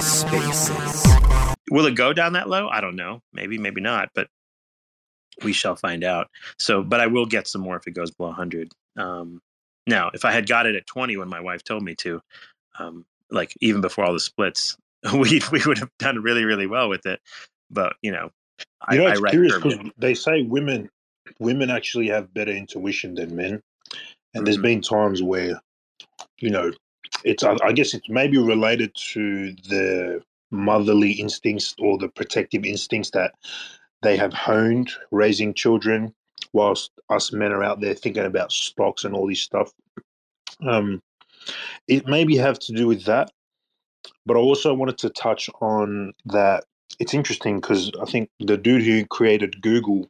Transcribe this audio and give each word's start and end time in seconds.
spaces. 0.00 1.04
Will 1.70 1.86
it 1.86 1.94
go 1.94 2.12
down 2.12 2.32
that 2.34 2.48
low? 2.48 2.68
I 2.68 2.80
don't 2.80 2.96
know. 2.96 3.20
Maybe, 3.32 3.58
maybe 3.58 3.80
not, 3.80 4.10
but 4.14 4.28
we 5.42 5.52
shall 5.52 5.76
find 5.76 6.04
out. 6.04 6.28
So, 6.58 6.82
but 6.82 7.00
I 7.00 7.06
will 7.06 7.26
get 7.26 7.46
some 7.46 7.60
more 7.60 7.76
if 7.76 7.86
it 7.86 7.92
goes 7.92 8.10
below 8.10 8.30
100. 8.30 8.72
Um, 8.96 9.40
now, 9.86 10.10
if 10.14 10.24
I 10.24 10.32
had 10.32 10.48
got 10.48 10.66
it 10.66 10.76
at 10.76 10.86
20 10.86 11.16
when 11.16 11.28
my 11.28 11.40
wife 11.40 11.62
told 11.64 11.82
me 11.82 11.94
to, 11.96 12.20
um, 12.78 13.04
like 13.30 13.54
even 13.60 13.80
before 13.80 14.04
all 14.04 14.12
the 14.12 14.20
splits, 14.20 14.76
we 15.12 15.40
we 15.52 15.62
would 15.66 15.78
have 15.78 15.90
done 15.98 16.22
really 16.22 16.44
really 16.44 16.66
well 16.66 16.88
with 16.88 17.06
it. 17.06 17.20
But 17.70 17.94
you 18.02 18.10
know, 18.10 18.30
you 18.90 18.98
know, 18.98 19.06
I, 19.06 19.12
it's 19.12 19.22
I 19.22 19.30
curious 19.30 19.54
because 19.54 19.78
they 19.96 20.14
say 20.14 20.42
women 20.42 20.90
women 21.38 21.70
actually 21.70 22.08
have 22.08 22.34
better 22.34 22.52
intuition 22.52 23.14
than 23.14 23.34
men, 23.34 23.46
and 23.52 23.62
mm-hmm. 24.34 24.44
there's 24.44 24.58
been 24.58 24.80
times 24.80 25.22
where, 25.22 25.60
you 26.38 26.50
know, 26.50 26.72
it's 27.24 27.42
I 27.42 27.72
guess 27.72 27.94
it's 27.94 28.08
maybe 28.08 28.38
related 28.38 28.94
to 29.12 29.52
the 29.68 30.22
motherly 30.50 31.12
instincts 31.12 31.74
or 31.78 31.98
the 31.98 32.08
protective 32.08 32.64
instincts 32.64 33.10
that 33.10 33.34
they 34.02 34.16
have 34.16 34.32
honed 34.32 34.90
raising 35.10 35.52
children 35.52 36.14
whilst 36.52 36.92
us 37.10 37.32
men 37.32 37.52
are 37.52 37.64
out 37.64 37.80
there 37.80 37.94
thinking 37.94 38.24
about 38.24 38.52
stocks 38.52 39.04
and 39.04 39.14
all 39.14 39.28
this 39.28 39.40
stuff. 39.42 39.72
Um, 40.66 41.02
it 41.86 42.06
maybe 42.06 42.36
have 42.36 42.58
to 42.60 42.72
do 42.72 42.86
with 42.86 43.04
that 43.04 43.30
but 44.28 44.36
i 44.36 44.40
also 44.40 44.74
wanted 44.74 44.98
to 44.98 45.10
touch 45.10 45.50
on 45.60 46.12
that. 46.26 46.64
It's 47.00 47.14
interesting 47.14 47.60
because 47.60 47.90
i 48.00 48.04
think 48.04 48.30
the 48.40 48.56
dude 48.56 48.82
who 48.82 49.04
created 49.06 49.60
google 49.62 50.08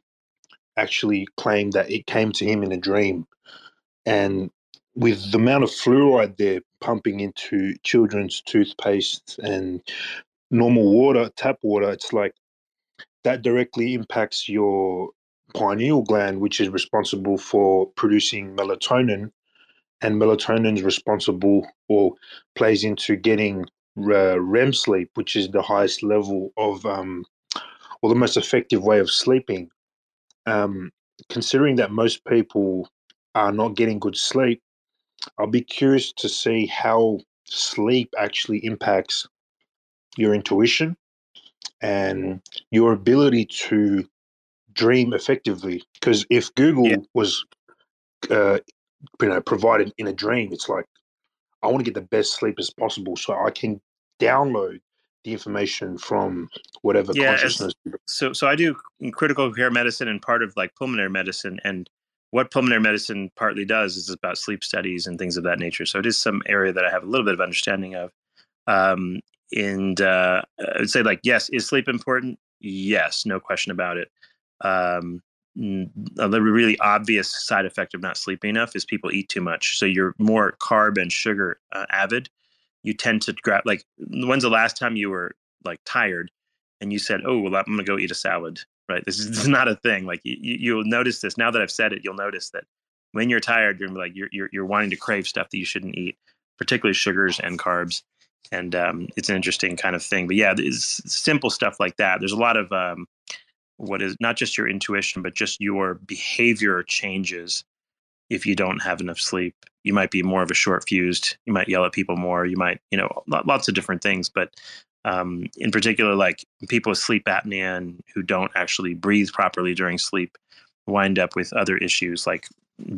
actually 0.79 1.27
claimed 1.37 1.73
that 1.73 1.91
it 1.91 2.07
came 2.07 2.31
to 2.31 2.45
him 2.45 2.63
in 2.63 2.71
a 2.71 2.77
dream 2.77 3.27
and 4.05 4.49
with 4.95 5.31
the 5.31 5.37
amount 5.37 5.63
of 5.63 5.69
fluoride 5.69 6.35
they're 6.37 6.61
pumping 6.81 7.19
into 7.19 7.75
children's 7.83 8.41
toothpaste 8.41 9.39
and 9.43 9.81
normal 10.51 10.91
water, 10.91 11.29
tap 11.35 11.57
water, 11.61 11.89
it's 11.91 12.11
like 12.11 12.33
that 13.23 13.41
directly 13.41 13.93
impacts 13.93 14.49
your 14.49 15.09
pineal 15.53 16.01
gland, 16.01 16.39
which 16.39 16.59
is 16.59 16.69
responsible 16.69 17.37
for 17.37 17.87
producing 17.95 18.55
melatonin. 18.55 19.31
And 20.01 20.15
melatonin 20.15 20.77
is 20.77 20.83
responsible 20.83 21.67
or 21.89 22.13
plays 22.55 22.83
into 22.83 23.15
getting 23.15 23.65
REM 23.95 24.73
sleep, 24.73 25.11
which 25.15 25.35
is 25.35 25.49
the 25.49 25.61
highest 25.61 26.03
level 26.03 26.51
of 26.57 26.85
um, 26.85 27.25
or 28.01 28.09
the 28.09 28.15
most 28.15 28.37
effective 28.37 28.81
way 28.81 28.99
of 28.99 29.11
sleeping. 29.11 29.69
Um, 30.45 30.91
considering 31.29 31.75
that 31.75 31.91
most 31.91 32.25
people 32.25 32.89
are 33.35 33.51
not 33.51 33.75
getting 33.75 33.99
good 33.99 34.17
sleep, 34.17 34.61
I'll 35.37 35.47
be 35.47 35.61
curious 35.61 36.11
to 36.13 36.29
see 36.29 36.65
how 36.65 37.19
sleep 37.45 38.09
actually 38.17 38.59
impacts 38.65 39.27
your 40.17 40.33
intuition 40.33 40.95
and 41.81 42.41
your 42.71 42.93
ability 42.93 43.45
to 43.45 44.07
dream 44.73 45.13
effectively. 45.13 45.83
Because 45.93 46.25
if 46.29 46.53
Google 46.55 46.87
yeah. 46.87 46.97
was, 47.13 47.45
uh, 48.29 48.59
you 49.21 49.29
know, 49.29 49.41
provided 49.41 49.93
in 49.97 50.07
a 50.07 50.13
dream, 50.13 50.49
it's 50.51 50.69
like 50.69 50.85
I 51.63 51.67
want 51.67 51.79
to 51.79 51.91
get 51.91 51.99
the 51.99 52.07
best 52.07 52.33
sleep 52.33 52.55
as 52.59 52.69
possible, 52.69 53.15
so 53.15 53.33
I 53.33 53.51
can 53.51 53.81
download 54.19 54.79
the 55.23 55.31
information 55.31 55.97
from 55.97 56.49
whatever 56.81 57.11
yeah, 57.13 57.31
consciousness. 57.31 57.73
So, 58.07 58.33
so 58.33 58.47
I 58.47 58.55
do 58.55 58.75
critical 59.11 59.51
care 59.53 59.71
medicine 59.71 60.07
and 60.07 60.21
part 60.21 60.43
of 60.43 60.53
like 60.55 60.75
pulmonary 60.75 61.09
medicine, 61.09 61.59
and 61.63 61.89
what 62.31 62.51
pulmonary 62.51 62.81
medicine 62.81 63.31
partly 63.35 63.65
does 63.65 63.97
is 63.97 64.09
about 64.09 64.37
sleep 64.37 64.63
studies 64.63 65.07
and 65.07 65.17
things 65.17 65.37
of 65.37 65.43
that 65.43 65.59
nature. 65.59 65.85
So 65.85 65.99
it 65.99 66.05
is 66.05 66.17
some 66.17 66.41
area 66.45 66.71
that 66.71 66.85
I 66.85 66.91
have 66.91 67.03
a 67.03 67.07
little 67.07 67.25
bit 67.25 67.33
of 67.33 67.41
understanding 67.41 67.95
of. 67.95 68.11
Um, 68.67 69.21
and 69.51 69.99
uh, 69.99 70.43
I 70.59 70.79
would 70.79 70.89
say, 70.89 71.01
like, 71.01 71.21
yes, 71.23 71.49
is 71.49 71.65
sleep 71.65 71.87
important? 71.87 72.37
Yes, 72.59 73.25
no 73.25 73.39
question 73.39 73.71
about 73.71 73.97
it. 73.97 74.11
Um, 74.61 75.21
a 76.19 76.29
really 76.29 76.77
obvious 76.79 77.45
side 77.45 77.65
effect 77.65 77.93
of 77.93 78.01
not 78.01 78.17
sleeping 78.17 78.51
enough 78.51 78.75
is 78.75 78.85
people 78.85 79.11
eat 79.11 79.27
too 79.29 79.41
much. 79.41 79.79
So 79.79 79.85
you're 79.85 80.13
more 80.19 80.55
carb 80.61 81.01
and 81.01 81.11
sugar 81.11 81.59
uh, 81.71 81.85
avid. 81.89 82.29
You 82.83 82.93
tend 82.93 83.21
to 83.23 83.33
grab 83.33 83.63
like 83.65 83.83
when's 83.97 84.43
the 84.43 84.49
last 84.49 84.77
time 84.77 84.95
you 84.95 85.09
were 85.09 85.31
like 85.65 85.79
tired 85.85 86.31
and 86.81 86.93
you 86.93 86.99
said, 86.99 87.21
"Oh, 87.25 87.39
well, 87.39 87.55
I'm 87.55 87.65
gonna 87.65 87.83
go 87.83 87.97
eat 87.97 88.11
a 88.11 88.15
salad." 88.15 88.59
Right? 88.87 89.03
This 89.05 89.19
is, 89.19 89.29
this 89.29 89.39
is 89.39 89.47
not 89.47 89.67
a 89.67 89.75
thing. 89.75 90.05
Like 90.05 90.21
you, 90.23 90.37
you'll 90.41 90.85
notice 90.85 91.21
this 91.21 91.37
now 91.37 91.51
that 91.51 91.61
I've 91.61 91.71
said 91.71 91.93
it. 91.93 92.01
You'll 92.03 92.15
notice 92.15 92.49
that 92.51 92.63
when 93.11 93.29
you're 93.29 93.39
tired, 93.39 93.79
you're 93.79 93.89
like 93.89 94.15
you're, 94.15 94.29
you're 94.31 94.49
you're 94.51 94.65
wanting 94.65 94.89
to 94.91 94.95
crave 94.95 95.27
stuff 95.27 95.49
that 95.49 95.57
you 95.57 95.65
shouldn't 95.65 95.95
eat, 95.95 96.17
particularly 96.57 96.93
sugars 96.93 97.39
and 97.39 97.59
carbs 97.59 98.03
and 98.51 98.75
um, 98.75 99.07
it's 99.15 99.29
an 99.29 99.35
interesting 99.35 99.77
kind 99.77 99.95
of 99.95 100.03
thing. 100.03 100.27
But 100.27 100.35
yeah, 100.35 100.53
it's 100.57 101.01
simple 101.11 101.49
stuff 101.49 101.79
like 101.79 101.97
that. 101.97 102.19
There's 102.19 102.31
a 102.31 102.37
lot 102.37 102.57
of 102.57 102.71
um, 102.71 103.07
what 103.77 104.01
is 104.01 104.15
not 104.19 104.37
just 104.37 104.57
your 104.57 104.67
intuition, 104.67 105.21
but 105.21 105.35
just 105.35 105.61
your 105.61 105.95
behavior 105.95 106.83
changes 106.83 107.63
if 108.29 108.45
you 108.45 108.55
don't 108.55 108.81
have 108.81 109.01
enough 109.01 109.19
sleep. 109.19 109.55
You 109.83 109.93
might 109.93 110.11
be 110.11 110.23
more 110.23 110.43
of 110.43 110.51
a 110.51 110.55
short 110.55 110.87
fused. 110.87 111.37
You 111.45 111.53
might 111.53 111.69
yell 111.69 111.85
at 111.85 111.93
people 111.93 112.17
more. 112.17 112.45
You 112.45 112.57
might, 112.57 112.81
you 112.91 112.97
know, 112.97 113.23
lots 113.27 113.67
of 113.67 113.73
different 113.73 114.01
things. 114.01 114.29
But 114.29 114.51
um, 115.05 115.45
in 115.57 115.71
particular, 115.71 116.15
like 116.15 116.45
people 116.67 116.89
with 116.91 116.99
sleep 116.99 117.25
apnea 117.25 117.77
and 117.77 117.99
who 118.13 118.21
don't 118.21 118.51
actually 118.55 118.93
breathe 118.93 119.29
properly 119.31 119.73
during 119.73 119.97
sleep 119.97 120.37
wind 120.87 121.19
up 121.19 121.35
with 121.35 121.53
other 121.53 121.77
issues 121.77 122.25
like 122.25 122.47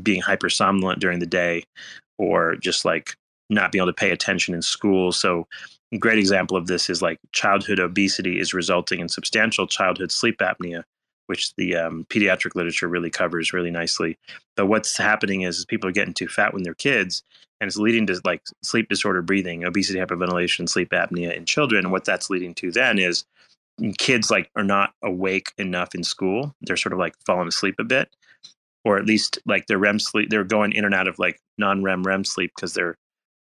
being 0.01 0.21
hypersomnolent 0.21 0.99
during 0.99 1.19
the 1.19 1.25
day 1.25 1.63
or 2.17 2.55
just 2.55 2.85
like 2.85 3.15
not 3.49 3.71
being 3.71 3.81
able 3.81 3.91
to 3.91 3.95
pay 3.95 4.11
attention 4.11 4.53
in 4.53 4.61
school. 4.61 5.11
So, 5.11 5.47
a 5.93 5.97
great 5.97 6.19
example 6.19 6.55
of 6.55 6.67
this 6.67 6.89
is 6.89 7.01
like 7.01 7.19
childhood 7.33 7.79
obesity 7.79 8.39
is 8.39 8.53
resulting 8.53 9.01
in 9.01 9.09
substantial 9.09 9.67
childhood 9.67 10.09
sleep 10.09 10.37
apnea, 10.39 10.83
which 11.31 11.55
the 11.55 11.77
um, 11.77 12.05
pediatric 12.09 12.55
literature 12.55 12.89
really 12.89 13.09
covers 13.09 13.53
really 13.53 13.71
nicely. 13.71 14.17
But 14.57 14.65
what's 14.65 14.97
happening 14.97 15.43
is, 15.43 15.59
is 15.59 15.65
people 15.65 15.89
are 15.89 15.93
getting 15.93 16.13
too 16.13 16.27
fat 16.27 16.53
when 16.53 16.63
they're 16.63 16.73
kids, 16.73 17.23
and 17.61 17.69
it's 17.69 17.77
leading 17.77 18.05
to 18.07 18.19
like 18.25 18.41
sleep 18.61 18.89
disorder 18.89 19.21
breathing, 19.21 19.63
obesity, 19.63 19.97
hyperventilation, 19.97 20.67
sleep 20.67 20.89
apnea 20.89 21.33
in 21.33 21.45
children. 21.45 21.85
And 21.85 21.91
what 21.93 22.03
that's 22.03 22.29
leading 22.29 22.53
to 22.55 22.69
then 22.69 22.99
is 22.99 23.23
kids 23.97 24.29
like 24.29 24.49
are 24.57 24.63
not 24.63 24.91
awake 25.01 25.53
enough 25.57 25.95
in 25.95 26.03
school. 26.03 26.53
They're 26.63 26.75
sort 26.75 26.91
of 26.91 26.99
like 26.99 27.15
falling 27.25 27.47
asleep 27.47 27.75
a 27.79 27.85
bit, 27.85 28.13
or 28.83 28.97
at 28.97 29.05
least 29.05 29.39
like 29.45 29.67
their 29.67 29.77
REM 29.77 29.99
sleep. 29.99 30.29
They're 30.29 30.43
going 30.43 30.73
in 30.73 30.83
and 30.83 30.93
out 30.93 31.07
of 31.07 31.17
like 31.17 31.39
non-REM 31.57 32.03
REM 32.03 32.25
sleep 32.25 32.51
because 32.57 32.73
they're 32.73 32.97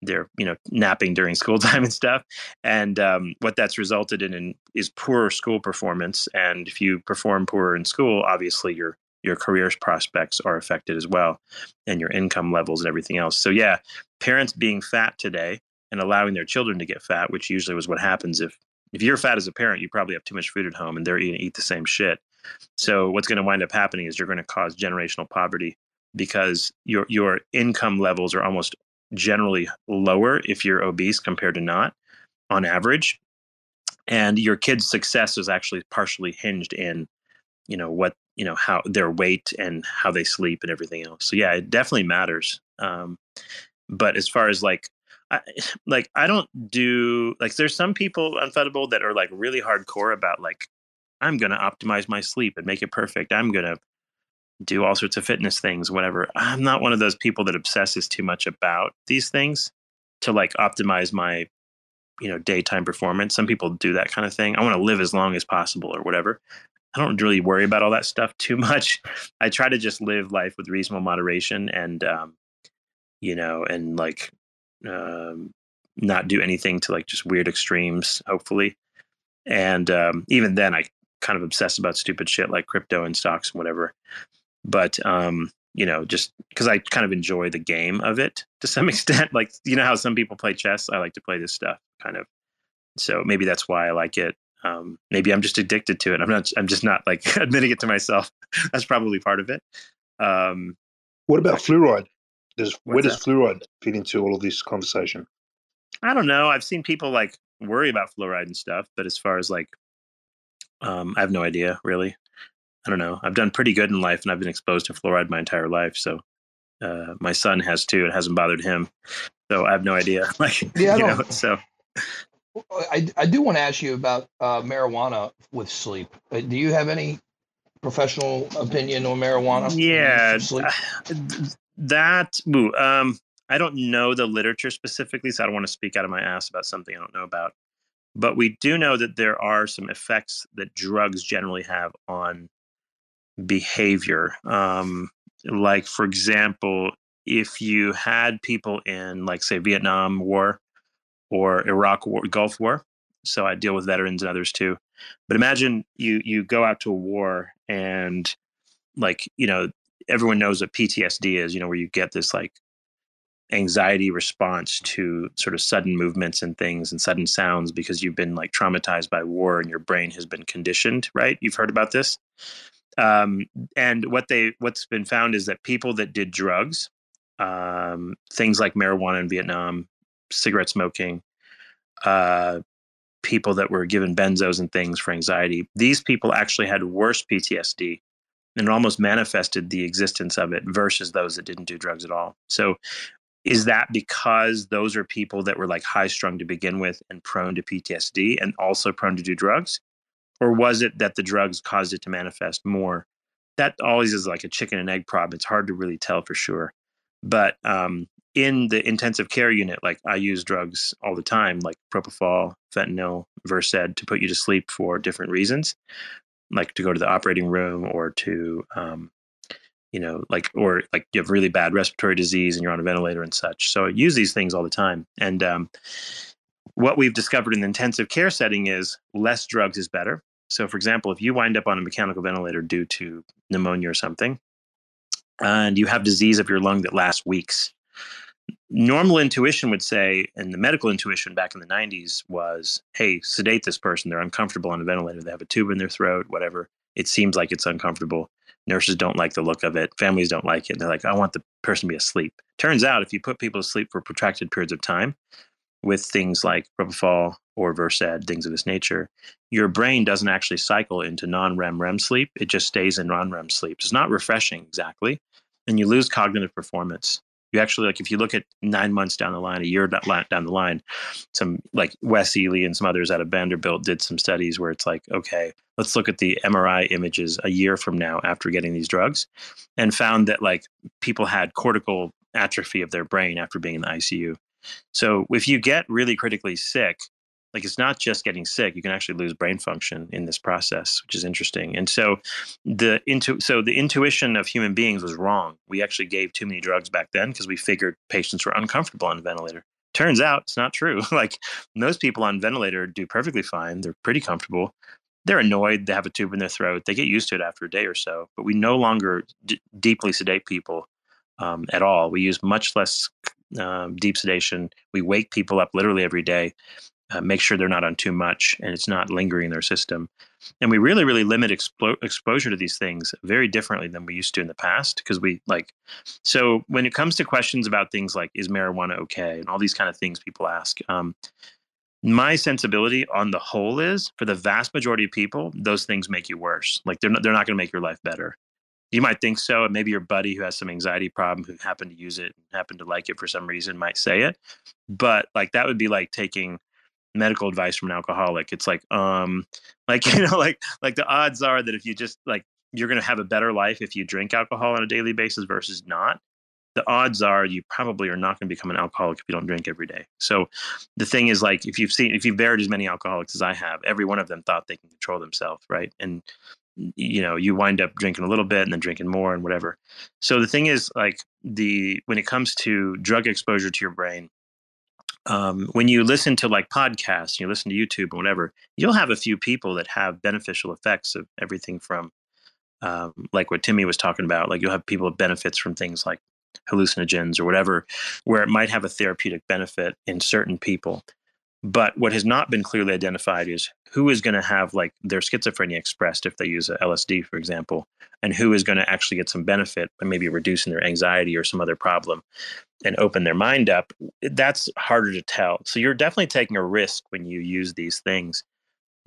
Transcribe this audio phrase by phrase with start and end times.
[0.03, 2.25] they're you know napping during school time and stuff
[2.65, 7.47] and um, what that's resulted in, in, is poor school performance and if you perform
[7.47, 11.39] poor in school obviously your your career prospects are affected as well
[11.87, 13.37] and your income levels and everything else.
[13.37, 13.79] So yeah
[14.21, 15.61] parents being fat today
[15.93, 18.57] and allowing their children to get fat which usually was what happens if
[18.93, 21.07] if you're fat as a parent you probably have too much food at home and
[21.07, 22.19] they're to eat the same shit.
[22.77, 25.77] So what's going to wind up happening is you're going to cause generational poverty
[26.17, 28.75] because your your income levels are almost
[29.15, 31.95] generally lower if you're obese compared to not
[32.49, 33.21] on average.
[34.09, 37.07] And your kid's success is actually partially hinged in
[37.69, 41.27] you know what you know how their weight and how they sleep and everything else.
[41.27, 42.61] So yeah it definitely matters.
[42.79, 43.17] Um,
[43.89, 44.89] but as far as like
[45.31, 45.41] I,
[45.87, 50.15] like i don't do like there's some people on unfettable that are like really hardcore
[50.15, 50.67] about like
[51.21, 53.33] i'm gonna optimize my sleep and make it perfect.
[53.33, 53.77] I'm gonna
[54.65, 56.29] do all sorts of fitness things, whatever.
[56.37, 59.71] I'm not one of those people that obsesses too much about these things
[60.23, 61.47] to like optimize my,
[62.21, 63.35] you know, daytime performance.
[63.35, 64.57] Some people do that kind of thing.
[64.57, 66.41] I want to live as long as possible or whatever.
[66.95, 69.01] I don't really worry about all that stuff too much.
[69.41, 72.35] I try to just live life with reasonable moderation and, um,
[73.21, 74.31] you know, and like,
[74.87, 75.51] um,
[75.97, 78.77] not do anything to like just weird extremes, hopefully.
[79.47, 80.85] And um, even then, I
[81.21, 83.93] kind of obsess about stupid shit like crypto and stocks and whatever.
[84.65, 88.67] But um, you know, just because I kind of enjoy the game of it to
[88.67, 89.33] some extent.
[89.33, 90.89] Like, you know how some people play chess?
[90.91, 92.27] I like to play this stuff kind of.
[92.97, 94.37] So maybe that's why I like it.
[94.63, 96.21] Um, maybe I'm just addicted to it.
[96.21, 98.31] I'm not, I'm just not like admitting it to myself.
[98.73, 99.63] that's probably part of it.
[100.19, 100.77] Um,
[101.27, 102.07] what about fluoride?
[102.57, 103.31] Does, where does that?
[103.31, 105.27] fluoride fit into all of this conversation?
[106.03, 106.49] I don't know.
[106.49, 109.69] I've seen people like worry about fluoride and stuff, but as far as like,
[110.83, 112.17] um, I have no idea really.
[112.87, 113.21] I don't know.
[113.23, 115.97] I've done pretty good in life, and I've been exposed to fluoride my entire life.
[115.97, 116.21] So
[116.81, 118.07] uh, my son has too.
[118.07, 118.89] It hasn't bothered him.
[119.51, 120.27] So I have no idea.
[120.39, 121.59] Like, yeah, you know, so.
[122.91, 126.09] I, I do want to ask you about uh, marijuana with sleep.
[126.33, 127.19] Uh, do you have any
[127.83, 129.73] professional opinion on marijuana?
[129.77, 130.39] Yeah,
[131.77, 132.41] that.
[132.79, 133.19] um,
[133.49, 136.21] I don't know the literature specifically, so I don't want to speak out of my
[136.21, 137.53] ass about something I don't know about.
[138.15, 142.49] But we do know that there are some effects that drugs generally have on
[143.47, 144.35] behavior.
[144.45, 145.11] Um,
[145.45, 146.91] like, for example,
[147.27, 150.61] if you had people in, like, say, Vietnam War
[151.31, 152.85] or Iraq War, Gulf War,
[153.25, 154.77] so I deal with veterans and others too.
[155.29, 158.35] But imagine you you go out to a war and,
[158.97, 159.71] like, you know,
[160.09, 161.55] everyone knows what PTSD is.
[161.55, 162.53] You know, where you get this like
[163.53, 168.35] anxiety response to sort of sudden movements and things and sudden sounds because you've been
[168.35, 172.19] like traumatized by war and your brain has been conditioned right you've heard about this
[173.01, 176.91] um, and what they what's been found is that people that did drugs,
[177.39, 179.89] um, things like marijuana in Vietnam,
[180.31, 181.23] cigarette smoking,
[182.05, 182.61] uh,
[183.23, 188.01] people that were given benzos and things for anxiety, these people actually had worse PTSD
[188.57, 192.37] and almost manifested the existence of it versus those that didn't do drugs at all.
[192.49, 192.75] So
[193.45, 197.25] is that because those are people that were like high strung to begin with and
[197.25, 199.81] prone to PTSD and also prone to do drugs?
[200.41, 203.07] Or was it that the drugs caused it to manifest more?
[203.57, 205.37] That always is like a chicken and egg problem.
[205.37, 206.73] It's hard to really tell for sure.
[207.23, 211.77] But um, in the intensive care unit, like I use drugs all the time, like
[211.93, 215.75] propofol, fentanyl, Versed, to put you to sleep for different reasons,
[216.51, 219.11] like to go to the operating room or to, um,
[219.93, 222.85] you know, like or like you have really bad respiratory disease and you're on a
[222.85, 223.73] ventilator and such.
[223.73, 225.71] So I use these things all the time, and um,
[226.75, 230.23] what we've discovered in the intensive care setting is less drugs is better.
[230.51, 233.95] So, for example, if you wind up on a mechanical ventilator due to pneumonia or
[233.95, 234.39] something,
[235.41, 237.73] and you have disease of your lung that lasts weeks,
[238.69, 243.65] normal intuition would say, and the medical intuition back in the 90s was, hey, sedate
[243.65, 244.11] this person.
[244.11, 245.23] They're uncomfortable on a ventilator.
[245.23, 246.69] They have a tube in their throat, whatever.
[246.97, 248.29] It seems like it's uncomfortable.
[248.67, 249.93] Nurses don't like the look of it.
[249.99, 250.75] Families don't like it.
[250.75, 252.35] And they're like, I want the person to be asleep.
[252.59, 255.15] Turns out, if you put people to sleep for protracted periods of time,
[255.83, 259.09] with things like propofol or Versed, things of this nature,
[259.51, 262.31] your brain doesn't actually cycle into non-REM REM sleep.
[262.41, 263.79] It just stays in non-REM sleep.
[263.81, 265.21] It's not refreshing exactly,
[265.67, 267.21] and you lose cognitive performance.
[267.53, 270.45] You actually like if you look at nine months down the line, a year down
[270.45, 270.83] the line,
[271.35, 274.87] some like Wes Ely and some others out of Vanderbilt did some studies where it's
[274.87, 278.89] like, okay, let's look at the MRI images a year from now after getting these
[278.89, 279.27] drugs,
[279.77, 280.65] and found that like
[281.01, 284.37] people had cortical atrophy of their brain after being in the ICU.
[284.93, 287.01] So if you get really critically sick,
[287.55, 291.03] like it's not just getting sick, you can actually lose brain function in this process,
[291.05, 291.77] which is interesting.
[291.77, 292.17] And so
[292.65, 293.01] the
[293.41, 295.57] so the intuition of human beings was wrong.
[295.69, 299.19] We actually gave too many drugs back then because we figured patients were uncomfortable on
[299.19, 299.65] a ventilator.
[299.93, 301.03] Turns out it's not true.
[301.13, 301.39] like
[301.75, 303.81] most people on ventilator do perfectly fine.
[303.81, 304.75] They're pretty comfortable.
[305.25, 305.87] They're annoyed.
[305.87, 306.85] They have a tube in their throat.
[306.87, 308.29] They get used to it after a day or so.
[308.37, 310.87] But we no longer d- deeply sedate people
[311.39, 312.11] um, at all.
[312.11, 313.11] We use much less
[313.59, 314.71] um, deep sedation.
[314.95, 316.55] We wake people up literally every day,
[317.11, 320.09] uh, make sure they're not on too much and it's not lingering in their system.
[320.61, 324.35] And we really, really limit expo- exposure to these things very differently than we used
[324.35, 325.73] to in the past because we like.
[326.25, 329.75] So when it comes to questions about things like is marijuana okay and all these
[329.75, 330.79] kind of things people ask.
[330.89, 331.15] Um,
[332.03, 336.31] my sensibility on the whole is for the vast majority of people, those things make
[336.31, 336.81] you worse.
[336.87, 338.37] Like they're not, they're not going to make your life better
[338.91, 341.91] you might think so and maybe your buddy who has some anxiety problem who happened
[341.91, 344.37] to use it and happened to like it for some reason might say it
[344.89, 346.59] but like that would be like taking
[347.15, 349.45] medical advice from an alcoholic it's like um
[349.89, 353.01] like you know like like the odds are that if you just like you're going
[353.01, 356.21] to have a better life if you drink alcohol on a daily basis versus not
[356.75, 359.47] the odds are you probably are not going to become an alcoholic if you don't
[359.47, 360.07] drink every day.
[360.19, 360.49] So
[360.97, 363.53] the thing is like if you've seen if you've buried as many alcoholics as i
[363.53, 365.93] have every one of them thought they can control themselves right?
[366.01, 366.23] And
[366.77, 369.77] you know you wind up drinking a little bit and then drinking more and whatever.
[370.21, 374.31] So the thing is like the when it comes to drug exposure to your brain
[375.31, 379.11] um, when you listen to like podcasts you listen to youtube or whatever you'll have
[379.11, 382.11] a few people that have beneficial effects of everything from
[382.83, 384.49] um, like what Timmy was talking about.
[384.49, 386.21] Like you'll have people with benefits from things like
[386.71, 387.87] hallucinogens or whatever,
[388.25, 391.05] where it might have a therapeutic benefit in certain people.
[391.63, 395.21] But what has not been clearly identified is who is going to have like their
[395.21, 397.87] schizophrenia expressed if they use LSD, for example,
[398.23, 401.45] and who is going to actually get some benefit by maybe reducing their anxiety or
[401.45, 402.23] some other problem
[402.85, 403.93] and open their mind up.
[404.23, 405.59] That's harder to tell.
[405.67, 408.43] So you're definitely taking a risk when you use these things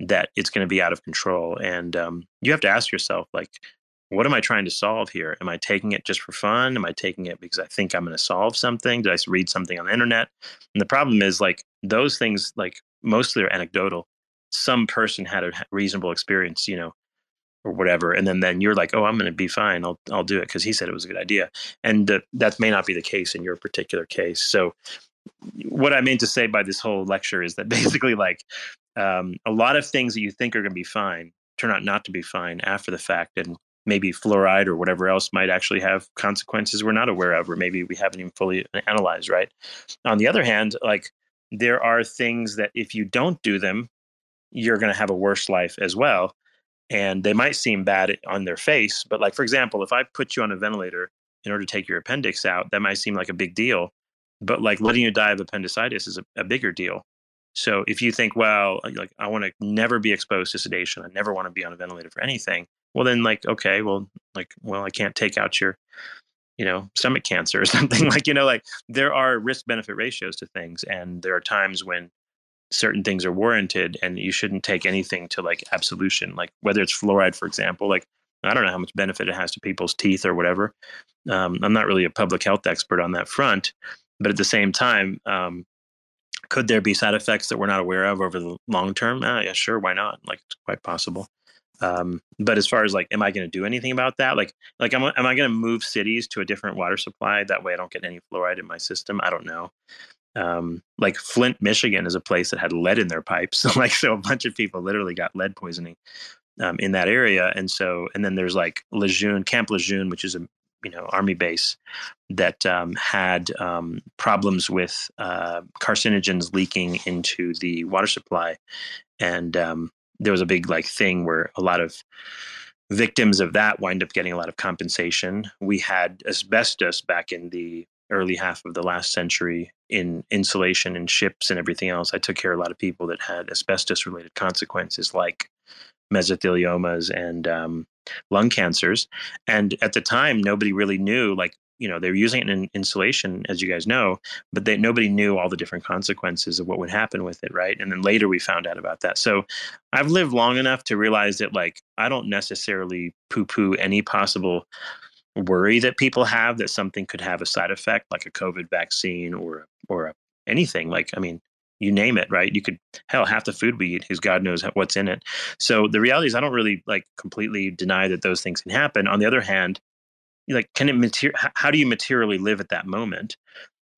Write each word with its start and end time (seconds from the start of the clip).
that 0.00 0.28
it's 0.36 0.50
going 0.50 0.64
to 0.64 0.68
be 0.68 0.82
out 0.82 0.92
of 0.92 1.02
control. 1.02 1.56
And 1.56 1.96
um, 1.96 2.24
you 2.40 2.52
have 2.52 2.60
to 2.60 2.68
ask 2.68 2.92
yourself, 2.92 3.28
like, 3.32 3.50
what 4.10 4.26
am 4.26 4.34
I 4.34 4.40
trying 4.40 4.64
to 4.64 4.70
solve 4.70 5.10
here? 5.10 5.36
Am 5.40 5.48
I 5.48 5.56
taking 5.56 5.92
it 5.92 6.04
just 6.04 6.20
for 6.20 6.32
fun? 6.32 6.76
Am 6.76 6.84
I 6.84 6.92
taking 6.92 7.26
it 7.26 7.40
because 7.40 7.58
I 7.58 7.66
think 7.66 7.94
I'm 7.94 8.04
going 8.04 8.16
to 8.16 8.22
solve 8.22 8.56
something? 8.56 9.02
Did 9.02 9.12
I 9.12 9.16
read 9.26 9.48
something 9.48 9.78
on 9.78 9.86
the 9.86 9.92
internet? 9.92 10.28
And 10.74 10.80
the 10.80 10.86
problem 10.86 11.22
is, 11.22 11.40
like, 11.40 11.64
those 11.82 12.18
things, 12.18 12.52
like, 12.56 12.76
mostly 13.02 13.42
are 13.42 13.52
anecdotal. 13.52 14.06
Some 14.50 14.86
person 14.86 15.24
had 15.24 15.44
a 15.44 15.52
reasonable 15.72 16.12
experience, 16.12 16.68
you 16.68 16.76
know, 16.76 16.92
or 17.64 17.72
whatever, 17.72 18.12
and 18.12 18.26
then 18.26 18.40
then 18.40 18.60
you're 18.60 18.74
like, 18.74 18.94
oh, 18.94 19.04
I'm 19.04 19.16
going 19.16 19.26
to 19.26 19.32
be 19.32 19.48
fine. 19.48 19.84
I'll 19.84 19.98
I'll 20.12 20.22
do 20.22 20.38
it 20.38 20.46
because 20.46 20.62
he 20.62 20.72
said 20.72 20.88
it 20.88 20.94
was 20.94 21.04
a 21.04 21.08
good 21.08 21.16
idea, 21.16 21.50
and 21.82 22.10
uh, 22.10 22.20
that 22.34 22.60
may 22.60 22.70
not 22.70 22.86
be 22.86 22.94
the 22.94 23.02
case 23.02 23.34
in 23.34 23.42
your 23.42 23.56
particular 23.56 24.04
case. 24.06 24.42
So, 24.42 24.74
what 25.68 25.94
I 25.94 26.02
mean 26.02 26.18
to 26.18 26.26
say 26.26 26.46
by 26.46 26.62
this 26.62 26.78
whole 26.78 27.04
lecture 27.04 27.42
is 27.42 27.54
that 27.54 27.68
basically, 27.68 28.14
like, 28.14 28.44
um, 28.96 29.36
a 29.46 29.50
lot 29.50 29.76
of 29.76 29.86
things 29.86 30.14
that 30.14 30.20
you 30.20 30.30
think 30.30 30.54
are 30.54 30.60
going 30.60 30.70
to 30.70 30.74
be 30.74 30.84
fine 30.84 31.32
turn 31.56 31.70
out 31.70 31.84
not 31.84 32.04
to 32.04 32.10
be 32.10 32.22
fine 32.22 32.60
after 32.60 32.90
the 32.90 32.98
fact, 32.98 33.38
and 33.38 33.56
maybe 33.86 34.12
fluoride 34.12 34.66
or 34.66 34.76
whatever 34.76 35.08
else 35.08 35.30
might 35.32 35.50
actually 35.50 35.80
have 35.80 36.08
consequences 36.14 36.82
we're 36.82 36.92
not 36.92 37.08
aware 37.08 37.34
of, 37.34 37.48
or 37.48 37.56
maybe 37.56 37.84
we 37.84 37.96
haven't 37.96 38.20
even 38.20 38.32
fully 38.36 38.64
analyzed. 38.86 39.28
Right. 39.28 39.50
On 40.04 40.18
the 40.18 40.26
other 40.26 40.44
hand, 40.44 40.76
like 40.82 41.10
there 41.52 41.82
are 41.82 42.02
things 42.02 42.56
that 42.56 42.70
if 42.74 42.94
you 42.94 43.04
don't 43.04 43.40
do 43.42 43.58
them, 43.58 43.88
you're 44.50 44.78
going 44.78 44.92
to 44.92 44.98
have 44.98 45.10
a 45.10 45.16
worse 45.16 45.48
life 45.48 45.76
as 45.80 45.96
well. 45.96 46.34
And 46.90 47.24
they 47.24 47.32
might 47.32 47.56
seem 47.56 47.82
bad 47.84 48.16
on 48.26 48.44
their 48.44 48.56
face, 48.58 49.04
but 49.08 49.20
like 49.20 49.34
for 49.34 49.42
example, 49.42 49.82
if 49.82 49.92
I 49.92 50.04
put 50.14 50.36
you 50.36 50.42
on 50.42 50.52
a 50.52 50.56
ventilator 50.56 51.10
in 51.44 51.52
order 51.52 51.64
to 51.64 51.72
take 51.72 51.88
your 51.88 51.98
appendix 51.98 52.44
out, 52.44 52.70
that 52.70 52.82
might 52.82 52.98
seem 52.98 53.14
like 53.14 53.28
a 53.28 53.34
big 53.34 53.54
deal. 53.54 53.90
But 54.40 54.60
like 54.60 54.80
letting 54.80 55.02
you 55.02 55.10
die 55.10 55.32
of 55.32 55.40
appendicitis 55.40 56.06
is 56.06 56.18
a, 56.18 56.24
a 56.36 56.44
bigger 56.44 56.72
deal 56.72 57.04
so 57.54 57.84
if 57.86 58.02
you 58.02 58.12
think, 58.12 58.34
well, 58.36 58.80
like 58.94 59.12
I 59.18 59.28
want 59.28 59.44
to 59.44 59.52
never 59.60 59.98
be 59.98 60.12
exposed 60.12 60.52
to 60.52 60.58
sedation, 60.58 61.04
I 61.04 61.08
never 61.14 61.32
want 61.32 61.46
to 61.46 61.50
be 61.50 61.64
on 61.64 61.72
a 61.72 61.76
ventilator 61.76 62.10
for 62.10 62.22
anything, 62.22 62.66
well 62.94 63.04
then 63.04 63.22
like 63.22 63.44
okay, 63.46 63.82
well 63.82 64.08
like 64.34 64.54
well 64.62 64.84
I 64.84 64.90
can't 64.90 65.14
take 65.14 65.38
out 65.38 65.60
your 65.60 65.76
you 66.58 66.64
know 66.64 66.88
stomach 66.96 67.24
cancer 67.24 67.62
or 67.62 67.64
something 67.76 68.08
like 68.08 68.26
you 68.26 68.34
know 68.34 68.44
like 68.44 68.64
there 68.88 69.14
are 69.14 69.38
risk 69.38 69.66
benefit 69.66 69.96
ratios 69.96 70.36
to 70.36 70.46
things 70.46 70.84
and 70.84 71.22
there 71.22 71.34
are 71.34 71.40
times 71.40 71.84
when 71.84 72.10
certain 72.70 73.04
things 73.04 73.24
are 73.24 73.32
warranted 73.32 73.96
and 74.02 74.18
you 74.18 74.32
shouldn't 74.32 74.64
take 74.64 74.86
anything 74.86 75.28
to 75.28 75.42
like 75.42 75.62
absolution 75.72 76.34
like 76.34 76.50
whether 76.60 76.80
it's 76.82 76.98
fluoride 76.98 77.36
for 77.36 77.46
example 77.46 77.88
like 77.88 78.04
I 78.44 78.54
don't 78.54 78.64
know 78.64 78.70
how 78.70 78.78
much 78.78 78.94
benefit 78.94 79.28
it 79.28 79.34
has 79.34 79.50
to 79.52 79.60
people's 79.60 79.94
teeth 79.94 80.24
or 80.24 80.34
whatever. 80.34 80.74
Um, 81.30 81.58
I'm 81.62 81.72
not 81.72 81.86
really 81.86 82.04
a 82.04 82.10
public 82.10 82.44
health 82.44 82.66
expert 82.66 83.00
on 83.00 83.12
that 83.12 83.28
front, 83.28 83.72
but 84.20 84.30
at 84.30 84.36
the 84.36 84.44
same 84.44 84.72
time, 84.72 85.18
um, 85.26 85.64
could 86.50 86.68
there 86.68 86.80
be 86.80 86.94
side 86.94 87.14
effects 87.14 87.48
that 87.48 87.58
we're 87.58 87.66
not 87.66 87.80
aware 87.80 88.04
of 88.04 88.20
over 88.20 88.38
the 88.38 88.56
long 88.68 88.94
term? 88.94 89.22
Uh, 89.22 89.40
yeah, 89.40 89.54
sure. 89.54 89.78
Why 89.78 89.94
not? 89.94 90.20
Like, 90.26 90.40
it's 90.46 90.56
quite 90.66 90.82
possible. 90.82 91.26
Um, 91.84 92.22
but 92.38 92.56
as 92.56 92.66
far 92.66 92.84
as 92.84 92.94
like, 92.94 93.08
am 93.10 93.22
I 93.22 93.30
going 93.30 93.46
to 93.46 93.58
do 93.58 93.66
anything 93.66 93.92
about 93.92 94.16
that? 94.16 94.36
Like, 94.36 94.54
like, 94.80 94.94
am, 94.94 95.02
am 95.02 95.26
I 95.26 95.34
going 95.34 95.48
to 95.48 95.54
move 95.54 95.84
cities 95.84 96.26
to 96.28 96.40
a 96.40 96.44
different 96.44 96.76
water 96.76 96.96
supply? 96.96 97.44
That 97.44 97.62
way 97.62 97.74
I 97.74 97.76
don't 97.76 97.90
get 97.90 98.04
any 98.04 98.20
fluoride 98.32 98.58
in 98.58 98.66
my 98.66 98.78
system. 98.78 99.20
I 99.22 99.30
don't 99.30 99.44
know. 99.44 99.70
Um, 100.36 100.82
like 100.98 101.16
Flint, 101.16 101.58
Michigan 101.60 102.06
is 102.06 102.14
a 102.14 102.20
place 102.20 102.50
that 102.50 102.58
had 102.58 102.72
lead 102.72 102.98
in 102.98 103.08
their 103.08 103.22
pipes. 103.22 103.58
So 103.58 103.70
like, 103.78 103.92
so 103.92 104.14
a 104.14 104.18
bunch 104.18 104.46
of 104.46 104.54
people 104.54 104.80
literally 104.80 105.14
got 105.14 105.36
lead 105.36 105.56
poisoning 105.56 105.96
um, 106.60 106.76
in 106.78 106.92
that 106.92 107.08
area. 107.08 107.52
And 107.54 107.70
so, 107.70 108.08
and 108.14 108.24
then 108.24 108.34
there's 108.34 108.54
like 108.54 108.80
Lejeune, 108.90 109.44
Camp 109.44 109.70
Lejeune, 109.70 110.08
which 110.08 110.24
is 110.24 110.34
a 110.34 110.46
you 110.84 110.90
know 110.90 111.06
army 111.10 111.34
base 111.34 111.76
that 112.30 112.64
um, 112.66 112.92
had 112.94 113.50
um, 113.58 114.00
problems 114.18 114.68
with 114.68 115.10
uh, 115.18 115.62
carcinogens 115.80 116.54
leaking 116.54 117.00
into 117.06 117.54
the 117.54 117.84
water 117.84 118.06
supply, 118.06 118.56
and 119.18 119.56
um, 119.56 119.90
there 120.18 120.32
was 120.32 120.40
a 120.40 120.46
big 120.46 120.68
like 120.68 120.86
thing 120.86 121.24
where 121.24 121.50
a 121.56 121.60
lot 121.62 121.80
of 121.80 122.02
victims 122.90 123.40
of 123.40 123.52
that 123.54 123.80
wind 123.80 124.02
up 124.02 124.12
getting 124.12 124.32
a 124.32 124.36
lot 124.36 124.48
of 124.48 124.56
compensation. 124.56 125.50
We 125.60 125.78
had 125.78 126.22
asbestos 126.26 127.00
back 127.00 127.32
in 127.32 127.50
the 127.50 127.86
early 128.10 128.36
half 128.36 128.64
of 128.64 128.74
the 128.74 128.82
last 128.82 129.12
century 129.12 129.72
in 129.88 130.24
insulation 130.30 130.96
and 130.96 131.10
ships 131.10 131.50
and 131.50 131.58
everything 131.58 131.88
else. 131.88 132.12
I 132.12 132.18
took 132.18 132.36
care 132.36 132.52
of 132.52 132.58
a 132.58 132.62
lot 132.62 132.70
of 132.70 132.78
people 132.78 133.06
that 133.08 133.20
had 133.20 133.50
asbestos 133.50 134.06
related 134.06 134.34
consequences 134.34 135.14
like 135.14 135.48
mesotheliomas 136.12 137.10
and 137.10 137.48
um, 137.48 137.86
lung 138.30 138.50
cancers. 138.50 139.08
And 139.46 139.76
at 139.82 139.94
the 139.94 140.00
time, 140.00 140.42
nobody 140.42 140.72
really 140.72 140.98
knew, 140.98 141.34
like, 141.34 141.54
you 141.78 141.88
know, 141.88 141.98
they 141.98 142.08
were 142.08 142.16
using 142.16 142.40
it 142.40 142.48
in 142.48 142.70
insulation, 142.74 143.44
as 143.48 143.60
you 143.60 143.68
guys 143.68 143.86
know, 143.86 144.18
but 144.52 144.64
they, 144.64 144.76
nobody 144.76 145.08
knew 145.08 145.36
all 145.36 145.48
the 145.48 145.56
different 145.56 145.84
consequences 145.84 146.60
of 146.60 146.66
what 146.66 146.78
would 146.78 146.90
happen 146.90 147.24
with 147.24 147.42
it, 147.42 147.52
right? 147.52 147.76
And 147.80 147.90
then 147.90 148.02
later 148.02 148.28
we 148.28 148.38
found 148.38 148.66
out 148.66 148.78
about 148.78 149.00
that. 149.00 149.18
So 149.18 149.44
I've 149.92 150.08
lived 150.08 150.32
long 150.32 150.56
enough 150.56 150.84
to 150.84 150.96
realize 150.96 151.38
that, 151.38 151.52
like, 151.52 151.80
I 151.98 152.08
don't 152.08 152.28
necessarily 152.28 153.12
poo 153.30 153.44
poo 153.44 153.74
any 153.74 154.02
possible 154.02 154.66
worry 155.36 155.80
that 155.80 155.96
people 155.96 156.24
have 156.24 156.58
that 156.58 156.70
something 156.70 157.06
could 157.06 157.20
have 157.20 157.42
a 157.42 157.46
side 157.46 157.72
effect, 157.72 158.06
like 158.10 158.24
a 158.24 158.30
COVID 158.30 158.70
vaccine 158.70 159.34
or 159.34 159.66
or 159.88 160.06
a, 160.06 160.14
anything. 160.46 160.88
Like, 160.88 161.10
I 161.16 161.20
mean, 161.20 161.40
you 161.80 161.90
name 161.90 162.16
it, 162.18 162.28
right? 162.30 162.54
You 162.54 162.62
could 162.62 162.78
hell 163.08 163.26
half 163.26 163.44
the 163.44 163.52
food 163.52 163.78
we 163.78 163.96
eat, 163.96 164.04
who's 164.08 164.20
God 164.20 164.42
knows 164.42 164.62
what's 164.74 164.96
in 164.96 165.08
it. 165.08 165.24
So 165.58 165.88
the 165.88 166.00
reality 166.00 166.28
is, 166.28 166.34
I 166.34 166.40
don't 166.40 166.52
really 166.52 166.82
like 166.86 167.04
completely 167.18 167.70
deny 167.70 168.08
that 168.08 168.22
those 168.22 168.42
things 168.42 168.60
can 168.60 168.70
happen. 168.70 169.08
On 169.08 169.18
the 169.18 169.26
other 169.26 169.40
hand, 169.40 169.80
like, 170.48 170.70
can 170.74 170.88
it 170.88 170.96
material? 170.96 171.38
How 171.54 171.70
do 171.70 171.78
you 171.78 171.86
materially 171.86 172.38
live 172.38 172.60
at 172.60 172.68
that 172.70 172.86
moment? 172.86 173.36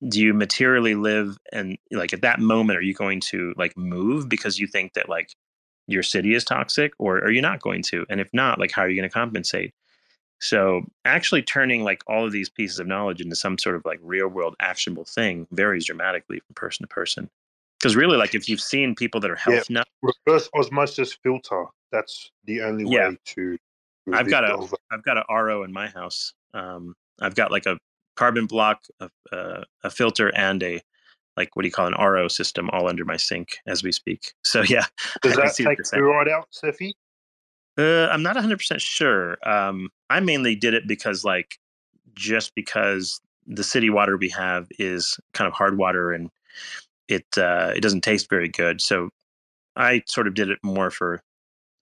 Do 0.07 0.21
you 0.21 0.33
materially 0.33 0.95
live 0.95 1.37
and 1.51 1.77
like 1.91 2.13
at 2.13 2.21
that 2.21 2.39
moment, 2.39 2.77
are 2.77 2.83
you 2.83 2.93
going 2.93 3.19
to 3.31 3.53
like 3.57 3.75
move 3.75 4.29
because 4.29 4.59
you 4.59 4.67
think 4.67 4.93
that 4.93 5.09
like 5.09 5.29
your 5.87 6.03
city 6.03 6.35
is 6.35 6.43
toxic, 6.43 6.93
or 6.99 7.17
are 7.19 7.31
you 7.31 7.41
not 7.41 7.61
going 7.61 7.81
to? 7.83 8.05
And 8.09 8.19
if 8.19 8.29
not, 8.33 8.59
like, 8.59 8.71
how 8.71 8.83
are 8.83 8.89
you 8.89 8.99
going 8.99 9.09
to 9.09 9.13
compensate? 9.13 9.73
So 10.39 10.83
actually 11.03 11.41
turning 11.41 11.83
like 11.83 12.03
all 12.07 12.25
of 12.25 12.31
these 12.31 12.49
pieces 12.49 12.79
of 12.79 12.87
knowledge 12.87 13.21
into 13.21 13.35
some 13.35 13.57
sort 13.57 13.75
of 13.75 13.83
like 13.85 13.99
real 14.03 14.27
world 14.27 14.55
actionable 14.59 15.05
thing 15.05 15.47
varies 15.51 15.85
dramatically 15.85 16.39
from 16.39 16.53
person 16.53 16.83
to 16.83 16.87
person. 16.87 17.29
Because 17.79 17.95
really, 17.95 18.17
like 18.17 18.35
if 18.35 18.49
you've 18.49 18.61
seen 18.61 18.95
people 18.95 19.19
that 19.21 19.31
are 19.31 19.35
health 19.35 19.65
yeah. 19.69 19.83
reverse 20.01 20.49
osmosis 20.55 21.17
filter. 21.23 21.65
That's 21.91 22.31
the 22.45 22.61
only 22.61 22.83
yeah. 22.87 23.09
way 23.09 23.17
to. 23.25 23.57
I've 24.13 24.29
got 24.29 24.43
a 24.43 24.57
have 24.91 25.03
got 25.03 25.17
a 25.17 25.23
RO 25.29 25.63
in 25.63 25.73
my 25.73 25.87
house. 25.87 26.33
Um, 26.53 26.95
I've 27.21 27.35
got 27.35 27.51
like 27.51 27.65
a 27.65 27.77
carbon 28.15 28.45
block, 28.45 28.81
a, 28.99 29.09
uh, 29.31 29.63
a 29.83 29.89
filter, 29.89 30.33
and 30.35 30.61
a 30.63 30.81
like 31.35 31.55
what 31.55 31.63
do 31.63 31.67
you 31.67 31.71
call 31.71 31.87
an 31.87 31.93
RO 31.93 32.27
system 32.27 32.69
all 32.71 32.87
under 32.87 33.05
my 33.05 33.17
sink 33.17 33.57
as 33.67 33.83
we 33.83 33.91
speak. 33.91 34.33
So 34.43 34.63
yeah, 34.63 34.85
does 35.21 35.35
that 35.35 35.55
take 35.55 35.79
fluoride 35.79 36.29
out, 36.29 36.47
Cephii? 36.51 36.93
Uh, 37.77 38.07
I'm 38.07 38.23
not 38.23 38.35
100 38.35 38.57
percent 38.57 38.81
sure. 38.81 39.37
Um, 39.47 39.89
I 40.09 40.19
mainly 40.19 40.55
did 40.55 40.73
it 40.73 40.87
because 40.87 41.23
like 41.23 41.59
just 42.15 42.55
because 42.55 43.19
the 43.45 43.63
city 43.63 43.89
water 43.89 44.17
we 44.17 44.29
have 44.29 44.67
is 44.79 45.19
kind 45.33 45.47
of 45.47 45.53
hard 45.53 45.77
water 45.77 46.11
and 46.11 46.29
it 47.07 47.25
uh, 47.37 47.71
it 47.75 47.81
doesn't 47.81 48.01
taste 48.01 48.29
very 48.29 48.49
good. 48.49 48.81
So 48.81 49.09
I 49.75 50.01
sort 50.07 50.27
of 50.27 50.33
did 50.33 50.49
it 50.49 50.59
more 50.63 50.89
for 50.89 51.21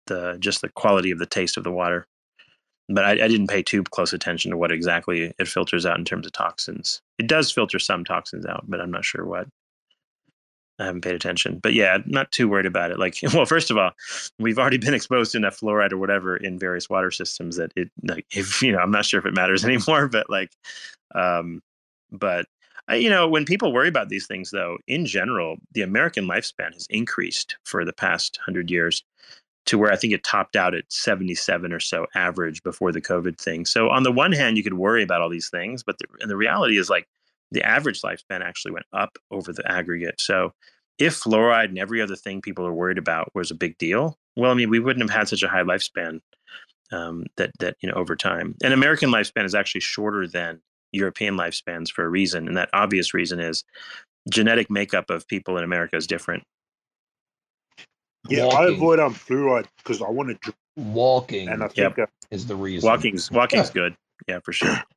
the 0.07 0.37
just 0.39 0.61
the 0.61 0.69
quality 0.69 1.11
of 1.11 1.19
the 1.19 1.25
taste 1.25 1.57
of 1.57 1.63
the 1.63 1.71
water. 1.71 2.07
But 2.87 3.03
I, 3.03 3.11
I, 3.11 3.27
didn't 3.27 3.47
pay 3.49 3.63
too 3.63 3.81
close 3.83 4.13
attention 4.13 4.51
to 4.51 4.57
what 4.57 4.71
exactly 4.71 5.33
it 5.39 5.47
filters 5.47 5.87
out 5.87 5.97
in 5.97 6.05
terms 6.05 6.27
of 6.27 6.33
toxins. 6.33 7.01
It 7.17 7.27
does 7.27 7.51
filter 7.51 7.79
some 7.79 8.03
toxins 8.03 8.45
out, 8.45 8.65
but 8.67 8.79
I'm 8.79 8.91
not 8.91 9.05
sure 9.05 9.25
what. 9.25 9.47
I 10.79 10.85
haven't 10.85 11.01
paid 11.01 11.15
attention. 11.15 11.59
But 11.59 11.73
yeah, 11.73 11.99
not 12.05 12.31
too 12.31 12.49
worried 12.49 12.65
about 12.65 12.91
it. 12.91 12.99
Like, 12.99 13.17
well, 13.33 13.45
first 13.45 13.71
of 13.71 13.77
all, 13.77 13.91
we've 14.39 14.59
already 14.59 14.77
been 14.77 14.93
exposed 14.93 15.31
to 15.31 15.37
enough 15.37 15.59
fluoride 15.59 15.93
or 15.93 15.97
whatever 15.97 16.37
in 16.37 16.59
various 16.59 16.89
water 16.89 17.11
systems 17.11 17.57
that 17.57 17.71
it, 17.75 17.89
like, 18.03 18.25
if 18.31 18.61
you 18.61 18.71
know, 18.71 18.79
I'm 18.79 18.91
not 18.91 19.05
sure 19.05 19.19
if 19.19 19.25
it 19.25 19.35
matters 19.35 19.65
anymore. 19.65 20.07
But 20.07 20.29
like, 20.29 20.51
um, 21.13 21.61
but 22.11 22.45
I, 22.87 22.95
you 22.95 23.09
know, 23.09 23.27
when 23.27 23.45
people 23.45 23.73
worry 23.73 23.87
about 23.87 24.09
these 24.09 24.27
things, 24.27 24.51
though, 24.51 24.77
in 24.87 25.05
general, 25.05 25.57
the 25.73 25.81
American 25.81 26.27
lifespan 26.27 26.73
has 26.73 26.87
increased 26.89 27.57
for 27.63 27.83
the 27.83 27.93
past 27.93 28.37
hundred 28.45 28.69
years 28.69 29.03
to 29.65 29.77
where 29.77 29.91
I 29.91 29.95
think 29.95 30.13
it 30.13 30.23
topped 30.23 30.55
out 30.55 30.75
at 30.75 30.91
77 30.91 31.73
or 31.73 31.79
so 31.79 32.05
average 32.15 32.61
before 32.63 32.91
the 32.91 33.01
COVID 33.01 33.37
thing. 33.37 33.65
So 33.65 33.89
on 33.89 34.03
the 34.03 34.11
one 34.11 34.31
hand, 34.31 34.57
you 34.57 34.63
could 34.63 34.75
worry 34.75 35.03
about 35.03 35.21
all 35.21 35.29
these 35.29 35.49
things, 35.49 35.83
but 35.83 35.97
the, 35.97 36.05
and 36.19 36.29
the 36.29 36.37
reality 36.37 36.77
is 36.77 36.89
like 36.89 37.07
the 37.51 37.63
average 37.63 38.01
lifespan 38.01 38.41
actually 38.41 38.73
went 38.73 38.85
up 38.93 39.17
over 39.31 39.51
the 39.51 39.69
aggregate. 39.69 40.21
So 40.21 40.51
if 40.97 41.15
fluoride 41.15 41.69
and 41.69 41.79
every 41.79 42.01
other 42.01 42.15
thing 42.15 42.41
people 42.41 42.65
are 42.65 42.73
worried 42.73 42.97
about 42.97 43.29
was 43.33 43.51
a 43.51 43.55
big 43.55 43.77
deal, 43.77 44.17
well, 44.35 44.51
I 44.51 44.53
mean, 44.53 44.69
we 44.69 44.79
wouldn't 44.79 45.09
have 45.09 45.17
had 45.17 45.27
such 45.27 45.43
a 45.43 45.47
high 45.47 45.63
lifespan 45.63 46.19
um, 46.91 47.25
that 47.37 47.51
that 47.59 47.75
you 47.81 47.89
know 47.89 47.95
over 47.95 48.15
time. 48.15 48.55
And 48.63 48.73
American 48.73 49.09
lifespan 49.09 49.45
is 49.45 49.55
actually 49.55 49.81
shorter 49.81 50.27
than 50.27 50.61
European 50.91 51.35
lifespans 51.35 51.89
for 51.89 52.05
a 52.05 52.09
reason, 52.09 52.47
and 52.47 52.57
that 52.57 52.69
obvious 52.73 53.13
reason 53.13 53.39
is 53.39 53.63
genetic 54.29 54.69
makeup 54.69 55.09
of 55.09 55.27
people 55.27 55.57
in 55.57 55.63
America 55.63 55.95
is 55.95 56.07
different. 56.07 56.43
Yeah, 58.29 58.45
walking. 58.45 58.59
I 58.59 58.71
avoid 58.73 58.99
um 58.99 59.13
fluoride 59.13 59.67
because 59.77 60.01
I 60.01 60.09
want 60.09 60.29
to 60.29 60.35
drink. 60.35 60.55
Walking, 60.77 61.47
and 61.47 61.63
I 61.63 61.69
think 61.69 61.95
yep. 61.95 62.09
is 62.31 62.47
the 62.47 62.55
reason. 62.55 62.89
Walking's 62.89 63.31
walking's 63.31 63.69
good. 63.69 63.95
Yeah, 64.27 64.39
for 64.43 64.53
sure. 64.53 64.75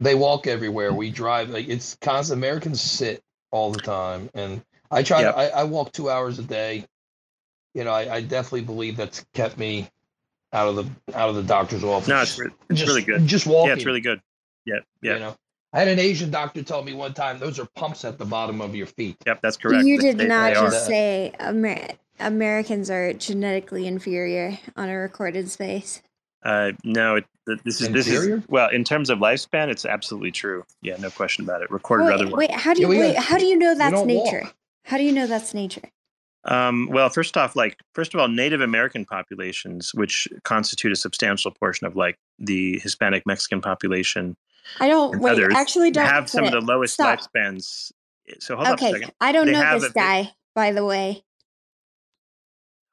They 0.00 0.16
walk 0.16 0.48
everywhere. 0.48 0.92
We 0.92 1.10
drive. 1.10 1.50
Like 1.50 1.68
it's 1.68 1.96
constant. 2.00 2.38
Americans 2.38 2.80
sit 2.80 3.22
all 3.52 3.70
the 3.70 3.80
time, 3.80 4.28
and 4.34 4.60
I 4.90 5.04
try. 5.04 5.22
Yep. 5.22 5.34
To, 5.34 5.38
I, 5.38 5.46
I 5.60 5.64
walk 5.64 5.92
two 5.92 6.10
hours 6.10 6.40
a 6.40 6.42
day. 6.42 6.84
You 7.74 7.84
know, 7.84 7.92
I, 7.92 8.16
I 8.16 8.20
definitely 8.20 8.62
believe 8.62 8.96
that's 8.96 9.24
kept 9.34 9.56
me 9.56 9.88
out 10.52 10.68
of 10.68 10.76
the 10.76 11.16
out 11.16 11.30
of 11.30 11.36
the 11.36 11.44
doctor's 11.44 11.84
office. 11.84 12.08
No, 12.08 12.22
it's, 12.22 12.38
it's 12.68 12.80
just, 12.80 12.88
really 12.88 13.02
good. 13.02 13.24
Just 13.26 13.46
walking. 13.46 13.68
Yeah, 13.68 13.74
it's 13.74 13.86
really 13.86 14.00
good. 14.00 14.20
Yeah, 14.66 14.80
yeah. 15.00 15.14
You 15.14 15.20
know, 15.20 15.36
I 15.74 15.80
had 15.80 15.88
an 15.88 15.98
Asian 15.98 16.30
doctor 16.30 16.62
tell 16.62 16.84
me 16.84 16.94
one 16.94 17.14
time 17.14 17.40
those 17.40 17.58
are 17.58 17.66
pumps 17.74 18.04
at 18.04 18.16
the 18.16 18.24
bottom 18.24 18.60
of 18.60 18.76
your 18.76 18.86
feet. 18.86 19.16
Yep, 19.26 19.40
that's 19.42 19.56
correct. 19.56 19.84
You 19.84 19.98
did 19.98 20.18
they, 20.18 20.28
not 20.28 20.54
they 20.54 20.60
just 20.60 20.86
say 20.86 21.32
Amer- 21.40 21.88
Americans 22.20 22.90
are 22.90 23.12
genetically 23.12 23.88
inferior 23.88 24.56
on 24.76 24.88
a 24.88 24.96
recorded 24.96 25.50
space. 25.50 26.00
Uh, 26.44 26.72
no, 26.84 27.16
it, 27.16 27.24
this 27.64 27.80
is 27.80 27.88
inferior? 27.88 28.36
this 28.36 28.44
is 28.44 28.48
well 28.48 28.68
in 28.68 28.84
terms 28.84 29.10
of 29.10 29.18
lifespan, 29.18 29.68
it's 29.68 29.84
absolutely 29.84 30.30
true. 30.30 30.64
Yeah, 30.80 30.96
no 30.98 31.10
question 31.10 31.44
about 31.44 31.62
it. 31.62 31.70
Recorded 31.72 32.04
wait, 32.04 32.14
otherwise. 32.14 32.34
Wait, 32.34 32.50
how 32.52 32.72
do 32.72 32.82
you 32.82 32.92
yeah, 32.92 33.00
wait? 33.00 33.14
Got, 33.14 33.24
how 33.24 33.38
do 33.38 33.46
you 33.46 33.58
know 33.58 33.74
that's 33.74 34.04
nature? 34.04 34.42
Walk. 34.44 34.54
How 34.84 34.96
do 34.96 35.02
you 35.02 35.12
know 35.12 35.26
that's 35.26 35.54
nature? 35.54 35.90
Um, 36.44 36.88
well, 36.92 37.08
first 37.08 37.36
off, 37.36 37.56
like 37.56 37.78
first 37.94 38.14
of 38.14 38.20
all, 38.20 38.28
Native 38.28 38.60
American 38.60 39.04
populations, 39.04 39.92
which 39.92 40.28
constitute 40.44 40.92
a 40.92 40.96
substantial 40.96 41.50
portion 41.50 41.88
of 41.88 41.96
like 41.96 42.16
the 42.38 42.78
Hispanic 42.78 43.26
Mexican 43.26 43.60
population, 43.60 44.36
I 44.80 44.88
don't 44.88 45.20
wait. 45.20 45.40
Actually, 45.52 45.90
don't 45.90 46.06
have 46.06 46.28
some 46.28 46.44
it. 46.44 46.54
of 46.54 46.60
the 46.60 46.66
lowest 46.66 46.94
Stop. 46.94 47.20
lifespans. 47.20 47.92
So 48.40 48.56
hold 48.56 48.68
okay, 48.68 48.72
up 48.72 48.80
a 48.80 48.98
second. 48.98 49.12
I 49.20 49.32
don't 49.32 49.46
they 49.46 49.52
know 49.52 49.78
this 49.78 49.92
guy, 49.92 50.32
by 50.54 50.72
the 50.72 50.84
way. 50.84 51.22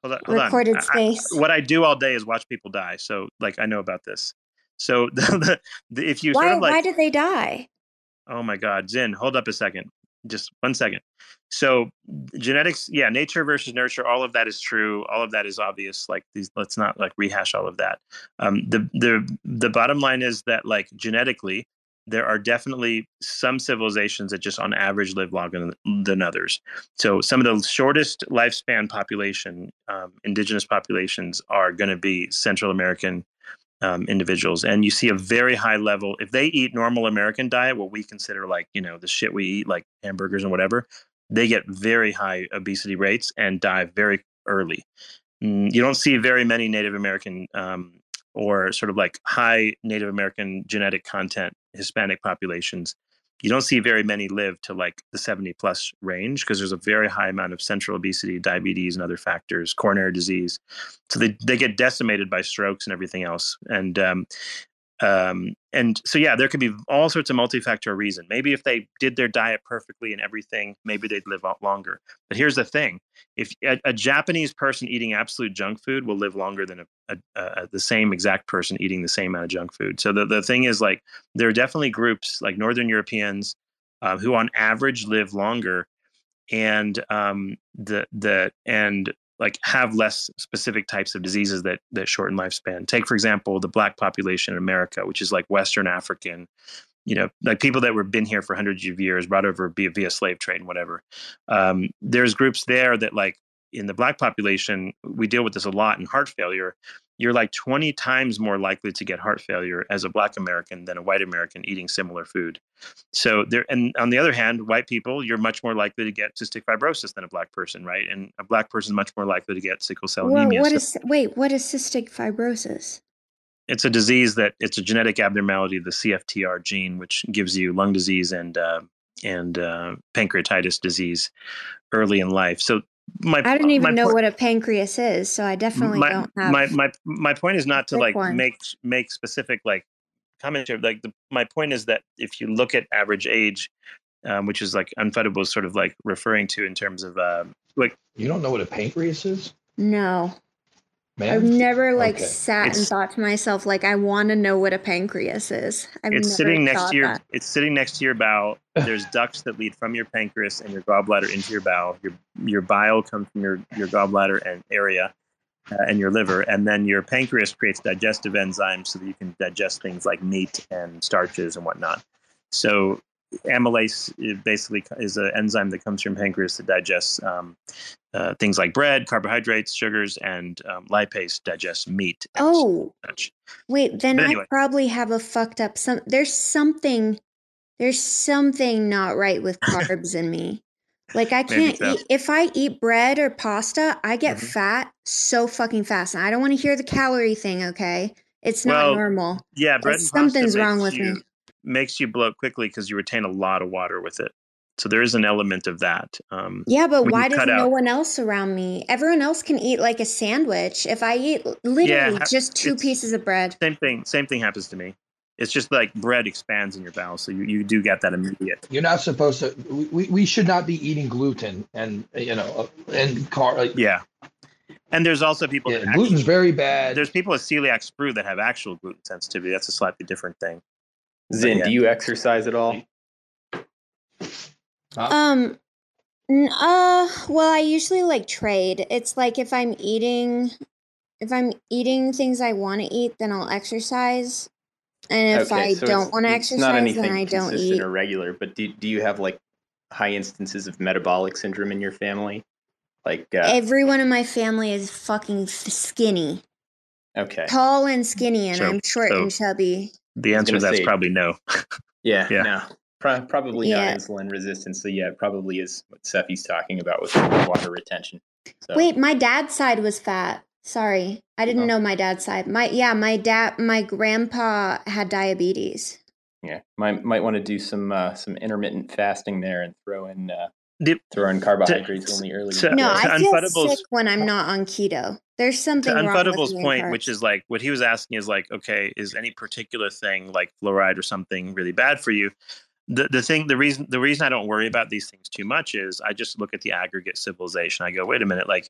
Hold 0.02 0.14
on, 0.14 0.20
hold 0.26 0.38
Recorded 0.38 0.76
on. 0.76 0.82
space. 0.82 1.28
I, 1.34 1.40
what 1.40 1.50
I 1.50 1.60
do 1.60 1.84
all 1.84 1.96
day 1.96 2.14
is 2.14 2.26
watch 2.26 2.46
people 2.48 2.70
die. 2.70 2.96
So, 2.96 3.28
like, 3.40 3.58
I 3.58 3.66
know 3.66 3.78
about 3.78 4.04
this. 4.04 4.34
So, 4.76 5.08
the, 5.12 5.60
the, 5.90 6.08
if 6.08 6.24
you 6.24 6.32
why, 6.32 6.42
sort 6.42 6.56
of 6.56 6.62
like, 6.62 6.72
why 6.72 6.82
did 6.82 6.96
they 6.96 7.10
die? 7.10 7.68
Oh 8.28 8.42
my 8.42 8.56
God, 8.56 8.90
Zin, 8.90 9.12
hold 9.12 9.36
up 9.36 9.48
a 9.48 9.52
second 9.52 9.90
just 10.26 10.52
one 10.60 10.74
second. 10.74 11.00
So 11.50 11.90
genetics, 12.38 12.88
yeah, 12.90 13.08
nature 13.08 13.44
versus 13.44 13.74
nurture, 13.74 14.06
all 14.06 14.22
of 14.22 14.32
that 14.32 14.48
is 14.48 14.60
true. 14.60 15.04
All 15.06 15.22
of 15.22 15.30
that 15.32 15.46
is 15.46 15.58
obvious. 15.58 16.08
Like 16.08 16.24
these, 16.34 16.50
let's 16.56 16.78
not 16.78 16.98
like 16.98 17.12
rehash 17.16 17.54
all 17.54 17.68
of 17.68 17.76
that. 17.76 17.98
Um, 18.38 18.68
the 18.68 18.88
the 18.94 19.38
the 19.44 19.70
bottom 19.70 19.98
line 20.00 20.22
is 20.22 20.42
that 20.46 20.64
like 20.64 20.88
genetically, 20.96 21.66
there 22.06 22.26
are 22.26 22.38
definitely 22.38 23.06
some 23.20 23.58
civilizations 23.58 24.32
that 24.32 24.38
just 24.38 24.58
on 24.58 24.74
average 24.74 25.14
live 25.14 25.32
longer 25.32 25.58
than, 25.60 26.04
than 26.04 26.22
others. 26.22 26.60
So 26.96 27.20
some 27.20 27.40
of 27.40 27.46
the 27.46 27.66
shortest 27.66 28.24
lifespan 28.30 28.88
population, 28.88 29.70
um, 29.88 30.12
indigenous 30.24 30.64
populations, 30.64 31.40
are 31.48 31.72
going 31.72 31.90
to 31.90 31.96
be 31.96 32.30
Central 32.30 32.70
American 32.70 33.24
um, 33.82 34.04
individuals. 34.04 34.64
And 34.64 34.84
you 34.84 34.90
see 34.90 35.08
a 35.08 35.14
very 35.14 35.54
high 35.54 35.76
level 35.76 36.16
if 36.20 36.30
they 36.30 36.46
eat 36.46 36.74
normal 36.74 37.06
american 37.06 37.48
diet 37.48 37.76
what 37.76 37.90
we 37.90 38.02
consider 38.02 38.46
like 38.46 38.68
you 38.72 38.80
know 38.80 38.98
the 38.98 39.08
shit 39.08 39.34
we 39.34 39.44
eat 39.44 39.68
like 39.68 39.84
hamburgers 40.02 40.42
and 40.42 40.50
whatever 40.50 40.86
they 41.30 41.48
get 41.48 41.64
very 41.66 42.12
high 42.12 42.46
obesity 42.52 42.94
rates 42.94 43.32
and 43.38 43.60
die 43.60 43.86
very 43.86 44.22
early. 44.46 44.84
Mm, 45.42 45.74
you 45.74 45.80
don't 45.80 45.94
see 45.94 46.16
very 46.18 46.44
many 46.44 46.68
native 46.68 46.94
american 46.94 47.48
um, 47.54 48.00
or 48.34 48.72
sort 48.72 48.90
of 48.90 48.96
like 48.96 49.18
high 49.26 49.74
native 49.82 50.08
american 50.08 50.64
genetic 50.66 51.04
content 51.04 51.54
hispanic 51.72 52.22
populations 52.22 52.94
you 53.42 53.50
don't 53.50 53.62
see 53.62 53.80
very 53.80 54.02
many 54.02 54.28
live 54.28 54.60
to 54.62 54.74
like 54.74 55.02
the 55.10 55.18
70 55.18 55.52
plus 55.54 55.92
range 56.00 56.42
because 56.42 56.58
there's 56.58 56.72
a 56.72 56.76
very 56.76 57.08
high 57.08 57.28
amount 57.28 57.52
of 57.52 57.60
central 57.60 57.96
obesity, 57.96 58.38
diabetes, 58.38 58.94
and 58.94 59.02
other 59.02 59.16
factors, 59.16 59.74
coronary 59.74 60.12
disease. 60.12 60.60
So 61.10 61.18
they, 61.18 61.36
they 61.44 61.56
get 61.56 61.76
decimated 61.76 62.30
by 62.30 62.42
strokes 62.42 62.86
and 62.86 62.92
everything 62.92 63.24
else. 63.24 63.56
And 63.66 63.98
um, 63.98 64.26
um, 65.02 65.54
and 65.72 66.00
so, 66.04 66.18
yeah, 66.18 66.36
there 66.36 66.48
could 66.48 66.60
be 66.60 66.72
all 66.88 67.08
sorts 67.08 67.30
of 67.30 67.36
multifactorial 67.36 67.96
reason. 67.96 68.26
Maybe 68.28 68.52
if 68.52 68.62
they 68.62 68.86
did 69.00 69.16
their 69.16 69.28
diet 69.28 69.60
perfectly 69.64 70.12
and 70.12 70.20
everything, 70.20 70.76
maybe 70.84 71.08
they'd 71.08 71.26
live 71.26 71.44
longer. 71.60 72.00
But 72.28 72.38
here's 72.38 72.54
the 72.54 72.64
thing: 72.64 73.00
if 73.36 73.52
a, 73.64 73.80
a 73.84 73.92
Japanese 73.92 74.54
person 74.54 74.88
eating 74.88 75.12
absolute 75.12 75.54
junk 75.54 75.82
food 75.82 76.06
will 76.06 76.16
live 76.16 76.36
longer 76.36 76.64
than 76.64 76.80
a, 76.80 76.84
a, 77.08 77.16
a, 77.34 77.68
the 77.72 77.80
same 77.80 78.12
exact 78.12 78.46
person 78.46 78.76
eating 78.80 79.02
the 79.02 79.08
same 79.08 79.32
amount 79.32 79.44
of 79.44 79.50
junk 79.50 79.72
food. 79.72 79.98
So 79.98 80.12
the, 80.12 80.24
the 80.24 80.42
thing 80.42 80.64
is, 80.64 80.80
like, 80.80 81.02
there 81.34 81.48
are 81.48 81.52
definitely 81.52 81.90
groups 81.90 82.40
like 82.40 82.56
Northern 82.56 82.88
Europeans 82.88 83.56
uh, 84.02 84.18
who, 84.18 84.34
on 84.34 84.50
average, 84.54 85.06
live 85.06 85.34
longer, 85.34 85.86
and 86.50 87.02
um, 87.10 87.56
the 87.74 88.06
the 88.12 88.52
and 88.66 89.12
like 89.38 89.58
have 89.62 89.94
less 89.94 90.30
specific 90.38 90.86
types 90.86 91.14
of 91.14 91.22
diseases 91.22 91.62
that 91.62 91.80
that 91.92 92.08
shorten 92.08 92.38
lifespan. 92.38 92.86
Take 92.86 93.06
for 93.06 93.14
example 93.14 93.58
the 93.60 93.68
black 93.68 93.96
population 93.96 94.54
in 94.54 94.58
America, 94.58 95.06
which 95.06 95.20
is 95.20 95.32
like 95.32 95.46
Western 95.48 95.86
African, 95.86 96.46
you 97.04 97.14
know, 97.14 97.28
like 97.42 97.60
people 97.60 97.80
that 97.80 97.94
were 97.94 98.04
been 98.04 98.26
here 98.26 98.42
for 98.42 98.54
hundreds 98.54 98.86
of 98.86 99.00
years, 99.00 99.26
brought 99.26 99.44
over 99.44 99.68
via, 99.68 99.90
via 99.90 100.10
slave 100.10 100.38
trade 100.38 100.58
and 100.58 100.66
whatever. 100.66 101.02
Um, 101.48 101.90
there's 102.00 102.34
groups 102.34 102.64
there 102.66 102.96
that 102.96 103.14
like 103.14 103.36
in 103.72 103.86
the 103.86 103.94
black 103.94 104.18
population, 104.18 104.92
we 105.04 105.26
deal 105.26 105.44
with 105.44 105.54
this 105.54 105.64
a 105.64 105.70
lot 105.70 105.98
in 105.98 106.06
heart 106.06 106.28
failure, 106.28 106.74
you're 107.18 107.32
like 107.32 107.52
20 107.52 107.92
times 107.92 108.40
more 108.40 108.58
likely 108.58 108.90
to 108.90 109.04
get 109.04 109.20
heart 109.20 109.40
failure 109.40 109.86
as 109.90 110.04
a 110.04 110.08
black 110.08 110.36
American 110.36 110.84
than 110.86 110.98
a 110.98 111.02
white 111.02 111.22
American 111.22 111.66
eating 111.68 111.86
similar 111.86 112.24
food. 112.24 112.58
So 113.12 113.44
there, 113.48 113.64
and 113.68 113.94
on 113.96 114.10
the 114.10 114.18
other 114.18 114.32
hand, 114.32 114.66
white 114.66 114.88
people, 114.88 115.24
you're 115.24 115.38
much 115.38 115.62
more 115.62 115.74
likely 115.74 116.04
to 116.04 116.12
get 116.12 116.34
cystic 116.34 116.64
fibrosis 116.64 117.14
than 117.14 117.22
a 117.22 117.28
black 117.28 117.52
person, 117.52 117.84
right? 117.84 118.06
And 118.10 118.32
a 118.38 118.44
black 118.44 118.70
person 118.70 118.92
is 118.92 118.94
much 118.94 119.12
more 119.16 119.26
likely 119.26 119.54
to 119.54 119.60
get 119.60 119.82
sickle 119.82 120.08
cell 120.08 120.26
well, 120.26 120.36
anemia. 120.38 120.60
What 120.62 120.70
so, 120.70 120.76
is, 120.76 120.96
wait, 121.04 121.36
what 121.36 121.52
is 121.52 121.62
cystic 121.62 122.10
fibrosis? 122.10 123.00
It's 123.68 123.84
a 123.84 123.90
disease 123.90 124.34
that 124.34 124.54
it's 124.58 124.78
a 124.78 124.82
genetic 124.82 125.20
abnormality 125.20 125.76
of 125.76 125.84
the 125.84 125.90
CFTR 125.90 126.62
gene, 126.64 126.98
which 126.98 127.24
gives 127.30 127.56
you 127.56 127.72
lung 127.72 127.92
disease 127.92 128.32
and 128.32 128.58
uh, 128.58 128.80
and 129.22 129.58
uh, 129.58 129.94
pancreatitis 130.14 130.80
disease 130.80 131.30
early 131.92 132.18
in 132.18 132.30
life. 132.30 132.60
So 132.60 132.82
my 133.20 133.42
I 133.44 133.56
don't 133.58 133.70
even 133.70 133.94
know 133.94 134.08
what 134.08 134.24
a 134.24 134.32
pancreas 134.32 134.98
is, 134.98 135.28
so 135.28 135.44
I 135.44 135.54
definitely 135.56 135.98
my, 135.98 136.10
don't 136.10 136.30
have. 136.36 136.52
My 136.52 136.66
my 136.66 136.90
my 137.04 137.34
point 137.34 137.56
is 137.56 137.66
not 137.66 137.88
to 137.88 137.98
like 137.98 138.14
one. 138.14 138.36
make 138.36 138.56
make 138.82 139.12
specific 139.12 139.60
like 139.64 139.84
commentary. 140.40 140.80
Like 140.80 141.02
the, 141.02 141.12
my 141.30 141.44
point 141.44 141.72
is 141.72 141.86
that 141.86 142.02
if 142.18 142.40
you 142.40 142.48
look 142.48 142.74
at 142.74 142.86
average 142.92 143.26
age, 143.26 143.70
um, 144.24 144.46
which 144.46 144.62
is 144.62 144.74
like 144.74 144.92
Unfudable 144.98 145.46
sort 145.46 145.64
of 145.64 145.74
like 145.74 145.94
referring 146.04 146.46
to 146.48 146.64
in 146.64 146.74
terms 146.74 147.02
of 147.02 147.16
uh, 147.18 147.44
like 147.76 147.94
you 148.16 148.28
don't 148.28 148.42
know 148.42 148.50
what 148.50 148.60
a 148.60 148.66
pancreas 148.66 149.24
is. 149.24 149.54
No. 149.76 150.34
Man? 151.18 151.28
I've 151.28 151.42
never 151.42 151.92
like 151.92 152.14
okay. 152.14 152.24
sat 152.24 152.68
it's, 152.68 152.78
and 152.78 152.88
thought 152.88 153.10
to 153.12 153.20
myself 153.20 153.66
like 153.66 153.84
I 153.84 153.96
want 153.96 154.30
to 154.30 154.36
know 154.36 154.58
what 154.58 154.72
a 154.72 154.78
pancreas 154.78 155.50
is. 155.50 155.86
I've 156.02 156.14
it's 156.14 156.34
sitting 156.34 156.64
next 156.64 156.88
to 156.90 156.96
your 156.96 157.08
that. 157.08 157.22
it's 157.32 157.44
sitting 157.44 157.74
next 157.74 157.98
to 157.98 158.04
your 158.04 158.14
bowel. 158.14 158.56
There's 158.74 159.04
ducts 159.06 159.42
that 159.42 159.58
lead 159.58 159.76
from 159.76 159.94
your 159.94 160.06
pancreas 160.06 160.62
and 160.62 160.72
your 160.72 160.80
gallbladder 160.82 161.32
into 161.32 161.52
your 161.52 161.60
bowel. 161.60 161.98
Your 162.02 162.12
your 162.46 162.62
bile 162.62 163.02
comes 163.02 163.28
from 163.30 163.42
your 163.42 163.60
your 163.76 163.88
gallbladder 163.88 164.40
and 164.46 164.64
area 164.70 165.12
uh, 165.70 165.76
and 165.86 165.98
your 165.98 166.10
liver, 166.10 166.40
and 166.42 166.66
then 166.66 166.86
your 166.86 167.02
pancreas 167.02 167.52
creates 167.52 167.80
digestive 167.80 168.32
enzymes 168.32 168.86
so 168.86 168.98
that 168.98 169.06
you 169.06 169.14
can 169.14 169.36
digest 169.38 169.82
things 169.82 170.06
like 170.06 170.22
meat 170.22 170.66
and 170.70 171.04
starches 171.04 171.56
and 171.56 171.66
whatnot. 171.66 172.02
So 172.52 173.00
amylase 173.44 174.12
basically 174.44 174.84
is 174.98 175.16
an 175.16 175.30
enzyme 175.36 175.70
that 175.70 175.84
comes 175.84 176.02
from 176.02 176.14
pancreas 176.14 176.56
that 176.56 176.66
digests 176.66 177.22
um, 177.22 177.56
uh, 178.14 178.34
things 178.34 178.58
like 178.58 178.74
bread, 178.74 179.06
carbohydrates, 179.06 179.72
sugars, 179.74 180.16
and 180.18 180.60
um, 180.66 180.86
lipase 180.88 181.42
digests 181.42 181.88
meat. 181.88 182.26
Oh, 182.38 182.92
such. 183.06 183.32
wait, 183.68 184.00
then 184.00 184.20
anyway. 184.20 184.42
I 184.42 184.46
probably 184.50 184.86
have 184.88 185.10
a 185.10 185.18
fucked 185.18 185.60
up 185.60 185.78
some. 185.78 186.00
There's 186.06 186.32
something. 186.32 187.18
There's 187.78 188.00
something 188.00 188.88
not 188.88 189.16
right 189.16 189.42
with 189.42 189.58
carbs 189.64 190.14
in 190.14 190.30
me. 190.30 190.62
Like 191.14 191.32
I 191.32 191.42
can't 191.42 191.76
so. 191.76 191.92
eat 191.92 192.04
if 192.08 192.30
I 192.30 192.50
eat 192.54 192.80
bread 192.80 193.18
or 193.18 193.30
pasta, 193.30 193.98
I 194.04 194.16
get 194.16 194.36
mm-hmm. 194.36 194.46
fat 194.46 194.92
so 195.04 195.46
fucking 195.46 195.84
fast. 195.84 196.14
And 196.14 196.24
I 196.24 196.30
don't 196.30 196.40
want 196.40 196.52
to 196.52 196.62
hear 196.62 196.76
the 196.76 196.84
calorie 196.84 197.34
thing. 197.34 197.64
Okay, 197.64 198.14
it's 198.42 198.64
not 198.64 198.86
well, 198.86 198.94
normal. 198.94 199.40
Yeah, 199.54 199.78
bread. 199.78 200.00
something's 200.00 200.56
wrong 200.56 200.80
with 200.80 200.94
you, 200.94 201.14
me 201.14 201.22
makes 201.64 202.00
you 202.00 202.06
bloat 202.06 202.36
quickly 202.36 202.68
because 202.68 202.90
you 202.90 202.96
retain 202.96 203.24
a 203.24 203.30
lot 203.30 203.62
of 203.62 203.70
water 203.70 204.00
with 204.00 204.20
it. 204.20 204.32
So 204.78 204.88
there 204.88 205.02
is 205.02 205.14
an 205.14 205.24
element 205.24 205.66
of 205.66 205.80
that. 205.80 206.18
Um, 206.30 206.64
yeah, 206.66 206.86
but 206.86 207.10
why 207.10 207.28
does 207.28 207.46
no 207.46 207.64
out, 207.64 207.70
one 207.70 207.86
else 207.86 208.18
around 208.18 208.54
me? 208.54 208.84
Everyone 208.88 209.20
else 209.20 209.42
can 209.42 209.58
eat 209.58 209.78
like 209.78 210.00
a 210.00 210.04
sandwich. 210.04 210.86
If 210.86 211.02
I 211.02 211.16
eat 211.16 211.46
literally 211.62 211.88
yeah, 212.18 212.24
just 212.30 212.56
two 212.56 212.74
pieces 212.74 213.12
of 213.12 213.24
bread, 213.24 213.56
same 213.62 213.76
thing. 213.76 214.04
Same 214.04 214.26
thing 214.26 214.40
happens 214.40 214.68
to 214.68 214.76
me. 214.76 214.94
It's 215.38 215.52
just 215.52 215.72
like 215.72 215.92
bread 215.94 216.26
expands 216.26 216.76
in 216.76 216.82
your 216.82 216.92
bowel, 216.92 217.18
so 217.18 217.32
you, 217.32 217.44
you 217.44 217.64
do 217.64 217.82
get 217.82 218.00
that 218.02 218.12
immediate. 218.12 218.66
You're 218.70 218.82
not 218.82 219.00
supposed 219.00 219.40
to. 219.40 219.54
We, 219.92 220.04
we 220.06 220.26
should 220.26 220.46
not 220.46 220.66
be 220.66 220.86
eating 220.86 221.08
gluten 221.08 221.66
and 221.74 222.04
you 222.14 222.34
know 222.34 222.70
and 222.92 223.30
car. 223.30 223.56
Like, 223.56 223.76
yeah, 223.76 224.00
And 224.92 225.04
there's 225.04 225.22
also 225.22 225.48
people. 225.48 225.72
Yeah, 225.72 225.84
gluten's 225.94 226.20
actually, 226.20 226.22
very 226.22 226.52
bad. 226.52 226.96
There's 226.96 227.10
people 227.10 227.32
with 227.32 227.42
celiac 227.42 227.90
sprue 227.90 228.14
that 228.14 228.24
have 228.24 228.38
actual 228.38 228.76
gluten 228.76 229.04
sensitivity. 229.04 229.50
That's 229.50 229.68
a 229.68 229.72
slightly 229.72 230.04
different 230.06 230.38
thing. 230.38 230.60
Zin, 231.34 231.58
yeah. 231.58 231.64
do 231.64 231.70
you 231.70 231.86
exercise 231.86 232.46
at 232.46 232.54
all? 232.54 232.82
Um, 234.96 235.58
uh, 236.30 237.08
well, 237.28 237.52
I 237.52 237.60
usually 237.64 238.02
like 238.02 238.26
trade. 238.26 238.86
It's 238.90 239.16
like 239.16 239.38
if 239.38 239.52
I'm 239.52 239.74
eating, 239.78 240.50
if 241.20 241.32
I'm 241.32 241.52
eating 241.70 242.12
things 242.12 242.40
I 242.40 242.52
want 242.52 242.80
to 242.82 242.86
eat, 242.86 243.14
then 243.18 243.32
I'll 243.32 243.48
exercise. 243.48 244.50
And 245.10 245.40
if 245.40 245.50
okay, 245.50 245.62
I 245.62 245.74
so 245.74 245.86
don't 245.86 246.12
want 246.12 246.26
to 246.26 246.30
exercise, 246.30 246.94
then 246.94 247.12
I 247.12 247.24
don't 247.24 247.54
eat. 247.54 247.80
Or 247.80 247.90
regular, 247.90 248.32
but 248.32 248.54
do 248.54 248.68
do 248.68 248.88
you 248.88 249.00
have 249.02 249.18
like 249.18 249.38
high 249.92 250.12
instances 250.12 250.66
of 250.66 250.78
metabolic 250.80 251.36
syndrome 251.36 251.72
in 251.72 251.80
your 251.80 251.92
family? 251.92 252.44
Like 253.04 253.26
uh, 253.34 253.42
everyone 253.44 254.00
in 254.00 254.08
my 254.08 254.22
family 254.22 254.72
is 254.72 254.90
fucking 254.90 255.48
skinny. 255.48 256.42
Okay. 257.16 257.46
Tall 257.48 257.86
and 257.86 258.06
skinny, 258.06 258.48
and 258.48 258.58
so, 258.58 258.66
I'm 258.66 258.80
short 258.84 259.10
so 259.10 259.22
and 259.22 259.30
chubby. 259.30 259.92
The 260.16 260.34
answer 260.34 260.52
to 260.52 260.58
that's 260.58 260.78
say, 260.78 260.84
probably 260.84 261.08
no. 261.08 261.36
yeah, 262.02 262.26
yeah. 262.30 262.42
No. 262.42 262.62
Pro- 263.00 263.22
probably 263.22 263.68
yeah. 263.68 263.90
not 263.90 263.98
insulin 263.98 264.30
resistance. 264.30 264.82
So 264.82 264.88
yeah, 264.88 265.08
it 265.08 265.18
probably 265.18 265.58
is 265.58 265.84
what 265.88 266.02
Cephii's 266.02 266.42
talking 266.42 266.80
about 266.80 267.02
with 267.02 267.14
water 267.48 267.70
retention. 267.70 268.20
So. 268.60 268.74
Wait, 268.76 268.96
my 268.96 269.14
dad's 269.14 269.54
side 269.54 269.80
was 269.80 269.98
fat. 269.98 270.44
Sorry, 270.64 271.20
I 271.36 271.44
didn't 271.44 271.62
oh. 271.62 271.66
know 271.66 271.80
my 271.80 271.96
dad's 271.96 272.24
side. 272.24 272.46
My 272.46 272.68
yeah, 272.68 272.94
my 272.94 273.16
dad, 273.16 273.58
my 273.58 273.82
grandpa 273.82 274.78
had 274.86 275.08
diabetes. 275.08 275.98
Yeah, 276.42 276.60
might 276.76 277.04
might 277.04 277.22
want 277.22 277.34
to 277.34 277.42
do 277.42 277.58
some 277.58 277.90
uh, 277.90 278.14
some 278.14 278.36
intermittent 278.36 278.92
fasting 278.92 279.40
there 279.40 279.62
and 279.62 279.74
throw 279.84 280.06
in 280.06 280.30
uh, 280.30 280.48
the, 280.82 281.00
throw 281.12 281.30
in 281.30 281.40
carbohydrates 281.40 282.06
to, 282.06 282.12
only 282.12 282.32
early. 282.32 282.52
To, 282.54 282.74
no, 282.74 282.90
I 282.90 283.18
feel 283.18 283.68
sick 283.68 283.78
when 283.90 284.08
I'm 284.08 284.26
not 284.26 284.48
on 284.48 284.66
keto. 284.66 285.18
There's 285.38 285.58
something 285.58 285.94
to 285.94 286.02
wrong 286.02 286.14
Unfudable's 286.14 286.52
point, 286.52 286.90
which 286.90 287.08
is 287.08 287.22
like 287.22 287.44
what 287.48 287.62
he 287.62 287.70
was 287.70 287.80
asking 287.80 288.18
is 288.18 288.26
like, 288.26 288.50
okay, 288.50 288.92
is 288.96 289.14
any 289.14 289.30
particular 289.30 289.90
thing 289.90 290.32
like 290.32 290.52
fluoride 290.62 290.98
or 290.98 291.02
something 291.02 291.54
really 291.54 291.72
bad 291.72 292.00
for 292.00 292.10
you? 292.10 292.30
The 292.88 293.08
the 293.10 293.22
thing, 293.22 293.46
the 293.46 293.56
reason 293.56 293.86
the 293.88 294.00
reason 294.00 294.26
I 294.26 294.28
don't 294.28 294.48
worry 294.48 294.66
about 294.66 294.90
these 294.90 295.08
things 295.08 295.28
too 295.28 295.44
much 295.44 295.74
is 295.74 296.00
I 296.00 296.12
just 296.12 296.40
look 296.40 296.52
at 296.52 296.62
the 296.62 296.72
aggregate 296.72 297.16
civilization. 297.16 297.86
I 297.86 297.92
go, 297.92 298.04
wait 298.04 298.22
a 298.22 298.26
minute, 298.26 298.48
like 298.48 298.68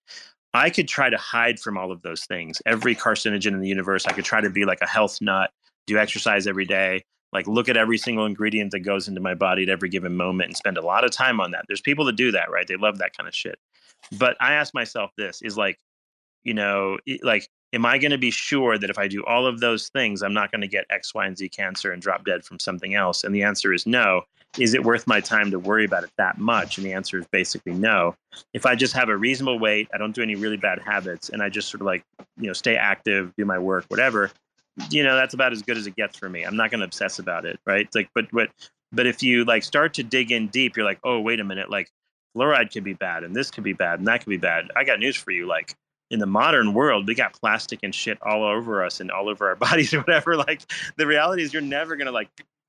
I 0.53 0.69
could 0.69 0.87
try 0.87 1.09
to 1.09 1.17
hide 1.17 1.59
from 1.59 1.79
all 1.79 1.91
of 1.91 2.03
those 2.03 2.27
things. 2.27 2.61
Every 2.67 2.95
carcinogen 2.95 3.53
in 3.53 3.61
the 3.61 3.69
universe, 3.69 4.07
I 4.07 4.13
could 4.13 4.27
try 4.27 4.43
to 4.43 4.51
be 4.51 4.67
like 4.67 4.83
a 4.83 4.87
health 4.87 5.19
nut, 5.23 5.51
do 5.87 5.97
exercise 5.97 6.47
every 6.47 6.67
day, 6.67 7.05
like 7.33 7.47
look 7.47 7.69
at 7.69 7.77
every 7.77 7.99
single 7.99 8.27
ingredient 8.27 8.71
that 8.73 8.81
goes 8.81 9.09
into 9.09 9.21
my 9.21 9.35
body 9.35 9.63
at 9.63 9.69
every 9.69 9.89
given 9.89 10.17
moment 10.17 10.49
and 10.49 10.57
spend 10.57 10.79
a 10.79 10.83
lot 10.83 11.05
of 11.05 11.11
time 11.11 11.41
on 11.41 11.53
that. 11.53 11.65
There's 11.67 11.81
people 11.81 12.05
that 12.07 12.17
do 12.17 12.31
that, 12.33 12.51
right? 12.51 12.67
They 12.67 12.77
love 12.77 12.99
that 12.99 13.17
kind 13.17 13.29
of 13.29 13.35
shit. 13.35 13.59
But 14.19 14.37
I 14.41 14.55
ask 14.55 14.75
myself 14.75 15.11
this 15.17 15.41
is 15.43 15.57
like, 15.57 15.79
you 16.45 16.55
know, 16.55 16.99
like, 17.23 17.49
am 17.73 17.87
I 17.87 17.99
going 17.99 18.11
to 18.11 18.19
be 18.19 18.31
sure 18.31 18.77
that 18.77 18.91
if 18.91 18.99
I 18.99 19.09
do 19.09 19.25
all 19.25 19.47
of 19.47 19.61
those 19.61 19.89
things, 19.89 20.23
I'm 20.23 20.35
not 20.35 20.51
going 20.51 20.61
to 20.61 20.69
get 20.69 20.87
X, 20.91 21.15
Y, 21.15 21.25
and 21.25 21.39
Z 21.39 21.49
cancer 21.51 21.93
and 21.93 22.03
drop 22.03 22.25
dead 22.25 22.45
from 22.45 22.59
something 22.59 22.95
else? 22.95 23.25
And 23.25 23.35
the 23.35 23.43
answer 23.43 23.73
is 23.73 23.87
no. 23.87 24.23
Is 24.59 24.75
it 24.75 24.85
worth 24.85 25.07
my 25.07 25.21
time 25.21 25.51
to 25.51 25.59
worry 25.59 25.87
about 25.87 26.05
it 26.05 26.11
that 26.19 26.37
much? 26.37 26.77
And 26.77 26.87
the 26.87 26.93
answer 26.93 27.19
is 27.19 27.27
basically 27.33 27.73
no. 27.73 28.15
If 28.53 28.67
I 28.67 28.75
just 28.75 28.93
have 28.93 29.09
a 29.09 29.17
reasonable 29.17 29.59
weight, 29.59 29.89
I 29.95 29.99
don't 29.99 30.15
do 30.15 30.23
any 30.23 30.35
really 30.35 30.59
bad 30.59 30.79
habits, 30.81 31.31
and 31.31 31.43
I 31.43 31.49
just 31.49 31.71
sort 31.71 31.81
of 31.81 31.87
like, 31.87 32.05
you 32.37 32.49
know, 32.49 32.53
stay 32.53 32.77
active, 32.77 33.33
do 33.39 33.47
my 33.47 33.59
work, 33.59 33.87
whatever, 33.89 34.31
you 34.91 35.03
know 35.03 35.17
that's 35.17 35.35
about 35.35 35.53
as 35.53 35.63
good 35.63 35.77
as 35.77 35.87
it 35.87 35.97
gets 35.97 36.19
for 36.19 36.29
me. 36.29 36.43
I'm 36.43 36.57
not 36.57 36.71
going 36.71 36.81
to 36.81 36.87
obsess 36.87 37.19
about 37.19 37.45
it 37.45 37.59
right? 37.67 37.89
Like 37.95 38.11
but 38.15 38.27
but 38.33 38.51
but 38.91 39.07
if 39.07 39.23
you 39.23 39.45
like 39.45 39.63
start 39.63 39.95
to 39.95 40.03
dig 40.03 40.33
in 40.33 40.49
deep 40.49 40.77
you're 40.77 40.87
like 40.87 41.01
oh 41.05 41.21
wait 41.21 41.41
a 41.41 41.45
minute 41.45 41.71
like 41.71 41.91
fluoride 42.37 42.73
could 42.73 42.85
be 42.85 42.95
bad 42.95 43.25
and 43.25 43.35
this 43.37 43.51
could 43.51 43.65
be 43.65 43.73
bad 43.73 43.99
and 43.99 44.09
that 44.09 44.21
could 44.21 44.31
be 44.31 44.37
bad. 44.37 44.71
I 44.77 44.85
got 44.85 44.99
news 44.99 45.17
for 45.17 45.31
you 45.31 45.47
like 45.47 45.75
in 46.11 46.19
the 46.19 46.27
modern 46.27 46.75
world 46.75 47.07
we 47.07 47.15
got 47.15 47.33
plastic 47.33 47.81
and 47.83 47.95
shit 47.95 48.19
all 48.23 48.45
over 48.45 48.85
us 48.85 49.01
and 49.01 49.11
all 49.11 49.29
over 49.29 49.49
our 49.49 49.57
bodies 49.69 49.95
or 49.95 50.01
whatever 50.01 50.37
like 50.37 50.63
the 50.97 51.07
reality 51.07 51.43
is 51.43 51.53
you're 51.53 51.63
never 51.63 51.97
going 51.97 52.07
to 52.07 52.13
like 52.13 52.29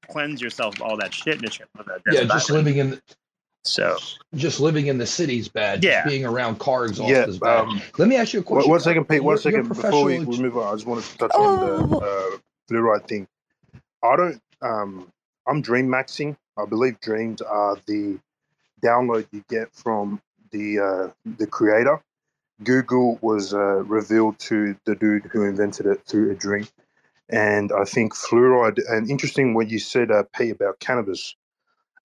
cleanse 0.10 0.42
yourself 0.42 0.76
of 0.76 0.82
all 0.82 0.98
that 0.98 1.14
shit 1.14 1.42
and 1.42 1.54
shit. 1.54 1.68
Yeah 2.12 2.24
just 2.24 2.50
living 2.50 2.78
in 2.78 3.02
so 3.66 3.98
just 4.36 4.60
living 4.60 4.88
in 4.88 4.98
the 4.98 5.06
city's 5.06 5.48
bad. 5.48 5.84
Yeah. 5.84 6.04
Just 6.04 6.10
being 6.10 6.26
around 6.26 6.60
car 6.60 6.86
exhaust 6.86 7.10
yeah, 7.10 7.26
is 7.26 7.40
bad. 7.40 7.62
Um, 7.62 7.82
Let 7.98 8.08
me 8.08 8.18
ask 8.18 8.34
you 8.34 8.42
a 8.42 8.44
question. 8.44 8.70
One 8.70 8.80
second, 8.80 9.06
Pete. 9.08 9.24
One 9.24 9.38
second 9.38 9.68
before 9.68 10.04
we, 10.04 10.20
we, 10.20 10.38
move 10.40 10.58
on. 10.58 10.68
I 10.68 10.74
just 10.74 10.86
wanted 10.86 11.06
to 11.06 11.18
touch 11.18 11.32
oh. 11.34 11.44
on 11.44 11.90
the 11.90 11.98
uh, 11.98 12.38
fluoride 12.70 13.08
thing. 13.08 13.28
I 14.04 14.16
don't. 14.16 14.42
Um, 14.62 15.12
I'm 15.48 15.62
dream 15.62 15.88
maxing. 15.88 16.36
I 16.58 16.66
believe 16.66 17.00
dreams 17.00 17.42
are 17.42 17.78
the 17.88 18.20
download 18.84 19.28
you 19.32 19.44
get 19.50 19.74
from 19.74 20.22
the 20.52 20.80
uh, 20.80 21.32
the 21.38 21.48
creator. 21.48 22.02
Google 22.64 23.18
was 23.22 23.54
uh, 23.54 23.84
revealed 23.84 24.40
to 24.40 24.76
the 24.86 24.96
dude 24.96 25.24
who 25.32 25.44
invented 25.44 25.86
it 25.86 26.06
through 26.06 26.32
a 26.32 26.36
dream, 26.36 26.68
and 27.30 27.72
I 27.72 27.86
think 27.86 28.14
fluoride. 28.14 28.80
And 28.90 29.10
interesting 29.10 29.54
what 29.54 29.70
you 29.70 29.80
said, 29.80 30.12
uh, 30.12 30.24
P, 30.36 30.50
about 30.50 30.80
cannabis 30.80 31.36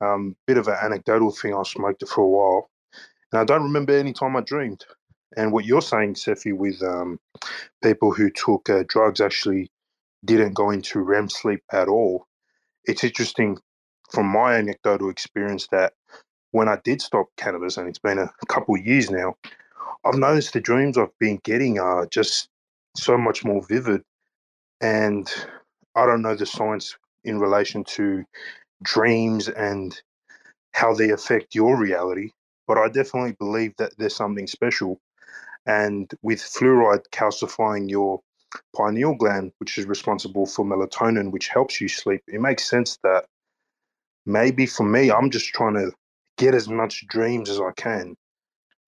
um, 0.00 0.37
bit 0.46 0.58
of 0.58 0.68
an 0.68 0.76
anecdotal 0.82 1.30
thing. 1.30 1.54
I 1.54 1.62
smoked 1.62 2.02
it 2.02 2.08
for 2.08 2.22
a 2.22 2.28
while, 2.28 2.70
and 3.32 3.40
I 3.40 3.44
don't 3.44 3.62
remember 3.62 3.96
any 3.96 4.12
time 4.12 4.37
I 4.37 4.40
dreamed. 4.40 4.84
And 5.37 5.52
what 5.52 5.64
you're 5.64 5.82
saying, 5.82 6.16
Cephii, 6.16 6.52
with 6.52 6.82
um, 6.82 7.20
people 7.82 8.12
who 8.12 8.30
took 8.30 8.68
uh, 8.70 8.84
drugs 8.88 9.20
actually 9.20 9.70
didn't 10.24 10.54
go 10.54 10.70
into 10.70 11.00
REM 11.00 11.28
sleep 11.28 11.62
at 11.72 11.88
all. 11.88 12.26
It's 12.84 13.04
interesting 13.04 13.58
from 14.11 14.26
my 14.26 14.54
anecdotal 14.54 15.11
experience 15.11 15.68
that 15.70 15.92
when 16.52 16.68
I 16.68 16.78
did 16.82 17.02
stop 17.02 17.26
cannabis, 17.37 17.76
and 17.76 17.88
it's 17.88 17.98
been 17.98 18.18
a 18.18 18.30
couple 18.48 18.76
years 18.78 19.11
now, 19.11 19.34
I've 20.04 20.18
noticed 20.18 20.54
the 20.54 20.61
dreams 20.61 20.96
I've 20.96 21.16
been 21.18 21.40
getting 21.44 21.78
are 21.78 22.06
just 22.06 22.48
so 22.96 23.18
much 23.18 23.44
more 23.44 23.62
vivid. 23.68 24.02
And 24.80 25.30
I 25.94 26.06
don't 26.06 26.22
know 26.22 26.34
the 26.34 26.46
science 26.46 26.96
in 27.24 27.38
relation 27.38 27.84
to 27.84 28.24
dreams 28.82 29.48
and 29.48 30.00
how 30.72 30.94
they 30.94 31.10
affect 31.10 31.54
your 31.54 31.76
reality. 31.76 32.30
But 32.66 32.78
I 32.78 32.88
definitely 32.88 33.32
believe 33.38 33.74
that 33.78 33.92
there's 33.98 34.14
something 34.14 34.46
special. 34.46 35.00
And 35.66 36.10
with 36.22 36.40
fluoride 36.40 37.04
calcifying 37.12 37.90
your 37.90 38.20
pineal 38.76 39.14
gland, 39.14 39.52
which 39.58 39.78
is 39.78 39.86
responsible 39.86 40.46
for 40.46 40.64
melatonin, 40.64 41.30
which 41.30 41.48
helps 41.48 41.80
you 41.80 41.88
sleep, 41.88 42.22
it 42.26 42.40
makes 42.40 42.68
sense 42.68 42.98
that 43.02 43.24
maybe 44.26 44.66
for 44.66 44.84
me, 44.84 45.10
I'm 45.10 45.30
just 45.30 45.48
trying 45.48 45.74
to 45.74 45.92
get 46.36 46.54
as 46.54 46.68
much 46.68 47.06
dreams 47.08 47.50
as 47.50 47.60
I 47.60 47.72
can 47.76 48.16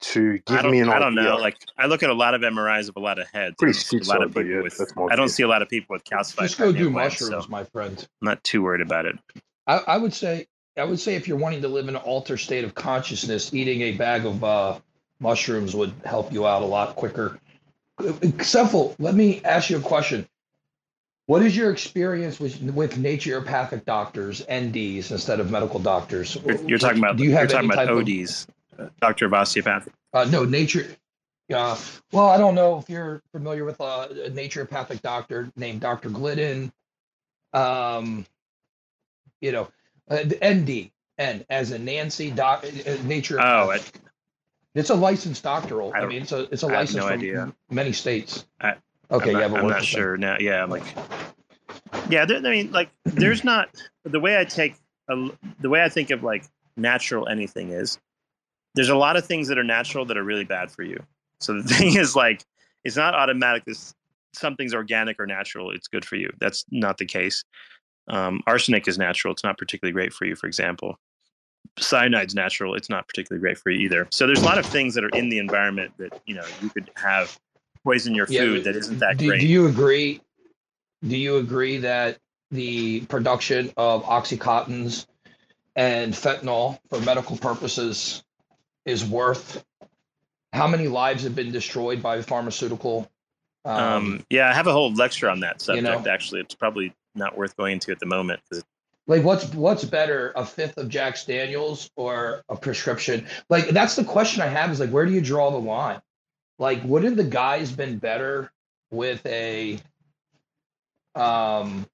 to 0.00 0.38
give 0.46 0.64
me 0.64 0.80
an 0.80 0.88
I 0.88 0.98
don't 0.98 1.14
know. 1.14 1.36
Like 1.36 1.58
I 1.76 1.86
look 1.86 2.02
at 2.02 2.10
a 2.10 2.14
lot 2.14 2.34
of 2.34 2.40
MRIs 2.40 2.88
of 2.88 2.96
a 2.96 3.00
lot 3.00 3.18
of 3.18 3.28
heads. 3.28 3.56
Pretty 3.58 3.78
a 3.98 4.04
lot 4.04 4.22
of 4.22 4.30
people 4.30 4.44
yeah, 4.44 4.62
with. 4.62 4.80
I 5.10 5.16
don't 5.16 5.28
see 5.28 5.42
a 5.42 5.48
lot 5.48 5.62
of 5.62 5.68
people 5.68 5.94
with 5.94 6.04
calcified. 6.04 6.42
Just 6.42 6.58
go 6.58 6.72
do 6.72 6.88
mushrooms, 6.90 7.44
so 7.44 7.50
my 7.50 7.64
friend. 7.64 7.98
I'm 8.22 8.26
not 8.26 8.42
too 8.44 8.62
worried 8.62 8.80
about 8.80 9.06
it. 9.06 9.16
I, 9.70 9.94
I, 9.94 9.98
would 9.98 10.12
say 10.12 10.46
I 10.76 10.84
would 10.84 10.98
say 10.98 11.14
if 11.14 11.28
you're 11.28 11.38
wanting 11.38 11.62
to 11.62 11.68
live 11.68 11.88
in 11.88 11.94
an 11.94 12.02
altered 12.02 12.38
state 12.38 12.64
of 12.64 12.74
consciousness, 12.74 13.54
eating 13.54 13.82
a 13.82 13.92
bag 13.92 14.26
of 14.26 14.42
uh, 14.42 14.78
mushrooms 15.20 15.76
would 15.76 15.92
help 16.04 16.32
you 16.32 16.46
out 16.46 16.62
a 16.62 16.66
lot 16.66 16.96
quicker. 16.96 17.38
Cephii, 18.40 18.96
let 18.98 19.14
me 19.14 19.40
ask 19.44 19.70
you 19.70 19.76
a 19.76 19.80
question. 19.80 20.26
What 21.26 21.42
is 21.42 21.56
your 21.56 21.70
experience 21.70 22.40
with 22.40 22.60
with 22.62 22.96
naturopathic 22.96 23.84
doctors, 23.84 24.44
NDs, 24.46 25.12
instead 25.12 25.38
of 25.38 25.52
medical 25.52 25.78
doctors? 25.78 26.36
You're, 26.44 26.60
you're 26.62 26.78
talking 26.78 26.98
about. 26.98 27.16
Do 27.16 27.22
you 27.22 27.32
have 27.32 27.42
you're 27.42 27.62
talking 27.62 27.70
about 27.70 27.88
ODs, 27.88 28.48
of, 28.76 28.86
uh, 28.86 28.90
doctor 29.00 29.26
of 29.26 29.34
osteopathy? 29.34 29.92
Uh, 30.12 30.24
no, 30.24 30.44
nature. 30.44 30.88
Uh, 31.52 31.76
well, 32.10 32.28
I 32.28 32.38
don't 32.38 32.56
know 32.56 32.78
if 32.78 32.90
you're 32.90 33.22
familiar 33.32 33.64
with 33.64 33.78
a, 33.78 34.24
a 34.26 34.30
naturopathic 34.30 35.02
doctor 35.02 35.52
named 35.54 35.80
Dr. 35.80 36.08
Glidden. 36.08 36.72
Um, 37.52 38.26
you 39.40 39.52
know, 39.52 39.68
uh, 40.10 40.24
ND, 40.44 40.90
N 41.18 41.44
as 41.50 41.70
a 41.70 41.78
Nancy 41.78 42.30
doc, 42.30 42.64
uh, 42.64 42.96
nature. 43.04 43.40
Oh, 43.40 43.70
it, 43.70 43.90
it's 44.74 44.90
a 44.90 44.94
licensed 44.94 45.42
doctoral. 45.42 45.92
I, 45.94 46.00
I, 46.00 46.06
mean, 46.06 46.22
it's 46.22 46.32
a 46.32 46.42
it's 46.52 46.62
a 46.62 46.66
license 46.66 46.96
no 46.96 47.08
from 47.08 47.18
idea. 47.18 47.52
many 47.70 47.92
states. 47.92 48.46
I, 48.60 48.74
okay, 49.10 49.30
I'm 49.30 49.40
yeah, 49.40 49.46
not, 49.48 49.60
I'm 49.60 49.68
not 49.68 49.84
sure 49.84 50.16
now. 50.16 50.36
Yeah, 50.38 50.62
I'm 50.62 50.70
like, 50.70 50.84
yeah. 52.08 52.24
There, 52.24 52.38
I 52.38 52.40
mean, 52.40 52.70
like, 52.72 52.90
there's 53.04 53.44
not 53.44 53.68
the 54.04 54.20
way 54.20 54.38
I 54.38 54.44
take 54.44 54.76
a, 55.08 55.30
the 55.60 55.68
way 55.68 55.82
I 55.82 55.88
think 55.88 56.10
of 56.10 56.22
like 56.22 56.44
natural 56.76 57.28
anything 57.28 57.70
is. 57.70 57.98
There's 58.74 58.88
a 58.88 58.96
lot 58.96 59.16
of 59.16 59.26
things 59.26 59.48
that 59.48 59.58
are 59.58 59.64
natural 59.64 60.04
that 60.06 60.16
are 60.16 60.22
really 60.22 60.44
bad 60.44 60.70
for 60.70 60.84
you. 60.84 61.02
So 61.40 61.60
the 61.60 61.62
thing 61.74 61.96
is, 61.96 62.14
like, 62.14 62.44
it's 62.84 62.96
not 62.96 63.14
automatic. 63.14 63.64
This 63.64 63.94
something's 64.32 64.74
organic 64.74 65.18
or 65.18 65.26
natural. 65.26 65.70
It's 65.72 65.88
good 65.88 66.04
for 66.04 66.16
you. 66.16 66.32
That's 66.38 66.64
not 66.70 66.98
the 66.98 67.06
case. 67.06 67.44
Um, 68.10 68.42
arsenic 68.46 68.88
is 68.88 68.98
natural. 68.98 69.32
It's 69.32 69.44
not 69.44 69.56
particularly 69.56 69.92
great 69.92 70.12
for 70.12 70.26
you, 70.26 70.36
for 70.36 70.46
example. 70.46 70.98
Cyanide's 71.78 72.34
natural. 72.34 72.74
It's 72.74 72.90
not 72.90 73.06
particularly 73.06 73.40
great 73.40 73.56
for 73.56 73.70
you 73.70 73.80
either. 73.80 74.08
So 74.10 74.26
there's 74.26 74.42
a 74.42 74.44
lot 74.44 74.58
of 74.58 74.66
things 74.66 74.94
that 74.94 75.04
are 75.04 75.10
in 75.10 75.28
the 75.28 75.38
environment 75.38 75.92
that, 75.98 76.20
you 76.26 76.34
know, 76.34 76.44
you 76.60 76.68
could 76.70 76.90
have 76.96 77.38
poison 77.84 78.14
your 78.14 78.26
food 78.26 78.58
yeah, 78.58 78.62
that 78.72 78.76
isn't 78.76 78.98
that 78.98 79.16
do, 79.16 79.28
great. 79.28 79.40
Do 79.40 79.46
you 79.46 79.66
agree? 79.66 80.20
Do 81.06 81.16
you 81.16 81.36
agree 81.36 81.78
that 81.78 82.18
the 82.50 83.00
production 83.02 83.72
of 83.76 84.04
oxycontins 84.04 85.06
and 85.76 86.12
fentanyl 86.12 86.78
for 86.88 87.00
medical 87.00 87.36
purposes 87.36 88.24
is 88.84 89.04
worth 89.04 89.64
how 90.52 90.66
many 90.66 90.88
lives 90.88 91.22
have 91.22 91.36
been 91.36 91.52
destroyed 91.52 92.02
by 92.02 92.20
pharmaceutical? 92.22 93.08
Um, 93.64 93.76
um, 93.76 94.26
yeah, 94.30 94.50
I 94.50 94.54
have 94.54 94.66
a 94.66 94.72
whole 94.72 94.92
lecture 94.92 95.30
on 95.30 95.40
that 95.40 95.60
subject. 95.60 95.86
You 95.86 96.02
know? 96.04 96.10
Actually, 96.10 96.40
it's 96.40 96.54
probably 96.54 96.92
not 97.14 97.36
worth 97.36 97.56
going 97.56 97.74
into 97.74 97.90
at 97.92 97.98
the 97.98 98.06
moment 98.06 98.40
because 98.48 98.64
like 99.06 99.24
what's 99.24 99.52
what's 99.54 99.84
better, 99.84 100.32
a 100.36 100.46
fifth 100.46 100.78
of 100.78 100.88
Jack 100.88 101.16
Daniels 101.26 101.90
or 101.96 102.44
a 102.48 102.56
prescription? 102.56 103.26
Like 103.48 103.68
that's 103.70 103.96
the 103.96 104.04
question 104.04 104.40
I 104.42 104.46
have 104.46 104.70
is 104.70 104.78
like 104.78 104.90
where 104.90 105.04
do 105.04 105.12
you 105.12 105.20
draw 105.20 105.50
the 105.50 105.58
line? 105.58 106.00
Like 106.58 106.84
would 106.84 107.04
have 107.04 107.16
the 107.16 107.24
guys 107.24 107.72
been 107.72 107.98
better 107.98 108.52
with 108.90 109.24
a 109.26 109.80
um 111.16 111.86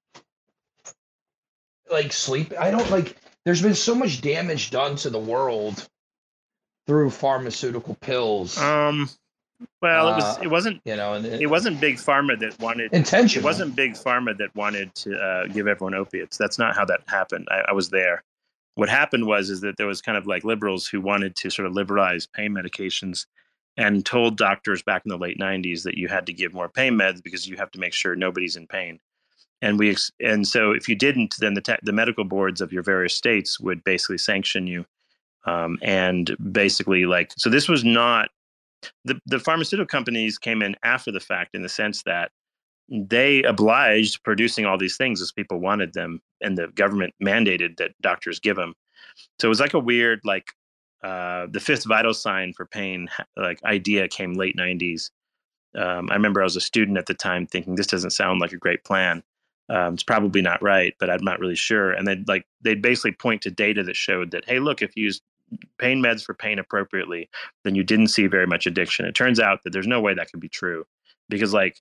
like 1.89 2.13
sleep? 2.13 2.53
I 2.59 2.69
don't 2.69 2.89
like 2.91 3.17
there's 3.45 3.61
been 3.63 3.75
so 3.75 3.95
much 3.95 4.21
damage 4.21 4.69
done 4.69 4.97
to 4.97 5.09
the 5.09 5.17
world 5.17 5.87
through 6.85 7.09
pharmaceutical 7.09 7.95
pills. 7.95 8.59
Um 8.59 9.09
well, 9.81 10.09
it 10.09 10.15
was. 10.15 10.23
Uh, 10.23 10.39
it 10.43 10.47
wasn't. 10.47 10.81
You 10.85 10.95
know, 10.95 11.15
it, 11.15 11.41
it, 11.41 11.47
wasn't 11.47 11.79
big 11.79 11.95
pharma 11.95 12.39
that 12.39 12.59
wanted 12.59 12.93
intention. 12.93 13.41
It 13.41 13.45
wasn't 13.45 13.75
big 13.75 13.93
pharma 13.93 14.37
that 14.37 14.55
wanted 14.55 14.93
to 14.95 15.17
uh, 15.17 15.47
give 15.47 15.67
everyone 15.67 15.95
opiates. 15.95 16.37
That's 16.37 16.59
not 16.59 16.75
how 16.75 16.85
that 16.85 17.01
happened. 17.07 17.47
I, 17.49 17.65
I, 17.69 17.71
was 17.73 17.89
there. 17.89 18.23
What 18.75 18.89
happened 18.89 19.25
was 19.25 19.49
is 19.49 19.61
that 19.61 19.77
there 19.77 19.87
was 19.87 20.01
kind 20.01 20.17
of 20.17 20.27
like 20.27 20.43
liberals 20.43 20.87
who 20.87 21.01
wanted 21.01 21.35
to 21.37 21.49
sort 21.49 21.67
of 21.67 21.73
liberalize 21.73 22.27
pain 22.27 22.51
medications, 22.51 23.25
and 23.77 24.05
told 24.05 24.37
doctors 24.37 24.83
back 24.83 25.03
in 25.05 25.09
the 25.09 25.17
late 25.17 25.39
'90s 25.39 25.83
that 25.83 25.97
you 25.97 26.07
had 26.07 26.27
to 26.27 26.33
give 26.33 26.53
more 26.53 26.69
pain 26.69 26.93
meds 26.93 27.23
because 27.23 27.47
you 27.47 27.57
have 27.57 27.71
to 27.71 27.79
make 27.79 27.93
sure 27.93 28.15
nobody's 28.15 28.55
in 28.55 28.67
pain. 28.67 28.99
And 29.63 29.79
we 29.79 29.95
and 30.19 30.47
so 30.47 30.71
if 30.71 30.87
you 30.87 30.95
didn't, 30.95 31.35
then 31.39 31.55
the 31.55 31.61
te- 31.61 31.79
the 31.81 31.93
medical 31.93 32.23
boards 32.23 32.61
of 32.61 32.71
your 32.71 32.83
various 32.83 33.15
states 33.15 33.59
would 33.59 33.83
basically 33.83 34.19
sanction 34.19 34.67
you, 34.67 34.85
um, 35.45 35.79
and 35.81 36.35
basically 36.51 37.05
like 37.05 37.31
so. 37.37 37.49
This 37.49 37.67
was 37.67 37.83
not 37.83 38.29
the, 39.05 39.19
the 39.25 39.39
pharmaceutical 39.39 39.87
companies 39.87 40.37
came 40.37 40.61
in 40.61 40.75
after 40.83 41.11
the 41.11 41.19
fact 41.19 41.55
in 41.55 41.61
the 41.61 41.69
sense 41.69 42.03
that 42.03 42.31
they 42.89 43.43
obliged 43.43 44.23
producing 44.23 44.65
all 44.65 44.77
these 44.77 44.97
things 44.97 45.21
as 45.21 45.31
people 45.31 45.59
wanted 45.59 45.93
them 45.93 46.21
and 46.41 46.57
the 46.57 46.67
government 46.69 47.13
mandated 47.23 47.77
that 47.77 47.91
doctors 48.01 48.39
give 48.39 48.55
them 48.55 48.73
so 49.39 49.47
it 49.47 49.49
was 49.49 49.59
like 49.59 49.73
a 49.73 49.79
weird 49.79 50.21
like 50.23 50.51
uh, 51.03 51.45
the 51.51 51.59
fifth 51.59 51.85
vital 51.85 52.13
sign 52.13 52.53
for 52.53 52.65
pain 52.65 53.07
like 53.37 53.61
idea 53.63 54.07
came 54.07 54.33
late 54.33 54.55
90s 54.57 55.09
um, 55.77 56.09
i 56.09 56.13
remember 56.13 56.41
i 56.41 56.45
was 56.45 56.55
a 56.55 56.61
student 56.61 56.97
at 56.97 57.07
the 57.07 57.13
time 57.13 57.45
thinking 57.45 57.75
this 57.75 57.87
doesn't 57.87 58.11
sound 58.11 58.39
like 58.39 58.51
a 58.51 58.57
great 58.57 58.83
plan. 58.83 59.23
Um, 59.69 59.95
it's 59.95 60.03
probably 60.03 60.41
not 60.41 60.61
right 60.61 60.93
but 60.97 61.09
i'm 61.09 61.23
not 61.23 61.39
really 61.39 61.55
sure. 61.55 61.91
And 61.91 62.07
they'd 62.07 62.27
like 62.27 62.45
they'd 62.61 62.81
basically 62.81 63.11
point 63.11 63.41
to 63.41 63.51
data 63.51 63.83
that 63.83 63.97
showed 63.97 64.31
that 64.31 64.45
hey 64.47 64.59
look 64.59 64.81
if 64.81 64.95
you 64.95 65.03
use 65.03 65.21
pain 65.79 66.01
meds 66.01 66.23
for 66.23 66.33
pain 66.33 66.59
appropriately, 66.59 67.29
then 67.63 67.75
you 67.75 67.83
didn't 67.83 68.07
see 68.07 68.27
very 68.27 68.47
much 68.47 68.67
addiction. 68.67 69.05
It 69.05 69.15
turns 69.15 69.39
out 69.39 69.59
that 69.63 69.71
there's 69.71 69.87
no 69.87 70.01
way 70.01 70.13
that 70.13 70.29
could 70.31 70.39
be 70.39 70.49
true 70.49 70.85
because, 71.29 71.53
like, 71.53 71.79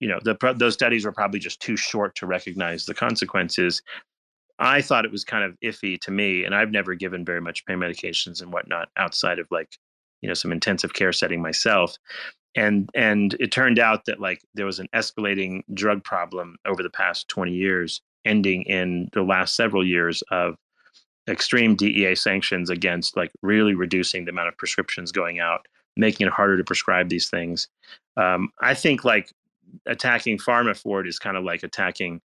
you 0.00 0.08
know, 0.08 0.18
the, 0.22 0.54
those 0.56 0.74
studies 0.74 1.04
were 1.04 1.12
probably 1.12 1.40
just 1.40 1.60
too 1.60 1.76
short 1.76 2.14
to 2.16 2.26
recognize 2.26 2.86
the 2.86 2.94
consequences. 2.94 3.82
I 4.58 4.82
thought 4.82 5.04
it 5.04 5.12
was 5.12 5.24
kind 5.24 5.44
of 5.44 5.56
iffy 5.64 6.00
to 6.00 6.10
me, 6.10 6.44
and 6.44 6.54
I've 6.54 6.70
never 6.70 6.94
given 6.94 7.24
very 7.24 7.40
much 7.40 7.64
pain 7.66 7.78
medications 7.78 8.40
and 8.40 8.52
whatnot 8.52 8.88
outside 8.96 9.38
of 9.38 9.48
like, 9.50 9.76
you 10.20 10.28
know, 10.28 10.34
some 10.34 10.52
intensive 10.52 10.94
care 10.94 11.12
setting 11.12 11.42
myself. 11.42 11.96
And 12.56 12.88
and 12.94 13.34
it 13.40 13.50
turned 13.50 13.80
out 13.80 14.04
that 14.06 14.20
like 14.20 14.40
there 14.54 14.66
was 14.66 14.78
an 14.78 14.88
escalating 14.94 15.62
drug 15.74 16.04
problem 16.04 16.56
over 16.66 16.82
the 16.82 16.90
past 16.90 17.28
20 17.28 17.52
years, 17.52 18.00
ending 18.24 18.62
in 18.62 19.08
the 19.12 19.22
last 19.22 19.56
several 19.56 19.84
years 19.84 20.22
of 20.30 20.56
extreme 21.28 21.74
DEA 21.74 22.14
sanctions 22.14 22.70
against 22.70 23.16
like 23.16 23.30
really 23.42 23.74
reducing 23.74 24.24
the 24.24 24.30
amount 24.30 24.48
of 24.48 24.56
prescriptions 24.56 25.12
going 25.12 25.40
out, 25.40 25.66
making 25.96 26.26
it 26.26 26.32
harder 26.32 26.56
to 26.56 26.64
prescribe 26.64 27.08
these 27.08 27.28
things. 27.28 27.68
Um, 28.16 28.50
I 28.60 28.74
think 28.74 29.04
like 29.04 29.32
attacking 29.86 30.38
pharma 30.38 30.76
for 30.76 31.00
it 31.00 31.06
is 31.06 31.18
kind 31.18 31.36
of 31.36 31.44
like 31.44 31.62
attacking 31.62 32.20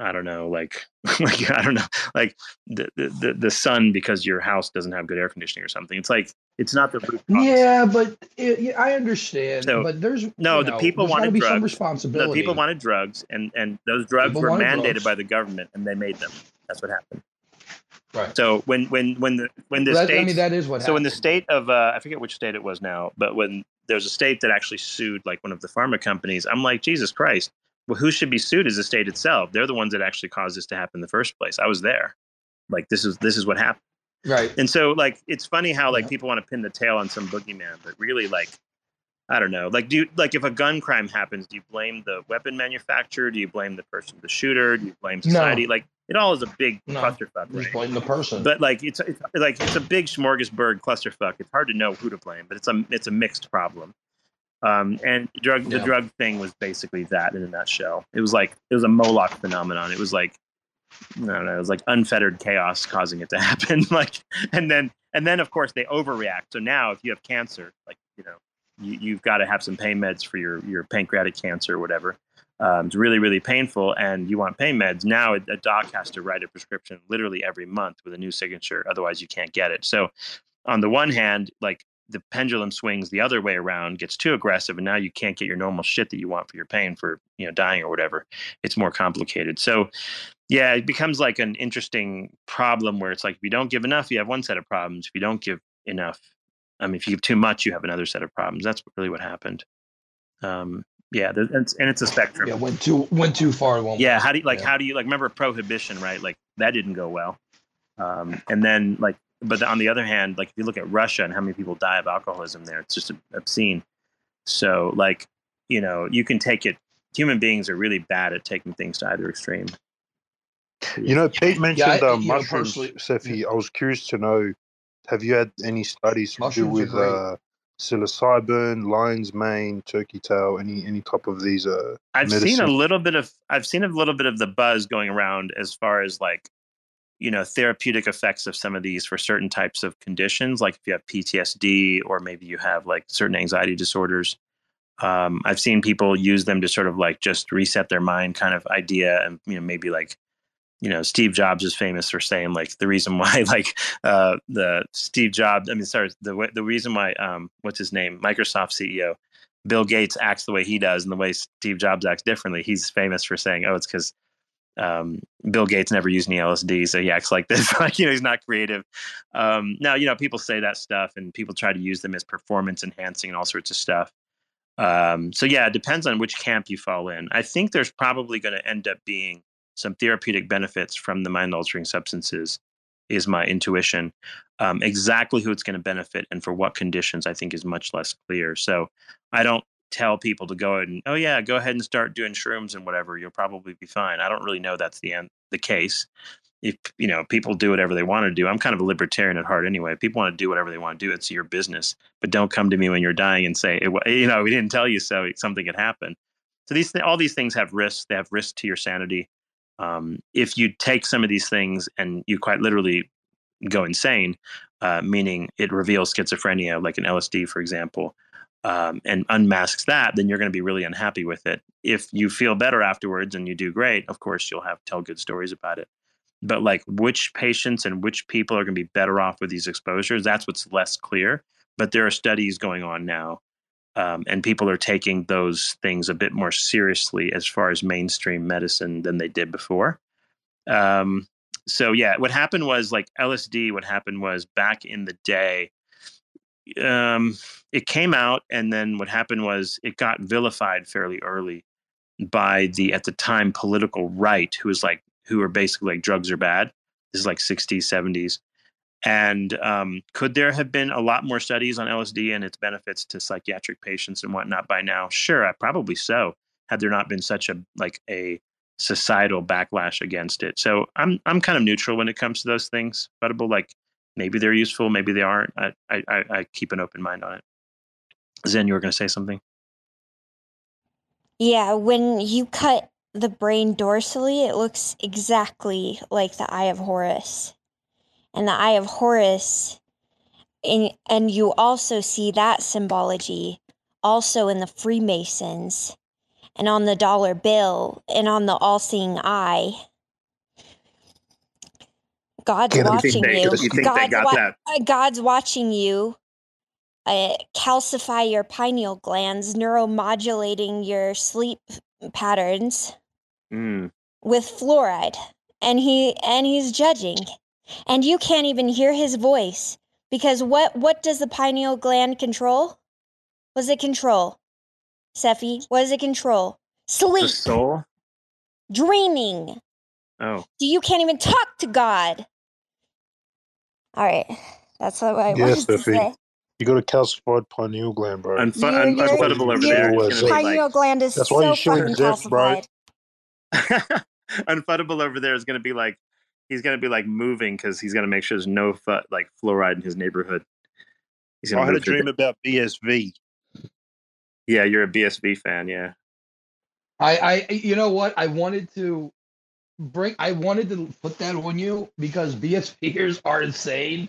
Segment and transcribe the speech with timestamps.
[0.00, 0.86] I don't know, like,
[1.20, 2.36] like I don't know, like
[2.66, 5.98] the, the the sun because your house doesn't have good air conditioning or something.
[5.98, 7.44] It's like it's not the root cause.
[7.44, 9.64] Yeah, but it, yeah, I understand.
[9.64, 11.46] So, but there's no the know, people wanted drugs.
[11.48, 12.30] Some responsibility.
[12.30, 15.04] The people wanted drugs, and and those drugs people were mandated drugs.
[15.04, 16.30] by the government, and they made them.
[16.68, 17.22] That's what happened.
[18.18, 18.36] Right.
[18.36, 20.80] So when when when the when the that, state, I mean that is what.
[20.80, 20.94] So happened.
[20.94, 24.04] when the state of uh, I forget which state it was now, but when there's
[24.04, 27.50] a state that actually sued like one of the pharma companies, I'm like Jesus Christ.
[27.86, 29.52] Well, who should be sued is the state itself.
[29.52, 31.58] They're the ones that actually caused this to happen in the first place.
[31.58, 32.14] I was there.
[32.68, 33.82] Like this is this is what happened.
[34.26, 34.52] Right.
[34.58, 36.08] And so like it's funny how like yeah.
[36.08, 38.50] people want to pin the tail on some boogeyman, but really like
[39.30, 39.68] I don't know.
[39.68, 43.30] Like, do you, like if a gun crime happens, do you blame the weapon manufacturer?
[43.30, 44.78] Do you blame the person, the shooter?
[44.78, 45.66] Do you blame society?
[45.66, 45.74] No.
[45.74, 47.52] Like, it all is a big no, clusterfuck.
[47.52, 48.42] Just blame the person.
[48.42, 51.34] But like it's, it's like it's a big smorgasbord clusterfuck.
[51.38, 53.94] It's hard to know who to blame, but it's a it's a mixed problem.
[54.62, 55.78] Um, and drug yeah.
[55.78, 58.04] the drug thing was basically that in a nutshell.
[58.14, 59.92] It was like it was a Moloch phenomenon.
[59.92, 60.34] It was like
[61.16, 61.54] I don't know.
[61.54, 63.84] It was like unfettered chaos causing it to happen.
[63.90, 64.20] like
[64.52, 66.46] and then and then of course they overreact.
[66.52, 68.36] So now if you have cancer, like you know
[68.80, 72.16] you, have got to have some pain meds for your your pancreatic cancer or whatever
[72.60, 75.04] um, it's really really painful and you want pain meds.
[75.04, 78.84] Now a, doc has to write a prescription literally every month with a new signature
[78.90, 79.84] otherwise you can't get it.
[79.84, 80.08] So
[80.66, 84.78] on the one hand like the pendulum swings the other way around gets too aggressive
[84.78, 87.20] and now you can't get your normal shit that you want for your pain for
[87.36, 88.26] you know dying or whatever.
[88.62, 89.58] It's more complicated.
[89.58, 89.90] So
[90.48, 94.10] yeah it becomes like an interesting problem where it's like if you don't give enough
[94.10, 95.06] you have one set of problems.
[95.06, 96.20] If you don't give enough
[96.80, 98.64] i mean if you give too much you have another set of problems.
[98.64, 99.64] That's really what happened.
[100.42, 102.48] Um, yeah, and it's, and it's a spectrum.
[102.48, 103.82] Yeah, went too went too far.
[103.82, 104.60] One yeah, how do you like?
[104.60, 104.66] Yeah.
[104.66, 105.04] How do you like?
[105.04, 106.20] Remember prohibition, right?
[106.20, 107.36] Like that didn't go well.
[107.98, 111.24] Um, and then like, but on the other hand, like if you look at Russia
[111.24, 113.82] and how many people die of alcoholism there, it's just obscene.
[114.46, 115.26] So like,
[115.68, 116.76] you know, you can take it.
[117.16, 119.66] Human beings are really bad at taking things to either extreme.
[120.96, 123.44] You know, Pete mentioned yeah, I, uh, mushrooms, Cephii.
[123.44, 124.52] I was curious to know,
[125.08, 127.36] have you had any studies to mushrooms do with uh,
[127.78, 132.48] psilocybin, lion's mane, turkey tail, any any type of these uh I've medicine?
[132.48, 135.52] seen a little bit of I've seen a little bit of the buzz going around
[135.58, 136.48] as far as like
[137.18, 140.80] you know therapeutic effects of some of these for certain types of conditions like if
[140.86, 144.36] you have PTSD or maybe you have like certain anxiety disorders
[145.00, 148.54] um, I've seen people use them to sort of like just reset their mind kind
[148.54, 150.16] of idea and you know maybe like
[150.80, 154.84] you know steve jobs is famous for saying like the reason why like uh the
[154.92, 159.14] steve jobs i mean sorry the the reason why um what's his name microsoft ceo
[159.66, 162.90] bill gates acts the way he does and the way steve jobs acts differently he's
[162.90, 164.12] famous for saying oh it's because
[164.78, 167.72] um, Bill Gates never used any LSD, so he acts like this.
[167.80, 168.84] like you know, he's not creative.
[169.34, 172.24] Um, now, you know, people say that stuff, and people try to use them as
[172.24, 174.12] performance enhancing and all sorts of stuff.
[174.78, 177.28] Um, so yeah, it depends on which camp you fall in.
[177.32, 179.42] I think there's probably going to end up being
[179.78, 182.58] some therapeutic benefits from the mind altering substances.
[183.08, 184.12] Is my intuition.
[184.58, 187.94] Um, exactly who it's going to benefit and for what conditions, I think, is much
[187.94, 188.54] less clear.
[188.54, 188.88] So
[189.32, 192.74] I don't tell people to go and oh yeah go ahead and start doing shrooms
[192.74, 196.06] and whatever you'll probably be fine i don't really know that's the end the case
[196.62, 199.38] if you know people do whatever they want to do i'm kind of a libertarian
[199.38, 201.44] at heart anyway if people want to do whatever they want to do it's your
[201.44, 204.70] business but don't come to me when you're dying and say you know we didn't
[204.70, 206.16] tell you so something had happened.
[206.66, 209.28] so these all these things have risks they have risks to your sanity
[209.78, 213.10] um, if you take some of these things and you quite literally
[213.68, 214.36] go insane
[214.80, 218.14] uh, meaning it reveals schizophrenia like an lsd for example
[218.64, 221.62] um, and unmasks that, then you're going to be really unhappy with it.
[221.82, 225.18] If you feel better afterwards and you do great, of course you'll have tell good
[225.18, 225.88] stories about it.
[226.42, 229.66] But like which patients and which people are going to be better off with these
[229.66, 231.42] exposures, that's what's less clear.
[231.76, 233.40] But there are studies going on now,
[233.98, 238.46] um, and people are taking those things a bit more seriously as far as mainstream
[238.46, 239.98] medicine than they did before.
[240.68, 241.26] Um,
[241.66, 243.72] so yeah, what happened was like LSD.
[243.72, 245.72] What happened was back in the day
[246.80, 247.36] um,
[247.72, 251.64] it came out, and then what happened was it got vilified fairly early
[252.20, 256.30] by the at the time political right, who was like who were basically like drugs
[256.30, 256.70] are bad.
[257.12, 258.38] This is like 60s, 70s.
[259.04, 263.04] And um, could there have been a lot more studies on LSD and its benefits
[263.06, 265.08] to psychiatric patients and whatnot by now?
[265.08, 266.34] Sure, probably so.
[266.68, 268.40] Had there not been such a like a
[268.78, 272.68] societal backlash against it, so I'm I'm kind of neutral when it comes to those
[272.68, 273.08] things.
[273.20, 273.72] But like
[274.16, 275.54] maybe they're useful, maybe they aren't.
[275.56, 277.44] I, I, I keep an open mind on it.
[278.46, 279.40] Zen, you were going to say something?
[281.38, 287.54] Yeah, when you cut the brain dorsally, it looks exactly like the Eye of Horus.
[288.38, 289.80] And the Eye of Horus,
[290.62, 293.60] and, and you also see that symbology
[294.02, 295.96] also in the Freemasons
[296.54, 299.72] and on the dollar bill and on the all seeing eye
[302.44, 303.50] God's watching you.
[303.60, 304.52] you God's, wa-
[304.84, 306.16] God's watching you.
[307.04, 311.58] Uh, calcify your pineal glands, neuromodulating your sleep
[312.12, 312.94] patterns
[313.52, 313.90] mm.
[314.22, 315.16] with fluoride,
[315.62, 317.16] and he and he's judging,
[317.86, 319.78] and you can't even hear his voice
[320.10, 322.78] because what what does the pineal gland control?
[323.52, 324.38] What does it control?
[325.14, 326.58] Cephii, what does it control?
[326.86, 327.22] Sleep.
[327.22, 327.84] The soul.
[328.72, 329.60] Dreaming.
[330.20, 330.44] Oh.
[330.58, 332.26] You can't even talk to God.
[333.94, 334.26] All right.
[334.78, 336.14] That's what I yes, wanted to say.
[336.58, 338.38] You got a calcified pineal gland, bro.
[338.38, 339.92] Unfu- un- Unfudable over there.
[340.28, 342.66] Pineal like, gland is that's so why you fucking deaf, calcified.
[344.30, 345.98] Unfudable over there is going to be like
[346.48, 349.00] he's going to be like moving because he's going to make sure there's no fu-
[349.10, 350.44] like fluoride in his neighborhood.
[351.42, 353.12] He's I had a dream about BSV.
[354.46, 355.68] Yeah, you're a BSV fan.
[355.68, 355.92] Yeah.
[356.98, 358.14] I, I, you know what?
[358.16, 359.12] I wanted to
[359.78, 360.16] bring.
[360.18, 364.08] I wanted to put that on you because BSVers are insane,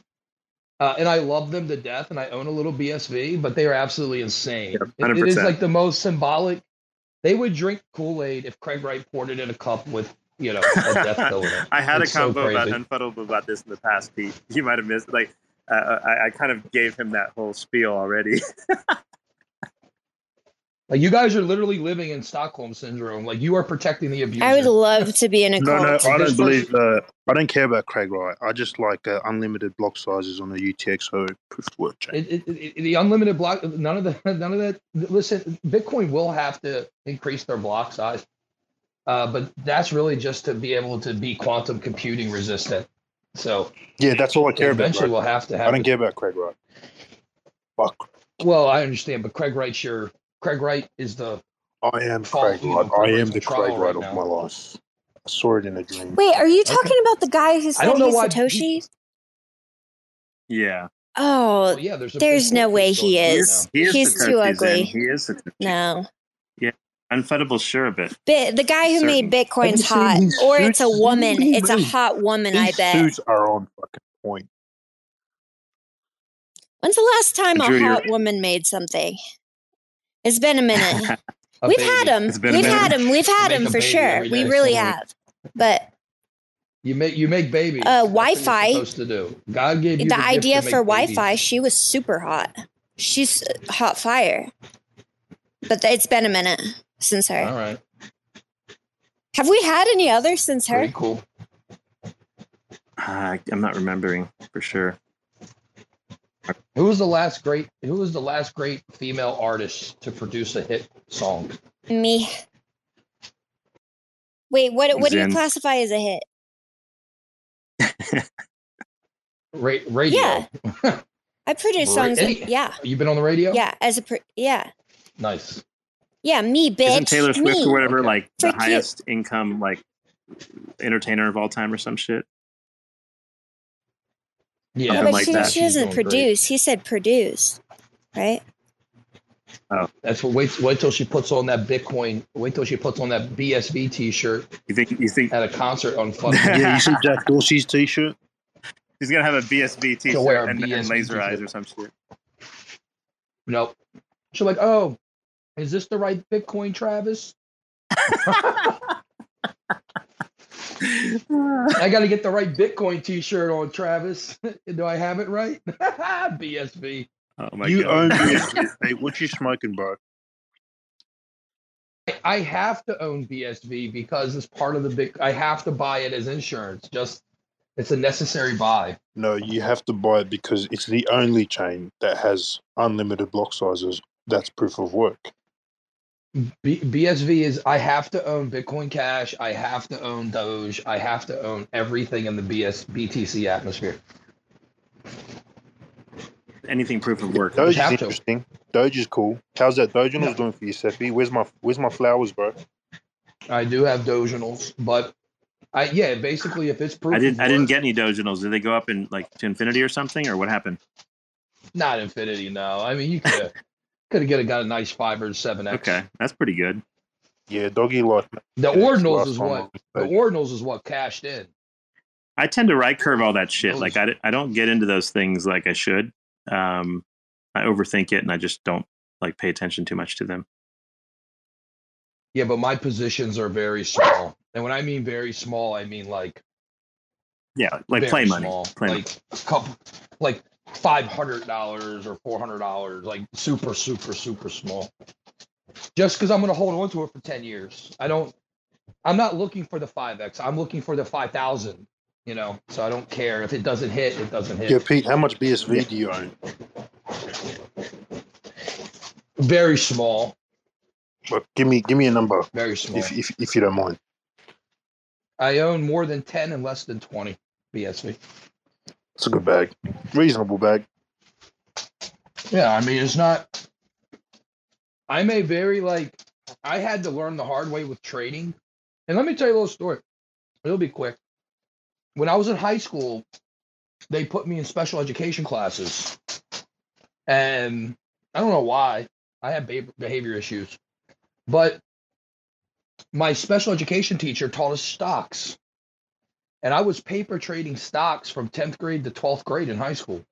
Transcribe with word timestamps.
uh, 0.80 0.95
and 0.97 1.08
I 1.08 1.19
love 1.19 1.52
them 1.52 1.67
to 1.67 1.78
death, 1.78 2.10
and 2.10 2.19
I 2.19 2.30
own 2.30 2.47
a 2.47 2.52
little 2.52 2.73
BSV, 2.73 3.41
but 3.41 3.56
they 3.56 3.67
are 3.67 3.73
absolutely 3.73 4.21
insane. 4.21 4.75
It, 4.97 5.17
it 5.17 5.28
is 5.28 5.38
like 5.38 5.60
the 5.60 5.67
most 5.67 6.02
symbolic. 6.02 6.62
They 7.21 7.36
would 7.36 7.54
drink 7.54 7.84
Kool 7.93 8.23
Aid 8.23 8.45
if 8.45 8.60
Craig 8.60 8.84
Wright 8.84 9.06
poured 9.12 9.30
it 9.30 9.39
in 9.39 9.49
a 9.49 9.54
cup 9.54 9.86
with 9.88 10.15
you 10.39 10.54
know 10.54 10.60
a 10.60 10.93
death 10.93 11.17
pill 11.30 11.41
in 11.41 11.47
it. 11.47 11.67
I 11.71 11.82
had 11.82 12.02
it's 12.02 12.15
a 12.15 12.17
combo 12.17 12.45
so 12.45 12.49
about 12.49 12.67
unfuddled 12.69 13.17
about 13.17 13.45
this 13.45 13.62
in 13.62 13.69
the 13.69 13.78
past, 13.78 14.15
Pete. 14.15 14.39
You 14.49 14.63
might 14.63 14.80
have 14.80 14.88
missed. 14.88 15.12
Like, 15.12 15.36
uh, 15.69 15.99
I, 16.04 16.28
I 16.28 16.30
kind 16.32 16.52
of 16.52 16.71
gave 16.71 16.95
him 16.95 17.12
that 17.12 17.32
whole 17.36 17.54
spiel 17.54 17.91
already. 17.91 18.41
Like 20.89 21.02
you 21.02 21.12
guys 21.12 21.36
are 21.36 21.43
literally 21.43 21.78
living 21.78 22.10
in 22.10 22.23
Stockholm 22.23 22.73
syndrome. 22.73 23.23
Like 23.23 23.39
you 23.39 23.54
are 23.54 23.63
protecting 23.63 24.10
the 24.10 24.23
abuser. 24.23 24.43
I 24.43 24.56
would 24.56 24.65
love 24.65 25.13
to 25.13 25.30
be 25.30 25.43
in 25.43 25.54
a 25.54 25.60
no, 25.60 25.78
No, 25.78 25.97
I 26.04 26.17
don't 26.17 26.36
believe. 26.36 26.73
Uh, 26.73 27.02
I 27.28 27.34
don't 27.34 27.47
care 27.47 27.65
about 27.65 27.86
Craig 27.86 28.12
Wright. 28.12 28.36
I 28.41 28.54
just 28.54 28.80
like 28.80 29.08
uh, 29.08 29.19
unlimited 29.25 29.78
block 29.78 29.97
sizes 29.97 30.41
on 30.41 30.49
the 30.49 30.58
UTXO 30.58 31.28
proof 31.49 31.67
of 31.67 31.78
work 31.78 31.99
chain. 31.99 32.15
It, 32.15 32.28
it, 32.28 32.43
it, 32.47 32.82
the 32.82 32.95
unlimited 32.95 33.38
block. 33.38 33.63
None 33.63 33.97
of 33.97 34.04
the. 34.04 34.19
None 34.34 34.52
of 34.52 34.60
that. 34.60 34.82
Listen, 34.95 35.60
Bitcoin 35.67 36.10
will 36.10 36.32
have 36.32 36.60
to 36.62 36.89
increase 37.06 37.43
their 37.43 37.58
block 37.58 37.93
size, 37.93 38.25
uh, 39.10 39.26
but 39.26 39.52
that's 39.65 39.91
really 39.91 40.15
just 40.15 40.45
to 40.45 40.54
be 40.54 40.76
able 40.76 41.00
to 41.00 41.15
be 41.15 41.34
quantum 41.34 41.80
computing 41.80 42.30
resistant. 42.30 42.88
So 43.34 43.72
yeah, 43.98 44.13
that's 44.13 44.36
all 44.36 44.48
I 44.48 44.52
care 44.52 44.69
eventually 44.69 44.72
about. 44.72 44.84
Eventually, 44.84 45.10
we'll 45.10 45.22
have 45.22 45.48
to 45.48 45.58
have. 45.58 45.67
I 45.67 45.72
don't 45.72 45.84
care 45.84 45.95
about 45.95 46.13
Craig 46.13 46.36
Wright. 46.36 46.56
Fuck. 47.76 48.08
Well, 48.43 48.67
I 48.67 48.84
understand, 48.84 49.24
but 49.24 49.34
Craig 49.34 49.56
Wright's 49.56 49.84
your 49.84 50.12
Craig 50.41 50.62
Wright 50.62 50.88
is 51.00 51.15
the. 51.15 51.41
I 51.82 52.04
am 52.04 52.24
Craig 52.24 52.63
Wright. 52.63 52.89
I 53.00 53.10
am 53.19 53.32
the 53.32 53.41
Craig 53.41 53.72
Wright 53.72 53.80
right 53.80 53.95
of 53.95 54.13
my 54.13 54.22
life. 54.22 54.78
I 55.17 55.30
saw 55.30 55.58
it 55.58 55.65
in 55.65 55.78
a 55.78 55.84
dream. 55.84 56.13
Wait, 56.13 56.36
are 56.36 56.48
you 56.48 56.63
talking 56.63 56.91
okay. 56.91 57.00
about 57.02 57.19
the 57.19 57.30
guy 57.30 57.60
who 57.60 57.72
said 57.72 57.98
he's 57.98 58.13
Satoshi? 58.15 58.60
He... 58.60 58.84
Yeah. 60.50 60.89
Oh, 61.17 61.62
well, 61.62 61.80
yeah. 61.80 61.95
There's, 61.95 62.13
there's 62.13 62.52
no 62.52 62.69
way 62.69 62.91
he 62.91 63.17
is. 63.17 63.67
He 63.74 63.82
is 63.82 63.93
he's 63.93 64.26
too 64.26 64.39
ugly. 64.39 64.84
He 64.84 65.00
is. 65.00 65.32
No. 65.60 66.06
Yeah. 66.60 66.71
Unfudable 67.12 67.60
sure 67.60 67.87
of 67.87 67.97
it. 67.97 68.15
But 68.27 68.55
the 68.55 68.63
guy 68.63 68.89
who 68.89 68.99
Certain. 68.99 69.07
made 69.07 69.31
Bitcoin's 69.31 69.87
hot, 69.87 70.21
or 70.43 70.62
it's 70.62 70.79
a 70.79 70.89
woman. 70.89 71.41
It's 71.41 71.69
a 71.69 71.81
hot 71.81 72.21
woman. 72.21 72.55
I 72.55 72.71
bet. 72.71 72.95
Suits 72.95 73.19
are 73.25 73.49
on 73.49 73.67
fucking 73.75 74.01
point. 74.23 74.47
When's 76.81 76.95
the 76.95 77.12
last 77.17 77.35
time 77.35 77.60
a 77.62 77.79
hot 77.79 78.03
woman 78.07 78.41
made 78.41 78.67
something? 78.67 79.17
It's 80.23 80.37
been 80.37 80.60
a 80.60 80.62
minute. 80.62 81.19
a 81.62 81.67
We've 81.67 81.77
baby. 81.77 81.89
had 81.89 82.07
them. 82.07 82.53
We've 82.53 82.65
had 82.65 82.91
them. 82.91 83.10
We've 83.10 83.25
had 83.25 83.49
them 83.49 83.65
for 83.67 83.81
sure. 83.81 84.21
We 84.29 84.43
really 84.43 84.73
have. 84.73 85.13
But 85.55 85.91
you 86.83 86.93
make 86.93 87.17
you 87.17 87.27
make 87.27 87.49
babies. 87.49 87.83
Uh, 87.85 88.03
Wi-Fi. 88.03 88.71
Supposed 88.73 88.95
to 88.97 89.05
do. 89.05 89.35
God 89.51 89.81
gave 89.81 89.99
you 89.99 90.05
the, 90.10 90.15
the 90.15 90.23
idea 90.25 90.62
for 90.62 90.83
Wi-Fi. 90.83 91.35
She 91.35 91.60
was 91.60 91.73
super 91.73 92.19
hot. 92.19 92.55
She's 92.97 93.43
hot 93.67 93.97
fire. 93.97 94.49
But 95.67 95.83
it's 95.83 96.05
been 96.05 96.25
a 96.25 96.29
minute 96.29 96.62
since 97.00 97.27
her. 97.27 97.43
All 97.43 97.56
right. 97.56 97.79
Have 99.35 99.47
we 99.47 99.62
had 99.62 99.87
any 99.87 100.10
others 100.10 100.41
since 100.41 100.67
her? 100.67 100.77
Pretty 100.79 100.93
cool. 100.93 101.23
Uh, 102.97 103.37
I'm 103.52 103.62
not 103.62 103.75
remembering 103.75 104.29
for 104.52 104.62
sure. 104.62 104.97
Who 106.75 106.85
was 106.85 106.97
the 106.97 107.08
last 107.08 107.43
great? 107.43 107.67
Who 107.83 107.93
was 107.93 108.12
the 108.12 108.21
last 108.21 108.56
great 108.56 108.81
female 108.93 109.37
artist 109.39 110.02
to 110.02 110.12
produce 110.12 110.56
a 110.56 110.62
hit 110.62 110.87
song? 111.08 111.52
Me. 111.89 112.27
Wait, 114.52 114.73
what? 114.73 115.00
What 115.00 115.12
Zen. 115.12 115.27
do 115.27 115.29
you 115.29 115.35
classify 115.35 115.75
as 115.75 115.91
a 115.91 116.00
hit? 116.00 116.23
Ra- 119.54 119.77
radio. 119.89 120.19
Yeah. 120.19 120.45
I 121.47 121.54
produce 121.54 121.93
songs. 121.93 122.19
Any, 122.19 122.43
yeah. 122.45 122.73
You've 122.83 123.00
been 123.00 123.08
on 123.08 123.15
the 123.15 123.21
radio? 123.21 123.54
Yeah, 123.54 123.73
as 123.81 123.97
a 123.97 124.02
pro- 124.02 124.17
yeah. 124.35 124.69
Nice. 125.17 125.63
Yeah, 126.24 126.42
me, 126.42 126.70
bitch. 126.70 126.90
Isn't 126.90 127.08
Taylor 127.08 127.34
Swift 127.34 127.60
me. 127.60 127.65
or 127.65 127.72
whatever 127.72 128.00
okay. 128.00 128.08
like 128.08 128.32
the 128.40 128.52
highest 128.52 129.02
income 129.08 129.60
like 129.60 129.82
entertainer 130.80 131.30
of 131.30 131.38
all 131.38 131.50
time 131.50 131.74
or 131.74 131.78
some 131.78 131.96
shit? 131.96 132.26
Yeah, 134.76 135.04
but 135.04 135.13
like 135.13 135.26
she, 135.26 135.34
that. 135.34 135.52
she 135.52 135.62
doesn't 135.62 135.94
produce. 135.94 136.42
Great. 136.42 136.48
He 136.48 136.58
said 136.58 136.84
produce, 136.84 137.60
right? 138.15 138.42
Oh, 139.72 139.90
that's 140.02 140.24
what. 140.24 140.34
Wait, 140.34 140.60
wait 140.60 140.80
till 140.80 140.92
she 140.92 141.06
puts 141.06 141.32
on 141.32 141.46
that 141.48 141.67
Bitcoin. 141.67 142.24
Wait 142.36 142.54
till 142.54 142.65
she 142.65 142.78
puts 142.78 143.00
on 143.00 143.10
that 143.10 143.30
BSV 143.32 143.92
T-shirt. 143.92 144.46
You 144.67 144.76
think? 144.76 144.92
You 144.92 145.10
think 145.10 145.34
at 145.34 145.44
a 145.44 145.50
concert 145.50 145.98
on 145.98 146.12
fun? 146.13 146.34
yeah, 146.34 146.76
you 146.76 146.80
see 146.80 146.94
Jack 147.04 147.26
Dorsey's 147.26 147.65
T-shirt. 147.65 148.15
He's 149.00 149.10
gonna 149.10 149.24
have 149.24 149.36
a 149.36 149.42
BSV 149.42 150.00
T-shirt 150.00 150.50
and, 150.50 150.60
BSV 150.62 150.80
and 150.80 150.90
laser 150.90 151.13
t-shirt. 151.13 151.22
eyes 151.22 151.42
or 151.42 151.48
some 151.48 151.63
shit. 151.63 151.92
Nope. 153.48 153.76
She's 154.34 154.46
like, 154.46 154.58
oh, 154.60 154.98
is 155.62 155.71
this 155.71 155.87
the 155.87 155.97
right 155.97 156.23
Bitcoin, 156.29 156.73
Travis? 156.73 157.35
I 160.81 161.89
got 161.89 161.99
to 161.99 162.07
get 162.07 162.23
the 162.23 162.29
right 162.29 162.53
Bitcoin 162.53 163.03
T-shirt 163.03 163.51
on, 163.51 163.71
Travis. 163.71 164.39
Do 164.75 164.85
I 164.85 164.95
have 164.95 165.19
it 165.19 165.27
right? 165.29 165.62
BSV. 165.67 167.07
Oh 167.37 167.49
my 167.53 167.67
you 167.67 167.83
God. 167.83 167.93
own 167.93 168.10
BSV. 168.12 168.67
hey, 168.83 168.93
what 168.93 169.19
you 169.19 169.27
smoking, 169.27 169.73
bro? 169.73 169.95
I 172.23 172.39
have 172.39 172.83
to 172.85 173.01
own 173.01 173.27
BSV 173.27 173.93
because 173.93 174.35
it's 174.35 174.47
part 174.47 174.75
of 174.75 174.83
the 174.83 174.89
big. 174.89 175.17
I 175.19 175.31
have 175.31 175.63
to 175.65 175.71
buy 175.71 175.99
it 175.99 176.13
as 176.13 176.27
insurance. 176.27 176.87
Just 176.91 177.21
it's 177.77 177.91
a 177.91 177.97
necessary 177.97 178.55
buy. 178.55 178.97
No, 179.15 179.35
you 179.35 179.62
have 179.62 179.85
to 179.85 179.93
buy 179.93 180.21
it 180.21 180.29
because 180.29 180.67
it's 180.71 180.85
the 180.85 181.07
only 181.12 181.45
chain 181.45 181.91
that 182.01 182.17
has 182.17 182.60
unlimited 182.77 183.31
block 183.31 183.53
sizes. 183.53 184.01
That's 184.27 184.49
proof 184.49 184.79
of 184.79 184.93
work. 184.93 185.31
B- 186.34 186.80
BSV 186.80 187.42
is 187.42 187.62
I 187.65 187.77
have 187.77 188.12
to 188.12 188.23
own 188.23 188.52
Bitcoin 188.52 188.92
Cash. 188.92 189.34
I 189.40 189.52
have 189.52 189.88
to 189.88 190.00
own 190.00 190.30
Doge. 190.30 190.82
I 190.86 190.98
have 191.00 191.25
to 191.27 191.42
own 191.42 191.67
everything 191.73 192.27
in 192.27 192.36
the 192.36 192.44
BS 192.44 192.86
BTC 192.86 193.46
atmosphere. 193.46 194.00
Anything 196.67 197.00
proof 197.00 197.23
of 197.23 197.34
work. 197.34 197.56
Doge 197.56 197.77
is 197.77 197.92
interesting. 197.92 198.46
Doge 198.71 198.98
is 198.98 199.08
cool. 199.08 199.40
How's 199.58 199.77
that 199.77 199.92
Doginals 199.92 200.21
no. 200.21 200.34
doing 200.36 200.52
for 200.52 200.65
you, 200.65 200.73
Cephii? 200.73 201.10
Where's 201.10 201.32
my 201.32 201.48
Where's 201.62 201.80
my 201.80 201.90
flowers, 201.90 202.32
bro? 202.32 202.54
I 203.50 203.63
do 203.63 203.84
have 203.86 204.02
Doginals, 204.02 204.73
but 204.77 205.12
I 205.73 205.86
yeah, 205.90 206.13
basically 206.13 206.69
if 206.69 206.80
it's 206.80 206.96
proof. 206.96 207.15
I 207.15 207.19
didn't 207.19 207.40
I 207.40 207.48
didn't 207.48 207.65
get 207.65 207.80
any 207.80 207.94
Doginals. 207.94 208.42
Did 208.42 208.52
they 208.52 208.60
go 208.60 208.73
up 208.73 208.88
in 208.88 209.08
like 209.10 209.32
to 209.40 209.48
infinity 209.48 209.82
or 209.82 209.90
something, 209.90 210.27
or 210.27 210.38
what 210.38 210.50
happened? 210.50 210.77
Not 211.73 212.00
infinity, 212.00 212.50
no. 212.50 212.80
I 212.80 212.94
mean, 212.94 213.10
you 213.10 213.19
could 213.19 213.52
could 214.10 214.27
have 214.27 214.47
got 214.47 214.62
a 214.62 214.65
nice 214.65 214.91
five 214.91 215.21
or 215.21 215.33
seven 215.33 215.67
X. 215.67 215.87
Okay, 215.87 216.05
that's 216.19 216.33
pretty 216.33 216.55
good. 216.55 216.81
Yeah, 217.49 217.69
doggy 217.69 218.01
lot. 218.01 218.27
The 218.57 218.71
ordinals 218.71 219.27
is 219.27 219.39
what 219.39 219.71
the 219.93 220.01
ordinals 220.01 220.51
is 220.51 220.62
what 220.62 220.83
cashed 220.83 221.23
in. 221.23 221.47
I 222.37 222.47
tend 222.47 222.69
to 222.69 222.75
right 222.75 222.97
curve 222.97 223.21
all 223.21 223.33
that 223.33 223.51
shit. 223.51 223.77
Like 223.77 223.97
I, 223.97 224.15
I 224.23 224.31
don't 224.31 224.53
get 224.53 224.69
into 224.69 224.85
those 224.85 225.10
things 225.10 225.45
like 225.45 225.67
I 225.67 225.73
should. 225.73 226.12
Um, 226.49 227.03
I 227.53 227.63
overthink 227.63 228.13
it 228.13 228.19
and 228.19 228.31
I 228.31 228.37
just 228.37 228.63
don't 228.63 228.85
like 229.19 229.37
pay 229.37 229.49
attention 229.49 229.83
too 229.83 229.95
much 229.95 230.17
to 230.17 230.25
them. 230.25 230.45
Yeah, 232.33 232.45
but 232.45 232.57
my 232.57 232.75
positions 232.75 233.39
are 233.39 233.49
very 233.49 233.83
small, 233.83 234.37
and 234.53 234.63
when 234.63 234.71
I 234.71 234.83
mean 234.83 235.03
very 235.03 235.33
small, 235.33 235.73
I 235.73 235.85
mean 235.85 236.07
like 236.07 236.41
yeah, 237.55 237.79
like 237.87 238.07
play 238.07 238.25
money, 238.25 238.43
small. 238.43 238.65
play 238.75 238.87
like 238.89 239.19
money. 239.31 239.43
couple, 239.45 239.77
like 240.19 240.43
five 240.74 241.06
hundred 241.06 241.46
dollars 241.46 242.08
or 242.08 242.15
four 242.17 242.40
hundred 242.40 242.60
dollars, 242.60 243.04
like 243.04 243.22
super, 243.34 243.74
super, 243.74 244.13
super 244.13 244.50
small. 244.50 244.90
Just 245.96 246.17
because 246.17 246.32
I'm 246.32 246.42
going 246.42 246.52
to 246.52 246.58
hold 246.58 246.74
on 246.76 246.90
to 246.92 247.04
it 247.04 247.12
for 247.12 247.20
ten 247.22 247.44
years. 247.44 247.96
I 248.00 248.08
don't. 248.08 248.34
I'm 249.06 249.17
not 249.17 249.36
looking 249.36 249.65
for 249.65 249.80
the 249.80 249.88
five 249.88 250.20
x. 250.20 250.40
I'm 250.40 250.58
looking 250.58 250.82
for 250.82 250.96
the 250.96 251.06
five 251.06 251.32
thousand. 251.32 251.88
You 252.26 252.36
know, 252.36 252.60
so 252.70 252.86
I 252.86 252.90
don't 252.90 253.10
care 253.10 253.42
if 253.44 253.54
it 253.54 253.63
doesn't 253.63 253.90
hit. 253.90 254.20
It 254.20 254.30
doesn't 254.30 254.58
hit. 254.58 254.70
Yeah, 254.70 254.80
Pete. 254.86 255.06
How 255.06 255.17
much 255.17 255.40
BSV 255.40 255.76
yeah. 255.76 255.84
do 255.84 255.96
you 255.96 256.12
own? 256.12 256.32
Very 259.38 259.78
small. 259.78 260.36
But 261.30 261.46
give 261.56 261.67
me 261.67 261.82
give 261.82 261.98
me 261.98 262.08
a 262.08 262.12
number. 262.12 262.44
Very 262.54 262.78
small. 262.78 263.00
If 263.00 263.12
if, 263.12 263.32
if 263.40 263.56
you 263.56 263.62
don't 263.62 263.76
mind. 263.76 263.98
I 265.40 265.60
own 265.60 265.84
more 265.84 266.06
than 266.06 266.22
ten 266.22 266.52
and 266.52 266.63
less 266.63 266.86
than 266.86 267.00
twenty 267.00 267.38
BSV. 267.74 268.17
It's 269.20 269.28
a 269.28 269.32
good 269.32 269.44
bag, 269.44 269.74
reasonable 270.13 270.58
bag. 270.58 270.86
Yeah, 272.52 272.74
I 272.74 272.80
mean, 272.80 273.04
it's 273.04 273.17
not. 273.17 273.67
I'm 275.10 275.30
a 275.30 275.42
very 275.42 275.82
like. 275.82 276.13
I 276.63 276.78
had 276.78 277.04
to 277.04 277.12
learn 277.12 277.36
the 277.36 277.44
hard 277.44 277.70
way 277.70 277.84
with 277.84 278.02
trading, 278.02 278.54
and 279.10 279.17
let 279.17 279.26
me 279.26 279.36
tell 279.36 279.48
you 279.48 279.54
a 279.54 279.56
little 279.56 279.67
story. 279.67 280.00
It'll 280.63 280.78
be 280.78 280.88
quick. 280.88 281.17
When 282.13 282.30
I 282.30 282.38
was 282.38 282.48
in 282.48 282.56
high 282.56 282.78
school, 282.78 283.26
they 284.10 284.24
put 284.24 284.48
me 284.48 284.58
in 284.58 284.63
special 284.63 285.02
education 285.02 285.44
classes, 285.44 286.17
and 287.28 287.98
I 288.34 288.40
don't 288.40 288.52
know 288.52 288.62
why. 288.62 289.10
I 289.42 289.52
had 289.52 289.67
behavior 289.98 290.32
issues, 290.36 290.80
but 291.46 291.78
my 293.12 293.34
special 293.34 293.74
education 293.74 294.17
teacher 294.17 294.48
taught 294.48 294.72
us 294.72 294.82
stocks 294.82 295.58
and 296.63 296.73
I 296.73 296.81
was 296.81 296.99
paper 296.99 297.39
trading 297.39 297.75
stocks 297.77 298.29
from 298.29 298.49
10th 298.49 298.77
grade 298.77 299.03
to 299.05 299.12
12th 299.12 299.43
grade 299.43 299.69
in 299.69 299.77
high 299.77 299.93
school. 299.93 300.23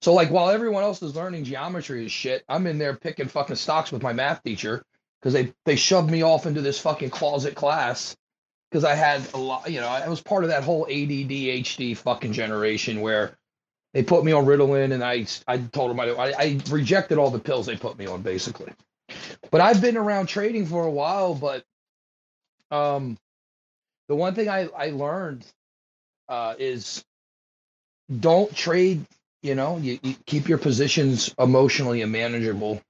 So 0.00 0.12
like 0.12 0.30
while 0.30 0.50
everyone 0.50 0.82
else 0.82 1.02
is 1.02 1.16
learning 1.16 1.44
geometry 1.44 2.00
and 2.00 2.10
shit, 2.10 2.44
I'm 2.48 2.66
in 2.66 2.78
there 2.78 2.94
picking 2.94 3.28
fucking 3.28 3.56
stocks 3.56 3.90
with 3.90 4.02
my 4.02 4.12
math 4.12 4.42
teacher 4.42 4.84
because 5.20 5.32
they 5.32 5.52
they 5.64 5.76
shoved 5.76 6.10
me 6.10 6.22
off 6.22 6.46
into 6.46 6.60
this 6.60 6.80
fucking 6.80 7.10
closet 7.10 7.54
class 7.54 8.16
because 8.70 8.84
I 8.84 8.94
had 8.94 9.22
a 9.34 9.38
lot, 9.38 9.70
you 9.70 9.80
know, 9.80 9.88
I 9.88 10.08
was 10.08 10.20
part 10.20 10.44
of 10.44 10.50
that 10.50 10.64
whole 10.64 10.84
ADD 10.84 11.30
HD 11.30 11.96
fucking 11.96 12.32
generation 12.32 13.00
where 13.00 13.36
they 13.92 14.02
put 14.02 14.24
me 14.24 14.32
on 14.32 14.44
Ritalin 14.44 14.92
and 14.92 15.02
I 15.02 15.26
I 15.46 15.58
told 15.58 15.90
them 15.90 16.00
I, 16.00 16.10
I 16.10 16.60
rejected 16.70 17.18
all 17.18 17.30
the 17.30 17.38
pills 17.38 17.66
they 17.66 17.76
put 17.76 17.98
me 17.98 18.06
on 18.06 18.22
basically. 18.22 18.72
But 19.50 19.60
I've 19.60 19.80
been 19.80 19.96
around 19.96 20.26
trading 20.26 20.66
for 20.66 20.84
a 20.84 20.90
while, 20.90 21.34
but 21.34 21.64
um 22.70 23.16
the 24.08 24.14
one 24.14 24.34
thing 24.34 24.48
I, 24.48 24.68
I 24.76 24.90
learned 24.90 25.44
uh, 26.28 26.54
is 26.58 27.04
don't 28.20 28.54
trade, 28.54 29.04
you 29.42 29.54
know, 29.54 29.78
you, 29.78 29.98
you 30.02 30.14
keep 30.26 30.48
your 30.48 30.58
positions 30.58 31.34
emotionally 31.38 32.02
and 32.02 32.12
manageable. 32.12 32.80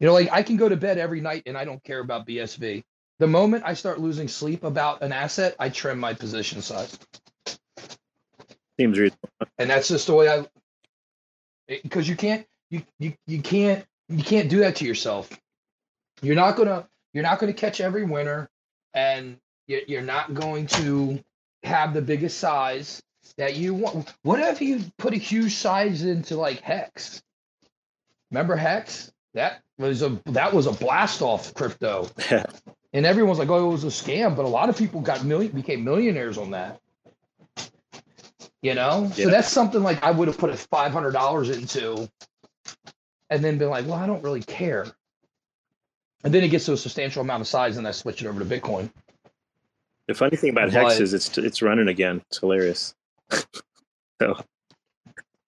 You 0.00 0.06
know, 0.06 0.12
like 0.12 0.30
I 0.30 0.42
can 0.42 0.56
go 0.56 0.68
to 0.68 0.76
bed 0.76 0.98
every 0.98 1.20
night 1.20 1.44
and 1.46 1.56
I 1.56 1.64
don't 1.64 1.82
care 1.82 2.00
about 2.00 2.26
BSV. 2.26 2.84
The 3.18 3.26
moment 3.26 3.64
I 3.66 3.74
start 3.74 3.98
losing 3.98 4.28
sleep 4.28 4.62
about 4.62 5.02
an 5.02 5.12
asset, 5.12 5.56
I 5.58 5.70
trim 5.70 5.98
my 5.98 6.12
position 6.12 6.60
size. 6.60 6.98
Seems 8.78 8.98
reasonable. 8.98 9.30
And 9.58 9.70
that's 9.70 9.88
just 9.88 10.06
the 10.06 10.14
way 10.14 10.28
I 10.28 10.46
because 11.82 12.08
you 12.08 12.16
can't 12.16 12.46
you, 12.70 12.82
you 12.98 13.14
you 13.26 13.40
can't 13.40 13.84
you 14.08 14.22
can't 14.22 14.50
do 14.50 14.58
that 14.60 14.76
to 14.76 14.84
yourself. 14.84 15.30
You're 16.20 16.36
not 16.36 16.56
gonna 16.56 16.86
you're 17.14 17.22
not 17.22 17.38
gonna 17.38 17.54
catch 17.54 17.80
every 17.80 18.04
winner 18.04 18.50
and 18.92 19.38
you're 19.66 20.02
not 20.02 20.34
going 20.34 20.66
to 20.66 21.22
have 21.62 21.94
the 21.94 22.02
biggest 22.02 22.38
size 22.38 23.02
that 23.36 23.56
you 23.56 23.74
want. 23.74 24.12
What 24.22 24.40
if 24.40 24.60
you 24.60 24.82
put 24.98 25.12
a 25.12 25.18
huge 25.18 25.54
size 25.54 26.02
into 26.02 26.36
like 26.36 26.60
Hex? 26.60 27.22
Remember 28.30 28.56
Hex? 28.56 29.12
That 29.34 29.62
was 29.78 30.02
a 30.02 30.20
that 30.26 30.52
was 30.54 30.66
a 30.66 30.72
blast 30.72 31.22
off 31.22 31.52
crypto. 31.54 32.08
and 32.92 33.06
everyone's 33.06 33.38
like, 33.38 33.50
oh, 33.50 33.68
it 33.68 33.72
was 33.72 33.84
a 33.84 33.88
scam, 33.88 34.34
but 34.36 34.44
a 34.44 34.48
lot 34.48 34.68
of 34.68 34.78
people 34.78 35.00
got 35.00 35.24
million 35.24 35.52
became 35.52 35.84
millionaires 35.84 36.38
on 36.38 36.52
that. 36.52 36.80
You 38.62 38.74
know? 38.74 39.10
Yeah. 39.14 39.24
So 39.26 39.30
that's 39.30 39.48
something 39.48 39.82
like 39.82 40.02
I 40.02 40.10
would 40.10 40.28
have 40.28 40.38
put 40.38 40.50
a 40.50 40.56
five 40.56 40.92
hundred 40.92 41.12
dollars 41.12 41.50
into 41.50 42.08
and 43.28 43.44
then 43.44 43.58
been 43.58 43.68
like, 43.68 43.84
well, 43.84 43.94
I 43.94 44.06
don't 44.06 44.22
really 44.22 44.42
care. 44.42 44.86
And 46.24 46.32
then 46.32 46.42
it 46.42 46.48
gets 46.48 46.64
to 46.66 46.72
a 46.72 46.76
substantial 46.76 47.22
amount 47.22 47.42
of 47.42 47.46
size 47.46 47.76
and 47.76 47.86
I 47.86 47.90
switch 47.90 48.22
it 48.22 48.26
over 48.26 48.40
to 48.40 48.46
Bitcoin. 48.46 48.90
The 50.08 50.14
funny 50.14 50.36
thing 50.36 50.50
about 50.50 50.70
Hex 50.70 51.00
is 51.00 51.14
it's 51.14 51.36
it's 51.36 51.62
running 51.62 51.88
again. 51.88 52.22
It's 52.28 52.38
hilarious. 52.38 52.94
so 53.30 53.44
they'll, 54.20 54.44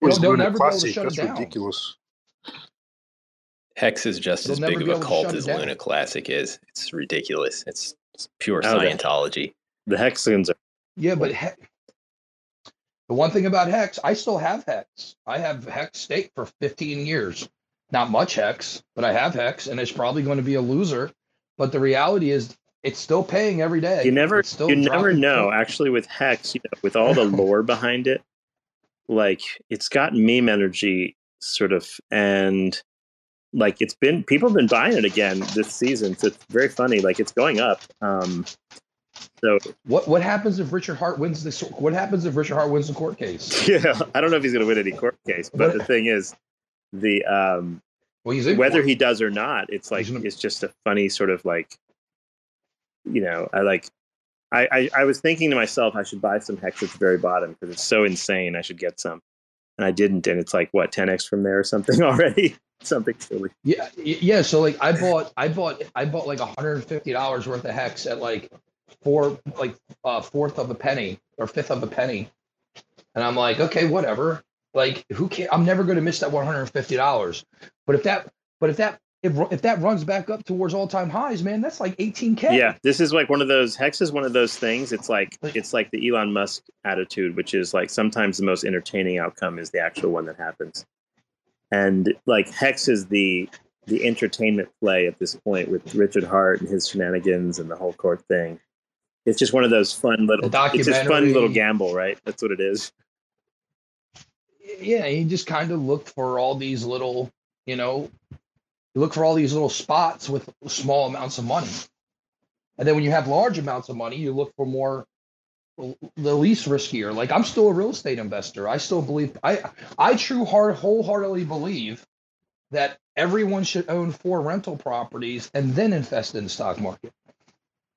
they'll 0.00 0.36
never 0.36 0.58
be 0.58 0.64
able 0.64 0.78
to 0.78 0.92
shut 0.92 1.04
That's 1.04 1.18
it 1.18 1.26
down. 1.26 1.36
ridiculous. 1.36 1.96
Hex 3.76 4.06
is 4.06 4.18
just 4.18 4.46
It'll 4.46 4.64
as 4.64 4.70
big 4.70 4.82
of 4.82 5.00
a 5.00 5.04
cult 5.04 5.32
as 5.32 5.46
Luna 5.46 5.76
Classic 5.76 6.28
is. 6.28 6.58
It's 6.68 6.92
ridiculous. 6.92 7.62
It's, 7.68 7.94
it's 8.12 8.28
pure 8.40 8.60
oh, 8.64 8.76
Scientology. 8.76 9.54
The, 9.86 9.94
the 9.94 9.98
Hexagons 9.98 10.50
are. 10.50 10.56
Yeah, 10.96 11.14
but 11.14 11.32
he- 11.32 11.46
the 13.08 13.14
one 13.14 13.30
thing 13.30 13.46
about 13.46 13.68
Hex, 13.68 13.98
I 14.02 14.14
still 14.14 14.36
have 14.36 14.64
Hex. 14.64 15.14
I 15.26 15.38
have 15.38 15.64
Hex 15.64 16.00
stake 16.00 16.32
for 16.34 16.46
15 16.60 17.06
years. 17.06 17.48
Not 17.90 18.10
much 18.10 18.34
Hex, 18.34 18.82
but 18.94 19.04
I 19.04 19.12
have 19.12 19.32
Hex, 19.32 19.68
and 19.68 19.80
it's 19.80 19.92
probably 19.92 20.22
going 20.22 20.36
to 20.36 20.42
be 20.42 20.54
a 20.54 20.60
loser. 20.60 21.10
But 21.56 21.72
the 21.72 21.80
reality 21.80 22.30
is, 22.30 22.54
it's 22.88 22.98
still 22.98 23.22
paying 23.22 23.60
every 23.62 23.80
day. 23.80 24.02
You 24.04 24.10
never, 24.10 24.42
you 24.60 24.74
never 24.74 25.12
know. 25.12 25.52
Actually, 25.52 25.90
with 25.90 26.06
Hex, 26.06 26.54
you 26.54 26.60
know, 26.64 26.78
with 26.82 26.96
all 26.96 27.14
the 27.14 27.24
lore 27.36 27.62
behind 27.62 28.06
it, 28.06 28.22
like 29.08 29.42
it's 29.70 29.88
got 29.88 30.14
meme 30.14 30.48
energy, 30.48 31.16
sort 31.40 31.72
of, 31.72 31.88
and 32.10 32.80
like 33.52 33.80
it's 33.80 33.94
been 33.94 34.24
people 34.24 34.48
have 34.48 34.56
been 34.56 34.66
buying 34.66 34.96
it 34.96 35.04
again 35.04 35.40
this 35.54 35.72
season. 35.72 36.16
So 36.16 36.28
it's 36.28 36.38
very 36.50 36.68
funny. 36.68 37.00
Like 37.00 37.20
it's 37.20 37.32
going 37.32 37.60
up. 37.60 37.82
Um, 38.00 38.44
so 39.40 39.58
what 39.84 40.08
what 40.08 40.22
happens 40.22 40.58
if 40.58 40.72
Richard 40.72 40.96
Heart 40.96 41.18
wins 41.18 41.44
this? 41.44 41.60
What 41.60 41.92
happens 41.92 42.24
if 42.24 42.36
Richard 42.36 42.54
Heart 42.54 42.70
wins 42.70 42.88
the 42.88 42.94
court 42.94 43.18
case? 43.18 43.68
Yeah, 43.68 43.98
I 44.14 44.20
don't 44.20 44.30
know 44.30 44.36
if 44.36 44.42
he's 44.42 44.52
going 44.52 44.64
to 44.64 44.66
win 44.66 44.78
any 44.78 44.92
court 44.92 45.16
case, 45.26 45.50
but 45.54 45.74
the 45.74 45.84
thing 45.84 46.06
is, 46.06 46.34
the 46.92 47.24
um, 47.24 47.82
well, 48.24 48.34
he's 48.34 48.46
whether 48.56 48.78
court. 48.78 48.88
he 48.88 48.94
does 48.94 49.22
or 49.22 49.30
not, 49.30 49.72
it's 49.72 49.90
like 49.90 50.08
it's 50.08 50.36
just 50.36 50.62
a 50.62 50.72
funny 50.84 51.08
sort 51.08 51.30
of 51.30 51.44
like, 51.44 51.76
you 53.12 53.20
know, 53.20 53.48
I 53.52 53.60
like. 53.60 53.88
I, 54.50 54.68
I, 54.72 54.90
I 55.00 55.04
was 55.04 55.20
thinking 55.20 55.50
to 55.50 55.56
myself, 55.56 55.94
I 55.94 56.04
should 56.04 56.22
buy 56.22 56.38
some 56.38 56.56
hex 56.56 56.82
at 56.82 56.88
the 56.88 56.96
very 56.96 57.18
bottom 57.18 57.52
because 57.52 57.74
it's 57.74 57.84
so 57.84 58.04
insane. 58.04 58.56
I 58.56 58.62
should 58.62 58.78
get 58.78 58.98
some, 58.98 59.20
and 59.76 59.84
I 59.84 59.90
didn't, 59.90 60.26
and 60.26 60.40
it's 60.40 60.54
like 60.54 60.70
what 60.72 60.90
10x 60.90 61.28
from 61.28 61.42
there 61.42 61.58
or 61.58 61.64
something 61.64 62.02
already 62.02 62.56
something 62.82 63.14
silly. 63.18 63.50
Yeah, 63.64 63.88
yeah. 63.96 64.42
So 64.42 64.60
like, 64.60 64.76
I 64.80 64.92
bought, 64.92 65.32
I 65.36 65.48
bought, 65.48 65.82
I 65.94 66.04
bought 66.06 66.26
like 66.26 66.38
150 66.38 67.12
dollars 67.12 67.46
worth 67.46 67.64
of 67.64 67.74
hex 67.74 68.06
at 68.06 68.20
like 68.20 68.50
four, 69.02 69.38
like 69.58 69.74
uh, 70.04 70.20
fourth 70.20 70.58
of 70.58 70.70
a 70.70 70.74
penny 70.74 71.18
or 71.36 71.46
fifth 71.46 71.70
of 71.70 71.82
a 71.82 71.86
penny, 71.86 72.30
and 73.14 73.24
I'm 73.24 73.36
like, 73.36 73.60
okay, 73.60 73.86
whatever. 73.86 74.42
Like, 74.74 75.04
who 75.12 75.28
can 75.28 75.48
I'm 75.50 75.64
never 75.64 75.82
going 75.82 75.96
to 75.96 76.02
miss 76.02 76.20
that 76.20 76.30
150 76.30 76.96
dollars. 76.96 77.44
But 77.86 77.96
if 77.96 78.02
that, 78.04 78.28
but 78.60 78.70
if 78.70 78.76
that. 78.76 78.98
If, 79.22 79.36
if 79.50 79.62
that 79.62 79.80
runs 79.80 80.04
back 80.04 80.30
up 80.30 80.44
towards 80.44 80.74
all 80.74 80.86
time 80.86 81.10
highs, 81.10 81.42
man, 81.42 81.60
that's 81.60 81.80
like 81.80 81.96
18k. 81.96 82.56
Yeah, 82.56 82.76
this 82.82 83.00
is 83.00 83.12
like 83.12 83.28
one 83.28 83.42
of 83.42 83.48
those 83.48 83.74
hex 83.74 84.00
is 84.00 84.12
one 84.12 84.24
of 84.24 84.32
those 84.32 84.56
things. 84.56 84.92
It's 84.92 85.08
like 85.08 85.36
it's 85.42 85.72
like 85.72 85.90
the 85.90 86.08
Elon 86.08 86.32
Musk 86.32 86.62
attitude, 86.84 87.34
which 87.36 87.52
is 87.52 87.74
like 87.74 87.90
sometimes 87.90 88.38
the 88.38 88.44
most 88.44 88.64
entertaining 88.64 89.18
outcome 89.18 89.58
is 89.58 89.70
the 89.70 89.80
actual 89.80 90.10
one 90.10 90.26
that 90.26 90.36
happens 90.36 90.86
and 91.70 92.14
like 92.26 92.50
Hex 92.50 92.88
is 92.88 93.06
the 93.06 93.48
the 93.86 94.06
entertainment 94.06 94.68
play 94.80 95.06
at 95.06 95.18
this 95.18 95.34
point 95.34 95.70
with 95.70 95.94
Richard 95.94 96.24
Heart 96.24 96.60
and 96.60 96.68
his 96.68 96.88
shenanigans 96.88 97.58
and 97.58 97.70
the 97.70 97.76
whole 97.76 97.94
court 97.94 98.22
thing. 98.28 98.60
It's 99.24 99.38
just 99.38 99.52
one 99.52 99.64
of 99.64 99.70
those 99.70 99.92
fun 99.92 100.26
little. 100.26 100.50
It's 100.52 100.86
just 100.86 101.06
fun 101.06 101.32
little 101.32 101.48
gamble, 101.48 101.94
right? 101.94 102.18
That's 102.24 102.42
what 102.42 102.50
it 102.52 102.60
is. 102.60 102.92
Yeah, 104.78 105.06
he 105.06 105.24
just 105.24 105.46
kind 105.46 105.70
of 105.70 105.80
looked 105.80 106.10
for 106.10 106.38
all 106.38 106.54
these 106.54 106.84
little, 106.84 107.30
you 107.66 107.76
know, 107.76 108.10
look 108.98 109.14
for 109.14 109.24
all 109.24 109.34
these 109.34 109.52
little 109.52 109.68
spots 109.68 110.28
with 110.28 110.48
small 110.66 111.08
amounts 111.08 111.38
of 111.38 111.44
money. 111.44 111.68
And 112.78 112.86
then 112.86 112.94
when 112.94 113.04
you 113.04 113.10
have 113.10 113.26
large 113.26 113.58
amounts 113.58 113.88
of 113.88 113.96
money, 113.96 114.16
you 114.16 114.32
look 114.32 114.54
for 114.56 114.66
more 114.66 115.06
the 116.16 116.34
least 116.34 116.68
riskier. 116.68 117.14
Like 117.14 117.30
I'm 117.30 117.44
still 117.44 117.68
a 117.68 117.72
real 117.72 117.90
estate 117.90 118.18
investor. 118.18 118.68
I 118.68 118.78
still 118.78 119.02
believe 119.02 119.36
I 119.42 119.62
I 119.96 120.14
true 120.16 120.44
heart 120.44 120.76
wholeheartedly 120.76 121.44
believe 121.44 122.04
that 122.70 122.98
everyone 123.16 123.64
should 123.64 123.88
own 123.88 124.12
four 124.12 124.40
rental 124.40 124.76
properties 124.76 125.50
and 125.54 125.74
then 125.74 125.92
invest 125.92 126.34
in 126.34 126.44
the 126.44 126.50
stock 126.50 126.80
market. 126.80 127.12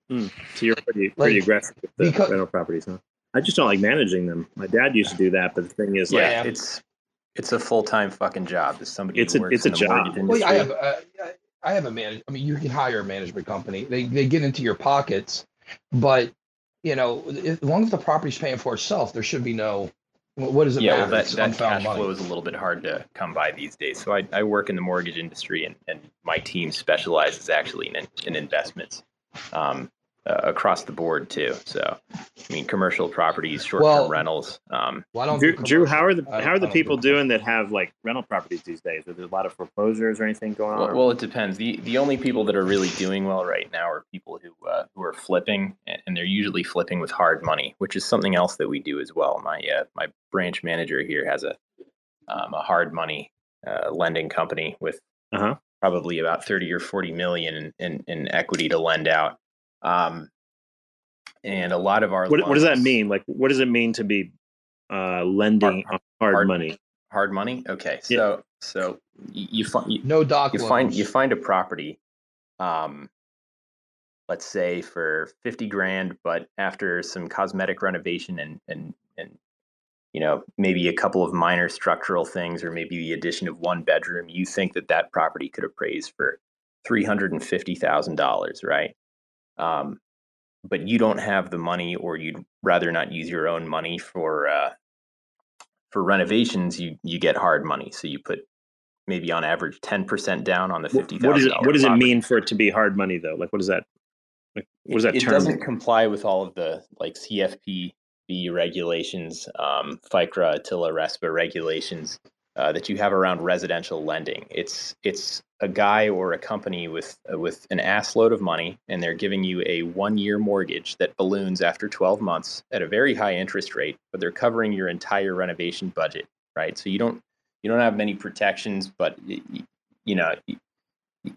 Hmm. 0.09 0.27
So 0.55 0.65
you're 0.65 0.75
pretty 0.75 1.09
pretty 1.09 1.35
like, 1.35 1.43
aggressive 1.43 1.75
with 1.81 1.91
the 1.97 2.11
because, 2.11 2.29
rental 2.29 2.47
properties, 2.47 2.85
huh? 2.85 2.97
I 3.33 3.41
just 3.41 3.57
don't 3.57 3.67
like 3.67 3.79
managing 3.79 4.27
them. 4.27 4.47
My 4.55 4.67
dad 4.67 4.95
used 4.95 5.11
to 5.11 5.17
do 5.17 5.31
that, 5.31 5.55
but 5.55 5.63
the 5.63 5.73
thing 5.73 5.95
is, 5.95 6.11
yeah, 6.11 6.39
like, 6.39 6.47
it's 6.47 6.81
it's 7.35 7.51
a 7.51 7.59
full 7.59 7.83
time 7.83 8.11
fucking 8.11 8.45
job. 8.45 8.77
As 8.81 8.89
somebody, 8.89 9.19
it's 9.19 9.35
a 9.35 9.45
it's 9.45 9.65
a 9.65 9.69
job. 9.69 10.17
Well, 10.17 10.37
yeah, 10.39 10.47
I 10.47 10.53
have 10.53 10.69
a, 10.69 10.99
I 11.63 11.73
have 11.73 11.85
a 11.85 11.91
man. 11.91 12.21
I 12.27 12.31
mean, 12.31 12.45
you 12.45 12.55
can 12.55 12.69
hire 12.69 12.99
a 12.99 13.03
management 13.03 13.47
company. 13.47 13.83
They 13.85 14.03
they 14.03 14.27
get 14.27 14.43
into 14.43 14.61
your 14.61 14.75
pockets, 14.75 15.45
but 15.91 16.31
you 16.83 16.95
know, 16.95 17.23
as 17.45 17.61
long 17.61 17.83
as 17.83 17.91
the 17.91 17.97
property's 17.97 18.37
paying 18.37 18.57
for 18.57 18.73
itself, 18.73 19.13
there 19.13 19.23
should 19.23 19.43
be 19.43 19.53
no. 19.53 19.91
What 20.35 20.63
does 20.63 20.77
it 20.77 20.83
yeah, 20.83 20.91
matter? 20.91 21.11
Well, 21.11 21.23
that, 21.23 21.27
that 21.35 21.57
cash 21.57 21.83
money. 21.83 21.99
flow 21.99 22.09
is 22.09 22.19
a 22.19 22.23
little 22.23 22.41
bit 22.41 22.55
hard 22.55 22.83
to 22.83 23.05
come 23.13 23.33
by 23.33 23.51
these 23.51 23.75
days. 23.75 24.01
So 24.01 24.15
I, 24.15 24.25
I 24.31 24.43
work 24.43 24.69
in 24.69 24.77
the 24.77 24.81
mortgage 24.81 25.17
industry, 25.17 25.65
and, 25.65 25.75
and 25.89 25.99
my 26.23 26.37
team 26.37 26.71
specializes 26.71 27.49
actually 27.49 27.89
in, 27.89 28.07
in 28.25 28.35
investments. 28.37 29.03
Um, 29.51 29.91
uh, 30.25 30.41
across 30.43 30.83
the 30.83 30.91
board 30.91 31.29
too. 31.29 31.55
So, 31.65 31.97
I 32.13 32.53
mean, 32.53 32.65
commercial 32.65 33.09
properties, 33.09 33.65
short-term 33.65 33.83
well, 33.83 34.09
rentals. 34.09 34.59
Um, 34.69 35.03
well, 35.13 35.25
don't 35.25 35.39
Drew, 35.39 35.55
Drew, 35.55 35.85
how 35.85 36.05
are 36.05 36.13
the 36.13 36.23
how 36.29 36.51
are 36.51 36.59
the 36.59 36.67
people 36.67 36.97
do 36.97 37.11
doing 37.13 37.27
that 37.29 37.41
have 37.41 37.71
like 37.71 37.93
rental 38.03 38.23
properties 38.23 38.61
these 38.61 38.81
days? 38.81 39.07
Are 39.07 39.13
there 39.13 39.25
a 39.25 39.29
lot 39.29 39.45
of 39.45 39.53
foreclosures 39.53 40.19
or 40.19 40.25
anything 40.25 40.53
going 40.53 40.73
on? 40.73 40.79
Well, 40.79 40.95
well, 40.95 41.11
it 41.11 41.17
depends. 41.17 41.57
the 41.57 41.77
The 41.77 41.97
only 41.97 42.17
people 42.17 42.43
that 42.45 42.55
are 42.55 42.63
really 42.63 42.89
doing 42.89 43.25
well 43.25 43.45
right 43.45 43.69
now 43.71 43.89
are 43.89 44.05
people 44.11 44.39
who 44.41 44.67
uh, 44.67 44.85
who 44.95 45.03
are 45.03 45.13
flipping, 45.13 45.75
and 45.87 46.15
they're 46.15 46.23
usually 46.23 46.63
flipping 46.63 46.99
with 46.99 47.11
hard 47.11 47.43
money, 47.43 47.75
which 47.79 47.95
is 47.95 48.05
something 48.05 48.35
else 48.35 48.57
that 48.57 48.69
we 48.69 48.79
do 48.79 48.99
as 48.99 49.13
well. 49.15 49.41
My 49.43 49.59
uh, 49.59 49.83
my 49.95 50.07
branch 50.31 50.63
manager 50.63 51.01
here 51.01 51.25
has 51.25 51.43
a 51.43 51.55
um, 52.27 52.53
a 52.53 52.61
hard 52.61 52.93
money 52.93 53.31
uh, 53.65 53.91
lending 53.91 54.29
company 54.29 54.77
with 54.79 54.99
uh-huh. 55.33 55.55
probably 55.81 56.19
about 56.19 56.45
thirty 56.45 56.71
or 56.71 56.79
forty 56.79 57.11
million 57.11 57.55
in, 57.55 57.73
in, 57.79 58.03
in 58.07 58.27
equity 58.29 58.69
to 58.69 58.77
lend 58.79 59.07
out 59.07 59.39
um, 59.81 60.29
and 61.43 61.73
a 61.73 61.77
lot 61.77 62.03
of 62.03 62.13
our 62.13 62.23
what, 62.27 62.39
loans, 62.39 62.49
what, 62.49 62.55
does 62.55 62.63
that 62.63 62.79
mean? 62.79 63.09
Like, 63.09 63.23
what 63.25 63.49
does 63.49 63.59
it 63.59 63.67
mean 63.67 63.93
to 63.93 64.03
be 64.03 64.31
uh, 64.91 65.23
lending 65.23 65.83
hard, 65.87 66.01
hard, 66.19 66.33
hard 66.35 66.47
money? 66.47 66.77
Hard 67.11 67.33
money. 67.33 67.63
Okay, 67.67 67.99
so 68.03 68.13
yeah. 68.13 68.41
so 68.61 68.99
you, 69.31 69.47
you 69.51 69.65
find 69.65 70.05
no 70.05 70.23
doc. 70.23 70.53
You 70.53 70.59
loans. 70.59 70.69
find 70.69 70.93
you 70.93 71.05
find 71.05 71.31
a 71.31 71.35
property, 71.35 71.99
um, 72.59 73.09
let's 74.29 74.45
say 74.45 74.81
for 74.81 75.29
fifty 75.43 75.67
grand, 75.67 76.17
but 76.23 76.47
after 76.57 77.03
some 77.03 77.27
cosmetic 77.27 77.81
renovation 77.81 78.39
and 78.39 78.61
and 78.69 78.93
and 79.17 79.37
you 80.13 80.21
know 80.21 80.43
maybe 80.57 80.87
a 80.87 80.93
couple 80.93 81.23
of 81.23 81.33
minor 81.33 81.67
structural 81.67 82.23
things, 82.23 82.63
or 82.63 82.71
maybe 82.71 82.97
the 82.97 83.13
addition 83.13 83.49
of 83.49 83.59
one 83.59 83.81
bedroom, 83.81 84.29
you 84.29 84.45
think 84.45 84.73
that 84.73 84.87
that 84.87 85.11
property 85.11 85.49
could 85.49 85.65
appraise 85.65 86.07
for 86.07 86.39
three 86.85 87.03
hundred 87.03 87.33
and 87.33 87.43
fifty 87.43 87.75
thousand 87.75 88.15
dollars, 88.15 88.63
right? 88.63 88.95
Um, 89.57 89.99
but 90.63 90.87
you 90.87 90.97
don't 90.97 91.19
have 91.19 91.49
the 91.49 91.57
money, 91.57 91.95
or 91.95 92.17
you'd 92.17 92.43
rather 92.61 92.91
not 92.91 93.11
use 93.11 93.29
your 93.29 93.47
own 93.47 93.67
money 93.67 93.97
for 93.97 94.47
uh, 94.47 94.71
for 95.91 96.03
renovations. 96.03 96.79
You 96.79 96.97
you 97.03 97.19
get 97.19 97.35
hard 97.35 97.65
money, 97.65 97.91
so 97.91 98.07
you 98.07 98.19
put 98.19 98.39
maybe 99.07 99.31
on 99.31 99.43
average 99.43 99.79
ten 99.81 100.05
percent 100.05 100.43
down 100.43 100.71
on 100.71 100.81
the 100.81 100.89
fifty 100.89 101.17
thousand. 101.17 101.29
What 101.29 101.35
does 101.37 101.45
it 101.45 101.51
What 101.65 101.73
does 101.73 101.83
property. 101.83 102.03
it 102.03 102.07
mean 102.07 102.21
for 102.21 102.37
it 102.37 102.47
to 102.47 102.55
be 102.55 102.69
hard 102.69 102.97
money 102.97 103.17
though? 103.17 103.35
Like 103.35 103.51
what 103.51 103.59
does 103.59 103.67
that? 103.67 103.83
Like, 104.55 104.67
what 104.83 104.95
does 104.95 105.03
that? 105.03 105.15
It, 105.15 105.23
it 105.23 105.29
doesn't 105.29 105.61
comply 105.61 106.07
with 106.07 106.25
all 106.25 106.43
of 106.43 106.53
the 106.55 106.83
like 106.99 107.15
CFPB 107.15 108.51
regulations, 108.51 109.47
um, 109.57 109.99
FICRA, 110.11 110.55
Attila, 110.55 110.91
RESPA 110.91 111.33
regulations 111.33 112.19
uh, 112.55 112.71
that 112.71 112.89
you 112.89 112.97
have 112.97 113.13
around 113.13 113.41
residential 113.41 114.03
lending. 114.03 114.45
It's 114.49 114.95
it's 115.03 115.41
a 115.61 115.67
guy 115.67 116.09
or 116.09 116.33
a 116.33 116.37
company 116.37 116.87
with 116.87 117.17
uh, 117.31 117.37
with 117.37 117.65
an 117.69 117.79
ass 117.79 118.15
load 118.15 118.33
of 118.33 118.41
money, 118.41 118.77
and 118.87 119.01
they're 119.01 119.13
giving 119.13 119.43
you 119.43 119.63
a 119.65 119.83
one 119.83 120.17
year 120.17 120.37
mortgage 120.37 120.97
that 120.97 121.15
balloons 121.17 121.61
after 121.61 121.87
12 121.87 122.19
months 122.19 122.63
at 122.71 122.81
a 122.81 122.87
very 122.87 123.13
high 123.13 123.35
interest 123.35 123.75
rate, 123.75 123.97
but 124.11 124.19
they're 124.19 124.31
covering 124.31 124.73
your 124.73 124.89
entire 124.89 125.33
renovation 125.35 125.89
budget, 125.89 126.27
right? 126.55 126.77
So 126.77 126.89
you 126.89 126.99
don't 126.99 127.21
you 127.63 127.69
don't 127.69 127.79
have 127.79 127.95
many 127.95 128.15
protections, 128.15 128.91
but 128.97 129.17
you, 129.25 129.41
you 130.05 130.15
know. 130.15 130.33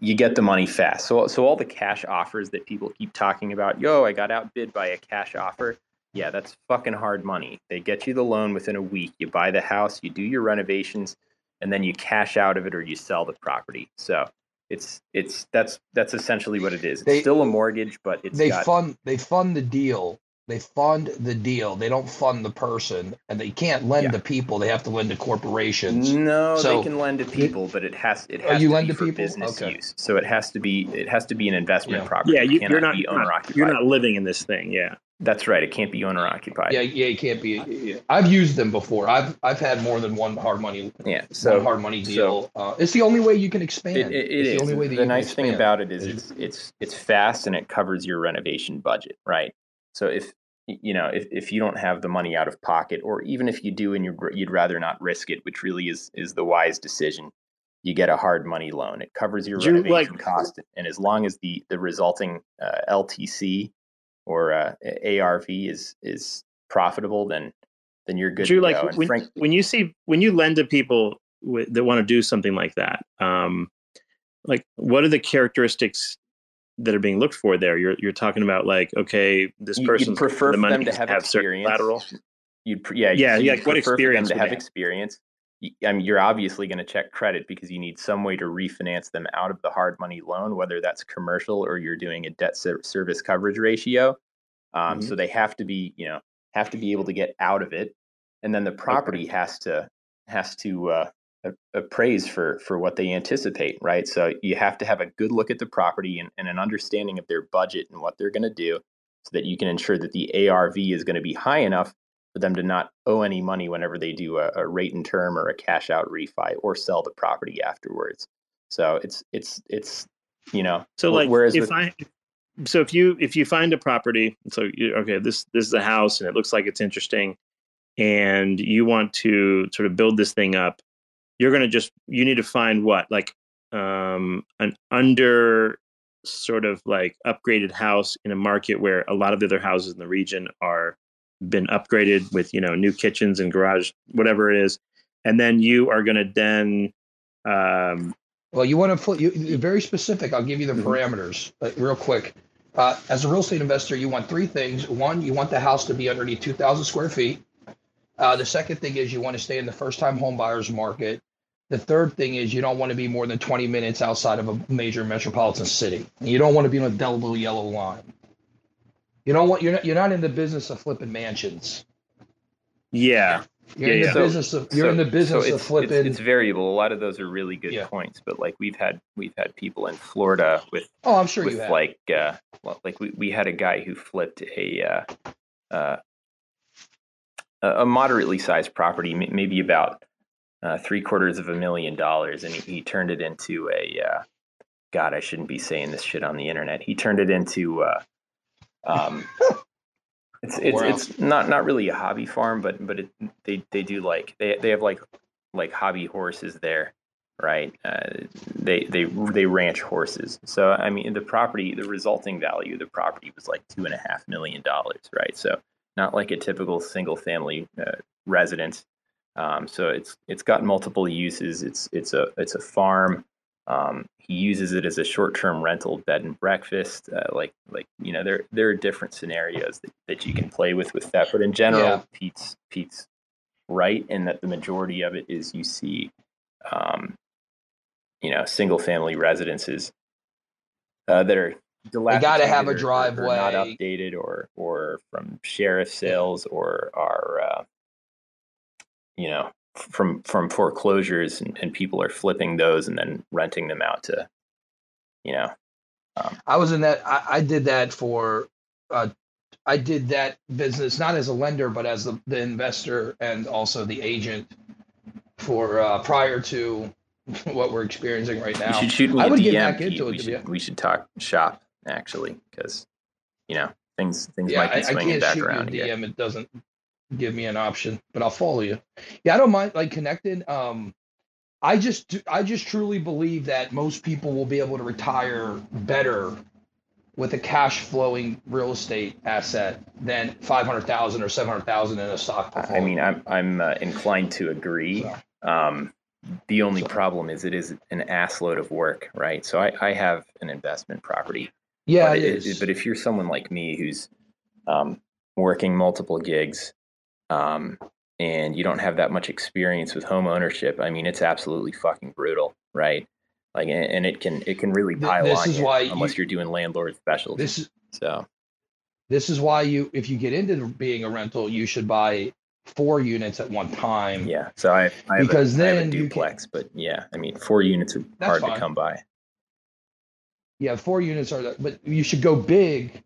You 0.01 0.15
get 0.15 0.33
the 0.33 0.41
money 0.41 0.65
fast. 0.65 1.05
So, 1.05 1.27
so 1.27 1.45
all 1.45 1.55
the 1.55 1.63
cash 1.63 2.05
offers 2.05 2.49
that 2.49 2.65
people 2.65 2.91
keep 2.97 3.13
talking 3.13 3.53
about, 3.53 3.79
yo, 3.79 4.03
I 4.03 4.13
got 4.13 4.31
outbid 4.31 4.73
by 4.73 4.87
a 4.87 4.97
cash 4.97 5.35
offer 5.35 5.77
yeah, 6.15 6.29
that's 6.31 6.55
fucking 6.69 6.93
hard 6.93 7.25
money. 7.25 7.59
They 7.69 7.81
get 7.81 8.07
you 8.07 8.13
the 8.13 8.23
loan 8.23 8.53
within 8.53 8.77
a 8.77 8.81
week. 8.81 9.11
You 9.19 9.27
buy 9.27 9.51
the 9.51 9.59
house, 9.59 9.99
you 10.01 10.09
do 10.09 10.23
your 10.23 10.41
renovations, 10.41 11.17
and 11.61 11.71
then 11.71 11.83
you 11.83 11.93
cash 11.93 12.37
out 12.37 12.57
of 12.57 12.65
it 12.65 12.75
or 12.75 12.81
you 12.81 12.95
sell 12.95 13.25
the 13.25 13.33
property. 13.33 13.89
So 13.97 14.25
it's 14.69 15.01
it's 15.13 15.47
that's 15.51 15.79
that's 15.93 16.13
essentially 16.13 16.59
what 16.59 16.73
it 16.73 16.83
is. 16.83 16.99
It's 17.01 17.05
they, 17.05 17.21
still 17.21 17.41
a 17.41 17.45
mortgage, 17.45 17.99
but 18.03 18.21
it's 18.23 18.37
they 18.37 18.49
got, 18.49 18.65
fund 18.65 18.97
they 19.03 19.17
fund 19.17 19.55
the 19.55 19.61
deal. 19.61 20.19
They 20.47 20.59
fund 20.59 21.07
the 21.19 21.33
deal. 21.33 21.75
They 21.75 21.89
don't 21.89 22.07
fund 22.07 22.45
the 22.45 22.51
person, 22.51 23.15
and 23.29 23.39
they 23.39 23.49
can't 23.49 23.87
lend 23.87 24.03
yeah. 24.05 24.11
to 24.11 24.19
people. 24.19 24.59
They 24.59 24.67
have 24.67 24.83
to 24.83 24.91
lend 24.91 25.09
to 25.09 25.15
corporations. 25.15 26.13
No, 26.13 26.57
so, 26.57 26.77
they 26.77 26.83
can 26.83 26.99
lend 26.99 27.17
to 27.17 27.25
people, 27.25 27.67
but 27.67 27.83
it 27.83 27.95
has 27.95 28.27
it 28.29 28.41
oh, 28.45 28.51
has 28.51 28.61
you 28.61 28.67
to 28.67 28.73
lend 28.75 28.87
be 28.87 28.93
to 28.93 28.97
for 28.97 29.05
people? 29.05 29.23
business 29.23 29.59
okay. 29.59 29.73
use. 29.73 29.95
So 29.97 30.17
it 30.17 30.25
has 30.25 30.51
to 30.51 30.59
be 30.59 30.87
it 30.93 31.09
has 31.09 31.25
to 31.27 31.35
be 31.35 31.47
an 31.47 31.55
investment 31.55 32.03
yeah. 32.03 32.07
property. 32.07 32.33
Yeah, 32.35 32.43
you, 32.43 32.61
are 32.61 32.79
not, 32.79 32.95
not 33.07 33.55
you're 33.55 33.71
not 33.71 33.83
living 33.83 34.15
in 34.15 34.23
this 34.23 34.43
thing. 34.43 34.71
Yeah, 34.71 34.95
That's 35.21 35.47
right. 35.47 35.63
It 35.63 35.71
can't 35.71 35.91
be 35.91 36.03
owner 36.03 36.27
occupied. 36.27 36.73
Yeah, 36.73 36.81
yeah, 36.81 37.05
it 37.05 37.17
can't 37.17 37.41
be. 37.41 37.51
Yeah. 37.67 37.99
I've 38.09 38.29
used 38.29 38.57
them 38.57 38.69
before. 38.69 39.07
I've 39.07 39.37
I've 39.41 39.59
had 39.59 39.81
more 39.81 40.01
than 40.01 40.15
one 40.15 40.35
hard 40.35 40.59
money. 40.59 40.91
Yeah, 41.05 41.25
so 41.31 41.61
hard 41.63 41.81
money 41.81 42.01
deal. 42.01 42.43
So, 42.43 42.51
uh, 42.55 42.75
it's 42.79 42.91
the 42.91 43.01
only 43.01 43.21
way 43.21 43.35
you 43.35 43.49
can 43.49 43.61
expand. 43.61 43.97
It, 43.97 44.11
it, 44.11 44.31
it 44.31 44.47
it's 44.47 44.57
the 44.57 44.61
only 44.61 44.75
way 44.75 44.87
that 44.89 44.95
the 44.97 45.05
nice 45.05 45.33
thing 45.33 45.53
about 45.53 45.79
it 45.79 45.91
is 45.91 46.05
it's 46.05 46.31
it's 46.31 46.73
it's 46.81 46.93
fast 46.93 47.47
and 47.47 47.55
it 47.55 47.69
covers 47.69 48.05
your 48.05 48.19
renovation 48.19 48.79
budget, 48.79 49.17
right? 49.25 49.53
So 49.93 50.07
if 50.07 50.33
you 50.67 50.93
know 50.93 51.07
if, 51.07 51.27
if 51.31 51.51
you 51.53 51.61
don't 51.61 51.77
have 51.77 52.01
the 52.01 52.09
money 52.09 52.35
out 52.35 52.49
of 52.49 52.61
pocket, 52.61 52.99
or 53.01 53.21
even 53.21 53.47
if 53.47 53.63
you 53.63 53.71
do 53.71 53.93
and 53.93 54.03
you 54.03 54.17
you'd 54.33 54.51
rather 54.51 54.81
not 54.81 55.01
risk 55.01 55.29
it, 55.29 55.45
which 55.45 55.63
really 55.63 55.87
is 55.87 56.11
is 56.13 56.33
the 56.33 56.43
wise 56.43 56.77
decision, 56.77 57.29
you 57.83 57.93
get 57.93 58.09
a 58.09 58.17
hard 58.17 58.45
money 58.45 58.71
loan. 58.71 59.01
It 59.01 59.13
covers 59.13 59.47
your 59.47 59.59
renovation 59.59 59.89
like, 59.89 60.19
cost, 60.19 60.59
and 60.75 60.85
as 60.85 60.99
long 60.99 61.25
as 61.25 61.37
the 61.37 61.63
the 61.69 61.79
resulting 61.79 62.41
uh, 62.61 62.79
LTC 62.89 63.71
or 64.25 64.53
uh, 64.53 64.73
ARV 65.05 65.45
is 65.49 65.95
is 66.01 66.43
profitable, 66.69 67.27
then 67.27 67.53
then 68.07 68.17
you're 68.17 68.31
good. 68.31 68.45
Drew, 68.45 68.61
like 68.61 68.81
when, 68.95 69.07
frank- 69.07 69.29
when 69.35 69.51
you 69.51 69.63
see 69.63 69.95
when 70.05 70.21
you 70.21 70.31
lend 70.31 70.57
to 70.57 70.65
people 70.65 71.15
w- 71.43 71.65
that 71.69 71.83
want 71.83 71.99
to 71.99 72.03
do 72.03 72.21
something 72.21 72.55
like 72.55 72.75
that, 72.75 73.05
um, 73.19 73.69
like 74.45 74.65
what 74.75 75.03
are 75.03 75.09
the 75.09 75.19
characteristics 75.19 76.17
that 76.77 76.93
are 76.93 76.99
being 76.99 77.19
looked 77.19 77.35
for 77.35 77.57
there? 77.57 77.77
You're 77.77 77.95
you're 77.99 78.11
talking 78.11 78.43
about 78.43 78.65
like 78.65 78.91
okay, 78.97 79.51
this 79.59 79.79
person 79.79 80.15
prefer 80.15 80.51
the 80.51 80.57
them 80.57 80.85
to 80.85 80.91
have, 80.91 81.09
have 81.09 81.19
experience. 81.19 81.67
Collateral. 81.67 82.03
You'd 82.63 82.85
yeah 82.93 83.11
yeah 83.11 83.37
yeah. 83.37 83.55
What 83.63 83.77
experience 83.77 84.29
to 84.29 84.37
have 84.37 84.51
experience? 84.51 85.19
I 85.63 85.93
mean, 85.93 86.01
you're 86.01 86.19
obviously 86.19 86.67
going 86.67 86.77
to 86.79 86.83
check 86.83 87.11
credit 87.11 87.47
because 87.47 87.71
you 87.71 87.79
need 87.79 87.97
some 87.97 88.23
way 88.23 88.35
to 88.37 88.45
refinance 88.45 89.09
them 89.11 89.25
out 89.33 89.51
of 89.51 89.61
the 89.61 89.69
hard 89.69 89.97
money 89.99 90.21
loan, 90.21 90.55
whether 90.55 90.81
that's 90.81 91.03
commercial 91.03 91.65
or 91.65 91.77
you're 91.77 91.95
doing 91.95 92.25
a 92.25 92.29
debt 92.31 92.55
service 92.57 93.21
coverage 93.21 93.57
ratio. 93.57 94.15
Um, 94.73 94.99
mm-hmm. 94.99 95.01
So 95.01 95.15
they 95.15 95.27
have 95.27 95.55
to 95.57 95.65
be, 95.65 95.93
you 95.95 96.07
know, 96.07 96.19
have 96.53 96.69
to 96.71 96.77
be 96.77 96.91
able 96.91 97.05
to 97.05 97.13
get 97.13 97.35
out 97.39 97.61
of 97.61 97.73
it, 97.73 97.95
and 98.43 98.53
then 98.53 98.63
the 98.63 98.71
property 98.71 99.23
okay. 99.23 99.31
has 99.31 99.59
to 99.59 99.87
has 100.27 100.55
to 100.57 100.89
uh, 100.89 101.09
appraise 101.73 102.27
for 102.27 102.59
for 102.59 102.77
what 102.77 102.95
they 102.95 103.11
anticipate, 103.13 103.77
right? 103.81 104.07
So 104.07 104.33
you 104.43 104.55
have 104.55 104.77
to 104.79 104.85
have 104.85 105.01
a 105.01 105.07
good 105.17 105.31
look 105.31 105.49
at 105.49 105.59
the 105.59 105.65
property 105.65 106.19
and, 106.19 106.29
and 106.37 106.47
an 106.47 106.59
understanding 106.59 107.17
of 107.19 107.27
their 107.27 107.43
budget 107.51 107.87
and 107.91 108.01
what 108.01 108.17
they're 108.17 108.29
going 108.31 108.43
to 108.43 108.53
do, 108.53 108.79
so 109.23 109.29
that 109.33 109.45
you 109.45 109.57
can 109.57 109.67
ensure 109.67 109.97
that 109.97 110.11
the 110.11 110.49
ARV 110.49 110.77
is 110.77 111.03
going 111.03 111.15
to 111.15 111.21
be 111.21 111.33
high 111.33 111.59
enough 111.59 111.93
for 112.35 112.39
them 112.39 112.53
to 112.53 112.63
not 112.63 112.91
owe 113.05 113.21
any 113.21 113.41
money 113.41 113.69
whenever 113.69 113.97
they 113.97 114.11
do 114.11 114.39
a, 114.39 114.51
a 114.57 114.67
rate 114.67 114.93
and 114.93 115.05
term 115.05 115.37
or 115.37 115.47
a 115.47 115.53
cash 115.53 115.89
out 115.89 116.05
refi 116.11 116.53
or 116.61 116.75
sell 116.75 117.01
the 117.01 117.11
property 117.11 117.63
afterwards. 117.63 118.27
So 118.69 118.99
it's 119.01 119.23
it's 119.31 119.61
it's 119.69 120.05
you 120.51 120.61
know 120.61 120.85
so 120.97 121.13
like 121.13 121.29
whereas 121.29 121.55
if 121.55 121.61
with, 121.61 121.71
I 121.71 121.93
so 122.65 122.81
if 122.81 122.93
you 122.93 123.15
if 123.21 123.37
you 123.37 123.45
find 123.45 123.71
a 123.71 123.77
property 123.77 124.35
so 124.51 124.69
you, 124.73 124.93
okay 124.95 125.17
this 125.17 125.45
this 125.53 125.65
is 125.65 125.73
a 125.73 125.81
house 125.81 126.19
and 126.19 126.27
it 126.27 126.35
looks 126.35 126.51
like 126.51 126.65
it's 126.65 126.81
interesting 126.81 127.37
and 127.97 128.59
you 128.59 128.83
want 128.83 129.13
to 129.13 129.67
sort 129.71 129.87
of 129.87 129.95
build 129.95 130.17
this 130.17 130.33
thing 130.33 130.55
up 130.55 130.81
you're 131.39 131.51
going 131.51 131.61
to 131.61 131.69
just 131.69 131.91
you 132.07 132.25
need 132.25 132.35
to 132.35 132.43
find 132.43 132.83
what 132.83 133.07
like 133.09 133.33
um 133.71 134.43
an 134.59 134.75
under 134.91 135.79
sort 136.25 136.65
of 136.65 136.81
like 136.85 137.15
upgraded 137.25 137.71
house 137.71 138.17
in 138.25 138.31
a 138.31 138.35
market 138.35 138.75
where 138.75 139.05
a 139.07 139.13
lot 139.13 139.33
of 139.33 139.39
the 139.39 139.45
other 139.45 139.59
houses 139.59 139.93
in 139.93 139.99
the 139.99 140.07
region 140.07 140.47
are 140.61 140.97
been 141.47 141.67
upgraded 141.67 142.31
with 142.33 142.53
you 142.53 142.61
know 142.61 142.75
new 142.75 142.93
kitchens 142.93 143.39
and 143.39 143.51
garage 143.51 143.91
whatever 144.11 144.51
it 144.51 144.63
is 144.63 144.79
and 145.25 145.39
then 145.39 145.59
you 145.59 145.89
are 145.89 146.03
going 146.03 146.15
to 146.15 146.31
then 146.33 146.93
um, 147.45 148.15
well 148.51 148.65
you 148.65 148.77
want 148.77 148.97
to 148.97 149.03
put 149.03 149.19
you 149.19 149.57
very 149.57 149.81
specific 149.81 150.33
i'll 150.33 150.43
give 150.43 150.59
you 150.59 150.67
the 150.67 150.73
mm-hmm. 150.73 150.87
parameters 150.87 151.51
uh, 151.61 151.71
real 151.77 151.95
quick. 151.95 152.33
Uh, 152.75 152.99
as 153.07 153.23
a 153.23 153.27
real 153.29 153.39
estate 153.39 153.61
investor 153.61 153.95
you 153.95 154.09
want 154.09 154.27
three 154.27 154.47
things. 154.47 154.89
One 154.89 155.21
you 155.21 155.33
want 155.33 155.49
the 155.49 155.59
house 155.59 155.85
to 155.85 155.93
be 155.93 156.09
underneath 156.09 156.41
2000 156.41 156.83
square 156.83 157.09
feet. 157.09 157.41
Uh, 158.17 158.35
the 158.35 158.45
second 158.45 158.77
thing 158.77 158.97
is 158.97 159.13
you 159.13 159.21
want 159.21 159.37
to 159.37 159.43
stay 159.43 159.57
in 159.57 159.65
the 159.65 159.71
first 159.71 159.99
time 159.99 160.17
home 160.17 160.35
buyers 160.35 160.69
market. 160.69 161.21
The 161.69 161.77
third 161.77 162.13
thing 162.13 162.35
is 162.35 162.53
you 162.53 162.61
don't 162.61 162.77
want 162.77 162.91
to 162.91 162.95
be 162.95 163.07
more 163.07 163.27
than 163.27 163.39
20 163.39 163.67
minutes 163.67 164.01
outside 164.01 164.39
of 164.39 164.49
a 164.49 164.59
major 164.71 165.03
metropolitan 165.03 165.65
city. 165.65 166.05
You 166.21 166.37
don't 166.37 166.53
want 166.53 166.65
to 166.65 166.69
be 166.69 166.77
on 166.79 166.83
a 166.83 166.87
indelible 166.87 167.35
yellow 167.35 167.63
line 167.63 168.03
you 169.25 169.33
know 169.33 169.43
what? 169.43 169.61
You're 169.61 169.73
not 169.73 169.85
you're 169.85 169.95
not 169.95 170.11
in 170.11 170.21
the 170.21 170.29
business 170.29 170.69
of 170.69 170.79
flipping 170.79 171.11
mansions. 171.11 171.85
Yeah. 172.91 173.43
You're 173.75 173.89
yeah, 173.89 173.95
in 173.95 174.01
the 174.01 174.07
yeah. 174.07 174.13
business 174.13 174.53
of 174.53 174.67
you're 174.71 174.85
so, 174.85 174.91
in 174.91 174.97
the 174.97 175.05
business 175.05 175.47
so 175.47 175.55
of 175.55 175.61
flipping. 175.61 175.91
It's, 175.91 176.07
it's, 176.07 176.19
variable. 176.19 176.71
A 176.71 176.75
lot 176.75 176.91
of 176.91 176.99
those 176.99 177.19
are 177.19 177.27
really 177.27 177.55
good 177.55 177.73
yeah. 177.73 177.87
points, 177.87 178.21
but 178.23 178.39
like 178.39 178.55
we've 178.59 178.75
had 178.75 179.01
we've 179.17 179.33
had 179.35 179.55
people 179.55 179.87
in 179.87 179.95
Florida 179.95 180.61
with 180.71 180.87
oh 181.03 181.15
I'm 181.15 181.27
sure 181.27 181.43
with 181.43 181.55
you 181.55 181.59
have. 181.61 181.71
like 181.71 181.97
uh 182.15 182.33
well, 182.63 182.79
like 182.83 182.99
we, 182.99 183.11
we 183.17 183.31
had 183.31 183.47
a 183.47 183.51
guy 183.51 183.81
who 183.81 183.95
flipped 183.95 184.41
a 184.43 185.05
uh, 185.71 185.73
uh 185.75 185.97
a 187.61 187.85
moderately 187.85 188.37
sized 188.37 188.75
property, 188.75 189.13
maybe 189.13 189.59
about 189.59 190.03
uh, 190.61 190.77
three 190.77 191.01
quarters 191.01 191.39
of 191.39 191.49
a 191.49 191.55
million 191.55 191.95
dollars, 191.95 192.43
and 192.43 192.53
he, 192.53 192.61
he 192.61 192.81
turned 192.81 193.11
it 193.11 193.21
into 193.21 193.69
a 193.69 194.01
uh, 194.01 194.23
God. 194.91 195.13
I 195.13 195.19
shouldn't 195.19 195.47
be 195.47 195.57
saying 195.57 195.91
this 195.91 196.03
shit 196.03 196.23
on 196.23 196.37
the 196.37 196.49
internet. 196.49 196.83
He 196.83 196.95
turned 196.95 197.19
it 197.19 197.29
into 197.29 197.81
uh, 197.81 198.01
um, 198.85 199.25
it's 200.43 200.57
it's, 200.59 201.09
it's 201.09 201.19
not 201.19 201.49
not 201.49 201.65
really 201.65 201.89
a 201.89 201.95
hobby 201.95 202.25
farm, 202.25 202.61
but 202.61 202.85
but 202.85 202.99
it, 202.99 203.09
they 203.43 203.63
they 203.71 203.83
do 203.83 204.01
like 204.01 204.35
they 204.39 204.57
they 204.61 204.69
have 204.69 204.81
like 204.81 204.99
like 205.53 205.71
hobby 205.71 206.05
horses 206.05 206.55
there, 206.55 206.93
right? 207.41 207.73
Uh, 207.83 208.25
they 208.55 208.83
they 208.85 209.05
they 209.05 209.45
ranch 209.45 209.81
horses. 209.81 210.39
So 210.45 210.71
I 210.71 210.89
mean, 210.89 211.13
the 211.13 211.21
property, 211.21 211.73
the 211.73 211.87
resulting 211.87 212.39
value 212.39 212.73
of 212.73 212.79
the 212.79 212.87
property 212.87 213.31
was 213.35 213.47
like 213.47 213.67
two 213.67 213.85
and 213.85 213.93
a 213.93 214.01
half 214.09 214.27
million 214.27 214.61
dollars, 214.61 215.09
right? 215.17 215.35
So 215.37 215.59
not 215.97 216.13
like 216.13 216.31
a 216.31 216.37
typical 216.37 216.79
single 216.79 217.15
family 217.15 217.67
uh, 217.79 217.93
residence. 218.25 218.85
Um, 219.35 219.67
so 219.67 219.89
it's 219.89 220.17
it's 220.27 220.43
got 220.43 220.63
multiple 220.63 221.07
uses. 221.07 221.63
It's 221.63 221.89
it's 221.91 222.13
a 222.13 222.27
it's 222.37 222.55
a 222.55 222.59
farm. 222.59 223.25
Um, 223.67 224.05
he 224.19 224.33
uses 224.33 224.73
it 224.73 224.85
as 224.85 224.97
a 224.97 225.03
short-term 225.03 225.61
rental 225.61 225.97
bed 226.05 226.23
and 226.23 226.39
breakfast. 226.39 227.09
Uh, 227.09 227.35
like 227.35 227.53
like 227.69 227.85
you 227.99 228.13
know 228.13 228.23
there 228.23 228.43
there 228.51 228.69
are 228.69 228.75
different 228.75 229.13
scenarios 229.13 229.79
that, 229.79 229.91
that 230.07 230.25
you 230.25 230.33
can 230.33 230.49
play 230.49 230.73
with 230.73 230.93
with 230.93 231.11
that. 231.11 231.29
But 231.31 231.41
in 231.41 231.53
general, 231.53 231.83
yeah. 231.83 232.01
Pete's 232.13 232.55
Pete's 232.69 233.07
right 233.67 234.05
in 234.09 234.25
that 234.25 234.41
the 234.41 234.47
majority 234.47 235.01
of 235.01 235.15
it 235.15 235.25
is 235.27 235.53
you 235.53 235.63
see, 235.63 236.11
um, 236.71 237.15
you 238.21 238.31
know, 238.31 238.45
single-family 238.45 239.15
residences 239.15 239.91
uh, 241.07 241.23
that 241.23 241.37
are 241.37 241.55
you 241.93 242.01
got 242.01 242.37
to 242.37 242.47
have 242.47 242.67
a 242.67 242.73
driveway, 242.73 243.25
or 243.25 243.51
not 243.51 243.53
updated, 243.53 244.15
or 244.15 244.49
or 244.55 244.99
from 245.11 245.39
sheriff 245.43 245.89
sales, 245.89 246.45
or 246.45 246.89
are 246.93 247.41
uh, 247.41 247.63
you 249.17 249.29
know 249.29 249.51
from 249.75 250.21
from 250.23 250.49
foreclosures 250.49 251.41
and, 251.41 251.57
and, 251.61 251.73
people 251.73 252.01
are 252.01 252.09
flipping 252.09 252.57
those 252.57 252.87
and 252.87 252.97
then 252.97 253.23
renting 253.31 253.67
them 253.67 253.81
out 253.81 254.03
to 254.03 254.27
you 255.23 255.33
know 255.33 255.51
um, 256.15 256.37
i 256.47 256.55
was 256.57 256.71
in 256.71 256.81
that 256.81 257.05
I, 257.05 257.23
I, 257.29 257.41
did 257.41 257.65
that 257.65 257.91
for 257.91 258.47
uh, 258.89 259.09
i 259.65 259.77
did 259.77 260.09
that 260.09 260.37
business 260.55 260.97
not 260.97 261.15
as 261.15 261.27
a 261.27 261.33
lender 261.33 261.69
but 261.69 261.85
as 261.85 262.05
the, 262.05 262.19
the 262.27 262.39
investor 262.39 263.15
and 263.19 263.47
also 263.47 263.85
the 263.85 264.01
agent 264.01 264.49
for 265.37 265.79
uh, 265.79 265.99
prior 265.99 266.39
to 266.39 266.93
what 267.45 267.71
we're 267.71 267.83
experiencing 267.83 268.39
right 268.39 268.57
now 268.59 268.79
you 268.79 268.83
should 268.83 268.91
shoot 268.91 269.13
me 269.13 269.21
I 269.21 269.27
would 269.27 269.39
DM, 269.39 269.51
get 269.51 269.53
back 269.53 269.81
into 269.81 270.05
we 270.05 270.15
it 270.15 270.21
should, 270.21 270.49
we 270.49 270.59
should 270.59 270.77
talk 270.77 271.07
shop 271.17 271.61
actually 271.87 272.37
because 272.49 272.87
you 273.47 273.55
know 273.55 273.71
things 273.97 274.27
things 274.27 274.51
yeah, 274.51 274.59
might 274.59 274.75
be 274.75 274.83
swinging 274.83 274.97
I, 274.97 275.01
I 275.01 275.11
can't 275.11 275.21
back 275.21 275.33
shoot 275.35 275.43
around 275.43 275.73
you 275.73 275.83
DM. 275.83 276.03
It 276.03 276.15
doesn't 276.15 276.49
give 277.17 277.33
me 277.33 277.45
an 277.45 277.57
option, 277.57 277.99
but 278.13 278.23
I'll 278.23 278.29
follow 278.29 278.61
you. 278.61 278.81
Yeah, 279.23 279.35
I 279.35 279.37
don't 279.37 279.51
mind 279.51 279.73
like 279.75 279.91
connected. 279.91 280.47
Um, 280.49 280.93
I 281.61 281.77
just 281.77 282.17
I 282.27 282.43
just 282.43 282.67
truly 282.67 282.99
believe 282.99 283.45
that 283.45 283.71
most 283.71 284.03
people 284.03 284.33
will 284.33 284.45
be 284.45 284.59
able 284.59 284.77
to 284.77 284.83
retire 284.83 285.59
better 285.71 286.35
with 287.15 287.33
a 287.33 287.39
cash 287.39 287.79
flowing 287.79 288.41
real 288.45 288.71
estate 288.71 289.17
asset 289.23 289.81
than 290.01 290.31
500,000 290.41 291.23
or 291.23 291.29
700,000 291.29 291.97
in 291.97 292.05
a 292.05 292.17
stock 292.17 292.51
portfolio. 292.51 292.81
I 292.81 292.85
mean, 292.85 292.99
I'm 292.99 293.23
I'm 293.25 293.61
uh, 293.61 293.75
inclined 293.81 294.31
to 294.33 294.49
agree. 294.49 295.05
Um, 295.41 295.93
the 296.47 296.63
only 296.63 296.81
so. 296.81 296.87
problem 296.87 297.29
is 297.29 297.45
it 297.45 297.53
is 297.53 297.75
an 297.91 298.03
assload 298.09 298.59
of 298.59 298.71
work, 298.71 299.09
right? 299.15 299.45
So 299.45 299.59
I, 299.59 299.71
I 299.81 299.93
have 299.93 300.25
an 300.41 300.49
investment 300.49 301.03
property. 301.03 301.51
Yeah, 301.85 302.09
but 302.09 302.17
it 302.17 302.23
is. 302.23 302.59
But 302.59 302.69
if 302.69 302.85
you're 302.85 302.95
someone 302.95 303.27
like 303.27 303.51
me 303.51 303.77
who's 303.77 304.09
um, 304.67 305.01
working 305.35 305.75
multiple 305.75 306.19
gigs, 306.19 306.73
um, 307.29 307.77
and 308.19 308.55
you 308.55 308.63
don't 308.63 308.79
have 308.79 308.97
that 308.97 309.11
much 309.11 309.29
experience 309.29 309.93
with 309.95 310.03
home 310.03 310.27
ownership, 310.27 310.79
I 310.79 310.89
mean, 310.89 311.05
it's 311.05 311.21
absolutely 311.21 311.71
fucking 311.71 312.13
brutal, 312.15 312.53
right? 312.73 313.07
Like, 313.53 313.69
and 313.69 314.05
it 314.05 314.19
can 314.19 314.43
it 314.45 314.59
can 314.59 314.73
really 314.73 314.95
pile 314.95 315.23
this 315.23 315.39
on 315.39 315.49
is 315.49 315.59
you 315.59 315.65
why 315.65 315.79
unless 315.81 316.17
you, 316.17 316.23
are 316.23 316.27
doing 316.27 316.49
landlord 316.49 316.95
specials. 316.97 317.37
This 317.37 317.57
is 317.57 317.69
so. 317.91 318.27
This 319.07 319.29
is 319.29 319.39
why 319.39 319.61
you, 319.61 319.89
if 319.93 320.09
you 320.09 320.17
get 320.17 320.33
into 320.33 320.65
being 320.67 321.03
a 321.03 321.09
rental, 321.09 321.47
you 321.47 321.67
should 321.67 321.87
buy 321.87 322.33
four 322.65 322.99
units 322.99 323.39
at 323.39 323.49
one 323.49 323.71
time. 323.71 324.27
Yeah. 324.27 324.49
So 324.57 324.73
I, 324.73 324.89
I 325.09 325.21
because 325.21 325.53
a, 325.53 325.57
then 325.57 325.87
I 325.87 325.89
duplex, 325.89 326.47
can, 326.47 326.61
but 326.61 326.69
yeah, 326.73 327.05
I 327.13 327.17
mean, 327.17 327.37
four 327.37 327.61
units 327.61 327.95
are 327.95 328.03
hard 328.21 328.41
fine. 328.41 328.53
to 328.53 328.59
come 328.59 328.73
by. 328.73 329.03
Yeah, 330.59 330.75
four 330.75 331.01
units 331.01 331.31
are, 331.31 331.55
but 331.59 331.79
you 331.85 332.03
should 332.03 332.21
go 332.21 332.35
big 332.35 333.03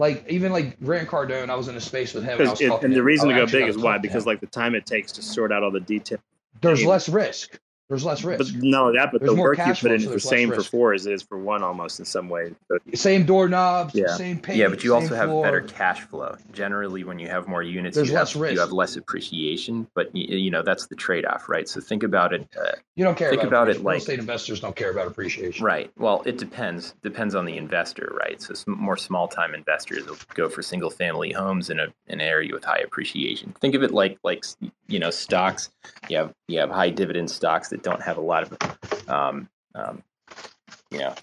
like 0.00 0.24
even 0.30 0.50
like 0.50 0.80
Grant 0.80 1.08
Cardone, 1.08 1.50
I 1.50 1.54
was 1.54 1.68
in 1.68 1.76
a 1.76 1.80
space 1.80 2.14
with 2.14 2.24
him. 2.24 2.40
And, 2.40 2.58
it, 2.58 2.82
and 2.82 2.96
the 2.96 3.02
reason 3.02 3.28
to 3.28 3.34
go 3.34 3.46
big 3.46 3.68
is 3.68 3.76
why 3.76 3.98
because 3.98 4.26
like 4.26 4.40
the 4.40 4.46
time 4.46 4.74
it 4.74 4.86
takes 4.86 5.12
to 5.12 5.22
sort 5.22 5.52
out 5.52 5.62
all 5.62 5.70
the 5.70 5.80
details. 5.80 6.22
There's 6.62 6.84
less 6.84 7.08
risk. 7.08 7.60
There's 7.90 8.04
less 8.04 8.22
risk. 8.22 8.54
But 8.54 8.62
not 8.62 8.82
only 8.82 8.98
that, 8.98 9.10
but 9.10 9.20
there's 9.20 9.34
the 9.34 9.40
work 9.40 9.58
you 9.58 9.74
put 9.74 9.90
in 9.90 9.94
is 9.94 10.08
the 10.08 10.20
same 10.20 10.52
for 10.52 10.62
four 10.62 10.94
as 10.94 11.06
it 11.06 11.12
is 11.12 11.22
for 11.22 11.36
one 11.36 11.64
almost 11.64 11.98
in 11.98 12.04
some 12.04 12.28
way. 12.28 12.52
So, 12.68 12.78
same 12.94 13.26
doorknobs, 13.26 13.96
yeah. 13.96 14.14
same 14.14 14.38
paint. 14.38 14.58
Yeah, 14.58 14.68
but 14.68 14.84
you 14.84 14.94
also 14.94 15.16
have 15.16 15.28
floor. 15.28 15.42
better 15.42 15.60
cash 15.62 16.02
flow. 16.02 16.36
Generally, 16.52 17.02
when 17.02 17.18
you 17.18 17.26
have 17.26 17.48
more 17.48 17.64
units, 17.64 17.96
there's 17.96 18.10
you 18.10 18.14
less 18.14 18.34
have, 18.34 18.42
risk. 18.42 18.54
You 18.54 18.60
have 18.60 18.70
less 18.70 18.94
appreciation, 18.94 19.88
but 19.96 20.14
you, 20.14 20.38
you 20.38 20.50
know 20.52 20.62
that's 20.62 20.86
the 20.86 20.94
trade-off, 20.94 21.48
right? 21.48 21.68
So 21.68 21.80
think 21.80 22.04
about 22.04 22.32
it. 22.32 22.46
Uh, 22.56 22.70
you 22.94 23.02
don't 23.02 23.16
care 23.16 23.30
think 23.30 23.42
about, 23.42 23.68
about 23.68 23.76
it 23.76 23.82
like 23.82 23.94
real 23.94 23.98
estate 24.02 24.18
investors 24.20 24.60
don't 24.60 24.76
care 24.76 24.92
about 24.92 25.08
appreciation. 25.08 25.66
Right. 25.66 25.90
Well, 25.98 26.22
it 26.26 26.38
depends. 26.38 26.94
Depends 27.02 27.34
on 27.34 27.44
the 27.44 27.56
investor, 27.56 28.16
right? 28.16 28.40
So 28.40 28.54
some 28.54 28.78
more 28.78 28.96
small-time 28.96 29.52
investors 29.52 30.06
will 30.06 30.16
go 30.34 30.48
for 30.48 30.62
single-family 30.62 31.32
homes 31.32 31.70
in 31.70 31.80
a 31.80 31.88
an 32.06 32.20
area 32.20 32.52
with 32.52 32.62
high 32.62 32.82
appreciation. 32.84 33.52
Think 33.60 33.74
of 33.74 33.82
it 33.82 33.90
like 33.90 34.16
like 34.22 34.44
you 34.86 35.00
know 35.00 35.10
stocks. 35.10 35.70
You 36.08 36.18
have 36.18 36.34
you 36.48 36.58
have 36.60 36.70
high 36.70 36.90
dividend 36.90 37.30
stocks 37.30 37.68
that 37.68 37.82
don't 37.82 38.02
have 38.02 38.16
a 38.16 38.20
lot 38.20 38.44
of 38.44 39.08
um, 39.08 39.48
um, 39.74 40.02
you 40.90 40.98
know, 40.98 41.14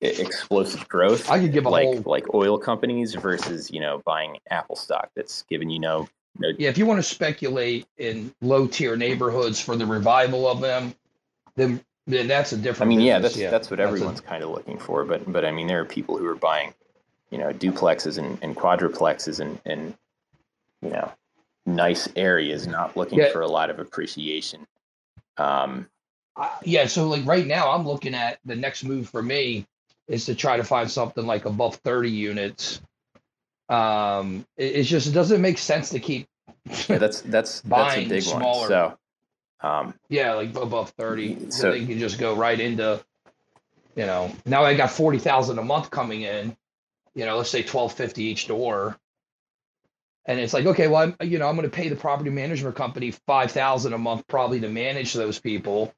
explosive 0.00 0.88
growth. 0.88 1.30
I 1.30 1.38
could 1.38 1.52
give 1.52 1.64
like 1.64 1.86
whole... 1.86 2.02
like 2.06 2.34
oil 2.34 2.58
companies 2.58 3.14
versus 3.14 3.70
you 3.70 3.80
know 3.80 4.02
buying 4.04 4.38
Apple 4.50 4.76
stock 4.76 5.10
that's 5.16 5.42
giving 5.48 5.70
you 5.70 5.78
no. 5.78 6.08
no... 6.38 6.52
Yeah, 6.58 6.68
if 6.68 6.78
you 6.78 6.86
want 6.86 6.98
to 6.98 7.02
speculate 7.02 7.86
in 7.96 8.34
low 8.40 8.66
tier 8.66 8.96
neighborhoods 8.96 9.60
for 9.60 9.76
the 9.76 9.86
revival 9.86 10.48
of 10.48 10.60
them, 10.60 10.94
then 11.56 11.80
then 12.06 12.28
that's 12.28 12.52
a 12.52 12.56
different. 12.56 12.92
I 12.92 12.96
mean, 12.96 12.98
business. 12.98 13.08
yeah, 13.08 13.18
that's 13.18 13.36
yeah, 13.36 13.50
that's 13.50 13.70
what 13.70 13.80
everyone's 13.80 14.20
a... 14.20 14.22
kind 14.22 14.42
of 14.42 14.50
looking 14.50 14.78
for. 14.78 15.04
But 15.04 15.30
but 15.30 15.44
I 15.44 15.52
mean, 15.52 15.66
there 15.66 15.80
are 15.80 15.86
people 15.86 16.18
who 16.18 16.26
are 16.26 16.34
buying, 16.34 16.74
you 17.30 17.38
know, 17.38 17.52
duplexes 17.52 18.18
and, 18.18 18.38
and 18.42 18.56
quadruplexes 18.56 19.40
and 19.40 19.60
and 19.64 19.94
you 20.82 20.90
know, 20.90 21.10
nice 21.66 22.08
areas, 22.16 22.66
not 22.66 22.96
looking 22.96 23.18
yeah. 23.18 23.32
for 23.32 23.40
a 23.40 23.48
lot 23.48 23.70
of 23.70 23.78
appreciation. 23.78 24.66
Um, 25.36 25.88
yeah, 26.62 26.86
so 26.86 27.08
like 27.08 27.24
right 27.26 27.46
now, 27.46 27.70
I'm 27.70 27.86
looking 27.86 28.14
at 28.14 28.38
the 28.44 28.56
next 28.56 28.84
move 28.84 29.08
for 29.08 29.22
me 29.22 29.66
is 30.08 30.26
to 30.26 30.34
try 30.34 30.56
to 30.56 30.64
find 30.64 30.90
something 30.90 31.26
like 31.26 31.44
above 31.44 31.76
30 31.76 32.10
units. 32.10 32.82
Um, 33.68 34.46
it, 34.56 34.76
it's 34.76 34.88
just 34.88 35.06
it 35.06 35.12
doesn't 35.12 35.40
make 35.40 35.58
sense 35.58 35.90
to 35.90 36.00
keep. 36.00 36.26
yeah, 36.88 36.98
that's 36.98 37.20
that's 37.22 37.62
buying 37.62 38.08
that's 38.08 38.26
smaller. 38.26 38.60
one. 38.60 38.68
So, 38.68 38.98
um, 39.60 39.94
yeah, 40.08 40.34
like 40.34 40.54
above 40.56 40.90
30, 40.90 41.50
so, 41.50 41.50
so 41.50 41.72
they 41.72 41.86
can 41.86 41.98
just 41.98 42.18
go 42.18 42.34
right 42.34 42.58
into. 42.58 43.02
You 43.96 44.06
know, 44.06 44.32
now 44.44 44.64
I 44.64 44.74
got 44.74 44.90
forty 44.90 45.18
thousand 45.18 45.58
a 45.58 45.62
month 45.62 45.90
coming 45.90 46.22
in. 46.22 46.56
You 47.14 47.26
know, 47.26 47.36
let's 47.36 47.50
say 47.50 47.62
twelve 47.62 47.92
fifty 47.92 48.24
each 48.24 48.48
door 48.48 48.98
and 50.26 50.40
it's 50.40 50.52
like 50.54 50.66
okay 50.66 50.88
well 50.88 51.02
i'm 51.02 51.28
you 51.28 51.38
know 51.38 51.48
i'm 51.48 51.56
going 51.56 51.68
to 51.68 51.74
pay 51.74 51.88
the 51.88 51.96
property 51.96 52.30
management 52.30 52.74
company 52.76 53.10
5000 53.10 53.92
a 53.92 53.98
month 53.98 54.26
probably 54.28 54.60
to 54.60 54.68
manage 54.68 55.12
those 55.12 55.38
people. 55.38 55.92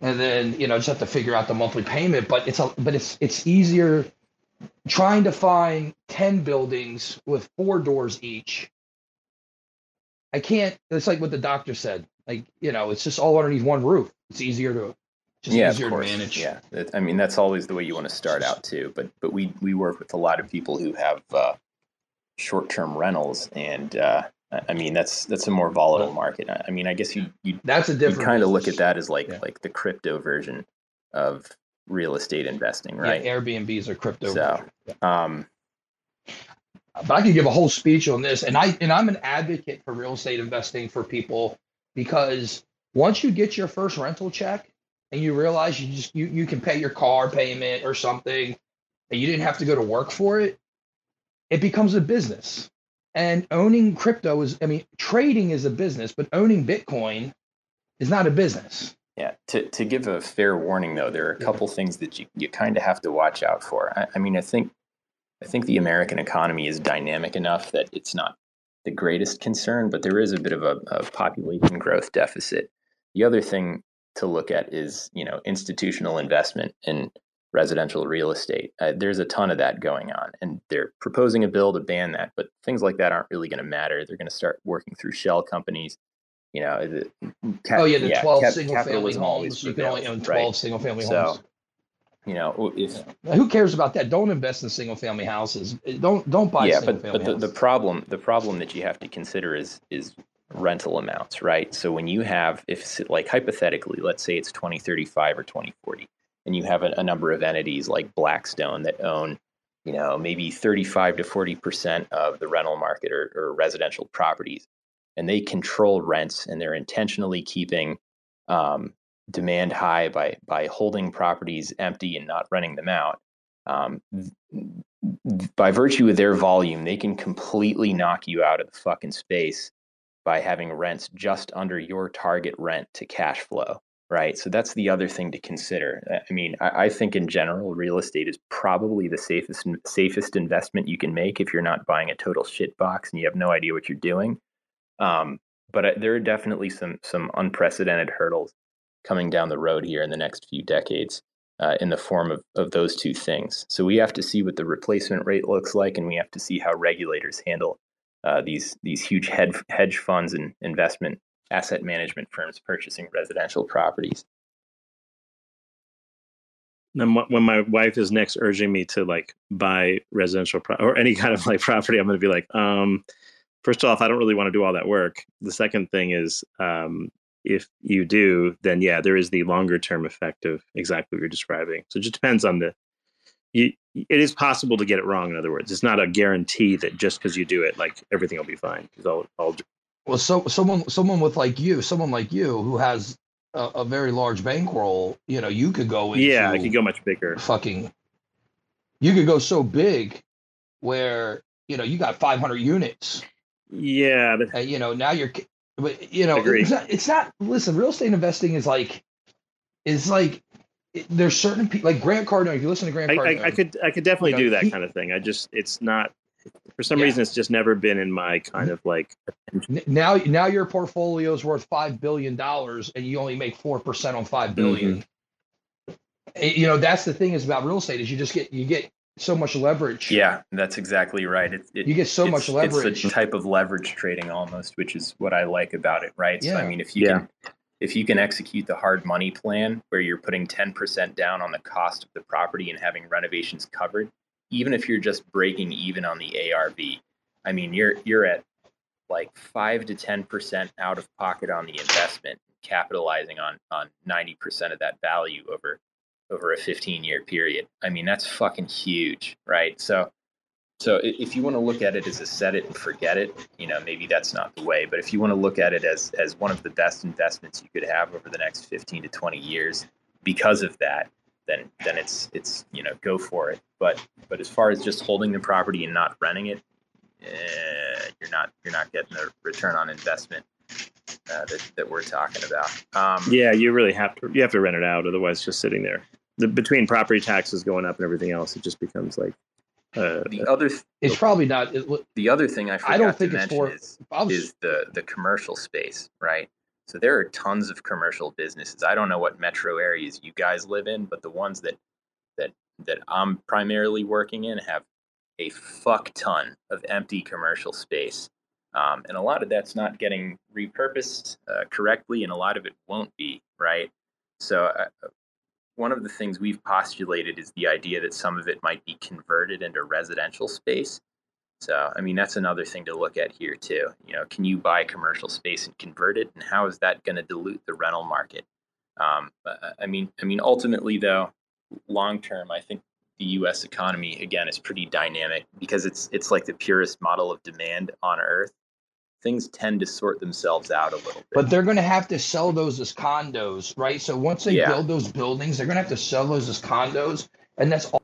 And 0.00 0.20
then 0.20 0.60
you 0.60 0.68
know 0.68 0.76
just 0.76 0.88
have 0.88 0.98
to 1.00 1.06
figure 1.06 1.34
out 1.34 1.48
the 1.48 1.54
monthly 1.54 1.82
payment. 1.82 2.28
But 2.28 2.46
it's 2.46 2.58
a 2.58 2.72
but 2.78 2.94
it's 2.94 3.16
it's 3.20 3.46
easier 3.46 4.04
trying 4.86 5.24
to 5.24 5.32
find 5.32 5.94
10 6.08 6.44
buildings 6.44 7.20
with 7.26 7.48
four 7.56 7.80
doors 7.80 8.22
each. 8.22 8.70
I 10.32 10.40
can't 10.40 10.76
it's 10.90 11.06
like 11.06 11.20
what 11.20 11.30
the 11.30 11.38
doctor 11.38 11.74
said 11.74 12.06
like 12.26 12.44
you 12.60 12.72
know 12.72 12.90
it's 12.90 13.04
just 13.04 13.18
all 13.18 13.38
underneath 13.38 13.64
one 13.64 13.82
roof. 13.82 14.12
It's 14.30 14.40
easier 14.40 14.72
to 14.74 14.94
just 15.42 15.56
yeah, 15.56 15.70
easier 15.70 15.86
of 15.86 15.92
course. 15.92 16.06
to 16.06 16.18
manage. 16.18 16.38
Yeah 16.38 16.60
i 16.92 17.00
mean 17.00 17.16
that's 17.16 17.38
always 17.38 17.66
the 17.66 17.74
way 17.74 17.82
you 17.82 17.94
want 17.94 18.08
to 18.08 18.14
start 18.14 18.42
out 18.42 18.62
too. 18.62 18.92
But 18.94 19.08
but 19.20 19.32
we 19.32 19.52
we 19.60 19.74
work 19.74 19.98
with 19.98 20.12
a 20.12 20.18
lot 20.18 20.40
of 20.40 20.50
people 20.50 20.78
who 20.78 20.92
have 20.92 21.22
uh, 21.32 21.54
short-term 22.38 22.96
rentals 22.96 23.48
and 23.52 23.96
uh, 23.96 24.22
I 24.68 24.74
mean, 24.74 24.92
that's 24.92 25.24
that's 25.24 25.46
a 25.46 25.50
more 25.50 25.70
volatile 25.70 26.12
market. 26.12 26.48
I 26.50 26.70
mean, 26.70 26.86
I 26.86 26.94
guess 26.94 27.16
you 27.16 27.26
you 27.42 27.58
that's 27.64 27.88
a 27.88 27.94
different 27.94 28.24
kind 28.24 28.42
of 28.42 28.50
look 28.50 28.68
at 28.68 28.76
that 28.76 28.96
as 28.96 29.08
like 29.08 29.28
yeah. 29.28 29.38
like 29.42 29.60
the 29.60 29.68
crypto 29.68 30.18
version 30.18 30.64
of 31.12 31.46
real 31.88 32.14
estate 32.14 32.46
investing, 32.46 32.96
right? 32.96 33.24
Yeah, 33.24 33.36
Airbnbs 33.36 33.88
are 33.88 33.94
crypto. 33.94 34.32
So, 34.32 34.64
yeah. 34.86 34.94
um, 35.02 35.46
but 37.06 37.10
I 37.10 37.22
could 37.22 37.34
give 37.34 37.46
a 37.46 37.50
whole 37.50 37.68
speech 37.68 38.08
on 38.08 38.22
this, 38.22 38.42
and 38.42 38.56
I 38.56 38.76
and 38.80 38.92
I'm 38.92 39.08
an 39.08 39.18
advocate 39.22 39.82
for 39.84 39.92
real 39.92 40.14
estate 40.14 40.40
investing 40.40 40.88
for 40.88 41.02
people 41.02 41.58
because 41.94 42.64
once 42.94 43.24
you 43.24 43.30
get 43.30 43.56
your 43.56 43.68
first 43.68 43.96
rental 43.96 44.30
check 44.30 44.68
and 45.10 45.20
you 45.20 45.34
realize 45.34 45.80
you 45.80 45.92
just 45.94 46.14
you 46.14 46.26
you 46.26 46.46
can 46.46 46.60
pay 46.60 46.78
your 46.78 46.90
car 46.90 47.30
payment 47.30 47.84
or 47.84 47.94
something, 47.94 48.56
and 49.10 49.20
you 49.20 49.26
didn't 49.26 49.42
have 49.42 49.58
to 49.58 49.64
go 49.64 49.74
to 49.74 49.82
work 49.82 50.10
for 50.10 50.40
it, 50.40 50.58
it 51.54 51.60
becomes 51.60 51.94
a 51.94 52.00
business 52.00 52.68
and 53.14 53.46
owning 53.52 53.94
crypto 53.94 54.40
is, 54.40 54.58
I 54.60 54.66
mean, 54.66 54.84
trading 54.98 55.50
is 55.50 55.64
a 55.64 55.70
business, 55.70 56.12
but 56.12 56.26
owning 56.32 56.66
Bitcoin 56.66 57.30
is 58.00 58.10
not 58.10 58.26
a 58.26 58.30
business. 58.30 58.96
Yeah. 59.16 59.34
To, 59.48 59.68
to 59.70 59.84
give 59.84 60.08
a 60.08 60.20
fair 60.20 60.56
warning, 60.56 60.96
though, 60.96 61.10
there 61.10 61.28
are 61.28 61.32
a 61.32 61.38
couple 61.38 61.68
things 61.68 61.98
that 61.98 62.18
you, 62.18 62.26
you 62.34 62.48
kind 62.48 62.76
of 62.76 62.82
have 62.82 63.00
to 63.02 63.12
watch 63.12 63.44
out 63.44 63.62
for. 63.62 63.96
I, 63.96 64.06
I 64.16 64.18
mean, 64.18 64.36
I 64.36 64.40
think 64.40 64.72
I 65.42 65.46
think 65.46 65.66
the 65.66 65.76
American 65.76 66.18
economy 66.18 66.66
is 66.66 66.80
dynamic 66.80 67.36
enough 67.36 67.70
that 67.70 67.88
it's 67.92 68.14
not 68.14 68.34
the 68.84 68.90
greatest 68.90 69.40
concern, 69.40 69.90
but 69.90 70.02
there 70.02 70.18
is 70.18 70.32
a 70.32 70.40
bit 70.40 70.52
of 70.52 70.64
a, 70.64 70.80
a 70.88 71.04
population 71.04 71.78
growth 71.78 72.10
deficit. 72.10 72.70
The 73.14 73.22
other 73.22 73.40
thing 73.40 73.82
to 74.16 74.26
look 74.26 74.50
at 74.50 74.72
is, 74.74 75.10
you 75.12 75.24
know, 75.24 75.40
institutional 75.44 76.18
investment 76.18 76.74
in 76.82 77.12
residential 77.54 78.04
real 78.06 78.32
estate. 78.32 78.72
Uh, 78.80 78.92
there's 78.94 79.20
a 79.20 79.24
ton 79.24 79.50
of 79.50 79.58
that 79.58 79.80
going 79.80 80.12
on, 80.12 80.32
and 80.42 80.60
they're 80.68 80.92
proposing 81.00 81.44
a 81.44 81.48
bill 81.48 81.72
to 81.72 81.80
ban 81.80 82.12
that. 82.12 82.32
But 82.36 82.48
things 82.64 82.82
like 82.82 82.98
that 82.98 83.12
aren't 83.12 83.28
really 83.30 83.48
going 83.48 83.58
to 83.58 83.64
matter. 83.64 84.04
They're 84.04 84.18
going 84.18 84.28
to 84.28 84.34
start 84.34 84.60
working 84.64 84.94
through 85.00 85.12
shell 85.12 85.42
companies. 85.42 85.96
You 86.52 86.62
know, 86.62 86.86
the, 86.86 87.10
cap, 87.64 87.80
oh 87.80 87.84
yeah, 87.84 87.98
the 87.98 88.08
yeah, 88.08 88.20
twelve 88.20 88.42
cap, 88.42 88.52
single 88.52 88.82
family 88.82 89.14
homes. 89.14 89.62
You 89.62 89.72
can 89.72 89.84
only 89.84 90.06
own 90.06 90.20
twelve 90.20 90.46
right? 90.46 90.54
single 90.54 90.78
family 90.78 91.06
homes. 91.06 91.40
You 92.26 92.34
know, 92.34 92.72
if 92.76 93.04
yeah. 93.22 93.34
who 93.34 93.48
cares 93.48 93.74
about 93.74 93.94
that? 93.94 94.08
Don't 94.08 94.30
invest 94.30 94.62
in 94.62 94.68
single 94.68 94.96
family 94.96 95.24
houses. 95.24 95.74
Don't 96.00 96.28
don't 96.28 96.50
buy. 96.50 96.70
Single 96.70 96.86
family. 96.86 97.02
Yeah, 97.04 97.12
but 97.12 97.24
but 97.24 97.40
the, 97.40 97.46
the 97.46 97.52
problem 97.52 98.04
the 98.08 98.18
problem 98.18 98.58
that 98.58 98.74
you 98.74 98.82
have 98.82 98.98
to 99.00 99.08
consider 99.08 99.54
is 99.54 99.80
is 99.90 100.14
rental 100.52 100.98
amounts, 100.98 101.42
right? 101.42 101.74
So 101.74 101.92
when 101.92 102.06
you 102.06 102.22
have 102.22 102.64
if 102.66 103.00
like 103.10 103.28
hypothetically, 103.28 104.00
let's 104.00 104.22
say 104.22 104.36
it's 104.36 104.52
2035 104.52 105.38
or 105.38 105.42
2040 105.42 106.08
and 106.46 106.54
you 106.54 106.62
have 106.64 106.82
a, 106.82 106.94
a 106.96 107.02
number 107.02 107.32
of 107.32 107.42
entities 107.42 107.88
like 107.88 108.14
Blackstone 108.14 108.82
that 108.82 109.00
own, 109.00 109.38
you 109.84 109.92
know, 109.92 110.18
maybe 110.18 110.50
35 110.50 111.18
to 111.18 111.24
40 111.24 111.54
percent 111.56 112.08
of 112.12 112.38
the 112.38 112.48
rental 112.48 112.76
market 112.76 113.12
or, 113.12 113.32
or, 113.34 113.54
residential 113.54 114.08
properties, 114.12 114.66
and 115.16 115.28
they 115.28 115.40
control 115.40 116.02
rents 116.02 116.46
and 116.46 116.60
they're 116.60 116.74
intentionally 116.74 117.42
keeping 117.42 117.96
um, 118.48 118.92
demand 119.30 119.72
high 119.72 120.08
by 120.08 120.36
by 120.46 120.66
holding 120.66 121.10
properties 121.10 121.72
empty 121.78 122.16
and 122.16 122.26
not 122.26 122.46
renting 122.50 122.76
them 122.76 122.88
out. 122.88 123.20
Um, 123.66 124.02
by 125.56 125.70
virtue 125.70 126.08
of 126.08 126.16
their 126.16 126.34
volume, 126.34 126.84
they 126.84 126.96
can 126.96 127.16
completely 127.16 127.92
knock 127.92 128.26
you 128.26 128.42
out 128.42 128.60
of 128.60 128.70
the 128.70 128.78
fucking 128.78 129.12
space 129.12 129.70
by 130.24 130.40
having 130.40 130.72
rents 130.72 131.08
just 131.14 131.52
under 131.54 131.78
your 131.78 132.08
target 132.08 132.54
rent 132.58 132.88
to 132.94 133.06
cash 133.06 133.40
flow 133.40 133.80
right? 134.14 134.38
So 134.38 134.48
that's 134.48 134.74
the 134.74 134.88
other 134.88 135.08
thing 135.08 135.32
to 135.32 135.40
consider. 135.40 136.06
Uh, 136.08 136.18
I 136.30 136.32
mean, 136.32 136.54
I, 136.60 136.84
I, 136.84 136.88
think 136.88 137.16
in 137.16 137.26
general, 137.26 137.74
real 137.74 137.98
estate 137.98 138.28
is 138.28 138.38
probably 138.48 139.08
the 139.08 139.18
safest 139.18 139.66
safest 139.84 140.36
investment 140.36 140.86
you 140.86 140.96
can 140.96 141.12
make 141.12 141.40
if 141.40 141.52
you're 141.52 141.62
not 141.62 141.84
buying 141.84 142.10
a 142.10 142.14
total 142.14 142.44
shit 142.44 142.76
box 142.76 143.10
and 143.10 143.18
you 143.18 143.26
have 143.26 143.34
no 143.34 143.50
idea 143.50 143.72
what 143.72 143.88
you're 143.88 143.98
doing. 143.98 144.38
Um, 145.00 145.40
but 145.72 145.84
uh, 145.84 145.90
there 145.96 146.14
are 146.14 146.20
definitely 146.20 146.70
some 146.70 147.00
some 147.02 147.28
unprecedented 147.34 148.08
hurdles 148.08 148.52
coming 149.02 149.30
down 149.30 149.48
the 149.48 149.58
road 149.58 149.84
here 149.84 150.04
in 150.04 150.10
the 150.10 150.16
next 150.16 150.46
few 150.48 150.62
decades. 150.62 151.20
Uh, 151.60 151.76
in 151.80 151.88
the 151.88 151.96
form 151.96 152.32
of, 152.32 152.42
of 152.56 152.72
those 152.72 152.96
two 152.96 153.14
things. 153.14 153.64
So 153.68 153.84
we 153.84 153.94
have 153.98 154.12
to 154.14 154.24
see 154.24 154.42
what 154.42 154.56
the 154.56 154.64
replacement 154.64 155.24
rate 155.24 155.46
looks 155.46 155.72
like, 155.72 155.96
and 155.96 156.04
we 156.04 156.16
have 156.16 156.30
to 156.32 156.40
see 156.40 156.58
how 156.58 156.74
regulators 156.74 157.40
handle 157.46 157.78
uh, 158.24 158.40
these 158.44 158.76
these 158.82 159.02
huge 159.02 159.28
hedge 159.28 159.54
hedge 159.68 159.98
funds 159.98 160.34
and 160.34 160.52
investment 160.62 161.20
asset 161.50 161.82
management 161.82 162.28
firms 162.30 162.58
purchasing 162.58 163.08
residential 163.14 163.64
properties. 163.64 164.24
And 166.96 167.16
when 167.28 167.42
my 167.42 167.62
wife 167.62 167.98
is 167.98 168.12
next 168.12 168.36
urging 168.40 168.70
me 168.70 168.84
to 168.86 169.04
like 169.04 169.34
buy 169.50 170.00
residential 170.12 170.60
pro- 170.60 170.76
or 170.76 170.96
any 170.96 171.14
kind 171.14 171.34
of 171.34 171.44
like 171.46 171.60
property, 171.60 171.98
I'm 171.98 172.06
going 172.06 172.18
to 172.18 172.24
be 172.24 172.32
like, 172.32 172.52
um, 172.54 173.04
first 173.64 173.84
off, 173.84 174.00
I 174.00 174.06
don't 174.06 174.18
really 174.18 174.34
want 174.34 174.46
to 174.46 174.52
do 174.52 174.62
all 174.62 174.72
that 174.74 174.86
work. 174.86 175.24
The 175.40 175.52
second 175.52 175.90
thing 175.90 176.12
is, 176.12 176.44
um, 176.60 177.10
if 177.44 177.68
you 177.82 178.04
do, 178.04 178.56
then 178.62 178.80
yeah, 178.80 179.00
there 179.00 179.16
is 179.16 179.30
the 179.30 179.42
longer 179.42 179.78
term 179.78 180.06
effect 180.06 180.44
of 180.44 180.62
exactly 180.74 181.16
what 181.16 181.20
you're 181.20 181.28
describing. 181.28 181.82
So 181.88 181.98
it 181.98 182.02
just 182.02 182.14
depends 182.14 182.44
on 182.44 182.60
the. 182.60 182.74
You, 183.52 183.72
it 183.94 184.20
is 184.20 184.34
possible 184.34 184.76
to 184.76 184.84
get 184.84 184.98
it 184.98 185.04
wrong. 185.04 185.30
In 185.30 185.36
other 185.36 185.52
words, 185.52 185.70
it's 185.70 185.82
not 185.82 186.00
a 186.00 186.08
guarantee 186.08 186.76
that 186.76 186.96
just 186.96 187.18
because 187.18 187.36
you 187.36 187.44
do 187.44 187.62
it, 187.62 187.78
like 187.78 188.02
everything 188.12 188.38
will 188.38 188.44
be 188.44 188.56
fine. 188.56 188.88
Because 188.90 189.06
all, 189.06 189.26
all 189.38 189.54
well, 190.06 190.18
so 190.18 190.46
someone 190.46 190.88
someone 190.88 191.20
with 191.20 191.36
like 191.36 191.58
you, 191.58 191.82
someone 191.82 192.10
like 192.10 192.32
you 192.32 192.60
who 192.62 192.76
has 192.76 193.16
a, 193.54 193.70
a 193.76 193.84
very 193.84 194.12
large 194.12 194.44
bankroll, 194.44 195.16
you 195.26 195.40
know, 195.40 195.48
you 195.48 195.72
could 195.72 195.88
go 195.88 196.12
into 196.12 196.26
yeah, 196.26 196.50
I 196.50 196.58
could 196.58 196.72
go 196.72 196.82
much 196.82 197.02
bigger. 197.04 197.36
Fucking, 197.38 197.92
you 199.00 199.14
could 199.14 199.26
go 199.26 199.38
so 199.38 199.62
big 199.62 200.20
where 200.80 201.42
you 201.68 201.76
know 201.76 201.84
you 201.84 201.96
got 201.96 202.16
500 202.16 202.56
units. 202.56 203.22
Yeah, 203.70 204.36
but 204.36 204.54
uh, 204.54 204.58
you 204.58 204.78
know 204.78 204.92
now 204.92 205.12
you're, 205.12 205.32
but 205.76 206.12
you 206.12 206.26
know 206.26 206.36
it's 206.36 206.70
not, 206.70 206.90
it's 206.90 207.08
not. 207.08 207.32
Listen, 207.40 207.76
real 207.76 207.88
estate 207.88 208.12
investing 208.12 208.54
is 208.54 208.66
like, 208.66 209.02
is 209.86 210.10
like 210.10 210.42
there's 211.08 211.38
certain 211.38 211.68
people 211.68 211.90
like 211.90 212.02
Grant 212.02 212.28
Cardone. 212.28 212.56
If 212.56 212.62
you 212.62 212.68
listen 212.68 212.86
to 212.86 212.92
Grant 212.92 213.10
Cardone, 213.10 213.40
I, 213.40 213.44
I, 213.46 213.50
could 213.50 213.76
I 213.82 213.90
could 213.90 214.04
definitely 214.04 214.32
you 214.32 214.36
know, 214.36 214.42
do 214.42 214.50
that 214.50 214.64
he, 214.64 214.70
kind 214.70 214.84
of 214.84 214.92
thing. 214.92 215.12
I 215.12 215.18
just 215.18 215.48
it's 215.52 215.80
not 215.80 216.12
for 216.76 216.82
some 216.82 216.98
yeah. 216.98 217.04
reason 217.04 217.22
it's 217.22 217.34
just 217.34 217.50
never 217.50 217.74
been 217.74 217.98
in 217.98 218.10
my 218.10 218.38
kind 218.38 218.70
of 218.70 218.80
like 218.84 219.16
now 219.86 220.16
now 220.26 220.46
your 220.46 220.66
portfolio 220.66 221.32
is 221.32 221.44
worth 221.44 221.64
five 221.64 222.00
billion 222.00 222.36
dollars 222.36 222.90
and 222.94 223.06
you 223.06 223.18
only 223.18 223.36
make 223.36 223.56
four 223.56 223.78
percent 223.78 224.16
on 224.16 224.24
five 224.24 224.54
billion. 224.54 224.98
Mm-hmm. 224.98 225.94
Eh, 226.36 226.52
you 226.56 226.66
know 226.66 226.76
that's 226.76 227.04
the 227.04 227.14
thing 227.14 227.32
is 227.32 227.44
about 227.44 227.64
real 227.64 227.78
estate 227.78 228.00
is 228.00 228.10
you 228.10 228.16
just 228.16 228.34
get 228.34 228.52
you 228.52 228.64
get 228.64 228.90
so 229.16 229.36
much 229.36 229.54
leverage. 229.54 230.10
Yeah, 230.10 230.42
that's 230.50 230.76
exactly 230.76 231.24
right. 231.26 231.54
It, 231.54 231.70
it, 231.74 231.86
you 231.86 231.94
get 231.94 232.08
so 232.08 232.26
much 232.26 232.48
leverage. 232.48 233.04
It's 233.04 233.04
a 233.04 233.14
type 233.14 233.32
of 233.32 233.46
leverage 233.46 233.94
trading 233.94 234.30
almost, 234.30 234.76
which 234.76 234.96
is 234.96 235.14
what 235.18 235.32
I 235.32 235.44
like 235.44 235.72
about 235.72 236.02
it, 236.02 236.12
right? 236.16 236.42
Yeah. 236.42 236.54
So 236.54 236.58
I 236.58 236.66
mean, 236.66 236.80
if 236.80 236.96
you 236.96 237.06
yeah. 237.06 237.18
can 237.18 237.28
if 237.80 237.94
you 237.94 238.04
can 238.04 238.18
execute 238.18 238.66
the 238.66 238.74
hard 238.74 239.04
money 239.04 239.30
plan 239.30 239.82
where 239.90 240.00
you're 240.00 240.18
putting 240.18 240.46
10% 240.46 241.14
down 241.14 241.42
on 241.42 241.52
the 241.52 241.58
cost 241.58 242.04
of 242.04 242.08
the 242.14 242.22
property 242.22 242.70
and 242.70 242.78
having 242.78 243.06
renovations 243.08 243.66
covered, 243.66 244.08
even 244.54 244.72
if 244.72 244.88
you're 244.88 244.98
just 244.98 245.30
breaking 245.32 245.72
even 245.72 246.04
on 246.04 246.18
the 246.18 246.52
ARV, 246.52 246.78
I 247.44 247.52
mean, 247.52 247.74
you're 247.74 247.94
you're 248.04 248.24
at 248.24 248.42
like 249.10 249.30
five 249.36 249.84
to 249.86 249.94
ten 249.94 250.22
percent 250.22 250.72
out 250.78 250.98
of 250.98 251.08
pocket 251.18 251.50
on 251.50 251.66
the 251.66 251.78
investment, 251.78 252.38
capitalizing 252.62 253.38
on 253.38 253.58
on 253.70 253.88
ninety 254.06 254.36
percent 254.40 254.72
of 254.72 254.78
that 254.78 254.98
value 255.02 255.42
over 255.52 255.78
over 256.30 256.52
a 256.54 256.56
15 256.56 257.04
year 257.04 257.22
period. 257.22 257.66
I 257.82 257.90
mean, 257.90 258.06
that's 258.06 258.26
fucking 258.26 258.66
huge, 258.66 259.36
right? 259.46 259.78
So 259.80 260.10
so 260.80 261.00
if 261.02 261.36
you 261.36 261.42
want 261.42 261.54
to 261.54 261.60
look 261.60 261.82
at 261.82 261.96
it 261.96 262.06
as 262.06 262.20
a 262.20 262.26
set 262.26 262.54
it 262.54 262.66
and 262.66 262.76
forget 262.76 263.16
it, 263.16 263.32
you 263.58 263.66
know, 263.66 263.80
maybe 263.80 264.06
that's 264.06 264.34
not 264.34 264.54
the 264.56 264.64
way. 264.64 264.86
But 264.86 264.98
if 264.98 265.12
you 265.12 265.20
want 265.20 265.30
to 265.30 265.36
look 265.36 265.58
at 265.58 265.72
it 265.72 265.84
as 265.84 266.10
as 266.18 266.38
one 266.38 266.50
of 266.50 266.62
the 266.62 266.70
best 266.70 267.04
investments 267.04 267.62
you 267.62 267.68
could 267.72 267.88
have 267.88 268.14
over 268.14 268.30
the 268.30 268.38
next 268.38 268.66
15 268.66 269.02
to 269.02 269.08
20 269.08 269.36
years 269.36 269.86
because 270.22 270.62
of 270.62 270.78
that, 270.78 271.10
then 271.46 271.70
then 271.84 271.98
it's 271.98 272.30
it's 272.32 272.64
you 272.72 272.82
know 272.82 272.92
go 273.00 273.18
for 273.18 273.50
it. 273.50 273.60
But 273.78 274.04
but 274.28 274.40
as 274.40 274.48
far 274.48 274.70
as 274.70 274.82
just 274.82 275.02
holding 275.02 275.32
the 275.32 275.40
property 275.40 275.84
and 275.84 275.94
not 275.94 276.16
renting 276.20 276.46
it, 276.46 276.62
eh, 277.22 278.08
you're 278.20 278.30
not 278.30 278.50
you're 278.64 278.72
not 278.72 278.92
getting 278.92 279.16
the 279.16 279.30
return 279.42 279.76
on 279.76 279.90
investment 279.90 280.44
uh, 281.30 281.44
that 281.44 281.72
that 281.76 281.90
we're 281.90 282.02
talking 282.02 282.42
about. 282.44 282.70
Um, 282.94 283.24
yeah, 283.30 283.52
you 283.52 283.72
really 283.72 283.92
have 283.92 284.14
to 284.16 284.30
you 284.32 284.42
have 284.42 284.52
to 284.52 284.60
rent 284.60 284.76
it 284.76 284.84
out, 284.84 285.06
otherwise 285.06 285.38
it's 285.38 285.44
just 285.44 285.60
sitting 285.60 285.82
there. 285.82 286.02
The, 286.38 286.48
between 286.48 286.86
property 286.86 287.20
taxes 287.20 287.62
going 287.62 287.84
up 287.84 287.96
and 287.96 288.04
everything 288.04 288.32
else, 288.32 288.56
it 288.56 288.62
just 288.62 288.80
becomes 288.80 289.16
like 289.16 289.34
uh, 289.96 290.22
the 290.28 290.44
other 290.48 290.68
th- 290.68 290.82
it's 291.00 291.16
probably 291.16 291.46
not 291.46 291.74
it, 291.74 291.86
the 292.16 292.28
other 292.28 292.48
thing 292.48 292.70
I 292.70 292.78
forgot 292.78 292.94
I 292.94 292.98
don't 292.98 293.16
think 293.16 293.30
to 293.32 293.36
mention 293.38 293.56
for, 293.56 293.70
is, 293.70 293.98
is 294.28 294.54
the 294.60 294.86
the 294.92 295.02
commercial 295.02 295.56
space, 295.56 296.10
right? 296.20 296.48
So 296.88 296.98
there 296.98 297.18
are 297.18 297.24
tons 297.24 297.70
of 297.70 297.82
commercial 297.82 298.32
businesses. 298.32 298.82
I 298.82 298.94
don't 298.94 299.08
know 299.08 299.18
what 299.18 299.40
metro 299.40 299.78
areas 299.78 300.20
you 300.22 300.32
guys 300.34 300.66
live 300.66 300.86
in, 300.86 301.06
but 301.06 301.22
the 301.22 301.30
ones 301.30 301.60
that 301.62 301.78
that 302.38 302.52
that 302.86 302.98
I'm 303.08 303.38
primarily 303.48 304.04
working 304.04 304.44
in 304.44 304.58
have 304.58 304.82
a 305.38 305.50
fuck 305.50 306.12
ton 306.14 306.56
of 306.70 306.84
empty 306.88 307.22
commercial 307.22 307.72
space. 307.72 308.28
Um, 308.74 309.04
and 309.08 309.16
a 309.16 309.20
lot 309.20 309.42
of 309.42 309.48
that's 309.48 309.76
not 309.76 309.98
getting 309.98 310.36
repurposed 310.56 311.36
uh, 311.48 311.64
correctly, 311.70 312.24
and 312.24 312.32
a 312.32 312.36
lot 312.36 312.56
of 312.56 312.66
it 312.66 312.74
won't 312.88 313.16
be, 313.16 313.40
right? 313.58 313.90
So, 314.40 314.64
uh, 314.66 314.86
one 315.76 315.92
of 315.92 316.02
the 316.02 316.08
things 316.08 316.38
we've 316.38 316.62
postulated 316.64 317.38
is 317.38 317.52
the 317.52 317.66
idea 317.66 318.00
that 318.00 318.14
some 318.14 318.38
of 318.38 318.48
it 318.48 318.62
might 318.62 318.84
be 318.84 318.96
converted 319.00 319.62
into 319.62 319.82
residential 319.84 320.48
space. 320.48 321.00
So, 321.60 321.92
I 321.96 322.00
mean, 322.00 322.16
that's 322.16 322.36
another 322.36 322.64
thing 322.64 322.84
to 322.86 322.96
look 322.96 323.16
at 323.16 323.32
here 323.32 323.54
too. 323.54 323.88
You 324.06 324.14
know, 324.14 324.24
can 324.28 324.44
you 324.44 324.58
buy 324.58 324.84
commercial 324.84 325.28
space 325.28 325.66
and 325.66 325.76
convert 325.78 326.18
it, 326.18 326.30
and 326.34 326.42
how 326.42 326.66
is 326.66 326.78
that 326.78 327.02
going 327.04 327.16
to 327.16 327.22
dilute 327.22 327.62
the 327.66 327.74
rental 327.74 328.04
market? 328.04 328.44
Um, 329.00 329.30
I 329.78 329.86
mean, 329.86 330.10
I 330.20 330.24
mean, 330.24 330.40
ultimately, 330.40 330.98
though, 330.98 331.32
long 331.88 332.20
term, 332.20 332.50
I 332.50 332.60
think 332.60 332.82
the 333.18 333.24
U.S. 333.26 333.64
economy 333.64 334.20
again 334.22 334.48
is 334.48 334.58
pretty 334.58 334.86
dynamic 334.86 335.46
because 335.58 335.86
it's 335.86 336.08
it's 336.12 336.30
like 336.30 336.44
the 336.44 336.54
purest 336.54 337.00
model 337.00 337.32
of 337.32 337.42
demand 337.42 337.92
on 338.02 338.20
Earth. 338.20 338.52
Things 339.22 339.48
tend 339.48 339.80
to 339.80 339.86
sort 339.86 340.20
themselves 340.20 340.70
out 340.70 340.92
a 340.92 340.96
little 340.96 341.22
bit. 341.22 341.26
But 341.32 341.48
they're 341.48 341.62
going 341.62 341.76
to 341.76 341.82
have 341.82 342.06
to 342.08 342.18
sell 342.18 342.52
those 342.52 342.78
as 342.78 342.92
condos, 342.92 343.72
right? 343.78 344.00
So 344.00 344.18
once 344.18 344.44
they 344.44 344.52
yeah. 344.52 344.68
build 344.68 344.86
those 344.86 345.10
buildings, 345.10 345.56
they're 345.56 345.66
going 345.66 345.76
to 345.76 345.80
have 345.80 345.88
to 345.88 345.96
sell 345.96 346.26
those 346.26 346.48
as 346.50 346.60
condos, 346.60 347.28
and 347.56 347.72
that's 347.72 347.86
all 347.86 348.03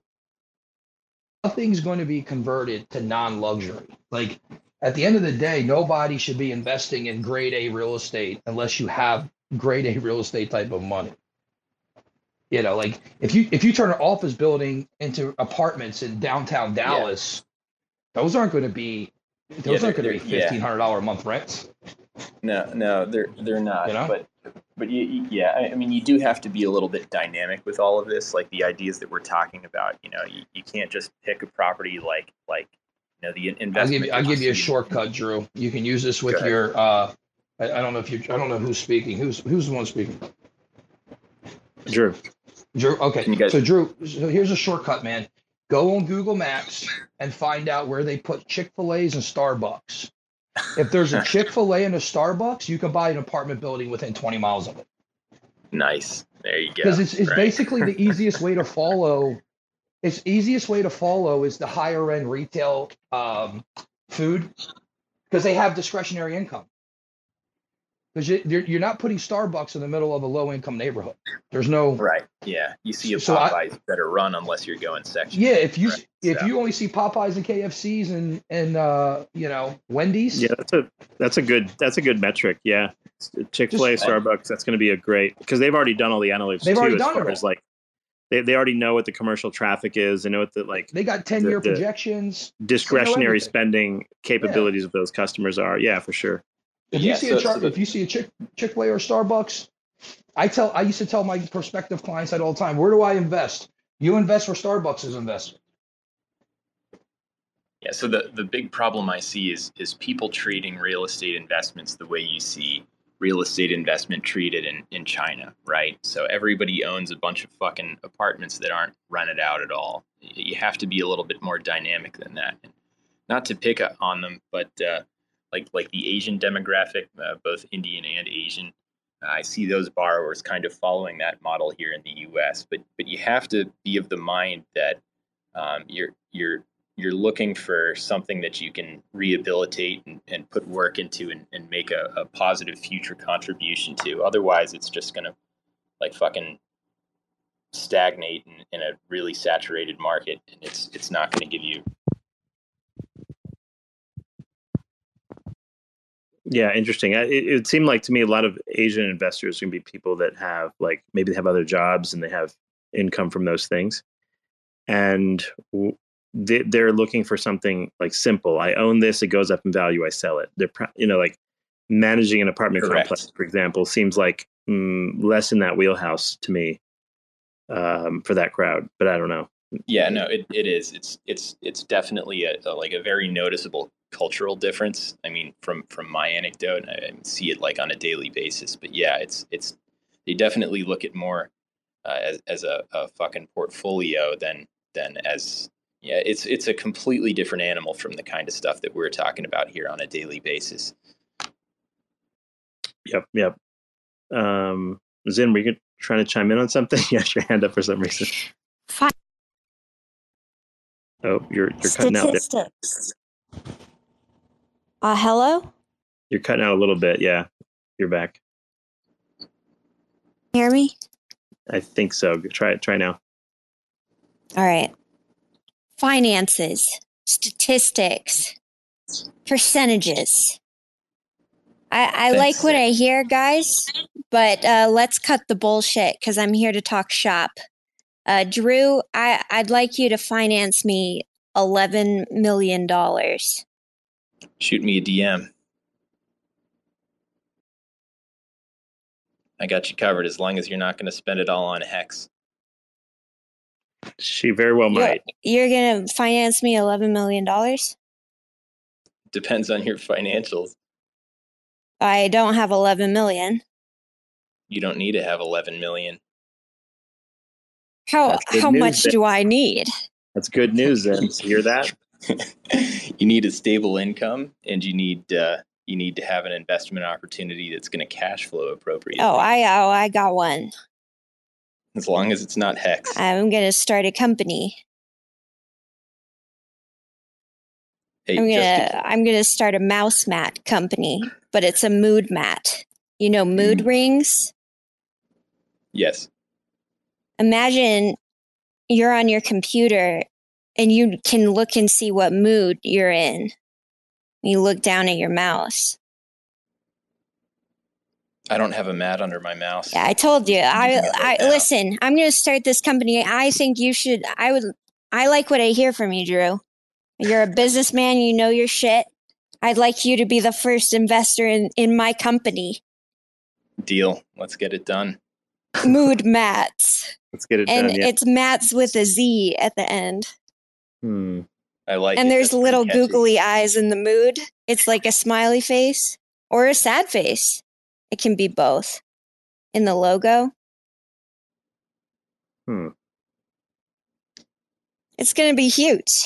nothing's 1.44 1.80
going 1.80 1.98
to 1.98 2.04
be 2.04 2.22
converted 2.22 2.88
to 2.90 3.00
non-luxury. 3.00 3.86
Like 4.10 4.40
at 4.82 4.94
the 4.94 5.04
end 5.04 5.16
of 5.16 5.22
the 5.22 5.32
day, 5.32 5.62
nobody 5.62 6.18
should 6.18 6.38
be 6.38 6.52
investing 6.52 7.06
in 7.06 7.22
grade 7.22 7.54
A 7.54 7.68
real 7.68 7.94
estate 7.94 8.42
unless 8.46 8.80
you 8.80 8.86
have 8.86 9.28
grade 9.56 9.86
A 9.86 9.98
real 9.98 10.20
estate 10.20 10.50
type 10.50 10.72
of 10.72 10.82
money. 10.82 11.12
You 12.50 12.62
know, 12.62 12.76
like 12.76 13.00
if 13.20 13.34
you 13.34 13.48
if 13.52 13.62
you 13.62 13.72
turn 13.72 13.90
an 13.90 14.00
office 14.00 14.34
building 14.34 14.88
into 14.98 15.34
apartments 15.38 16.02
in 16.02 16.18
downtown 16.18 16.74
Dallas, 16.74 17.44
yeah. 18.14 18.22
those 18.22 18.34
aren't 18.34 18.50
going 18.50 18.64
to 18.64 18.70
be 18.70 19.12
those 19.50 19.80
yeah, 19.80 19.86
aren't 19.86 19.96
going 19.96 20.18
to 20.18 20.24
be 20.24 20.30
fifteen 20.30 20.60
hundred 20.60 20.78
dollar 20.78 20.98
a 20.98 21.02
month 21.02 21.24
rents. 21.24 21.70
No, 22.42 22.72
no, 22.74 23.06
they're 23.06 23.28
they're 23.40 23.60
not. 23.60 23.88
You 23.88 23.94
know? 23.94 24.08
But 24.08 24.26
but 24.80 24.90
you, 24.90 25.24
yeah, 25.30 25.68
I 25.72 25.76
mean, 25.76 25.92
you 25.92 26.00
do 26.00 26.18
have 26.18 26.40
to 26.40 26.48
be 26.48 26.64
a 26.64 26.70
little 26.70 26.88
bit 26.88 27.08
dynamic 27.10 27.64
with 27.64 27.78
all 27.78 28.00
of 28.00 28.08
this. 28.08 28.34
Like 28.34 28.50
the 28.50 28.64
ideas 28.64 28.98
that 28.98 29.10
we're 29.10 29.20
talking 29.20 29.64
about, 29.64 29.96
you 30.02 30.10
know, 30.10 30.24
you, 30.28 30.42
you 30.52 30.64
can't 30.64 30.90
just 30.90 31.12
pick 31.24 31.44
a 31.44 31.46
property 31.46 32.00
like 32.00 32.32
like 32.48 32.66
you 33.22 33.28
know 33.28 33.32
the 33.34 33.48
investment. 33.62 33.76
I'll 33.76 33.88
give 33.88 34.04
you, 34.06 34.12
I'll 34.12 34.24
give 34.24 34.42
you 34.42 34.50
a 34.50 34.54
shortcut, 34.54 35.12
Drew. 35.12 35.46
You 35.54 35.70
can 35.70 35.84
use 35.84 36.02
this 36.02 36.20
with 36.22 36.44
your. 36.44 36.76
uh 36.76 37.12
I, 37.60 37.64
I 37.72 37.80
don't 37.82 37.92
know 37.92 38.00
if 38.00 38.10
you. 38.10 38.18
I 38.24 38.36
don't 38.36 38.48
know 38.48 38.58
who's 38.58 38.78
speaking. 38.78 39.16
Who's 39.18 39.38
who's 39.38 39.68
the 39.68 39.74
one 39.74 39.86
speaking? 39.86 40.18
Drew. 41.86 42.14
Drew. 42.76 42.96
Okay. 42.96 43.34
Guys- 43.36 43.52
so 43.52 43.60
Drew. 43.60 43.94
So 44.06 44.28
here's 44.28 44.50
a 44.50 44.56
shortcut, 44.56 45.04
man. 45.04 45.28
Go 45.68 45.96
on 45.96 46.06
Google 46.06 46.34
Maps 46.34 46.88
and 47.20 47.32
find 47.32 47.68
out 47.68 47.86
where 47.86 48.02
they 48.02 48.16
put 48.16 48.46
Chick 48.48 48.72
Fil 48.74 48.92
A's 48.94 49.14
and 49.14 49.22
Starbucks. 49.22 50.10
If 50.76 50.90
there's 50.90 51.12
a 51.12 51.22
Chick 51.24 51.50
Fil 51.50 51.74
A 51.74 51.84
and 51.84 51.94
a 51.94 51.98
Starbucks, 51.98 52.68
you 52.68 52.78
can 52.78 52.92
buy 52.92 53.10
an 53.10 53.18
apartment 53.18 53.60
building 53.60 53.90
within 53.90 54.14
20 54.14 54.38
miles 54.38 54.68
of 54.68 54.78
it. 54.78 54.86
Nice. 55.72 56.26
There 56.42 56.58
you 56.58 56.68
go. 56.68 56.74
Because 56.76 56.98
it's, 56.98 57.14
it's 57.14 57.28
right. 57.28 57.36
basically 57.36 57.82
the 57.82 58.02
easiest 58.02 58.40
way 58.40 58.54
to 58.54 58.64
follow. 58.78 59.40
It's 60.02 60.22
easiest 60.24 60.68
way 60.68 60.82
to 60.82 60.90
follow 60.90 61.44
is 61.44 61.58
the 61.58 61.66
higher 61.66 62.10
end 62.10 62.30
retail 62.30 62.90
um, 63.12 63.64
food 64.08 64.50
because 65.30 65.44
they 65.44 65.54
have 65.54 65.74
discretionary 65.74 66.36
income 66.36 66.64
because 68.14 68.28
you, 68.28 68.42
you're 68.44 68.80
not 68.80 68.98
putting 68.98 69.18
Starbucks 69.18 69.74
in 69.76 69.80
the 69.80 69.88
middle 69.88 70.14
of 70.14 70.22
a 70.22 70.26
low 70.26 70.52
income 70.52 70.76
neighborhood. 70.76 71.14
There's 71.52 71.68
no 71.68 71.92
right. 71.92 72.22
Yeah, 72.44 72.74
you 72.82 72.92
see 72.92 73.14
a 73.14 73.20
so 73.20 73.36
Popeyes 73.36 73.74
I, 73.74 73.78
better 73.86 74.10
run 74.10 74.34
unless 74.34 74.66
you're 74.66 74.78
going 74.78 75.04
section. 75.04 75.40
Yeah, 75.40 75.50
if 75.50 75.78
you 75.78 75.90
right? 75.90 76.06
if 76.22 76.38
so. 76.40 76.46
you 76.46 76.58
only 76.58 76.72
see 76.72 76.88
Popeyes 76.88 77.36
and 77.36 77.44
KFCs 77.44 78.10
and 78.10 78.42
and 78.50 78.76
uh, 78.76 79.24
you 79.34 79.48
know 79.48 79.78
Wendy's. 79.88 80.42
Yeah, 80.42 80.54
that's 80.56 80.72
a 80.72 80.90
that's 81.18 81.36
a 81.36 81.42
good 81.42 81.70
that's 81.78 81.98
a 81.98 82.02
good 82.02 82.20
metric. 82.20 82.58
Yeah, 82.64 82.90
Chick 83.52 83.70
Fil 83.70 83.84
A, 83.86 83.96
Starbucks. 83.96 84.44
That's 84.44 84.64
going 84.64 84.72
to 84.72 84.78
be 84.78 84.90
a 84.90 84.96
great 84.96 85.38
because 85.38 85.60
they've 85.60 85.74
already 85.74 85.94
done 85.94 86.10
all 86.10 86.20
the 86.20 86.30
analytics 86.30 86.62
they've 86.62 86.74
too, 86.74 86.80
already 86.80 86.96
as 86.96 87.00
done 87.00 87.14
far 87.14 87.28
it 87.28 87.32
as 87.32 87.42
like 87.42 87.62
they, 88.30 88.42
they 88.42 88.54
already 88.54 88.74
know 88.74 88.94
what 88.94 89.04
the 89.04 89.12
commercial 89.12 89.50
traffic 89.50 89.96
is. 89.96 90.22
They 90.22 90.30
know 90.30 90.40
what 90.40 90.54
the 90.54 90.64
like. 90.64 90.88
They 90.88 91.04
got 91.04 91.26
ten 91.26 91.44
year 91.44 91.60
projections. 91.60 92.52
Discretionary 92.64 93.40
spending 93.40 94.06
capabilities 94.22 94.82
yeah. 94.82 94.86
of 94.86 94.92
those 94.92 95.10
customers 95.10 95.58
are. 95.58 95.78
Yeah, 95.78 95.98
for 95.98 96.12
sure. 96.12 96.42
If 96.92 97.02
yeah, 97.02 97.12
you 97.12 97.16
see 97.16 97.28
so, 97.28 97.36
a 97.36 97.40
char- 97.40 97.60
so 97.60 97.66
if 97.66 97.78
you 97.78 97.86
see 97.86 98.02
a 98.02 98.06
Chick 98.06 98.30
Chick 98.56 98.74
Fil 98.74 98.82
A 98.84 98.88
or 98.88 98.98
Starbucks, 98.98 99.68
I 100.36 100.48
tell 100.48 100.72
I 100.74 100.82
used 100.82 100.98
to 100.98 101.06
tell 101.06 101.24
my 101.24 101.38
prospective 101.38 102.02
clients 102.02 102.30
that 102.32 102.40
all 102.40 102.52
the 102.52 102.58
time. 102.58 102.76
Where 102.76 102.90
do 102.90 103.02
I 103.02 103.14
invest? 103.14 103.70
You 103.98 104.16
invest 104.16 104.48
where 104.48 104.54
Starbucks 104.54 105.04
is 105.04 105.14
investing. 105.14 105.58
Yeah. 107.82 107.92
So 107.92 108.08
the 108.08 108.30
the 108.34 108.44
big 108.44 108.72
problem 108.72 109.08
I 109.08 109.20
see 109.20 109.52
is 109.52 109.72
is 109.76 109.94
people 109.94 110.28
treating 110.28 110.76
real 110.76 111.04
estate 111.04 111.36
investments 111.36 111.94
the 111.94 112.06
way 112.06 112.20
you 112.20 112.40
see 112.40 112.84
real 113.20 113.42
estate 113.42 113.70
investment 113.70 114.24
treated 114.24 114.64
in 114.64 114.82
in 114.90 115.04
China, 115.04 115.54
right? 115.66 115.98
So 116.02 116.24
everybody 116.26 116.84
owns 116.84 117.10
a 117.10 117.16
bunch 117.16 117.44
of 117.44 117.50
fucking 117.52 117.98
apartments 118.02 118.58
that 118.58 118.70
aren't 118.70 118.94
rented 119.10 119.38
out 119.38 119.62
at 119.62 119.70
all. 119.70 120.04
You 120.20 120.56
have 120.56 120.76
to 120.78 120.86
be 120.86 121.00
a 121.00 121.06
little 121.06 121.24
bit 121.24 121.40
more 121.42 121.58
dynamic 121.58 122.16
than 122.18 122.34
that. 122.34 122.56
And 122.64 122.72
not 123.28 123.44
to 123.46 123.54
pick 123.54 123.80
on 124.00 124.20
them, 124.20 124.40
but 124.50 124.70
uh, 124.80 125.02
like 125.52 125.68
like 125.72 125.90
the 125.90 126.08
Asian 126.16 126.38
demographic, 126.38 127.06
uh, 127.22 127.34
both 127.44 127.64
Indian 127.72 128.04
and 128.04 128.28
Asian. 128.28 128.72
Uh, 129.22 129.30
I 129.30 129.42
see 129.42 129.66
those 129.66 129.88
borrowers 129.88 130.42
kind 130.42 130.64
of 130.64 130.72
following 130.72 131.18
that 131.18 131.42
model 131.42 131.72
here 131.76 131.92
in 131.92 132.02
the 132.04 132.20
U.S. 132.28 132.66
But 132.70 132.80
but 132.96 133.06
you 133.06 133.18
have 133.18 133.48
to 133.48 133.70
be 133.84 133.96
of 133.96 134.08
the 134.08 134.16
mind 134.16 134.64
that 134.74 135.00
um, 135.54 135.84
you're 135.88 136.10
you're 136.32 136.64
you're 136.96 137.12
looking 137.12 137.54
for 137.54 137.94
something 137.94 138.40
that 138.42 138.60
you 138.60 138.70
can 138.70 139.02
rehabilitate 139.14 140.02
and, 140.06 140.20
and 140.28 140.48
put 140.50 140.66
work 140.68 140.98
into 140.98 141.30
and, 141.30 141.46
and 141.52 141.70
make 141.70 141.90
a, 141.90 142.12
a 142.16 142.26
positive 142.26 142.78
future 142.78 143.14
contribution 143.14 143.94
to. 143.96 144.22
Otherwise, 144.22 144.74
it's 144.74 144.90
just 144.90 145.14
gonna 145.14 145.34
like 146.00 146.14
fucking 146.14 146.58
stagnate 147.72 148.44
in, 148.46 148.64
in 148.72 148.82
a 148.82 148.92
really 149.08 149.34
saturated 149.34 149.98
market, 149.98 150.40
and 150.48 150.58
it's 150.62 150.90
it's 150.92 151.10
not 151.10 151.30
going 151.30 151.48
to 151.48 151.58
give 151.58 151.64
you 151.64 151.82
Yeah, 156.50 156.74
interesting. 156.74 157.12
It, 157.12 157.30
it 157.30 157.66
seemed 157.68 157.86
like 157.86 158.02
to 158.02 158.12
me 158.12 158.22
a 158.22 158.26
lot 158.26 158.44
of 158.44 158.58
Asian 158.74 159.04
investors 159.04 159.62
are 159.62 159.66
going 159.66 159.72
to 159.72 159.78
be 159.78 159.80
people 159.80 160.16
that 160.16 160.36
have 160.36 160.72
like 160.80 161.04
maybe 161.14 161.30
they 161.30 161.36
have 161.36 161.46
other 161.46 161.64
jobs 161.64 162.12
and 162.12 162.22
they 162.22 162.28
have 162.28 162.52
income 162.92 163.30
from 163.30 163.44
those 163.44 163.68
things, 163.68 164.02
and 164.88 165.46
they, 166.34 166.62
they're 166.62 166.92
looking 166.92 167.22
for 167.22 167.36
something 167.36 167.92
like 168.00 168.12
simple. 168.12 168.58
I 168.58 168.74
own 168.74 168.98
this; 168.98 169.22
it 169.22 169.28
goes 169.28 169.52
up 169.52 169.60
in 169.64 169.70
value. 169.70 170.04
I 170.04 170.08
sell 170.08 170.40
it. 170.40 170.50
They're 170.56 170.72
you 170.96 171.06
know 171.06 171.18
like 171.18 171.38
managing 171.88 172.42
an 172.42 172.48
apartment 172.48 172.84
Correct. 172.84 173.08
complex, 173.08 173.32
for 173.34 173.44
example, 173.44 173.84
seems 173.84 174.16
like 174.16 174.48
mm, 174.68 175.22
less 175.22 175.52
in 175.52 175.60
that 175.60 175.76
wheelhouse 175.76 176.36
to 176.42 176.50
me 176.50 176.80
um, 177.68 178.22
for 178.22 178.34
that 178.34 178.52
crowd. 178.52 178.88
But 178.98 179.06
I 179.06 179.18
don't 179.18 179.28
know. 179.28 179.48
Yeah, 179.86 180.08
no, 180.08 180.24
it, 180.24 180.46
it 180.52 180.66
is. 180.66 180.92
It's 180.92 181.18
it's 181.26 181.54
it's 181.62 181.84
definitely 181.84 182.42
a, 182.42 182.56
a, 182.66 182.74
like 182.74 182.92
a 182.92 183.00
very 183.00 183.28
noticeable 183.28 183.92
cultural 184.10 184.56
difference. 184.56 185.16
I 185.24 185.30
mean, 185.30 185.54
from 185.62 185.84
from 185.90 186.10
my 186.10 186.28
anecdote, 186.28 186.88
I 186.88 187.12
see 187.22 187.50
it 187.50 187.60
like 187.60 187.78
on 187.78 187.90
a 187.90 187.96
daily 187.96 188.30
basis. 188.30 188.76
But 188.76 188.94
yeah, 188.94 189.16
it's 189.18 189.46
it's 189.50 189.76
they 190.26 190.34
definitely 190.34 190.82
look 190.82 191.04
at 191.04 191.14
more 191.14 191.50
uh, 192.04 192.18
as 192.22 192.40
as 192.46 192.64
a, 192.64 192.84
a 192.92 193.08
fucking 193.08 193.48
portfolio 193.54 194.34
than 194.38 194.66
than 194.94 195.16
as 195.24 195.70
yeah. 196.02 196.20
It's 196.24 196.46
it's 196.46 196.68
a 196.68 196.74
completely 196.74 197.32
different 197.32 197.62
animal 197.62 197.94
from 197.94 198.12
the 198.12 198.22
kind 198.22 198.48
of 198.48 198.54
stuff 198.54 198.80
that 198.82 198.94
we're 198.94 199.10
talking 199.10 199.44
about 199.44 199.70
here 199.70 199.88
on 199.88 200.00
a 200.00 200.06
daily 200.06 200.40
basis. 200.40 200.94
Yep, 203.06 203.24
yep. 203.32 203.56
Um, 204.32 205.00
Zin, 205.30 205.52
were 205.52 205.60
you 205.60 205.76
trying 205.98 206.24
to 206.24 206.24
chime 206.24 206.50
in 206.50 206.58
on 206.58 206.68
something? 206.68 207.00
you 207.10 207.18
had 207.18 207.34
your 207.34 207.44
hand 207.44 207.64
up 207.64 207.74
for 207.74 207.82
some 207.82 208.00
reason. 208.00 208.26
Fine. 208.88 209.10
Oh, 211.22 211.46
you're 211.50 211.70
you're 211.82 211.92
cutting 211.92 212.16
out. 212.16 212.34
Uh, 215.02 215.16
hello. 215.16 215.72
You're 216.28 216.40
cutting 216.40 216.64
out 216.64 216.74
a 216.74 216.78
little 216.78 216.96
bit. 216.96 217.20
Yeah, 217.20 217.46
you're 217.98 218.08
back. 218.08 218.40
Hear 220.52 220.70
me? 220.70 220.96
I 221.70 221.80
think 221.80 222.12
so. 222.12 222.36
Try 222.52 222.72
it. 222.72 222.82
Try 222.82 222.96
now. 222.96 223.20
All 224.56 224.64
right. 224.66 224.92
Finances, 225.96 226.86
statistics, 227.24 228.54
percentages. 229.46 230.58
I, 231.92 232.12
I 232.14 232.30
like 232.32 232.62
what 232.62 232.76
I 232.76 232.88
hear, 232.88 233.24
guys, 233.24 233.86
but 234.30 234.64
uh, 234.64 234.88
let's 234.90 235.18
cut 235.18 235.42
the 235.48 235.56
bullshit 235.56 236.16
because 236.20 236.38
I'm 236.38 236.52
here 236.52 236.72
to 236.72 236.80
talk 236.80 237.10
shop. 237.10 237.50
Uh, 238.26 238.44
Drew, 238.44 239.02
I, 239.12 239.42
I'd 239.50 239.70
like 239.70 239.98
you 239.98 240.08
to 240.08 240.16
finance 240.16 240.84
me 240.84 241.22
$11 241.56 242.30
million. 242.30 242.86
Shoot 244.60 244.82
me 244.82 244.98
a 244.98 245.00
DM. 245.00 245.48
I 249.60 249.66
got 249.66 249.90
you 249.90 249.96
covered 249.96 250.26
as 250.26 250.38
long 250.38 250.58
as 250.58 250.68
you're 250.68 250.78
not 250.78 250.96
going 250.96 251.06
to 251.06 251.12
spend 251.12 251.40
it 251.40 251.48
all 251.48 251.66
on 251.66 251.82
Hex. 251.82 252.28
She 254.18 254.50
very 254.50 254.74
well 254.74 254.88
might. 254.88 255.22
You're, 255.42 255.66
you're 255.66 255.68
going 255.68 256.06
to 256.06 256.14
finance 256.14 256.62
me 256.62 256.76
$11 256.76 257.12
million? 257.12 257.46
Depends 259.32 259.70
on 259.70 259.82
your 259.82 259.96
financials. 259.96 260.70
I 262.00 262.28
don't 262.28 262.54
have 262.54 262.70
11 262.70 263.12
million. 263.12 263.60
You 264.68 264.80
don't 264.80 264.96
need 264.96 265.12
to 265.12 265.22
have 265.22 265.40
11 265.40 265.80
million. 265.80 266.18
How 268.08 268.38
how 268.60 268.70
much 268.70 269.04
then. 269.04 269.12
do 269.12 269.24
I 269.24 269.42
need? 269.42 269.86
That's 270.34 270.48
good 270.48 270.74
news 270.74 271.04
then. 271.04 271.28
To 271.28 271.42
hear 271.42 271.62
that? 271.62 271.92
You 272.28 273.26
need 273.26 273.44
a 273.44 273.50
stable 273.50 273.96
income 273.96 274.52
and 274.66 274.84
you 274.84 274.92
need 274.92 275.32
uh, 275.32 275.58
you 275.86 275.96
need 275.96 276.16
to 276.16 276.22
have 276.22 276.44
an 276.44 276.52
investment 276.52 277.04
opportunity 277.04 277.72
that's 277.72 277.88
going 277.88 278.06
to 278.06 278.06
cash 278.06 278.46
flow 278.46 278.68
appropriately. 278.68 279.24
Oh, 279.24 279.36
I 279.36 279.62
oh, 279.62 279.88
I 279.88 280.08
got 280.08 280.34
one. 280.34 280.70
As 281.96 282.06
long 282.06 282.30
as 282.30 282.42
it's 282.42 282.56
not 282.56 282.78
hex. 282.78 283.16
I'm 283.16 283.50
going 283.50 283.64
to 283.64 283.72
start 283.72 284.04
a 284.04 284.12
company. 284.12 284.76
Hey, 288.26 288.38
I'm 288.38 288.48
gonna 288.48 288.88
to- 288.88 289.06
I'm 289.06 289.24
gonna 289.24 289.44
start 289.44 289.74
a 289.74 289.80
mouse 289.80 290.26
mat 290.28 290.64
company, 290.64 291.20
but 291.52 291.64
it's 291.64 291.82
a 291.82 291.90
mood 291.90 292.30
mat. 292.30 292.84
You 293.18 293.30
know, 293.30 293.44
mood 293.44 293.78
mm. 293.78 293.86
rings. 293.86 294.52
Yes. 295.92 296.28
Imagine 297.38 298.14
you're 298.88 299.12
on 299.12 299.28
your 299.28 299.40
computer 299.40 300.22
and 300.76 300.92
you 300.92 301.18
can 301.24 301.50
look 301.50 301.76
and 301.76 301.90
see 301.90 302.10
what 302.10 302.32
mood 302.32 302.78
you're 302.82 303.10
in. 303.10 303.50
You 304.42 304.60
look 304.60 304.80
down 304.80 305.08
at 305.08 305.16
your 305.16 305.30
mouse. 305.30 305.98
I 308.48 308.58
don't 308.58 308.72
have 308.72 308.88
a 308.88 308.92
mat 308.92 309.20
under 309.20 309.38
my 309.38 309.54
mouse. 309.54 309.92
Yeah, 309.92 310.04
I 310.04 310.12
told 310.12 310.48
you. 310.48 310.58
I, 310.58 311.00
I 311.14 311.36
listen. 311.40 311.96
I'm 312.02 312.16
going 312.16 312.26
to 312.26 312.32
start 312.32 312.64
this 312.64 312.80
company. 312.80 313.24
I 313.24 313.52
think 313.52 313.78
you 313.78 313.92
should. 313.92 314.22
I 314.36 314.52
would. 314.52 314.64
I 315.12 315.28
like 315.28 315.50
what 315.50 315.60
I 315.60 315.68
hear 315.68 315.92
from 315.92 316.12
you, 316.12 316.26
Drew. 316.26 316.60
You're 317.18 317.42
a 317.42 317.46
businessman. 317.46 318.16
You 318.16 318.32
know 318.32 318.48
your 318.48 318.66
shit. 318.66 319.06
I'd 319.62 319.78
like 319.78 320.04
you 320.04 320.16
to 320.16 320.26
be 320.26 320.40
the 320.40 320.52
first 320.52 320.92
investor 320.94 321.46
in 321.46 321.70
in 321.76 321.96
my 321.96 322.12
company. 322.12 322.80
Deal. 323.84 324.22
Let's 324.36 324.56
get 324.56 324.72
it 324.72 324.84
done. 324.84 325.18
Mood 325.86 326.24
mats. 326.24 327.18
Let's 327.32 327.46
get 327.46 327.60
it 327.60 327.68
and 327.68 327.88
done. 327.88 327.96
And 327.96 328.04
it's 328.04 328.26
mats 328.26 328.72
with 328.72 328.96
a 328.96 329.04
Z 329.04 329.56
at 329.60 329.76
the 329.76 329.88
end. 329.88 330.26
Hmm. 331.02 331.42
I 331.88 331.96
like 331.96 332.18
And 332.18 332.28
it. 332.28 332.30
there's 332.30 332.50
That's 332.50 332.62
little 332.62 332.84
googly 332.84 333.38
eyes 333.38 333.76
in 333.76 333.88
the 333.88 333.96
mood. 333.96 334.38
It's 334.66 334.86
like 334.86 335.06
a 335.06 335.12
smiley 335.12 335.60
face 335.60 336.18
or 336.48 336.66
a 336.66 336.74
sad 336.74 337.08
face. 337.08 337.62
It 338.10 338.20
can 338.20 338.36
be 338.36 338.48
both 338.48 339.00
in 339.72 339.84
the 339.84 339.94
logo. 339.94 340.52
Hmm. 342.66 342.88
It's 345.18 345.32
going 345.32 345.50
to 345.50 345.56
be 345.56 345.68
huge. 345.68 346.24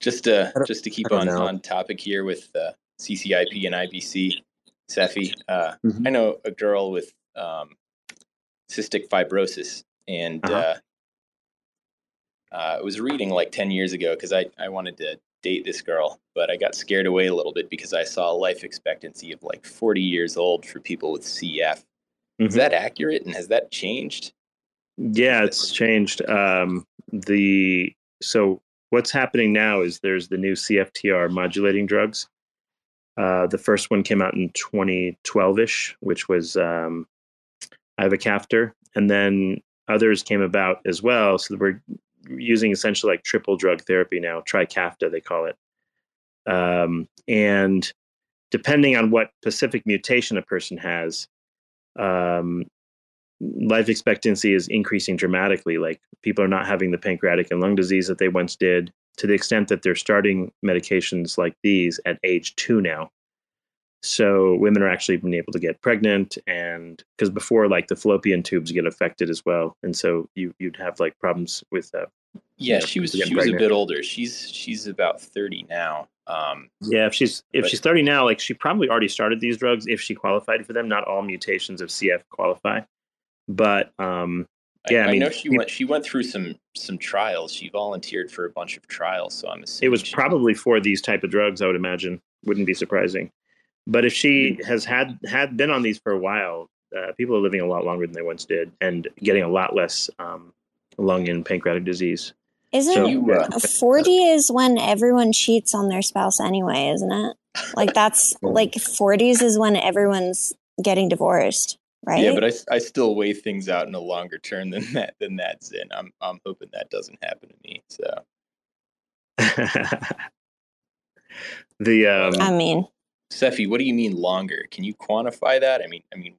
Just 0.00 0.24
to 0.24 0.52
just 0.66 0.84
to 0.84 0.90
keep 0.90 1.10
on 1.10 1.26
know. 1.26 1.46
on 1.46 1.60
topic 1.60 1.98
here 1.98 2.24
with 2.24 2.54
uh, 2.54 2.72
CCIP 3.00 3.64
and 3.64 3.74
IBC, 3.74 4.34
Cephii. 4.90 5.32
Uh, 5.48 5.74
mm-hmm. 5.84 6.06
I 6.06 6.10
know 6.10 6.40
a 6.44 6.50
girl 6.50 6.92
with 6.92 7.12
um, 7.36 7.70
cystic 8.70 9.08
fibrosis, 9.08 9.82
and 10.06 10.44
uh-huh. 10.44 10.54
uh, 10.54 10.76
uh, 12.54 12.78
I 12.78 12.82
was 12.82 13.00
reading 13.00 13.30
like 13.30 13.50
10 13.50 13.70
years 13.72 13.92
ago 13.92 14.14
because 14.14 14.32
I, 14.32 14.46
I 14.58 14.68
wanted 14.68 14.96
to 14.98 15.18
date 15.42 15.64
this 15.64 15.82
girl, 15.82 16.20
but 16.34 16.50
I 16.50 16.56
got 16.56 16.74
scared 16.74 17.06
away 17.06 17.26
a 17.26 17.34
little 17.34 17.52
bit 17.52 17.68
because 17.68 17.92
I 17.92 18.04
saw 18.04 18.30
a 18.30 18.32
life 18.32 18.62
expectancy 18.62 19.32
of 19.32 19.42
like 19.42 19.66
40 19.66 20.00
years 20.00 20.36
old 20.36 20.64
for 20.64 20.78
people 20.80 21.12
with 21.12 21.22
CF. 21.22 21.82
Mm-hmm. 22.40 22.46
Is 22.46 22.54
that 22.54 22.72
accurate 22.72 23.24
and 23.24 23.34
has 23.34 23.48
that 23.48 23.72
changed? 23.72 24.32
Yeah, 24.96 25.42
it's 25.42 25.72
changed. 25.72 26.24
Um, 26.28 26.86
the 27.12 27.92
so 28.22 28.62
what's 28.90 29.10
happening 29.10 29.52
now 29.52 29.80
is 29.80 29.98
there's 29.98 30.28
the 30.28 30.38
new 30.38 30.54
CFTR 30.54 31.30
modulating 31.30 31.86
drugs. 31.86 32.28
Uh, 33.16 33.46
the 33.48 33.58
first 33.58 33.90
one 33.90 34.02
came 34.02 34.22
out 34.22 34.34
in 34.34 34.50
2012ish, 34.50 35.94
which 36.00 36.28
was 36.28 36.56
um, 36.56 37.06
ivacaftor, 38.00 38.72
and 38.94 39.10
then 39.10 39.60
others 39.88 40.22
came 40.22 40.40
about 40.40 40.80
as 40.86 41.02
well. 41.02 41.38
So 41.38 41.56
we're 41.56 41.80
using 42.28 42.72
essentially 42.72 43.12
like 43.12 43.22
triple 43.22 43.56
drug 43.56 43.82
therapy 43.82 44.20
now, 44.20 44.40
Trikafta 44.40 45.10
they 45.10 45.20
call 45.20 45.46
it. 45.46 45.56
Um, 46.46 47.08
and 47.26 47.90
depending 48.50 48.96
on 48.96 49.10
what 49.10 49.30
specific 49.42 49.84
mutation 49.86 50.36
a 50.36 50.42
person 50.42 50.76
has, 50.78 51.26
um, 51.98 52.64
life 53.40 53.88
expectancy 53.88 54.54
is 54.54 54.68
increasing 54.68 55.16
dramatically. 55.16 55.78
Like 55.78 56.00
people 56.22 56.44
are 56.44 56.48
not 56.48 56.66
having 56.66 56.90
the 56.90 56.98
pancreatic 56.98 57.48
and 57.50 57.60
lung 57.60 57.74
disease 57.74 58.06
that 58.08 58.18
they 58.18 58.28
once 58.28 58.56
did, 58.56 58.92
to 59.16 59.26
the 59.26 59.34
extent 59.34 59.68
that 59.68 59.82
they're 59.82 59.94
starting 59.94 60.52
medications 60.64 61.38
like 61.38 61.54
these 61.62 62.00
at 62.06 62.18
age 62.24 62.54
two 62.56 62.80
now. 62.80 63.10
So 64.04 64.56
women 64.56 64.82
are 64.82 64.88
actually 64.88 65.16
being 65.16 65.32
able 65.32 65.52
to 65.54 65.58
get 65.58 65.80
pregnant, 65.80 66.36
and 66.46 67.02
because 67.16 67.30
before, 67.30 67.68
like 67.68 67.88
the 67.88 67.96
fallopian 67.96 68.42
tubes 68.42 68.70
get 68.70 68.86
affected 68.86 69.30
as 69.30 69.42
well, 69.46 69.78
and 69.82 69.96
so 69.96 70.28
you 70.34 70.54
you'd 70.58 70.76
have 70.76 71.00
like 71.00 71.18
problems 71.18 71.64
with 71.72 71.90
that. 71.92 72.10
Yeah, 72.58 72.74
you 72.74 72.80
know, 72.80 72.86
she 72.86 73.00
was 73.00 73.12
she 73.12 73.34
was 73.34 73.48
a 73.48 73.52
bit 73.52 73.72
older. 73.72 74.02
She's 74.02 74.50
she's 74.50 74.86
about 74.86 75.22
thirty 75.22 75.64
now. 75.70 76.08
Um, 76.26 76.68
yeah, 76.82 77.06
if 77.06 77.14
she's 77.14 77.44
if 77.54 77.62
but, 77.62 77.70
she's 77.70 77.80
thirty 77.80 78.02
now, 78.02 78.24
like 78.26 78.40
she 78.40 78.52
probably 78.52 78.90
already 78.90 79.08
started 79.08 79.40
these 79.40 79.56
drugs 79.56 79.86
if 79.86 80.02
she 80.02 80.14
qualified 80.14 80.66
for 80.66 80.74
them. 80.74 80.86
Not 80.86 81.04
all 81.04 81.22
mutations 81.22 81.80
of 81.80 81.88
CF 81.88 82.20
qualify, 82.28 82.80
but 83.48 83.90
um, 83.98 84.46
yeah, 84.90 85.06
I, 85.06 85.08
I, 85.08 85.10
mean, 85.12 85.20
know 85.20 85.30
she 85.30 85.48
went 85.48 85.70
she 85.70 85.86
went 85.86 86.04
through 86.04 86.24
some 86.24 86.56
some 86.76 86.98
trials. 86.98 87.54
She 87.54 87.70
volunteered 87.70 88.30
for 88.30 88.44
a 88.44 88.50
bunch 88.50 88.76
of 88.76 88.86
trials, 88.86 89.32
so 89.32 89.48
I'm 89.48 89.62
assuming 89.62 89.86
it 89.86 89.90
was 89.90 90.02
probably 90.10 90.52
for 90.52 90.78
these 90.78 91.00
type 91.00 91.24
of 91.24 91.30
drugs. 91.30 91.62
I 91.62 91.66
would 91.68 91.76
imagine 91.76 92.20
wouldn't 92.44 92.66
be 92.66 92.74
surprising. 92.74 93.30
But 93.86 94.04
if 94.04 94.12
she 94.12 94.52
mm-hmm. 94.52 94.64
has 94.64 94.84
had 94.84 95.18
had 95.26 95.56
been 95.56 95.70
on 95.70 95.82
these 95.82 95.98
for 95.98 96.12
a 96.12 96.18
while, 96.18 96.70
uh, 96.96 97.12
people 97.16 97.36
are 97.36 97.40
living 97.40 97.60
a 97.60 97.66
lot 97.66 97.84
longer 97.84 98.06
than 98.06 98.14
they 98.14 98.22
once 98.22 98.44
did, 98.44 98.72
and 98.80 99.08
getting 99.16 99.42
a 99.42 99.48
lot 99.48 99.74
less 99.74 100.08
um, 100.18 100.52
lung 100.96 101.28
and 101.28 101.44
pancreatic 101.44 101.84
disease. 101.84 102.32
Isn't 102.72 102.94
so, 102.94 103.06
you, 103.06 103.32
uh, 103.32 103.60
40 103.60 104.10
is 104.10 104.50
when 104.50 104.78
everyone 104.78 105.32
cheats 105.32 105.74
on 105.76 105.88
their 105.88 106.02
spouse 106.02 106.40
anyway, 106.40 106.88
isn't 106.88 107.12
it? 107.12 107.36
Like 107.76 107.94
that's 107.94 108.34
like 108.42 108.72
40s 108.72 109.42
is 109.42 109.56
when 109.56 109.76
everyone's 109.76 110.52
getting 110.82 111.08
divorced, 111.08 111.78
right? 112.04 112.24
Yeah, 112.24 112.34
but 112.34 112.44
I, 112.44 112.50
I 112.72 112.78
still 112.78 113.14
weigh 113.14 113.32
things 113.32 113.68
out 113.68 113.86
in 113.86 113.94
a 113.94 114.00
longer 114.00 114.38
term 114.38 114.70
than 114.70 114.92
that 114.94 115.14
than 115.20 115.36
that's 115.36 115.70
in. 115.70 115.88
I'm 115.92 116.12
I'm 116.20 116.40
hoping 116.44 116.70
that 116.72 116.90
doesn't 116.90 117.18
happen 117.22 117.50
to 117.50 117.54
me. 117.64 117.84
So 117.88 118.24
the 121.78 122.06
um, 122.06 122.34
I 122.40 122.50
mean, 122.50 122.88
Cephii, 123.34 123.66
what 123.66 123.78
do 123.78 123.84
you 123.84 123.94
mean 123.94 124.16
longer? 124.16 124.66
Can 124.70 124.84
you 124.84 124.94
quantify 124.94 125.60
that? 125.60 125.82
I 125.82 125.88
mean, 125.88 126.02
I 126.12 126.16
mean, 126.16 126.34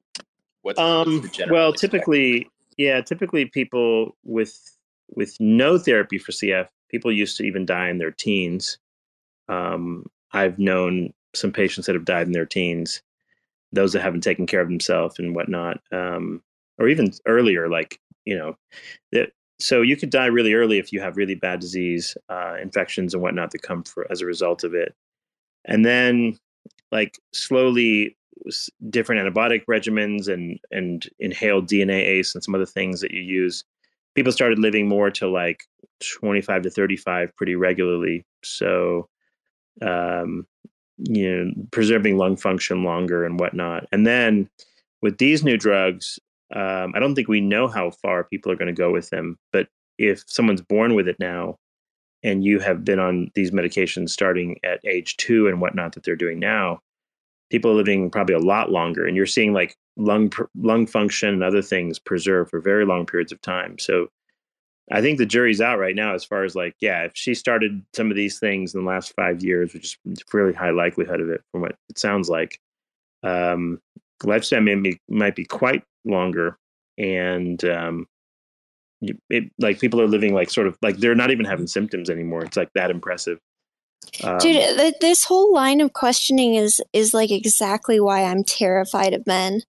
what's, 0.62 0.80
um, 0.80 1.20
what's 1.20 1.50
well, 1.50 1.72
typically, 1.72 2.48
yeah, 2.78 3.00
typically 3.02 3.44
people 3.44 4.16
with 4.24 4.58
with 5.14 5.36
no 5.38 5.78
therapy 5.78 6.18
for 6.18 6.32
CF, 6.32 6.68
people 6.88 7.12
used 7.12 7.36
to 7.36 7.44
even 7.44 7.66
die 7.66 7.88
in 7.88 7.98
their 7.98 8.10
teens. 8.10 8.78
Um, 9.48 10.06
I've 10.32 10.58
known 10.58 11.12
some 11.34 11.52
patients 11.52 11.86
that 11.86 11.94
have 11.94 12.04
died 12.04 12.26
in 12.26 12.32
their 12.32 12.46
teens, 12.46 13.02
those 13.72 13.92
that 13.92 14.02
haven't 14.02 14.22
taken 14.22 14.46
care 14.46 14.60
of 14.60 14.68
themselves 14.68 15.18
and 15.18 15.34
whatnot, 15.36 15.80
um, 15.92 16.42
or 16.78 16.88
even 16.88 17.12
earlier, 17.26 17.68
like 17.68 18.00
you 18.24 18.36
know, 18.36 18.56
that. 19.12 19.32
So 19.58 19.80
you 19.80 19.96
could 19.96 20.10
die 20.10 20.26
really 20.26 20.52
early 20.52 20.78
if 20.78 20.92
you 20.92 21.00
have 21.00 21.16
really 21.16 21.34
bad 21.34 21.60
disease, 21.60 22.14
uh, 22.28 22.56
infections 22.60 23.14
and 23.14 23.22
whatnot 23.22 23.52
that 23.52 23.62
come 23.62 23.84
for 23.84 24.06
as 24.10 24.20
a 24.20 24.26
result 24.26 24.64
of 24.64 24.74
it, 24.74 24.94
and 25.64 25.84
then 25.84 26.38
like 26.92 27.18
slowly 27.32 28.16
different 28.90 29.20
antibiotic 29.20 29.62
regimens 29.68 30.28
and 30.28 30.60
and 30.70 31.08
inhaled 31.18 31.68
DNase 31.68 32.34
and 32.34 32.44
some 32.44 32.54
other 32.54 32.66
things 32.66 33.00
that 33.00 33.10
you 33.10 33.22
use 33.22 33.64
people 34.16 34.32
started 34.32 34.58
living 34.58 34.88
more 34.88 35.10
to 35.10 35.28
like 35.28 35.62
25 36.00 36.62
to 36.62 36.70
35 36.70 37.36
pretty 37.36 37.54
regularly. 37.54 38.24
So, 38.42 39.08
um, 39.82 40.46
you 40.96 41.30
know, 41.30 41.52
preserving 41.70 42.16
lung 42.16 42.36
function 42.36 42.82
longer 42.82 43.24
and 43.24 43.38
whatnot. 43.38 43.86
And 43.92 44.06
then 44.06 44.48
with 45.02 45.18
these 45.18 45.44
new 45.44 45.58
drugs, 45.58 46.18
um, 46.54 46.92
I 46.94 46.98
don't 46.98 47.14
think 47.14 47.28
we 47.28 47.42
know 47.42 47.68
how 47.68 47.90
far 47.90 48.24
people 48.24 48.50
are 48.50 48.56
going 48.56 48.74
to 48.74 48.80
go 48.80 48.90
with 48.90 49.10
them. 49.10 49.38
But 49.52 49.68
if 49.98 50.24
someone's 50.26 50.62
born 50.62 50.94
with 50.94 51.06
it 51.06 51.16
now, 51.20 51.58
and 52.26 52.44
you 52.44 52.58
have 52.58 52.84
been 52.84 52.98
on 52.98 53.30
these 53.36 53.52
medications 53.52 54.10
starting 54.10 54.58
at 54.64 54.84
age 54.84 55.16
two 55.16 55.46
and 55.46 55.60
whatnot 55.60 55.92
that 55.92 56.02
they're 56.02 56.16
doing 56.16 56.40
now, 56.40 56.80
people 57.50 57.72
living 57.72 58.10
probably 58.10 58.34
a 58.34 58.40
lot 58.40 58.72
longer. 58.72 59.06
And 59.06 59.16
you're 59.16 59.26
seeing 59.26 59.52
like 59.52 59.76
lung 59.96 60.32
lung 60.56 60.86
function 60.88 61.28
and 61.28 61.44
other 61.44 61.62
things 61.62 62.00
preserved 62.00 62.50
for 62.50 62.60
very 62.60 62.84
long 62.84 63.06
periods 63.06 63.30
of 63.30 63.40
time. 63.42 63.78
So 63.78 64.08
I 64.90 65.00
think 65.00 65.18
the 65.18 65.26
jury's 65.26 65.60
out 65.60 65.78
right 65.78 65.94
now 65.94 66.14
as 66.14 66.24
far 66.24 66.42
as 66.42 66.56
like, 66.56 66.74
yeah, 66.80 67.04
if 67.04 67.12
she 67.14 67.32
started 67.32 67.80
some 67.94 68.10
of 68.10 68.16
these 68.16 68.40
things 68.40 68.74
in 68.74 68.82
the 68.82 68.90
last 68.90 69.14
five 69.14 69.42
years, 69.44 69.72
which 69.72 69.96
is 70.04 70.22
fairly 70.28 70.52
high 70.52 70.70
likelihood 70.70 71.20
of 71.20 71.30
it 71.30 71.42
from 71.52 71.60
what 71.60 71.76
it 71.88 71.98
sounds 71.98 72.28
like, 72.28 72.58
um, 73.22 73.80
lifespan 74.24 74.64
may 74.64 74.74
be, 74.74 75.00
might 75.08 75.36
be 75.36 75.44
quite 75.44 75.84
longer. 76.04 76.58
And 76.98 77.64
um, 77.64 78.06
it, 79.02 79.50
like 79.58 79.80
people 79.80 80.00
are 80.00 80.08
living 80.08 80.34
like 80.34 80.50
sort 80.50 80.66
of 80.66 80.76
like 80.82 80.98
they're 80.98 81.14
not 81.14 81.30
even 81.30 81.44
having 81.44 81.66
symptoms 81.66 82.10
anymore. 82.10 82.44
It's 82.44 82.56
like 82.56 82.70
that 82.74 82.90
impressive. 82.90 83.38
Um, 84.22 84.38
Dude, 84.38 84.94
this 85.00 85.24
whole 85.24 85.52
line 85.52 85.80
of 85.80 85.92
questioning 85.92 86.54
is 86.54 86.82
is 86.92 87.12
like 87.12 87.30
exactly 87.30 88.00
why 88.00 88.24
I'm 88.24 88.44
terrified 88.44 89.14
of 89.14 89.26
men. 89.26 89.62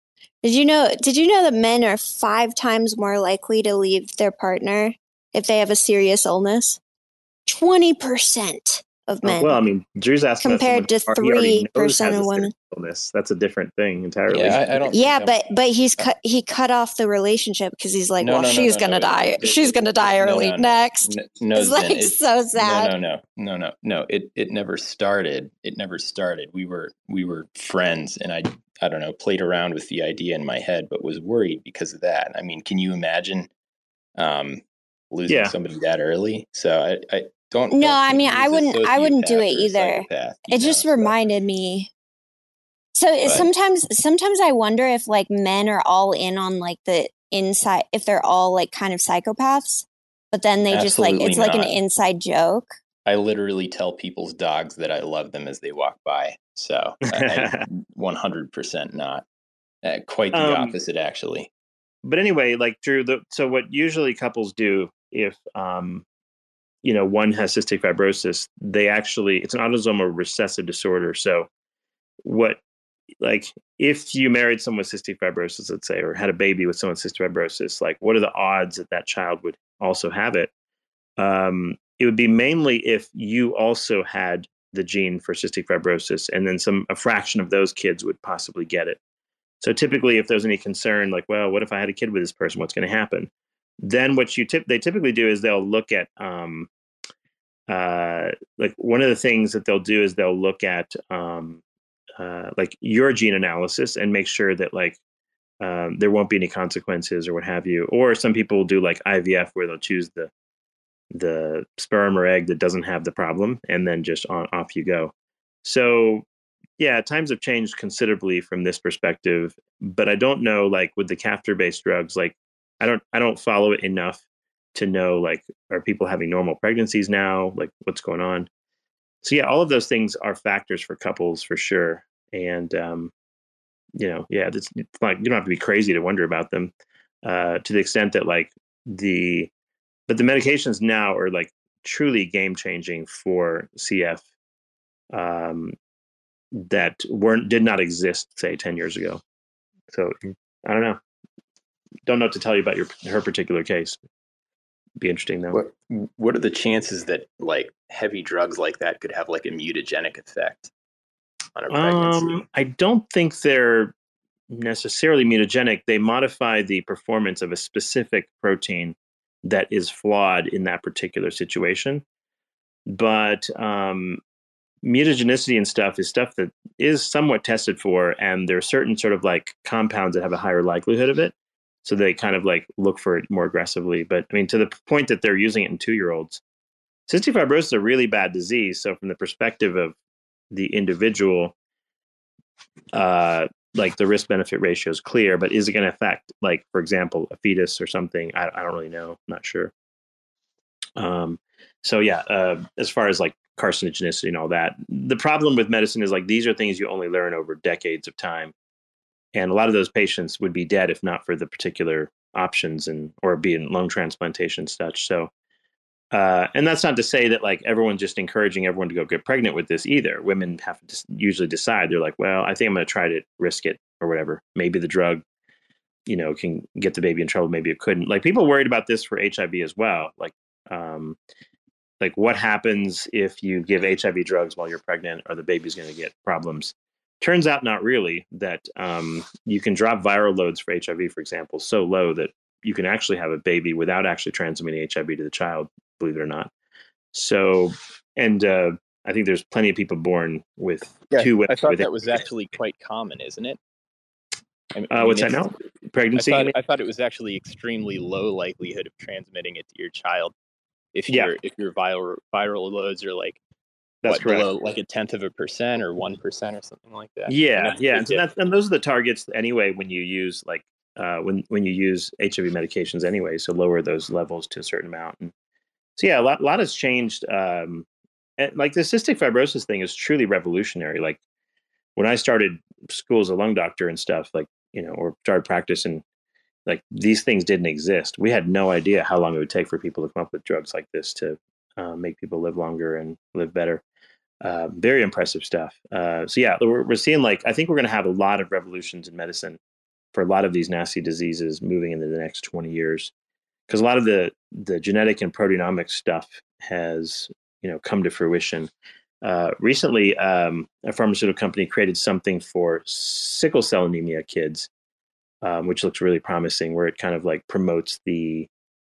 Did 0.44 0.54
you 0.54 0.66
know? 0.66 0.90
Did 1.02 1.18
you 1.18 1.28
know 1.28 1.44
that 1.44 1.54
men 1.54 1.84
are 1.84 1.98
five 1.98 2.54
times 2.54 2.98
more 2.98 3.20
likely 3.20 3.64
to 3.64 3.76
leave 3.76 4.16
their 4.18 4.32
partner 4.32 4.94
if 5.34 5.48
they 5.48 5.60
have 5.60 5.72
a 5.72 5.76
serious 5.76 6.26
illness? 6.26 6.80
Twenty 7.48 7.94
percent 7.94 8.84
of 9.08 9.20
oh, 9.24 9.28
men. 9.28 9.44
Well, 9.44 9.56
I 9.56 9.62
mean, 9.62 9.86
Drew's 10.00 10.24
asking 10.24 10.52
compared 10.52 10.90
to 10.90 11.00
three 11.00 11.66
percent 11.74 12.16
of 12.16 12.26
women. 12.26 12.52
Illness. 12.76 13.12
That's 13.14 13.32
a 13.32 13.36
different 13.36 13.74
thing 13.76 14.04
entirely. 14.04 14.40
Yeah, 14.40 14.66
I, 14.70 14.76
I 14.76 14.80
don't. 14.80 14.94
Yeah, 14.94 15.24
but 15.24 15.46
but 15.52 15.70
he's 15.70 15.96
cut. 15.96 16.18
He 16.24 16.42
cut 16.42 16.72
off 16.72 16.98
the 16.98 17.08
relationship 17.08 17.72
because 17.72 17.94
he's 17.94 18.10
like, 18.10 18.26
no, 18.26 18.34
well, 18.34 18.42
no, 18.44 18.50
she's 18.50 18.76
no, 18.76 18.82
gonna 18.82 19.00
die. 19.00 19.38
She's 19.44 19.72
gonna 19.72 19.94
die 19.94 20.20
early 20.20 20.52
next. 20.58 21.18
No, 21.42 21.58
it's 21.58 21.70
like 21.70 21.92
it, 21.92 22.04
so 22.04 22.44
sad. 22.44 22.94
No, 22.94 22.98
no, 22.98 23.22
no, 23.36 23.58
no, 23.58 23.58
no, 23.58 23.74
no. 23.84 24.06
It 24.10 24.32
it 24.36 24.52
never 24.52 24.78
started. 24.78 25.52
It 25.64 25.78
never 25.78 26.00
started. 26.00 26.50
We 26.54 26.66
were 26.66 26.92
we 27.08 27.26
were 27.26 27.48
friends, 27.56 28.18
and 28.18 28.32
I 28.32 28.42
I 28.82 28.90
don't 28.90 29.00
know, 29.00 29.14
played 29.14 29.42
around 29.42 29.74
with 29.74 29.90
the 29.90 30.02
idea 30.02 30.36
in 30.36 30.46
my 30.46 30.60
head, 30.60 30.88
but 30.90 31.04
was 31.04 31.20
worried 31.20 31.64
because 31.64 31.94
of 31.94 32.02
that. 32.02 32.32
I 32.36 32.42
mean, 32.42 32.62
can 32.62 32.78
you 32.78 32.94
imagine 32.94 33.50
um, 34.18 34.62
losing 35.12 35.38
yeah. 35.38 35.48
somebody 35.48 35.78
that 35.80 36.00
early? 36.00 36.48
So 36.54 36.82
I, 36.82 37.16
I 37.16 37.24
don't. 37.56 37.74
No, 37.74 37.88
don't 37.88 37.90
I 37.90 38.14
mean, 38.14 38.30
I 38.32 38.50
wouldn't. 38.50 38.86
I 38.86 39.00
wouldn't 39.00 39.26
do 39.26 39.40
it 39.40 39.52
either. 39.52 40.04
It 40.50 40.60
just 40.60 40.86
reminded 40.86 41.44
me. 41.44 41.92
So 42.94 43.08
but, 43.08 43.32
sometimes, 43.32 43.86
sometimes 43.92 44.40
I 44.42 44.52
wonder 44.52 44.86
if 44.86 45.08
like 45.08 45.28
men 45.30 45.68
are 45.68 45.82
all 45.86 46.12
in 46.12 46.38
on 46.38 46.60
like 46.60 46.78
the 46.86 47.10
inside, 47.32 47.84
if 47.92 48.06
they're 48.06 48.26
all 48.26 48.54
like 48.54 48.72
kind 48.72 48.94
of 48.94 49.00
psychopaths, 49.00 49.86
but 50.32 50.42
then 50.42 50.64
they 50.64 50.74
just 50.74 51.00
like 51.00 51.16
it's 51.20 51.38
not. 51.38 51.48
like 51.48 51.56
an 51.56 51.64
inside 51.64 52.20
joke. 52.20 52.76
I 53.06 53.16
literally 53.16 53.68
tell 53.68 53.94
people's 53.94 54.34
dogs 54.34 54.76
that 54.76 54.92
I 54.92 55.02
love 55.02 55.32
them 55.32 55.48
as 55.48 55.60
they 55.60 55.72
walk 55.72 55.98
by. 56.04 56.36
So 56.56 56.96
one 57.94 58.16
hundred 58.16 58.52
percent 58.52 58.94
not. 58.94 59.26
Uh, 59.84 60.00
quite 60.08 60.32
the 60.32 60.58
um, 60.58 60.70
opposite, 60.70 60.98
actually. 60.98 61.52
But 62.04 62.18
anyway, 62.18 62.56
like 62.56 62.82
Drew, 62.82 63.04
the, 63.04 63.20
so 63.32 63.48
what 63.48 63.66
usually 63.70 64.16
couples 64.16 64.54
do 64.54 64.90
if 65.12 65.36
um, 65.54 66.04
you 66.86 66.94
know 66.94 67.04
one 67.04 67.32
has 67.34 67.56
cystic 67.56 67.82
fibrosis, 67.82 68.48
they 68.62 68.88
actually 68.88 69.40
it's 69.40 69.56
an 69.56 69.60
autosomal 69.60 70.12
recessive 70.16 70.68
disorder. 70.68 71.16
So 71.16 71.48
what 72.18 72.60
like 73.20 73.46
if 73.80 74.14
you 74.14 74.30
married 74.30 74.62
someone 74.62 74.78
with 74.78 74.90
cystic 74.92 75.18
fibrosis, 75.18 75.72
let's 75.72 75.88
say, 75.88 76.00
or 76.00 76.14
had 76.14 76.30
a 76.30 76.34
baby 76.34 76.68
with 76.68 76.76
someone 76.76 76.94
with 76.94 77.02
cystic 77.02 77.28
fibrosis, 77.28 77.82
like 77.82 77.98
what 78.02 78.16
are 78.16 78.20
the 78.20 78.34
odds 78.34 78.76
that 78.76 78.92
that 78.92 79.08
child 79.08 79.40
would 79.44 79.58
also 79.82 80.12
have 80.12 80.36
it? 80.36 80.52
Um, 81.18 81.76
it 81.98 82.06
would 82.06 82.16
be 82.16 82.28
mainly 82.28 82.78
if 82.86 83.10
you 83.16 83.58
also 83.58 84.04
had 84.04 84.46
the 84.74 84.84
gene 84.84 85.20
for 85.20 85.34
cystic 85.34 85.66
fibrosis, 85.66 86.30
and 86.32 86.48
then 86.48 86.60
some 86.60 86.86
a 86.92 86.96
fraction 86.96 87.42
of 87.42 87.50
those 87.50 87.74
kids 87.74 88.06
would 88.06 88.22
possibly 88.22 88.64
get 88.64 88.88
it. 88.88 89.00
So 89.64 89.74
typically, 89.74 90.20
if 90.20 90.28
there's 90.28 90.46
any 90.46 90.58
concern, 90.58 91.10
like, 91.10 91.26
well, 91.28 91.50
what 91.50 91.64
if 91.64 91.74
I 91.74 91.80
had 91.80 91.90
a 91.90 91.94
kid 91.94 92.12
with 92.12 92.22
this 92.22 92.32
person? 92.32 92.60
What's 92.60 92.74
going 92.74 92.88
to 92.88 92.96
happen? 92.96 93.32
Then 93.80 94.16
what 94.16 94.38
you 94.38 94.46
tip 94.46 94.66
they 94.68 94.78
typically 94.78 95.12
do 95.12 95.28
is 95.28 95.42
they'll 95.42 95.66
look 95.66 95.92
at 95.92 96.10
um, 96.18 96.70
uh, 97.68 98.30
like 98.58 98.74
one 98.78 99.02
of 99.02 99.10
the 99.10 99.16
things 99.16 99.52
that 99.54 99.66
they'll 99.66 99.80
do 99.80 100.04
is 100.04 100.16
they'll 100.16 100.40
look 100.40 100.64
at 100.64 100.94
um, 101.10 101.62
uh, 102.20 102.52
like 102.58 102.78
your 102.80 103.12
gene 103.14 103.34
analysis 103.34 103.96
and 103.96 104.14
make 104.14 104.28
sure 104.28 104.56
that 104.56 104.74
like 104.74 104.98
um, 105.62 105.98
there 106.00 106.12
won't 106.12 106.30
be 106.30 106.36
any 106.36 106.48
consequences 106.48 107.28
or 107.28 107.34
what 107.34 107.44
have 107.44 107.66
you. 107.66 107.86
Or 107.86 108.14
some 108.14 108.34
people 108.34 108.66
do 108.66 108.82
like 108.82 109.02
IVF 109.06 109.52
where 109.54 109.68
they'll 109.68 109.78
choose 109.78 110.10
the 110.16 110.30
the 111.12 111.66
sperm 111.78 112.18
or 112.18 112.26
egg 112.26 112.48
that 112.48 112.60
doesn't 112.60 112.84
have 112.84 113.04
the 113.04 113.12
problem, 113.12 113.60
and 113.70 113.88
then 113.88 114.04
just 114.04 114.26
on, 114.28 114.48
off 114.52 114.76
you 114.76 114.84
go. 114.84 115.14
So, 115.64 116.24
yeah, 116.80 117.00
times 117.02 117.30
have 117.30 117.42
changed 117.42 117.78
considerably 117.78 118.42
from 118.42 118.64
this 118.64 118.80
perspective, 118.80 119.56
but 119.82 120.10
I 120.10 120.16
don't 120.16 120.42
know, 120.42 120.68
like 120.68 120.92
with 120.98 121.08
the 121.08 121.16
caftor-based 121.16 121.84
drugs, 121.84 122.16
like 122.16 122.36
I 122.82 122.88
don't, 122.88 123.04
I 123.14 123.20
don't 123.20 123.40
follow 123.40 123.72
it 123.72 123.84
enough 123.84 124.26
to 124.76 124.86
know, 124.86 125.20
like, 125.20 125.44
are 125.72 125.82
people 125.82 126.08
having 126.08 126.30
normal 126.30 126.56
pregnancies 126.56 127.10
now? 127.10 127.54
Like, 127.56 127.70
what's 127.80 128.02
going 128.02 128.22
on? 128.22 128.50
So, 129.22 129.36
yeah, 129.36 129.44
all 129.44 129.62
of 129.62 129.70
those 129.70 129.88
things 129.88 130.16
are 130.18 130.36
factors 130.36 130.82
for 130.82 130.96
couples 130.96 131.42
for 131.42 131.58
sure, 131.58 132.04
and 132.32 132.74
um, 132.76 133.12
you 133.94 134.08
know, 134.08 134.26
yeah, 134.30 134.50
it's, 134.54 134.70
like 135.02 135.18
you 135.18 135.26
don't 135.26 135.36
have 135.36 135.46
to 135.46 135.50
be 135.50 135.58
crazy 135.58 135.94
to 135.94 136.00
wonder 136.00 136.24
about 136.24 136.52
them. 136.52 136.74
Uh, 137.26 137.58
to 137.60 137.74
the 137.74 137.80
extent 137.80 138.14
that 138.14 138.28
like 138.28 138.52
the 138.86 139.50
but 140.08 140.18
the 140.18 140.24
medications 140.24 140.82
now 140.82 141.18
are 141.18 141.32
like 141.32 141.52
truly 141.84 142.26
game 142.26 142.56
changing 142.56 143.06
for 143.08 143.70
CF 143.78 144.22
um, 145.14 145.74
that 146.52 146.96
weren't 147.10 147.50
did 147.50 147.64
not 147.64 147.80
exist 147.80 148.38
say 148.38 148.56
10 148.56 148.78
years 148.78 148.98
ago. 148.98 149.22
So 149.92 150.12
I 150.68 150.74
don't 150.74 150.82
know. 150.82 151.00
Don't 152.06 152.20
know 152.20 152.26
what 152.26 152.34
to 152.34 152.40
tell 152.40 152.56
you 152.56 152.62
about 152.62 152.78
your 152.78 152.88
her 153.10 153.22
particular 153.22 153.64
case. 153.64 153.98
Be 154.98 155.10
interesting 155.10 155.42
though. 155.42 155.52
What 155.52 155.74
what 156.16 156.36
are 156.36 156.40
the 156.40 156.50
chances 156.50 157.06
that 157.06 157.28
like 157.40 157.70
heavy 157.90 158.22
drugs 158.22 158.58
like 158.58 158.80
that 158.80 159.02
could 159.02 159.12
have 159.12 159.30
like 159.30 159.46
a 159.46 159.50
mutagenic 159.50 160.18
effect 160.18 160.72
on 161.56 161.66
a 161.66 161.70
pregnancy? 161.70 162.34
Um, 162.34 162.48
I 162.54 162.64
don't 162.64 163.06
think 163.12 163.40
they're 163.42 163.94
necessarily 164.50 165.26
mutagenic. 165.26 165.82
They 165.86 165.98
modify 165.98 166.62
the 166.62 166.82
performance 166.82 167.42
of 167.42 167.52
a 167.52 167.58
specific 167.58 168.30
protein 168.42 168.96
that 169.44 169.68
is 169.72 169.90
flawed 169.90 170.48
in 170.48 170.64
that 170.64 170.84
particular 170.84 171.32
situation. 171.32 172.04
But 172.86 173.50
um, 173.60 174.20
mutagenicity 174.84 175.58
and 175.58 175.68
stuff 175.68 176.00
is 176.00 176.08
stuff 176.08 176.36
that 176.36 176.52
is 176.78 177.06
somewhat 177.06 177.44
tested 177.44 177.80
for, 177.80 178.12
and 178.22 178.48
there 178.48 178.58
are 178.58 178.62
certain 178.62 178.98
sort 178.98 179.14
of 179.14 179.24
like 179.24 179.56
compounds 179.66 180.16
that 180.16 180.24
have 180.24 180.34
a 180.34 180.38
higher 180.38 180.64
likelihood 180.64 181.10
of 181.10 181.20
it. 181.20 181.34
So 181.86 181.96
they 181.96 182.14
kind 182.14 182.36
of 182.36 182.44
like 182.44 182.68
look 182.78 183.00
for 183.00 183.18
it 183.18 183.26
more 183.30 183.46
aggressively. 183.46 184.04
But 184.04 184.26
I 184.30 184.34
mean, 184.34 184.48
to 184.48 184.58
the 184.58 184.72
point 184.88 185.08
that 185.08 185.22
they're 185.22 185.38
using 185.38 185.64
it 185.64 185.72
in 185.72 185.78
two 185.78 185.94
year 185.94 186.12
olds, 186.12 186.42
cystic 187.12 187.34
fibrosis 187.34 187.60
is 187.60 187.74
a 187.74 187.80
really 187.80 188.08
bad 188.08 188.34
disease. 188.34 188.82
So 188.82 188.96
from 188.96 189.08
the 189.08 189.16
perspective 189.16 189.76
of 189.76 189.94
the 190.50 190.66
individual, 190.76 191.56
uh, 192.92 193.48
like 193.76 193.98
the 193.98 194.08
risk 194.08 194.28
benefit 194.28 194.62
ratio 194.62 194.90
is 194.90 195.00
clear, 195.00 195.38
but 195.38 195.52
is 195.52 195.68
it 195.68 195.74
going 195.74 195.84
to 195.84 195.90
affect, 195.90 196.32
like 196.42 196.66
for 196.72 196.82
example, 196.82 197.28
a 197.30 197.38
fetus 197.38 197.80
or 197.80 197.86
something? 197.88 198.32
I, 198.34 198.50
I 198.54 198.64
don't 198.64 198.74
really 198.74 198.90
know. 198.90 199.12
I'm 199.12 199.18
not 199.28 199.46
sure. 199.46 199.72
Um, 200.96 201.40
so 201.84 202.00
yeah, 202.00 202.24
uh, 202.30 202.64
as 202.80 202.90
far 202.90 203.10
as 203.10 203.20
like 203.20 203.36
carcinogenicity 203.60 204.30
and 204.30 204.38
all 204.38 204.48
that, 204.48 204.76
the 204.90 205.18
problem 205.18 205.56
with 205.56 205.70
medicine 205.70 206.02
is 206.02 206.12
like 206.12 206.26
these 206.26 206.48
are 206.48 206.54
things 206.54 206.80
you 206.80 206.90
only 206.90 207.10
learn 207.10 207.36
over 207.36 207.54
decades 207.54 208.08
of 208.08 208.18
time, 208.18 208.54
and 209.44 209.52
a 209.52 209.56
lot 209.56 209.68
of 209.68 209.74
those 209.74 209.90
patients 209.90 210.40
would 210.40 210.54
be 210.54 210.66
dead 210.66 210.90
if 210.90 211.02
not 211.04 211.26
for 211.26 211.36
the 211.36 211.48
particular 211.48 212.12
options 212.36 212.88
and 212.88 213.14
or 213.24 213.36
being 213.38 213.72
lung 213.72 213.90
transplantation 213.90 214.68
such. 214.68 215.08
So 215.08 215.30
uh, 216.12 216.48
and 216.54 216.68
that's 216.68 216.84
not 216.84 216.96
to 216.96 217.04
say 217.04 217.28
that 217.28 217.44
like 217.44 217.62
everyone's 217.66 218.00
just 218.00 218.20
encouraging 218.20 218.66
everyone 218.66 218.90
to 218.90 218.96
go 218.96 219.06
get 219.06 219.26
pregnant 219.26 219.56
with 219.56 219.68
this 219.68 219.86
either. 219.86 220.22
Women 220.22 220.60
have 220.60 220.80
to 220.88 221.04
usually 221.10 221.48
decide. 221.48 221.90
They're 221.90 222.00
like, 222.00 222.16
well, 222.20 222.44
I 222.44 222.54
think 222.54 222.70
I'm 222.70 222.76
going 222.76 222.86
to 222.86 222.92
try 222.92 223.08
to 223.08 223.22
risk 223.40 223.66
it 223.66 223.80
or 224.00 224.08
whatever. 224.08 224.42
Maybe 224.56 224.80
the 224.80 224.88
drug, 224.88 225.22
you 226.06 226.16
know, 226.16 226.34
can 226.34 226.68
get 226.80 226.94
the 226.94 227.02
baby 227.02 227.22
in 227.22 227.28
trouble. 227.28 227.50
Maybe 227.50 227.72
it 227.72 227.80
couldn't. 227.80 228.08
Like 228.08 228.22
people 228.22 228.48
worried 228.48 228.68
about 228.68 228.88
this 228.88 229.04
for 229.04 229.20
HIV 229.20 229.56
as 229.64 229.76
well. 229.76 230.12
Like, 230.18 230.34
um, 230.70 231.18
like 232.00 232.16
what 232.16 232.36
happens 232.36 233.08
if 233.12 233.42
you 233.42 233.62
give 233.62 233.82
HIV 233.82 234.26
drugs 234.26 234.56
while 234.56 234.70
you're 234.70 234.80
pregnant? 234.80 235.24
Are 235.26 235.36
the 235.36 235.44
baby's 235.44 235.76
going 235.76 235.90
to 235.90 235.96
get 235.96 236.14
problems? 236.24 236.76
Turns 237.22 237.48
out 237.48 237.64
not 237.64 237.84
really. 237.84 238.28
That 238.32 238.66
um, 238.76 239.24
you 239.46 239.60
can 239.60 239.74
drop 239.74 240.04
viral 240.04 240.38
loads 240.38 240.60
for 240.60 240.74
HIV, 240.74 241.12
for 241.12 241.22
example, 241.22 241.60
so 241.60 241.84
low 241.84 242.14
that 242.14 242.30
you 242.64 242.74
can 242.74 242.86
actually 242.86 243.18
have 243.18 243.32
a 243.32 243.38
baby 243.38 243.74
without 243.74 244.06
actually 244.06 244.34
transmitting 244.34 244.88
HIV 244.94 245.08
to 245.08 245.24
the 245.24 245.30
child 245.30 245.70
believe 246.00 246.18
it 246.18 246.22
or 246.22 246.28
not. 246.28 246.52
So, 247.12 247.72
and 248.18 248.44
uh, 248.44 248.72
I 249.06 249.14
think 249.14 249.26
there's 249.26 249.44
plenty 249.44 249.70
of 249.70 249.76
people 249.76 249.98
born 249.98 250.44
with 250.58 250.82
yeah, 251.12 251.24
two. 251.24 251.46
I 251.50 251.56
thought 251.56 251.78
that 251.78 251.92
was 251.92 252.08
actually 252.08 252.50
quite 252.56 252.76
common, 252.80 253.22
isn't 253.22 253.46
it? 253.46 253.60
I 254.76 254.80
mean, 254.80 254.88
uh, 254.92 255.04
what's 255.06 255.22
that 255.22 255.32
now? 255.32 255.54
Pregnancy? 255.94 256.34
I 256.34 256.44
thought, 256.44 256.52
I 256.56 256.62
thought, 256.62 256.82
it 256.82 256.88
was 256.88 257.00
actually 257.00 257.36
extremely 257.38 257.98
low 257.98 258.36
likelihood 258.36 258.88
of 258.88 258.98
transmitting 258.98 259.56
it 259.56 259.68
to 259.70 259.76
your 259.78 259.90
child 259.90 260.34
if 260.94 261.10
yeah. 261.10 261.28
your 261.28 261.38
if 261.44 261.54
your 261.58 261.72
viral 261.74 262.16
viral 262.34 262.72
loads 262.72 263.06
are 263.06 263.14
like 263.14 263.40
that's 264.06 264.20
what, 264.20 264.24
correct. 264.24 264.40
Below, 264.42 264.58
like 264.58 264.78
a 264.78 264.84
tenth 264.84 265.14
of 265.14 265.24
a 265.24 265.30
percent 265.30 265.82
or 265.82 265.94
one 265.94 266.16
percent 266.16 266.56
or 266.56 266.62
something 266.62 266.92
like 266.92 267.12
that. 267.16 267.32
Yeah, 267.32 267.72
and 267.72 267.80
yeah, 267.80 267.98
and, 267.98 268.08
so 268.08 268.28
and 268.38 268.52
those 268.52 268.68
are 268.68 268.72
the 268.72 268.80
targets 268.80 269.30
anyway 269.34 269.72
when 269.72 269.90
you 269.90 270.02
use 270.02 270.44
like 270.46 270.64
uh, 270.98 271.18
when 271.18 271.44
when 271.50 271.66
you 271.66 271.74
use 271.74 272.12
HIV 272.22 272.48
medications 272.48 273.04
anyway. 273.04 273.38
So 273.38 273.54
lower 273.54 273.82
those 273.82 274.10
levels 274.10 274.48
to 274.48 274.60
a 274.60 274.64
certain 274.64 274.88
amount, 274.88 275.18
and 275.20 275.32
so 275.96 276.08
yeah, 276.08 276.20
a 276.20 276.24
lot, 276.24 276.42
a 276.42 276.44
lot 276.44 276.60
has 276.60 276.74
changed. 276.74 277.26
Um, 277.30 277.86
and 278.38 278.56
like 278.56 278.74
the 278.74 278.82
cystic 278.82 279.18
fibrosis 279.18 279.66
thing 279.66 279.82
is 279.82 279.96
truly 279.96 280.26
revolutionary. 280.26 281.00
Like 281.00 281.20
when 281.96 282.08
I 282.08 282.16
started 282.16 282.60
school 282.90 283.22
as 283.22 283.30
a 283.30 283.36
lung 283.36 283.54
doctor 283.54 283.88
and 283.88 284.00
stuff, 284.00 284.30
like 284.34 284.48
you 284.74 284.82
know, 284.82 284.92
or 284.92 285.16
started 285.24 285.46
practice 285.46 285.86
and 285.86 286.04
like 286.66 286.82
these 286.92 287.24
things 287.24 287.44
didn't 287.44 287.68
exist. 287.68 288.18
We 288.18 288.32
had 288.32 288.50
no 288.50 288.72
idea 288.72 289.04
how 289.04 289.20
long 289.20 289.36
it 289.36 289.40
would 289.40 289.50
take 289.50 289.68
for 289.68 289.80
people 289.80 290.06
to 290.06 290.14
come 290.14 290.24
up 290.24 290.34
with 290.34 290.44
drugs 290.44 290.74
like 290.74 290.88
this 290.94 291.14
to 291.16 291.38
uh, 291.78 291.96
make 291.96 292.18
people 292.18 292.42
live 292.42 292.58
longer 292.58 292.98
and 292.98 293.18
live 293.34 293.54
better. 293.54 293.84
Uh, 294.46 294.68
very 294.76 295.02
impressive 295.02 295.44
stuff. 295.44 295.76
Uh, 295.92 296.28
so 296.28 296.40
yeah, 296.40 296.56
we're, 296.62 296.84
we're 296.84 296.96
seeing 296.96 297.24
like 297.24 297.42
I 297.48 297.52
think 297.52 297.68
we're 297.68 297.78
going 297.78 297.88
to 297.88 297.92
have 297.92 298.06
a 298.06 298.12
lot 298.12 298.40
of 298.40 298.52
revolutions 298.52 299.08
in 299.08 299.16
medicine 299.16 299.58
for 300.14 300.22
a 300.22 300.28
lot 300.28 300.46
of 300.46 300.54
these 300.54 300.70
nasty 300.70 301.02
diseases 301.02 301.64
moving 301.64 301.92
into 301.92 302.06
the 302.06 302.20
next 302.20 302.42
20 302.42 302.72
years 302.72 303.12
because 303.66 303.82
a 303.82 303.84
lot 303.84 303.98
of 303.98 304.06
the 304.06 304.32
the 304.52 304.80
genetic 304.80 305.24
and 305.24 305.34
proteomics 305.34 305.90
stuff 305.90 306.30
has 306.62 307.28
you 307.64 307.72
know 307.72 307.80
come 307.80 308.04
to 308.04 308.12
fruition. 308.12 308.70
Uh, 309.24 309.50
recently, 309.60 310.16
um, 310.18 310.68
a 310.86 310.94
pharmaceutical 310.94 311.40
company 311.40 311.66
created 311.66 311.98
something 311.98 312.40
for 312.40 312.84
sickle 312.86 313.64
cell 313.64 313.86
anemia 313.86 314.22
kids, 314.22 314.70
um, 315.42 315.66
which 315.66 315.84
looks 315.84 316.02
really 316.02 316.20
promising. 316.20 316.76
Where 316.76 316.86
it 316.86 317.00
kind 317.00 317.16
of 317.16 317.26
like 317.26 317.42
promotes 317.48 318.00
the, 318.06 318.48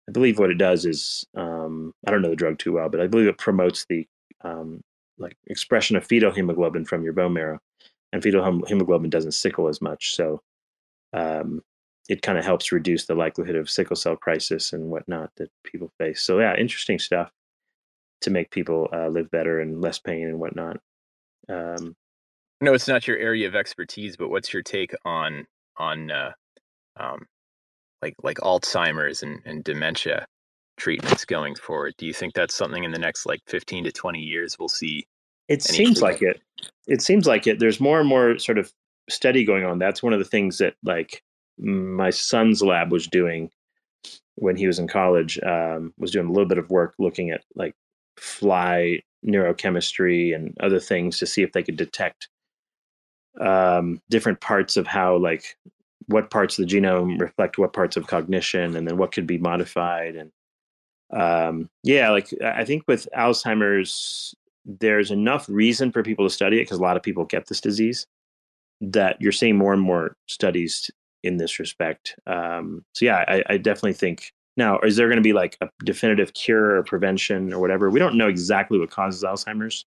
I 0.08 0.10
believe 0.10 0.40
what 0.40 0.50
it 0.50 0.58
does 0.58 0.84
is, 0.84 1.24
um, 1.36 1.92
I 2.08 2.10
don't 2.10 2.22
know 2.22 2.30
the 2.30 2.34
drug 2.34 2.58
too 2.58 2.72
well, 2.72 2.88
but 2.88 3.00
I 3.00 3.06
believe 3.06 3.28
it 3.28 3.38
promotes 3.38 3.86
the 3.88 4.04
um, 4.42 4.82
like 5.18 5.36
expression 5.46 5.96
of 5.96 6.04
fetal 6.04 6.32
hemoglobin 6.32 6.84
from 6.84 7.02
your 7.02 7.12
bone 7.12 7.32
marrow, 7.32 7.60
and 8.12 8.22
fetal 8.22 8.62
hemoglobin 8.66 9.10
doesn't 9.10 9.32
sickle 9.32 9.68
as 9.68 9.80
much. 9.80 10.14
So 10.14 10.42
um, 11.12 11.62
it 12.08 12.22
kind 12.22 12.38
of 12.38 12.44
helps 12.44 12.72
reduce 12.72 13.06
the 13.06 13.14
likelihood 13.14 13.56
of 13.56 13.70
sickle 13.70 13.96
cell 13.96 14.16
crisis 14.16 14.72
and 14.72 14.90
whatnot 14.90 15.30
that 15.36 15.50
people 15.64 15.90
face. 15.98 16.22
So 16.22 16.40
yeah, 16.40 16.56
interesting 16.56 16.98
stuff 16.98 17.30
to 18.22 18.30
make 18.30 18.50
people 18.50 18.88
uh, 18.92 19.08
live 19.08 19.30
better 19.30 19.60
and 19.60 19.80
less 19.80 19.98
pain 19.98 20.26
and 20.26 20.38
whatnot. 20.38 20.78
Um, 21.48 21.94
no, 22.60 22.72
it's 22.72 22.88
not 22.88 23.06
your 23.06 23.18
area 23.18 23.46
of 23.46 23.54
expertise, 23.54 24.16
but 24.16 24.30
what's 24.30 24.52
your 24.52 24.62
take 24.62 24.94
on 25.04 25.46
on 25.76 26.10
uh, 26.10 26.32
um, 26.96 27.26
like 28.02 28.14
like 28.22 28.38
Alzheimer's 28.38 29.22
and, 29.22 29.40
and 29.44 29.64
dementia 29.64 30.26
treatments 30.76 31.24
going 31.24 31.54
forward? 31.54 31.94
Do 31.98 32.06
you 32.06 32.12
think 32.12 32.34
that's 32.34 32.54
something 32.54 32.84
in 32.84 32.92
the 32.92 32.98
next 32.98 33.26
like 33.26 33.40
fifteen 33.46 33.84
to 33.84 33.92
twenty 33.92 34.20
years 34.20 34.58
we'll 34.58 34.68
see? 34.68 35.06
It 35.48 35.62
seems 35.62 36.00
like 36.00 36.22
it. 36.22 36.40
It 36.86 37.02
seems 37.02 37.26
like 37.26 37.46
it. 37.46 37.58
There's 37.58 37.80
more 37.80 38.00
and 38.00 38.08
more 38.08 38.38
sort 38.38 38.58
of 38.58 38.72
study 39.10 39.44
going 39.44 39.64
on. 39.64 39.78
That's 39.78 40.02
one 40.02 40.12
of 40.12 40.18
the 40.18 40.24
things 40.24 40.58
that 40.58 40.74
like 40.82 41.22
my 41.58 42.10
son's 42.10 42.62
lab 42.62 42.90
was 42.90 43.06
doing 43.06 43.50
when 44.36 44.56
he 44.56 44.66
was 44.66 44.78
in 44.78 44.88
college 44.88 45.38
um, 45.42 45.92
was 45.98 46.10
doing 46.10 46.26
a 46.26 46.32
little 46.32 46.48
bit 46.48 46.58
of 46.58 46.70
work 46.70 46.94
looking 46.98 47.30
at 47.30 47.44
like 47.54 47.74
fly 48.16 48.98
neurochemistry 49.26 50.34
and 50.34 50.56
other 50.60 50.80
things 50.80 51.18
to 51.18 51.26
see 51.26 51.42
if 51.42 51.52
they 51.52 51.62
could 51.62 51.76
detect 51.76 52.28
um, 53.40 54.00
different 54.10 54.40
parts 54.40 54.76
of 54.76 54.86
how 54.86 55.16
like 55.16 55.56
what 56.06 56.30
parts 56.30 56.58
of 56.58 56.66
the 56.66 56.74
genome 56.74 57.18
reflect 57.20 57.58
what 57.58 57.72
parts 57.72 57.96
of 57.96 58.06
cognition 58.06 58.76
and 58.76 58.86
then 58.86 58.96
what 58.96 59.12
could 59.12 59.26
be 59.26 59.38
modified 59.38 60.16
and 60.16 60.30
um, 61.14 61.68
yeah 61.82 62.10
like 62.10 62.30
i 62.42 62.64
think 62.64 62.82
with 62.86 63.08
alzheimer's 63.16 64.34
there's 64.64 65.10
enough 65.10 65.48
reason 65.48 65.92
for 65.92 66.02
people 66.02 66.26
to 66.26 66.34
study 66.34 66.58
it 66.58 66.62
because 66.62 66.78
a 66.78 66.82
lot 66.82 66.96
of 66.96 67.02
people 67.02 67.24
get 67.24 67.46
this 67.46 67.60
disease 67.60 68.06
that 68.80 69.20
you're 69.20 69.32
seeing 69.32 69.56
more 69.56 69.72
and 69.72 69.82
more 69.82 70.16
studies 70.26 70.90
in 71.22 71.36
this 71.38 71.58
respect. 71.58 72.16
Um, 72.26 72.84
so 72.94 73.04
yeah, 73.04 73.24
I, 73.26 73.42
I 73.48 73.56
definitely 73.56 73.94
think 73.94 74.32
now 74.56 74.78
is 74.80 74.96
there 74.96 75.08
going 75.08 75.16
to 75.16 75.22
be 75.22 75.32
like 75.32 75.56
a 75.60 75.68
definitive 75.84 76.34
cure 76.34 76.76
or 76.76 76.82
prevention 76.82 77.52
or 77.52 77.60
whatever? 77.60 77.90
We 77.90 77.98
don't 77.98 78.16
know 78.16 78.28
exactly 78.28 78.78
what 78.78 78.90
causes 78.90 79.24
Alzheimer's. 79.24 79.84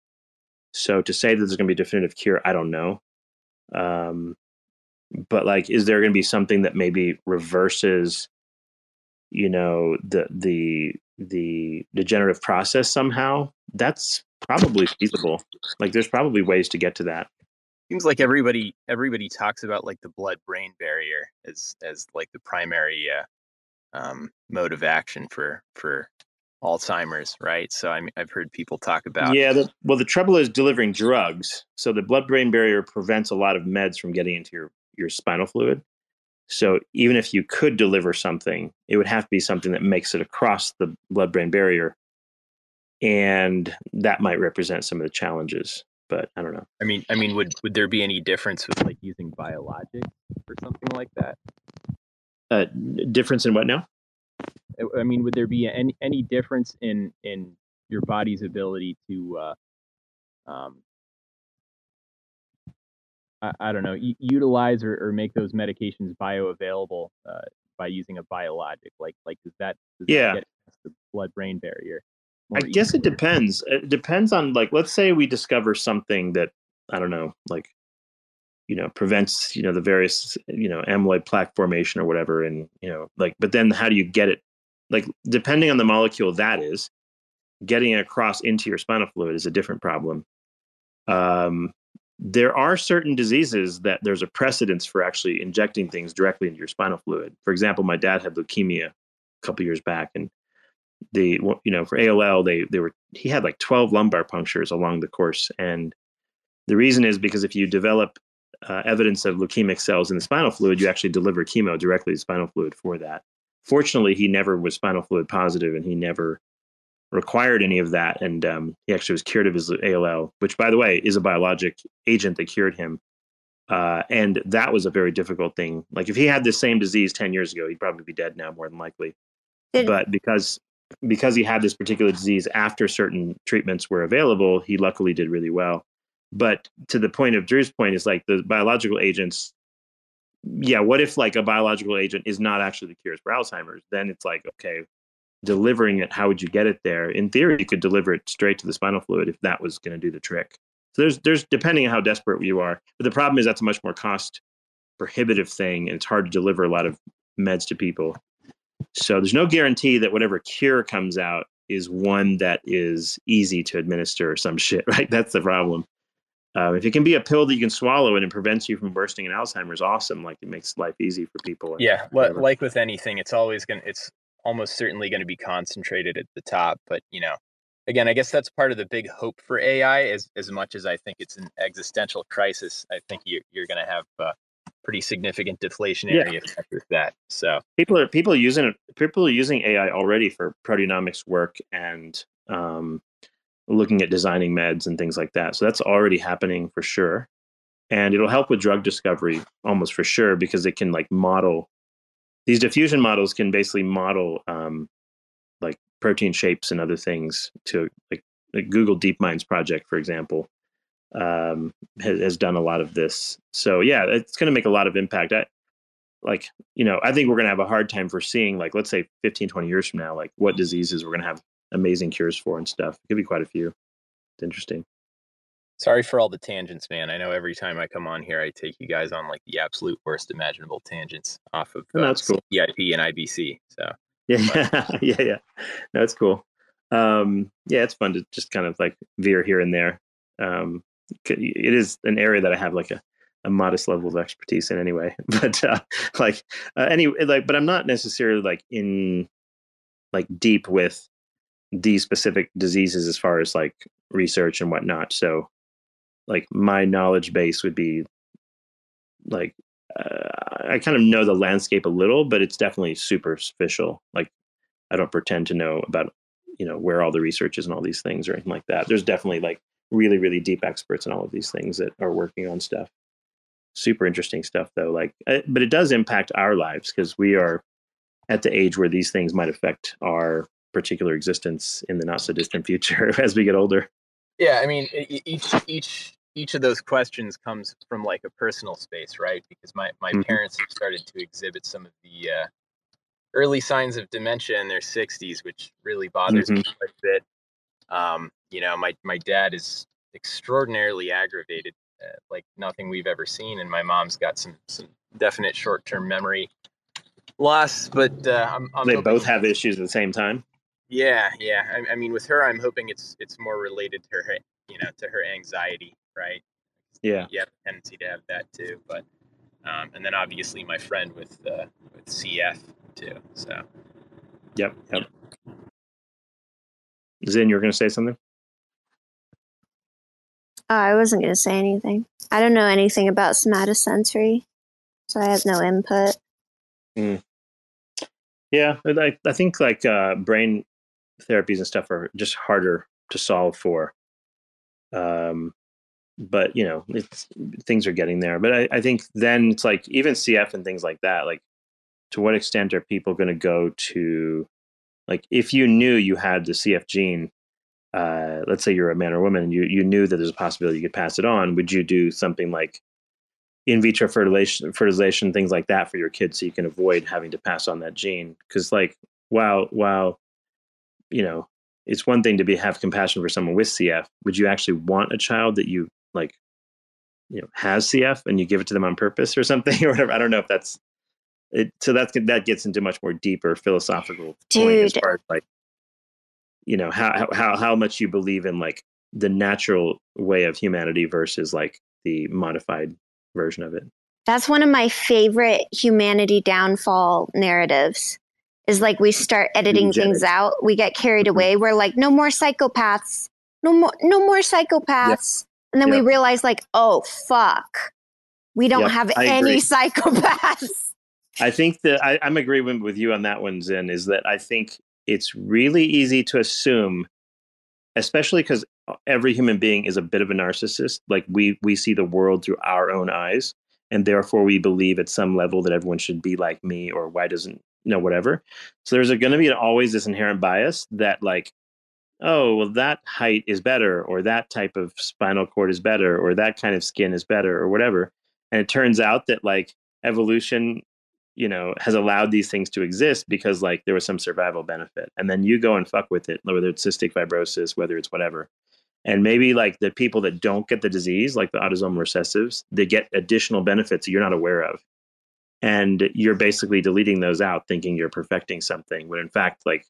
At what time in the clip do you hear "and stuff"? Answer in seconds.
222.57-222.95, 341.57-341.91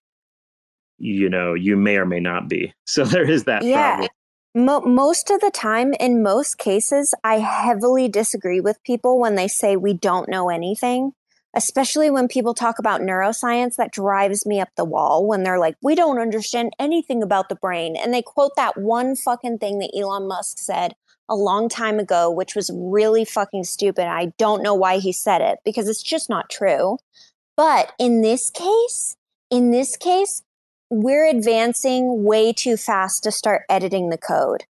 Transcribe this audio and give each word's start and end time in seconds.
you 1.01 1.29
know 1.29 1.53
you 1.53 1.75
may 1.75 1.97
or 1.97 2.05
may 2.05 2.19
not 2.19 2.47
be. 2.47 2.73
So 2.85 3.05
there 3.05 3.29
is 3.29 3.45
that 3.45 3.63
yeah 3.63 3.95
problem. 3.95 4.09
Mo- 4.53 4.81
most 4.81 5.29
of 5.29 5.39
the 5.39 5.51
time, 5.51 5.93
in 5.99 6.21
most 6.21 6.57
cases, 6.57 7.13
I 7.23 7.39
heavily 7.39 8.09
disagree 8.09 8.59
with 8.59 8.83
people 8.83 9.17
when 9.17 9.35
they 9.35 9.47
say 9.47 9.77
we 9.77 9.93
don't 9.93 10.27
know 10.27 10.49
anything 10.49 11.13
especially 11.55 12.09
when 12.09 12.27
people 12.27 12.53
talk 12.53 12.79
about 12.79 13.01
neuroscience 13.01 13.75
that 13.75 13.91
drives 13.91 14.45
me 14.45 14.59
up 14.59 14.69
the 14.75 14.85
wall 14.85 15.27
when 15.27 15.43
they're 15.43 15.59
like 15.59 15.75
we 15.81 15.95
don't 15.95 16.19
understand 16.19 16.71
anything 16.79 17.21
about 17.21 17.49
the 17.49 17.55
brain 17.55 17.95
and 17.95 18.13
they 18.13 18.21
quote 18.21 18.55
that 18.55 18.77
one 18.77 19.15
fucking 19.15 19.57
thing 19.57 19.79
that 19.79 19.91
Elon 19.95 20.27
Musk 20.27 20.57
said 20.59 20.95
a 21.29 21.35
long 21.35 21.67
time 21.67 21.99
ago 21.99 22.29
which 22.29 22.55
was 22.55 22.71
really 22.73 23.25
fucking 23.25 23.63
stupid. 23.63 24.05
I 24.05 24.33
don't 24.37 24.63
know 24.63 24.75
why 24.75 24.97
he 24.97 25.11
said 25.11 25.41
it 25.41 25.59
because 25.65 25.89
it's 25.89 26.03
just 26.03 26.29
not 26.29 26.49
true. 26.49 26.97
But 27.57 27.93
in 27.99 28.21
this 28.21 28.49
case 28.49 29.17
in 29.49 29.71
this 29.71 29.97
case 29.97 30.43
we're 30.91 31.25
advancing 31.25 32.23
way 32.23 32.53
too 32.53 32.77
fast 32.77 33.23
to 33.23 33.31
start 33.31 33.63
editing 33.69 34.09
the 34.09 34.17
code 34.17 34.65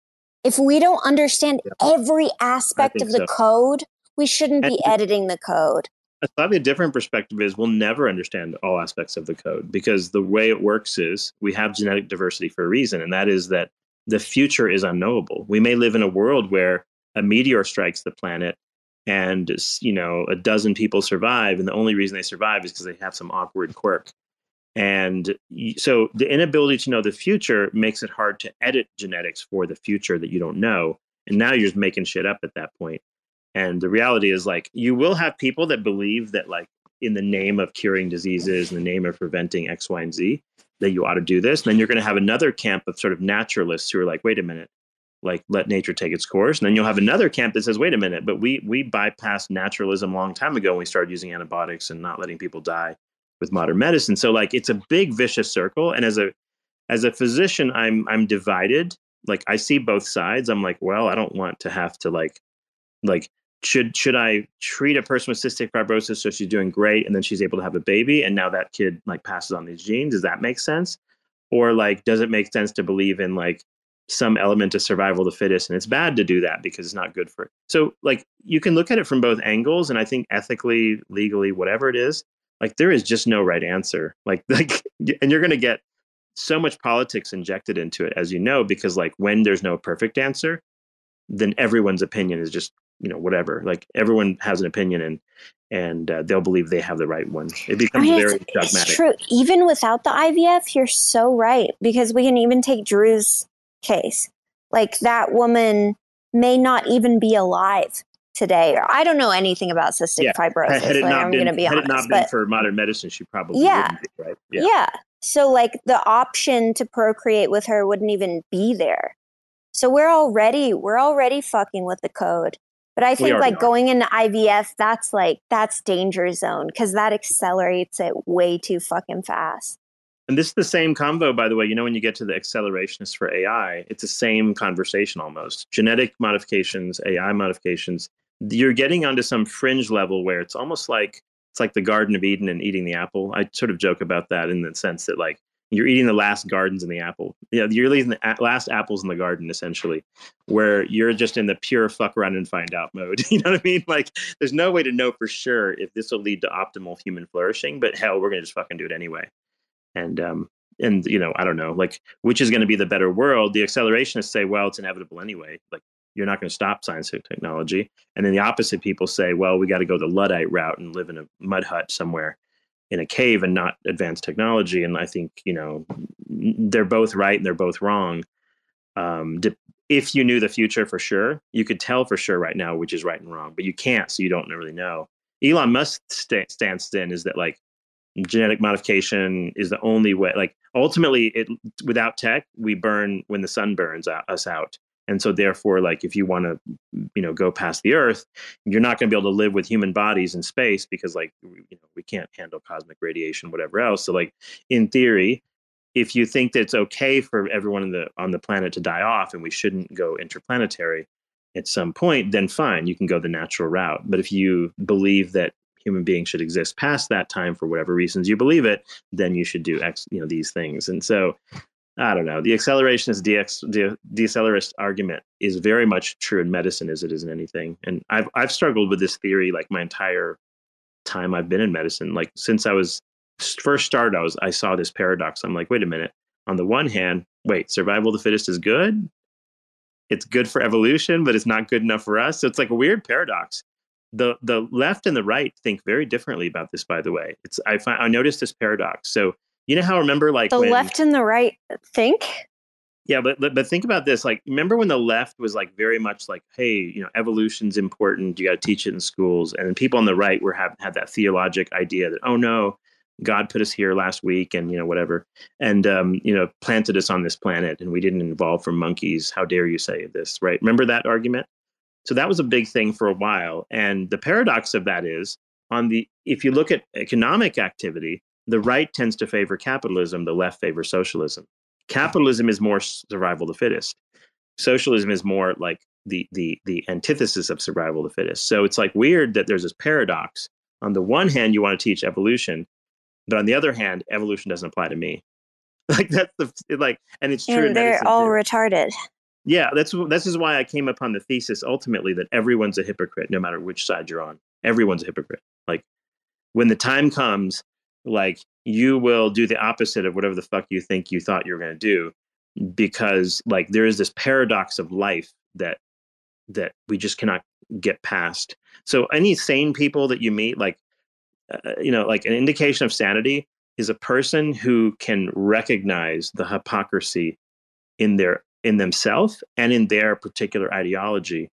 if 0.42 0.58
we 0.58 0.80
don't 0.80 1.04
understand 1.04 1.60
every 1.80 2.28
aspect 2.40 3.00
of 3.00 3.12
the 3.12 3.18
so. 3.18 3.26
code 3.26 3.84
we 4.16 4.26
shouldn't 4.26 4.64
be 4.64 4.80
editing 4.84 5.26
the 5.26 5.38
code 5.38 5.88
a 6.22 6.28
slightly 6.38 6.58
different 6.58 6.94
perspective 6.94 7.40
is 7.40 7.56
we'll 7.56 7.66
never 7.66 8.08
understand 8.08 8.56
all 8.62 8.80
aspects 8.80 9.16
of 9.16 9.26
the 9.26 9.34
code 9.34 9.70
because 9.70 10.10
the 10.10 10.22
way 10.22 10.48
it 10.48 10.62
works 10.62 10.98
is 10.98 11.32
we 11.40 11.52
have 11.52 11.74
genetic 11.74 12.08
diversity 12.08 12.48
for 12.48 12.64
a 12.64 12.68
reason, 12.68 13.02
and 13.02 13.12
that 13.12 13.28
is 13.28 13.48
that 13.48 13.70
the 14.06 14.18
future 14.18 14.68
is 14.68 14.82
unknowable. 14.82 15.44
We 15.46 15.60
may 15.60 15.74
live 15.74 15.94
in 15.94 16.02
a 16.02 16.08
world 16.08 16.50
where 16.50 16.86
a 17.14 17.22
meteor 17.22 17.64
strikes 17.64 18.02
the 18.02 18.12
planet 18.12 18.56
and 19.06 19.50
you 19.80 19.92
know 19.92 20.24
a 20.24 20.34
dozen 20.34 20.74
people 20.74 21.00
survive 21.00 21.58
and 21.58 21.68
the 21.68 21.72
only 21.72 21.94
reason 21.94 22.16
they 22.16 22.22
survive 22.22 22.64
is 22.64 22.72
because 22.72 22.86
they 22.86 22.96
have 23.00 23.14
some 23.14 23.30
awkward 23.30 23.74
quirk 23.74 24.10
and 24.76 25.34
so 25.76 26.08
the 26.14 26.32
inability 26.32 26.78
to 26.78 26.90
know 26.90 27.02
the 27.02 27.10
future 27.10 27.70
makes 27.72 28.02
it 28.04 28.10
hard 28.10 28.38
to 28.40 28.52
edit 28.60 28.86
genetics 28.98 29.42
for 29.42 29.66
the 29.66 29.74
future 29.74 30.18
that 30.18 30.30
you 30.30 30.38
don't 30.38 30.58
know 30.58 30.98
and 31.26 31.38
now 31.38 31.52
you're 31.52 31.66
just 31.66 31.76
making 31.76 32.04
shit 32.04 32.26
up 32.26 32.38
at 32.42 32.54
that 32.54 32.74
point. 32.78 33.02
and 33.54 33.80
the 33.80 33.88
reality 33.88 34.30
is, 34.30 34.46
like, 34.46 34.70
you 34.74 34.94
will 34.94 35.14
have 35.14 35.38
people 35.38 35.66
that 35.68 35.82
believe 35.82 36.32
that, 36.32 36.48
like, 36.48 36.68
in 37.00 37.14
the 37.14 37.22
name 37.22 37.58
of 37.58 37.72
curing 37.72 38.08
diseases, 38.08 38.70
in 38.70 38.76
the 38.76 38.84
name 38.84 39.06
of 39.06 39.18
preventing 39.18 39.68
X, 39.68 39.88
Y, 39.88 40.02
and 40.02 40.14
Z, 40.14 40.42
that 40.80 40.90
you 40.90 41.06
ought 41.06 41.14
to 41.14 41.22
do 41.22 41.40
this. 41.40 41.62
And 41.62 41.70
then 41.70 41.78
you're 41.78 41.88
going 41.88 41.96
to 41.96 42.04
have 42.04 42.18
another 42.18 42.52
camp 42.52 42.84
of 42.86 42.98
sort 42.98 43.14
of 43.14 43.20
naturalists 43.20 43.90
who 43.90 44.00
are 44.00 44.04
like, 44.04 44.22
wait 44.24 44.38
a 44.38 44.42
minute, 44.42 44.68
like 45.22 45.42
let 45.48 45.68
nature 45.68 45.94
take 45.94 46.12
its 46.12 46.26
course. 46.26 46.58
And 46.58 46.66
then 46.66 46.76
you'll 46.76 46.84
have 46.84 46.98
another 46.98 47.30
camp 47.30 47.54
that 47.54 47.62
says, 47.62 47.78
wait 47.78 47.94
a 47.94 47.98
minute, 47.98 48.26
but 48.26 48.40
we 48.40 48.62
we 48.66 48.84
bypassed 48.84 49.50
naturalism 49.50 50.12
a 50.12 50.16
long 50.16 50.34
time 50.34 50.56
ago 50.56 50.72
when 50.72 50.80
we 50.80 50.84
started 50.84 51.10
using 51.10 51.32
antibiotics 51.32 51.90
and 51.90 52.02
not 52.02 52.20
letting 52.20 52.38
people 52.38 52.60
die 52.60 52.96
with 53.40 53.52
modern 53.52 53.78
medicine. 53.78 54.16
So 54.16 54.30
like 54.30 54.54
it's 54.54 54.68
a 54.68 54.80
big 54.88 55.14
vicious 55.14 55.50
circle. 55.50 55.92
And 55.92 56.04
as 56.04 56.18
a 56.18 56.32
as 56.88 57.04
a 57.04 57.12
physician, 57.12 57.70
I'm 57.72 58.06
I'm 58.08 58.26
divided. 58.26 58.96
Like 59.26 59.44
I 59.46 59.56
see 59.56 59.78
both 59.78 60.06
sides. 60.06 60.48
I'm 60.48 60.62
like, 60.62 60.78
well, 60.80 61.08
I 61.08 61.14
don't 61.14 61.34
want 61.34 61.60
to 61.60 61.70
have 61.70 61.98
to 61.98 62.10
like 62.10 62.40
like 63.02 63.28
should 63.62 63.96
should 63.96 64.16
I 64.16 64.46
treat 64.60 64.96
a 64.96 65.02
person 65.02 65.30
with 65.30 65.38
cystic 65.38 65.70
fibrosis 65.72 66.18
so 66.18 66.30
she's 66.30 66.48
doing 66.48 66.70
great 66.70 67.06
and 67.06 67.14
then 67.14 67.22
she's 67.22 67.42
able 67.42 67.58
to 67.58 67.64
have 67.64 67.74
a 67.74 67.80
baby 67.80 68.22
and 68.22 68.34
now 68.34 68.48
that 68.50 68.72
kid 68.72 69.00
like 69.06 69.24
passes 69.24 69.52
on 69.52 69.64
these 69.64 69.82
genes? 69.82 70.14
Does 70.14 70.22
that 70.22 70.40
make 70.40 70.60
sense? 70.60 70.98
Or 71.50 71.72
like 71.72 72.04
does 72.04 72.20
it 72.20 72.30
make 72.30 72.52
sense 72.52 72.72
to 72.72 72.82
believe 72.82 73.20
in 73.20 73.34
like 73.34 73.62
some 74.08 74.36
element 74.36 74.74
of 74.74 74.82
survival 74.82 75.26
of 75.26 75.32
the 75.32 75.36
fittest 75.36 75.68
and 75.68 75.76
it's 75.76 75.86
bad 75.86 76.14
to 76.16 76.22
do 76.22 76.40
that 76.40 76.62
because 76.62 76.86
it's 76.86 76.94
not 76.94 77.14
good 77.14 77.28
for 77.28 77.46
it. 77.46 77.50
So 77.68 77.94
like 78.02 78.24
you 78.44 78.60
can 78.60 78.74
look 78.74 78.90
at 78.90 78.98
it 78.98 79.06
from 79.06 79.20
both 79.20 79.40
angles 79.42 79.90
and 79.90 79.98
I 79.98 80.04
think 80.04 80.26
ethically, 80.30 81.00
legally, 81.08 81.50
whatever 81.50 81.88
it 81.88 81.96
is, 81.96 82.22
like 82.60 82.76
there 82.76 82.90
is 82.90 83.02
just 83.02 83.26
no 83.26 83.42
right 83.42 83.62
answer. 83.62 84.14
Like 84.24 84.44
like 84.48 84.82
and 85.20 85.30
you're 85.30 85.40
going 85.40 85.50
to 85.50 85.56
get 85.56 85.80
so 86.34 86.60
much 86.60 86.78
politics 86.80 87.32
injected 87.32 87.78
into 87.78 88.04
it 88.04 88.12
as 88.14 88.30
you 88.30 88.38
know 88.38 88.62
because 88.62 88.96
like 88.96 89.14
when 89.16 89.42
there's 89.42 89.62
no 89.62 89.78
perfect 89.78 90.18
answer, 90.18 90.60
then 91.28 91.54
everyone's 91.58 92.02
opinion 92.02 92.40
is 92.40 92.50
just 92.50 92.72
you 93.00 93.08
know 93.08 93.18
whatever. 93.18 93.62
Like 93.64 93.86
everyone 93.94 94.38
has 94.40 94.60
an 94.60 94.66
opinion 94.66 95.02
and 95.02 95.20
and 95.70 96.10
uh, 96.10 96.22
they'll 96.22 96.40
believe 96.40 96.70
they 96.70 96.80
have 96.80 96.98
the 96.98 97.08
right 97.08 97.28
one. 97.28 97.48
It 97.66 97.78
becomes 97.78 98.06
I 98.08 98.10
mean, 98.10 98.20
very 98.20 98.36
it's, 98.36 98.44
dogmatic. 98.52 98.88
it's 98.88 98.94
true. 98.94 99.12
Even 99.30 99.66
without 99.66 100.04
the 100.04 100.10
ivf 100.10 100.74
you're 100.74 100.86
so 100.86 101.34
right 101.34 101.70
because 101.80 102.12
we 102.12 102.24
can 102.24 102.36
even 102.36 102.62
take 102.62 102.84
drew's 102.84 103.46
case. 103.82 104.30
Like 104.70 104.98
that 105.00 105.32
woman 105.32 105.96
may 106.32 106.58
not 106.58 106.86
even 106.86 107.18
be 107.18 107.34
alive 107.34 108.04
today 108.36 108.74
or 108.74 108.90
i 108.90 109.02
don't 109.02 109.16
know 109.16 109.30
anything 109.30 109.70
about 109.70 109.92
cystic 109.92 110.24
yeah. 110.24 110.32
fibrosis 110.34 110.80
had 110.80 110.96
it 110.96 111.02
like, 111.02 111.12
i'm 111.12 111.30
be 111.30 111.38
had 111.38 111.78
honest, 111.78 111.84
it 111.84 111.88
not 111.88 112.08
been 112.08 112.28
for 112.28 112.46
modern 112.46 112.74
medicine 112.74 113.08
she 113.08 113.24
probably 113.24 113.62
yeah, 113.62 113.96
be, 114.02 114.24
right 114.24 114.36
yeah 114.52 114.62
yeah 114.62 114.86
so 115.20 115.50
like 115.50 115.72
the 115.86 116.04
option 116.06 116.74
to 116.74 116.84
procreate 116.84 117.50
with 117.50 117.64
her 117.64 117.86
wouldn't 117.86 118.10
even 118.10 118.42
be 118.50 118.74
there 118.74 119.16
so 119.72 119.88
we're 119.88 120.10
already 120.10 120.74
we're 120.74 121.00
already 121.00 121.40
fucking 121.40 121.84
with 121.84 122.00
the 122.02 122.08
code 122.08 122.58
but 122.96 123.04
I 123.04 123.14
think 123.14 123.38
like 123.38 123.56
are. 123.56 123.60
going 123.60 123.88
into 123.88 124.06
IVF, 124.06 124.70
that's 124.78 125.12
like 125.12 125.40
that's 125.50 125.82
danger 125.82 126.32
zone 126.32 126.66
because 126.66 126.94
that 126.94 127.12
accelerates 127.12 128.00
it 128.00 128.14
way 128.26 128.56
too 128.56 128.80
fucking 128.80 129.22
fast. 129.22 129.78
And 130.28 130.36
this 130.36 130.48
is 130.48 130.54
the 130.54 130.64
same 130.64 130.94
convo, 130.94 131.36
by 131.36 131.48
the 131.48 131.54
way. 131.54 131.66
You 131.66 131.74
know, 131.74 131.84
when 131.84 131.94
you 131.94 132.00
get 132.00 132.14
to 132.16 132.24
the 132.24 132.32
accelerationists 132.32 133.16
for 133.16 133.32
AI, 133.32 133.84
it's 133.88 134.00
the 134.00 134.08
same 134.08 134.54
conversation 134.54 135.20
almost. 135.20 135.70
Genetic 135.70 136.14
modifications, 136.18 137.00
AI 137.06 137.32
modifications. 137.32 138.08
You're 138.40 138.72
getting 138.72 139.04
onto 139.04 139.22
some 139.22 139.46
fringe 139.46 139.90
level 139.90 140.24
where 140.24 140.40
it's 140.40 140.54
almost 140.54 140.88
like 140.88 141.22
it's 141.52 141.60
like 141.60 141.72
the 141.72 141.80
Garden 141.80 142.14
of 142.14 142.24
Eden 142.24 142.48
and 142.48 142.62
eating 142.62 142.84
the 142.84 142.94
apple. 142.94 143.32
I 143.34 143.48
sort 143.52 143.70
of 143.70 143.78
joke 143.78 144.00
about 144.00 144.28
that 144.28 144.50
in 144.50 144.62
the 144.62 144.74
sense 144.74 145.06
that 145.06 145.18
like 145.18 145.40
you're 145.70 145.86
eating 145.86 146.06
the 146.06 146.12
last 146.12 146.46
gardens 146.48 146.82
in 146.82 146.88
the 146.88 147.00
apple. 147.00 147.34
Yeah, 147.50 147.66
you're 147.68 147.92
eating 147.92 148.10
the 148.10 148.36
last 148.40 148.68
apples 148.68 149.02
in 149.02 149.08
the 149.08 149.16
garden, 149.16 149.50
essentially, 149.50 150.04
where 150.46 150.84
you're 150.84 151.12
just 151.12 151.36
in 151.36 151.46
the 151.46 151.56
pure 151.56 151.88
fuck 151.88 152.16
around 152.16 152.36
and 152.36 152.48
find 152.48 152.72
out 152.74 152.90
mode. 152.94 153.22
You 153.30 153.38
know 153.38 153.52
what 153.52 153.60
I 153.60 153.62
mean? 153.64 153.84
Like, 153.88 154.10
there's 154.38 154.52
no 154.52 154.70
way 154.70 154.82
to 154.82 154.92
know 154.92 155.12
for 155.12 155.26
sure 155.26 155.72
if 155.72 155.92
this 155.94 156.12
will 156.12 156.20
lead 156.20 156.42
to 156.42 156.48
optimal 156.48 157.00
human 157.02 157.26
flourishing, 157.26 157.80
but 157.80 157.98
hell, 157.98 158.20
we're 158.20 158.30
gonna 158.30 158.42
just 158.42 158.52
fucking 158.52 158.76
do 158.76 158.86
it 158.86 158.92
anyway. 158.92 159.28
And 159.94 160.20
um, 160.20 160.50
and 160.78 161.04
you 161.06 161.18
know, 161.18 161.32
I 161.36 161.44
don't 161.44 161.56
know, 161.56 161.72
like, 161.72 162.00
which 162.22 162.40
is 162.40 162.50
to 162.50 162.66
be 162.66 162.76
the 162.76 162.86
better 162.86 163.10
world? 163.10 163.52
The 163.52 163.62
accelerationists 163.62 164.30
say, 164.30 164.44
well, 164.44 164.68
it's 164.68 164.78
inevitable 164.78 165.20
anyway. 165.20 165.58
Like, 165.72 165.82
you're 166.16 166.26
not 166.26 166.40
going 166.40 166.48
to 166.48 166.54
stop 166.54 166.84
science 166.84 167.12
and 167.12 167.22
technology. 167.24 167.90
And 168.16 168.24
then 168.24 168.32
the 168.32 168.38
opposite 168.40 168.80
people 168.80 169.06
say, 169.06 169.34
well, 169.34 169.58
we 169.58 169.66
got 169.66 169.78
to 169.78 169.84
go 169.84 169.98
the 169.98 170.06
Luddite 170.06 170.50
route 170.50 170.78
and 170.78 170.94
live 170.94 171.10
in 171.10 171.18
a 171.18 171.26
mud 171.38 171.64
hut 171.64 171.90
somewhere 171.90 172.38
in 172.90 173.00
a 173.00 173.06
cave 173.06 173.42
and 173.42 173.54
not 173.54 173.76
advance 173.86 174.20
technology. 174.20 174.82
And 174.82 174.96
I 174.96 175.06
think 175.06 175.32
you 175.44 175.52
know 175.52 175.86
they're 176.28 176.84
both 176.84 177.14
right 177.14 177.38
and 177.38 177.44
they're 177.44 177.54
both 177.54 177.82
wrong. 177.82 178.24
Um, 178.96 179.40
if 179.88 180.14
you 180.14 180.24
knew 180.24 180.40
the 180.40 180.48
future 180.48 180.86
for 180.86 180.98
sure, 180.98 181.40
you 181.52 181.64
could 181.64 181.78
tell 181.78 182.04
for 182.04 182.16
sure 182.16 182.38
right 182.38 182.56
now 182.56 182.74
which 182.74 182.92
is 182.92 183.04
right 183.04 183.20
and 183.20 183.32
wrong, 183.32 183.52
but 183.54 183.64
you 183.64 183.72
can't, 183.72 184.10
so 184.10 184.22
you 184.22 184.28
don't 184.28 184.48
really 184.48 184.72
know. 184.72 185.08
Elon 185.44 185.70
Musk's 185.72 186.22
st- 186.22 186.50
stance 186.50 186.88
then 186.88 187.12
is 187.12 187.24
that 187.24 187.36
like 187.36 187.60
genetic 188.26 188.60
modification 188.60 189.52
is 189.56 189.70
the 189.70 189.80
only 189.80 190.14
way. 190.14 190.32
Like 190.34 190.56
ultimately, 190.74 191.26
it 191.28 191.48
without 191.84 192.16
tech, 192.16 192.46
we 192.56 192.74
burn 192.74 193.22
when 193.26 193.42
the 193.42 193.48
sun 193.48 193.74
burns 193.74 194.08
out, 194.08 194.24
us 194.28 194.46
out. 194.46 194.78
And 195.08 195.22
so, 195.22 195.32
therefore, 195.32 195.80
like 195.80 196.04
if 196.04 196.16
you 196.16 196.26
want 196.26 196.44
to, 196.44 196.60
you 197.14 197.22
know, 197.22 197.32
go 197.32 197.52
past 197.52 197.82
the 197.82 197.94
Earth, 197.94 198.24
you're 198.64 198.80
not 198.80 198.98
going 198.98 199.08
to 199.08 199.14
be 199.14 199.18
able 199.18 199.30
to 199.30 199.36
live 199.36 199.54
with 199.54 199.66
human 199.66 199.92
bodies 199.92 200.34
in 200.34 200.42
space 200.42 200.86
because, 200.86 201.14
like, 201.14 201.32
you 201.42 201.64
know, 201.70 201.88
we 201.94 202.02
can't 202.02 202.28
handle 202.36 202.60
cosmic 202.60 202.98
radiation, 203.00 203.50
whatever 203.50 203.80
else. 203.80 204.04
So, 204.04 204.12
like, 204.12 204.34
in 204.68 204.88
theory, 204.88 205.42
if 205.94 206.14
you 206.14 206.26
think 206.26 206.52
that 206.52 206.60
it's 206.60 206.74
okay 206.74 207.20
for 207.20 207.48
everyone 207.50 207.82
on 207.82 207.92
the 207.92 208.08
on 208.18 208.30
the 208.30 208.38
planet 208.38 208.72
to 208.74 208.80
die 208.80 209.02
off 209.02 209.32
and 209.32 209.42
we 209.42 209.50
shouldn't 209.50 209.94
go 209.94 210.16
interplanetary 210.16 211.06
at 211.56 211.66
some 211.66 211.92
point, 211.92 212.32
then 212.32 212.48
fine, 212.48 212.86
you 212.86 212.94
can 212.94 213.06
go 213.06 213.18
the 213.18 213.28
natural 213.28 213.68
route. 213.68 214.02
But 214.04 214.20
if 214.20 214.30
you 214.30 214.72
believe 214.84 215.32
that 215.32 215.54
human 215.82 216.02
beings 216.04 216.28
should 216.28 216.40
exist 216.40 216.76
past 216.76 217.08
that 217.08 217.28
time 217.28 217.54
for 217.54 217.66
whatever 217.66 217.94
reasons 217.94 218.28
you 218.28 218.36
believe 218.36 218.64
it, 218.64 218.84
then 219.12 219.34
you 219.34 219.44
should 219.44 219.62
do 219.62 219.80
X, 219.80 220.06
you 220.10 220.20
know, 220.20 220.26
these 220.26 220.50
things. 220.50 220.88
And 220.88 221.02
so 221.02 221.36
I 221.98 222.14
don't 222.14 222.26
know. 222.26 222.42
The 222.42 222.52
accelerationist 222.52 223.22
de- 223.22 223.96
decelerist 224.14 224.72
argument 224.78 225.22
is 225.40 225.56
very 225.56 225.86
much 225.86 226.18
true 226.18 226.40
in 226.40 226.50
medicine 226.50 226.90
as 226.90 227.02
it 227.02 227.10
is 227.10 227.22
in 227.22 227.30
anything. 227.30 227.78
And 227.84 228.02
I've 228.10 228.28
I've 228.34 228.52
struggled 228.52 228.90
with 228.90 229.00
this 229.00 229.16
theory 229.16 229.50
like 229.50 229.70
my 229.70 229.80
entire 229.80 230.38
time 231.06 231.34
I've 231.34 231.48
been 231.48 231.60
in 231.60 231.72
medicine. 231.72 232.12
Like 232.12 232.30
since 232.36 232.66
I 232.66 232.72
was 232.72 233.00
first 233.38 233.86
started, 233.86 234.16
I 234.16 234.20
was 234.20 234.36
I 234.42 234.50
saw 234.50 234.76
this 234.76 234.90
paradox. 234.90 235.42
I'm 235.42 235.54
like, 235.54 235.70
wait 235.70 235.82
a 235.82 235.86
minute. 235.86 236.12
On 236.46 236.56
the 236.56 236.66
one 236.66 236.86
hand, 236.86 237.24
wait, 237.44 237.70
survival 237.70 238.14
of 238.14 238.18
the 238.18 238.22
fittest 238.22 238.48
is 238.48 238.58
good. 238.58 239.08
It's 240.10 240.24
good 240.24 240.48
for 240.48 240.62
evolution, 240.62 241.24
but 241.24 241.34
it's 241.34 241.46
not 241.46 241.68
good 241.68 241.82
enough 241.82 242.04
for 242.04 242.18
us. 242.18 242.40
So 242.40 242.46
it's 242.46 242.58
like 242.58 242.70
a 242.70 242.74
weird 242.74 243.04
paradox. 243.04 243.62
The 244.12 244.36
the 244.42 244.68
left 244.70 245.06
and 245.06 245.16
the 245.16 245.24
right 245.24 245.54
think 245.62 245.80
very 245.86 246.04
differently 246.04 246.46
about 246.46 246.72
this. 246.72 246.84
By 246.84 247.00
the 247.00 247.10
way, 247.10 247.36
it's 247.42 247.58
I 247.66 247.78
find 247.78 248.02
I 248.02 248.08
noticed 248.08 248.40
this 248.40 248.52
paradox. 248.52 249.10
So 249.12 249.34
you 249.66 249.76
know 249.76 249.82
how 249.82 249.96
I 249.96 249.98
remember 249.98 250.32
like 250.32 250.50
the 250.50 250.60
when, 250.60 250.70
left 250.70 250.98
and 250.98 251.14
the 251.14 251.24
right 251.24 251.56
think? 251.84 252.24
Yeah, 253.06 253.20
but 253.20 253.38
but 253.38 253.66
think 253.66 253.84
about 253.84 254.04
this. 254.04 254.24
Like, 254.24 254.42
remember 254.46 254.76
when 254.76 254.88
the 254.88 254.98
left 254.98 255.38
was 255.38 255.54
like 255.54 255.76
very 255.76 255.98
much 255.98 256.28
like, 256.28 256.42
hey, 256.56 256.74
you 256.74 257.02
know, 257.02 257.08
evolution's 257.14 257.76
important. 257.76 258.38
You 258.38 258.48
got 258.48 258.60
to 258.60 258.66
teach 258.66 258.86
it 258.86 258.94
in 258.94 259.00
schools. 259.00 259.54
And 259.54 259.76
people 259.76 259.98
on 259.98 260.06
the 260.06 260.16
right 260.16 260.42
were 260.42 260.52
have 260.52 260.74
had 260.80 260.94
that 260.94 261.10
theologic 261.10 261.72
idea 261.72 262.10
that, 262.10 262.20
oh 262.24 262.36
no, 262.36 262.78
God 263.22 263.48
put 263.48 263.62
us 263.62 263.70
here 263.70 263.94
last 263.94 264.22
week, 264.22 264.54
and 264.54 264.70
you 264.70 264.76
know 264.76 264.86
whatever, 264.86 265.24
and 265.60 265.86
um, 265.86 266.20
you 266.24 266.34
know 266.34 266.48
planted 266.60 266.96
us 266.96 267.10
on 267.10 267.22
this 267.22 267.36
planet, 267.36 267.80
and 267.80 267.92
we 267.92 268.00
didn't 268.00 268.28
evolve 268.30 268.64
from 268.64 268.76
monkeys. 268.76 269.30
How 269.30 269.44
dare 269.44 269.66
you 269.66 269.78
say 269.78 270.06
this? 270.06 270.38
Right? 270.42 270.60
Remember 270.60 270.84
that 270.86 271.06
argument? 271.06 271.46
So 272.06 272.14
that 272.14 272.28
was 272.28 272.38
a 272.38 272.44
big 272.44 272.68
thing 272.68 272.92
for 272.92 273.08
a 273.08 273.14
while. 273.14 273.66
And 273.70 274.10
the 274.10 274.18
paradox 274.18 274.74
of 274.74 274.84
that 274.84 275.04
is 275.04 275.36
on 275.70 275.88
the 275.88 276.08
if 276.24 276.44
you 276.44 276.52
look 276.52 276.70
at 276.70 276.84
economic 276.94 277.58
activity, 277.58 278.22
the 278.46 278.60
right 278.60 278.92
tends 278.92 279.16
to 279.16 279.26
favor 279.26 279.56
capitalism, 279.56 280.24
the 280.24 280.32
left 280.34 280.60
favors 280.60 280.90
socialism. 280.90 281.46
Capitalism 281.88 282.48
is 282.48 282.60
more 282.60 282.80
survival 282.80 283.48
of 283.48 283.54
the 283.54 283.58
fittest. 283.58 283.96
Socialism 284.58 285.10
is 285.10 285.24
more 285.24 285.54
like 285.58 285.80
the 286.06 286.26
the 286.32 286.58
the 286.64 286.84
antithesis 286.88 287.50
of 287.50 287.60
survival 287.60 288.04
of 288.04 288.10
the 288.10 288.14
fittest. 288.14 288.48
So 288.48 288.64
it's 288.64 288.78
like 288.78 288.94
weird 288.94 289.34
that 289.34 289.46
there's 289.46 289.62
this 289.62 289.72
paradox. 289.72 290.48
On 290.82 290.92
the 290.92 291.02
one 291.02 291.28
hand, 291.28 291.54
you 291.54 291.62
want 291.62 291.78
to 291.78 291.82
teach 291.82 292.04
evolution, 292.04 292.66
but 293.28 293.38
on 293.38 293.46
the 293.46 293.54
other 293.54 293.72
hand, 293.72 294.04
evolution 294.10 294.48
doesn't 294.50 294.68
apply 294.68 294.88
to 294.88 294.96
me. 294.96 295.22
Like 295.88 296.08
that's 296.08 296.32
the 296.36 296.76
like, 296.76 296.98
and 297.20 297.32
it's 297.32 297.46
true. 297.46 297.66
And 297.66 297.76
they're 297.76 298.04
all 298.08 298.24
too. 298.24 298.30
retarded. 298.30 298.90
Yeah, 299.44 299.70
that's 299.72 299.94
this 300.08 300.26
is 300.26 300.36
why 300.36 300.58
I 300.58 300.64
came 300.64 300.88
upon 300.88 301.12
the 301.12 301.20
thesis 301.20 301.62
ultimately 301.62 302.12
that 302.14 302.26
everyone's 302.32 302.76
a 302.76 302.82
hypocrite, 302.82 303.30
no 303.30 303.38
matter 303.38 303.60
which 303.60 303.86
side 303.86 304.10
you're 304.10 304.20
on. 304.20 304.40
Everyone's 304.64 305.04
a 305.04 305.06
hypocrite. 305.06 305.42
Like 305.68 305.84
when 306.54 306.66
the 306.66 306.74
time 306.74 307.08
comes 307.08 307.62
like 308.06 308.40
you 308.64 308.98
will 308.98 309.30
do 309.30 309.46
the 309.46 309.58
opposite 309.58 310.06
of 310.06 310.14
whatever 310.14 310.34
the 310.34 310.42
fuck 310.42 310.66
you 310.70 310.80
think 310.80 311.10
you 311.10 311.20
thought 311.20 311.46
you 311.46 311.52
were 311.52 311.58
going 311.58 311.72
to 311.72 311.78
do 311.78 312.12
because 312.74 313.42
like 313.46 313.68
there 313.68 313.84
is 313.84 313.98
this 313.98 314.12
paradox 314.16 314.78
of 314.78 314.92
life 314.92 315.32
that 315.54 315.78
that 316.48 316.72
we 316.88 316.96
just 316.96 317.18
cannot 317.18 317.42
get 317.80 318.00
past. 318.02 318.56
So 318.84 319.06
any 319.06 319.34
sane 319.34 319.72
people 319.72 320.08
that 320.08 320.22
you 320.22 320.30
meet 320.30 320.56
like 320.56 320.78
uh, 321.52 321.72
you 321.80 321.90
know 321.90 322.06
like 322.06 322.24
an 322.24 322.32
indication 322.32 322.84
of 322.84 322.92
sanity 322.92 323.46
is 323.76 323.88
a 323.88 323.94
person 323.94 324.54
who 324.54 324.96
can 324.98 325.30
recognize 325.34 326.30
the 326.34 326.46
hypocrisy 326.46 327.36
in 327.98 328.16
their 328.16 328.42
in 328.64 328.78
themselves 328.78 329.44
and 329.56 329.72
in 329.72 329.88
their 329.88 330.16
particular 330.16 330.72
ideology 330.72 331.50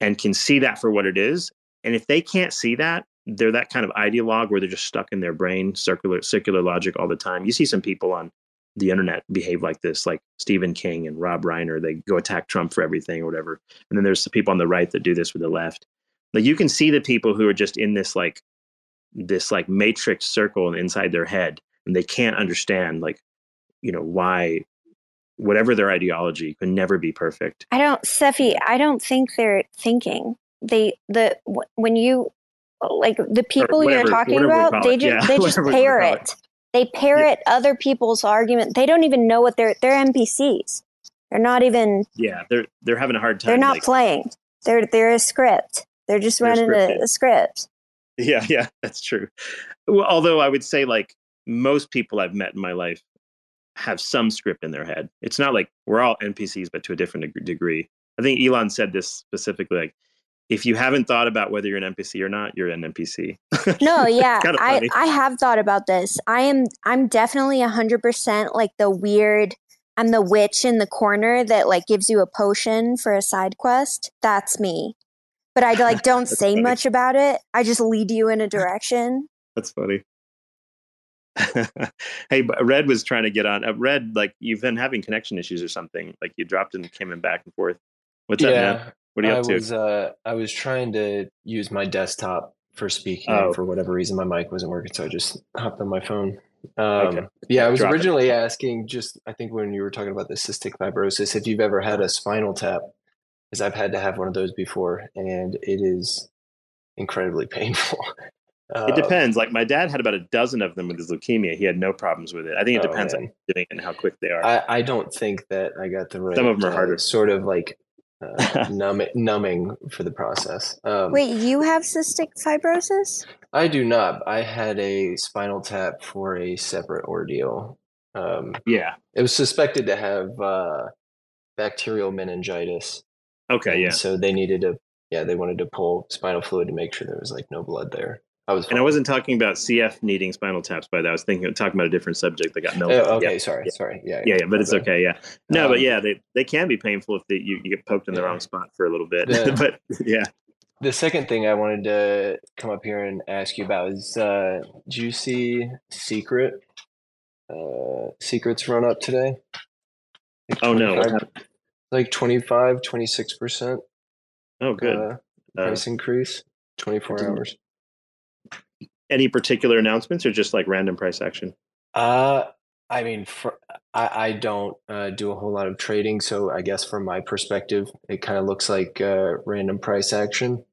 and 0.00 0.18
can 0.18 0.34
see 0.34 0.58
that 0.58 0.80
for 0.80 0.90
what 0.90 1.06
it 1.06 1.16
is. 1.16 1.50
And 1.84 1.94
if 1.94 2.06
they 2.06 2.20
can't 2.20 2.52
see 2.52 2.74
that 2.76 3.04
they're 3.26 3.52
that 3.52 3.70
kind 3.70 3.84
of 3.84 3.90
ideologue 3.92 4.50
where 4.50 4.60
they're 4.60 4.68
just 4.68 4.84
stuck 4.86 5.08
in 5.12 5.20
their 5.20 5.32
brain, 5.32 5.74
circular 5.74 6.22
circular 6.22 6.62
logic 6.62 6.94
all 6.98 7.08
the 7.08 7.16
time. 7.16 7.44
You 7.44 7.52
see 7.52 7.64
some 7.64 7.80
people 7.80 8.12
on 8.12 8.30
the 8.76 8.90
internet 8.90 9.22
behave 9.32 9.62
like 9.62 9.80
this, 9.80 10.04
like 10.04 10.20
Stephen 10.38 10.74
King 10.74 11.06
and 11.06 11.20
Rob 11.20 11.42
Reiner. 11.42 11.80
They 11.80 11.94
go 11.94 12.16
attack 12.16 12.48
Trump 12.48 12.74
for 12.74 12.82
everything 12.82 13.22
or 13.22 13.26
whatever. 13.26 13.60
And 13.88 13.96
then 13.96 14.04
there's 14.04 14.24
the 14.24 14.30
people 14.30 14.50
on 14.50 14.58
the 14.58 14.66
right 14.66 14.90
that 14.90 15.02
do 15.02 15.14
this 15.14 15.32
with 15.32 15.42
the 15.42 15.48
left. 15.48 15.86
Like 16.32 16.44
you 16.44 16.56
can 16.56 16.68
see 16.68 16.90
the 16.90 17.00
people 17.00 17.34
who 17.34 17.48
are 17.48 17.54
just 17.54 17.76
in 17.76 17.94
this 17.94 18.16
like 18.16 18.42
this 19.12 19.52
like 19.52 19.68
matrix 19.68 20.26
circle 20.26 20.74
inside 20.74 21.12
their 21.12 21.24
head, 21.24 21.60
and 21.86 21.94
they 21.94 22.02
can't 22.02 22.36
understand 22.36 23.00
like 23.00 23.20
you 23.80 23.92
know 23.92 24.02
why 24.02 24.60
whatever 25.36 25.74
their 25.74 25.90
ideology 25.90 26.54
could 26.54 26.68
never 26.68 26.98
be 26.98 27.12
perfect. 27.12 27.66
I 27.72 27.78
don't, 27.78 28.04
Cephii. 28.04 28.56
I 28.66 28.78
don't 28.78 29.00
think 29.00 29.30
they're 29.36 29.64
thinking. 29.76 30.36
They 30.60 30.98
the 31.08 31.38
when 31.76 31.94
you 31.94 32.32
like 32.82 33.16
the 33.16 33.44
people 33.48 33.78
whatever, 33.78 34.00
you're 34.00 34.10
talking 34.10 34.44
about, 34.44 34.82
they 34.82 34.96
just 34.96 35.28
yeah, 35.28 35.36
they 35.36 35.42
just 35.42 35.58
parrot. 35.70 36.34
They 36.72 36.86
parrot 36.86 37.38
yeah. 37.46 37.54
other 37.54 37.76
people's 37.76 38.24
argument. 38.24 38.74
They 38.74 38.84
don't 38.84 39.04
even 39.04 39.26
know 39.26 39.40
what 39.40 39.56
they're 39.56 39.76
they're 39.80 40.04
NPCs. 40.04 40.82
They're 41.30 41.40
not 41.40 41.62
even. 41.62 42.04
Yeah, 42.14 42.42
they're 42.50 42.66
they're 42.82 42.98
having 42.98 43.16
a 43.16 43.20
hard 43.20 43.40
time. 43.40 43.50
They're 43.50 43.58
not 43.58 43.76
like, 43.76 43.82
playing. 43.84 44.30
They're 44.64 44.86
they're 44.86 45.12
a 45.12 45.18
script. 45.18 45.86
They're 46.08 46.18
just 46.18 46.38
they're 46.38 46.48
running 46.48 46.70
a, 46.70 47.04
a, 47.04 47.08
script. 47.08 47.68
Yeah, 48.18 48.44
yeah, 48.48 48.68
that's 48.82 49.00
true. 49.00 49.28
Well, 49.86 50.04
although 50.04 50.40
I 50.40 50.48
would 50.48 50.64
say 50.64 50.84
like 50.84 51.14
most 51.46 51.90
people 51.90 52.20
I've 52.20 52.34
met 52.34 52.54
in 52.54 52.60
my 52.60 52.72
life 52.72 53.02
have 53.76 54.00
some 54.00 54.30
script 54.30 54.64
in 54.64 54.70
their 54.70 54.84
head. 54.84 55.08
It's 55.20 55.38
not 55.38 55.54
like 55.54 55.68
we're 55.86 56.00
all 56.00 56.16
NPCs, 56.22 56.68
but 56.72 56.82
to 56.84 56.92
a 56.92 56.96
different 56.96 57.34
degree. 57.44 57.88
I 58.18 58.22
think 58.22 58.40
Elon 58.40 58.70
said 58.70 58.92
this 58.92 59.08
specifically. 59.08 59.76
Like 59.76 59.94
if 60.48 60.66
you 60.66 60.74
haven't 60.74 61.06
thought 61.06 61.26
about 61.26 61.50
whether 61.50 61.68
you're 61.68 61.78
an 61.78 61.94
NPC 61.94 62.20
or 62.20 62.28
not, 62.28 62.52
you're 62.56 62.68
an 62.68 62.82
NPC. 62.82 63.38
no, 63.80 64.06
yeah, 64.06 64.40
I 64.44 64.88
I 64.94 65.06
have 65.06 65.38
thought 65.38 65.58
about 65.58 65.86
this. 65.86 66.18
I 66.26 66.42
am 66.42 66.66
I'm 66.84 67.06
definitely 67.08 67.62
a 67.62 67.68
hundred 67.68 68.02
percent 68.02 68.54
like 68.54 68.70
the 68.78 68.90
weird. 68.90 69.54
I'm 69.96 70.08
the 70.08 70.22
witch 70.22 70.64
in 70.64 70.78
the 70.78 70.88
corner 70.88 71.44
that 71.44 71.68
like 71.68 71.86
gives 71.86 72.10
you 72.10 72.20
a 72.20 72.26
potion 72.26 72.96
for 72.96 73.14
a 73.14 73.22
side 73.22 73.56
quest. 73.58 74.10
That's 74.22 74.58
me. 74.58 74.96
But 75.54 75.64
I 75.64 75.74
like 75.74 76.02
don't 76.02 76.26
say 76.26 76.52
funny. 76.52 76.62
much 76.62 76.84
about 76.84 77.16
it. 77.16 77.40
I 77.54 77.62
just 77.62 77.80
lead 77.80 78.10
you 78.10 78.28
in 78.28 78.40
a 78.40 78.48
direction. 78.48 79.28
That's 79.54 79.70
funny. 79.70 80.02
hey, 82.30 82.46
Red 82.60 82.86
was 82.86 83.02
trying 83.02 83.24
to 83.24 83.30
get 83.30 83.46
on. 83.46 83.64
Uh, 83.64 83.74
Red, 83.74 84.14
like 84.14 84.34
you've 84.40 84.60
been 84.60 84.76
having 84.76 85.02
connection 85.02 85.38
issues 85.38 85.62
or 85.62 85.68
something. 85.68 86.14
Like 86.20 86.32
you 86.36 86.44
dropped 86.44 86.74
and 86.74 86.90
came 86.92 87.12
in 87.12 87.20
back 87.20 87.42
and 87.44 87.54
forth. 87.54 87.76
What's 88.26 88.42
yeah, 88.42 88.48
up, 88.48 88.78
man? 88.78 88.92
What 89.14 89.24
are 89.24 89.28
you 89.28 89.34
I 89.34 89.38
up 89.38 89.46
to? 89.46 89.54
Was, 89.54 89.72
uh, 89.72 90.10
I 90.24 90.34
was 90.34 90.52
trying 90.52 90.92
to 90.92 91.28
use 91.44 91.70
my 91.70 91.84
desktop 91.84 92.54
for 92.74 92.88
speaking. 92.88 93.32
Oh. 93.32 93.52
For 93.52 93.64
whatever 93.64 93.92
reason, 93.92 94.16
my 94.16 94.24
mic 94.24 94.52
wasn't 94.52 94.70
working, 94.70 94.92
so 94.92 95.04
I 95.04 95.08
just 95.08 95.38
hopped 95.56 95.80
on 95.80 95.88
my 95.88 96.00
phone. 96.00 96.38
Um, 96.76 96.84
okay. 96.84 97.26
Yeah, 97.48 97.66
I 97.66 97.68
was 97.68 97.80
Drop 97.80 97.92
originally 97.92 98.30
it. 98.30 98.32
asking 98.32 98.88
just, 98.88 99.18
I 99.26 99.32
think 99.32 99.52
when 99.52 99.72
you 99.72 99.82
were 99.82 99.90
talking 99.90 100.12
about 100.12 100.28
the 100.28 100.34
cystic 100.34 100.72
fibrosis, 100.78 101.36
if 101.36 101.46
you've 101.46 101.60
ever 101.60 101.80
had 101.80 102.00
a 102.00 102.08
spinal 102.08 102.54
tap, 102.54 102.82
because 103.50 103.60
I've 103.60 103.74
had 103.74 103.92
to 103.92 104.00
have 104.00 104.18
one 104.18 104.28
of 104.28 104.34
those 104.34 104.52
before, 104.52 105.04
and 105.14 105.56
it 105.62 105.80
is 105.80 106.28
incredibly 106.96 107.46
painful. 107.50 107.98
Uh, 108.74 108.86
it 108.86 108.96
depends. 108.96 109.36
Like 109.36 109.52
my 109.52 109.62
dad 109.62 109.90
had 109.90 110.00
about 110.00 110.14
a 110.14 110.20
dozen 110.32 110.62
of 110.62 110.74
them 110.74 110.88
with 110.88 110.96
his 110.96 111.10
leukemia. 111.10 111.54
He 111.54 111.64
had 111.64 111.78
no 111.78 111.92
problems 111.92 112.32
with 112.32 112.46
it. 112.46 112.54
I 112.58 112.64
think 112.64 112.82
it 112.82 112.86
oh, 112.86 112.90
depends 112.90 113.14
on 113.14 113.30
doing 113.54 113.66
and 113.70 113.80
how 113.80 113.92
quick 113.92 114.18
they 114.20 114.30
are. 114.30 114.44
I, 114.44 114.62
I, 114.68 114.82
don't 114.82 115.12
think 115.12 115.46
that 115.48 115.72
I 115.78 115.88
got 115.88 116.10
the 116.10 116.20
right. 116.22 116.34
Some 116.34 116.46
of 116.46 116.58
them 116.58 116.70
are 116.70 116.72
uh, 116.72 116.74
harder. 116.74 116.98
Sort 116.98 117.28
of 117.28 117.44
like 117.44 117.78
uh, 118.24 118.68
numbing, 118.70 119.08
numbing 119.14 119.76
for 119.90 120.02
the 120.02 120.10
process. 120.10 120.78
Um, 120.84 121.12
Wait, 121.12 121.36
you 121.36 121.62
have 121.62 121.82
cystic 121.82 122.28
fibrosis? 122.44 123.26
I 123.52 123.68
do 123.68 123.84
not. 123.84 124.22
I 124.26 124.42
had 124.42 124.78
a 124.80 125.16
spinal 125.16 125.60
tap 125.60 126.02
for 126.02 126.36
a 126.36 126.56
separate 126.56 127.04
ordeal. 127.04 127.78
Um, 128.14 128.54
yeah, 128.66 128.94
it 129.14 129.22
was 129.22 129.34
suspected 129.34 129.86
to 129.86 129.96
have 129.96 130.28
uh, 130.40 130.86
bacterial 131.56 132.10
meningitis. 132.10 133.02
Okay, 133.50 133.82
yeah. 133.82 133.90
So 133.90 134.16
they 134.16 134.32
needed 134.32 134.62
to, 134.62 134.74
yeah, 135.10 135.24
they 135.24 135.34
wanted 135.34 135.58
to 135.58 135.66
pull 135.66 136.06
spinal 136.10 136.42
fluid 136.42 136.68
to 136.68 136.74
make 136.74 136.94
sure 136.94 137.06
there 137.06 137.18
was 137.20 137.32
like 137.32 137.46
no 137.50 137.62
blood 137.62 137.92
there. 137.92 138.22
I 138.46 138.52
was, 138.52 138.68
and 138.68 138.78
I 138.78 138.82
wasn't 138.82 139.06
talking 139.06 139.36
about 139.36 139.54
CF 139.54 140.02
needing 140.02 140.32
spinal 140.32 140.60
taps 140.60 140.86
by 140.86 141.00
that. 141.00 141.08
I 141.08 141.12
was 141.12 141.24
thinking 141.24 141.52
talking 141.54 141.80
about 141.80 141.86
a 141.86 141.90
different 141.90 142.18
subject 142.18 142.52
that 142.52 142.60
got 142.60 142.76
melted. 142.76 143.00
Oh, 143.00 143.16
okay, 143.16 143.32
yeah. 143.32 143.38
sorry, 143.38 143.64
yeah. 143.66 143.72
sorry, 143.72 144.02
yeah, 144.04 144.22
yeah, 144.26 144.36
yeah, 144.40 144.46
but 144.46 144.60
it's 144.60 144.74
okay. 144.74 145.02
Yeah, 145.02 145.16
no, 145.48 145.64
um, 145.64 145.70
but 145.70 145.80
yeah, 145.80 146.00
they 146.00 146.20
they 146.34 146.44
can 146.44 146.68
be 146.68 146.76
painful 146.76 147.16
if 147.16 147.22
they, 147.28 147.36
you, 147.36 147.60
you 147.64 147.74
get 147.74 147.86
poked 147.86 148.06
in 148.06 148.14
the 148.14 148.22
wrong 148.22 148.40
spot 148.40 148.68
for 148.76 148.84
a 148.84 148.90
little 148.90 149.08
bit. 149.08 149.28
But 149.58 149.80
yeah, 150.00 150.24
the 150.82 150.92
second 150.92 151.26
thing 151.26 151.46
I 151.46 151.54
wanted 151.54 151.84
to 151.84 152.38
come 152.58 152.70
up 152.70 152.84
here 152.84 153.02
and 153.02 153.22
ask 153.28 153.56
you 153.56 153.64
about 153.64 153.92
is 153.92 154.14
uh, 154.16 154.60
do 154.88 155.02
you 155.02 155.10
see 155.10 155.66
Secret 155.90 156.54
uh, 157.48 158.08
Secrets 158.20 158.68
run 158.68 158.84
up 158.84 159.00
today? 159.00 159.36
Like 160.50 160.58
oh 160.62 160.74
no, 160.74 161.02
like 161.90 162.10
25, 162.10 162.82
26 162.82 163.38
percent. 163.38 163.80
Oh, 164.60 164.74
good. 164.74 164.96
Uh, 164.96 165.16
price 165.56 165.86
uh, 165.86 165.90
increase, 165.92 166.42
twenty 166.76 167.00
four 167.00 167.24
hours. 167.24 167.56
Any 169.10 169.28
particular 169.28 169.78
announcements, 169.78 170.24
or 170.24 170.32
just 170.32 170.54
like 170.54 170.66
random 170.66 170.96
price 170.96 171.20
action? 171.20 171.54
Uh, 171.92 172.44
I 172.88 173.02
mean, 173.02 173.24
for, 173.24 173.58
I, 173.92 174.26
I 174.26 174.32
don't 174.32 174.76
uh, 174.88 175.10
do 175.10 175.30
a 175.30 175.34
whole 175.34 175.52
lot 175.52 175.66
of 175.66 175.78
trading, 175.78 176.20
so 176.20 176.50
I 176.50 176.62
guess 176.62 176.84
from 176.84 177.04
my 177.04 177.20
perspective, 177.20 177.90
it 178.08 178.22
kind 178.22 178.38
of 178.38 178.46
looks 178.46 178.68
like 178.68 179.00
uh, 179.00 179.34
random 179.46 179.78
price 179.78 180.12
action. 180.12 180.64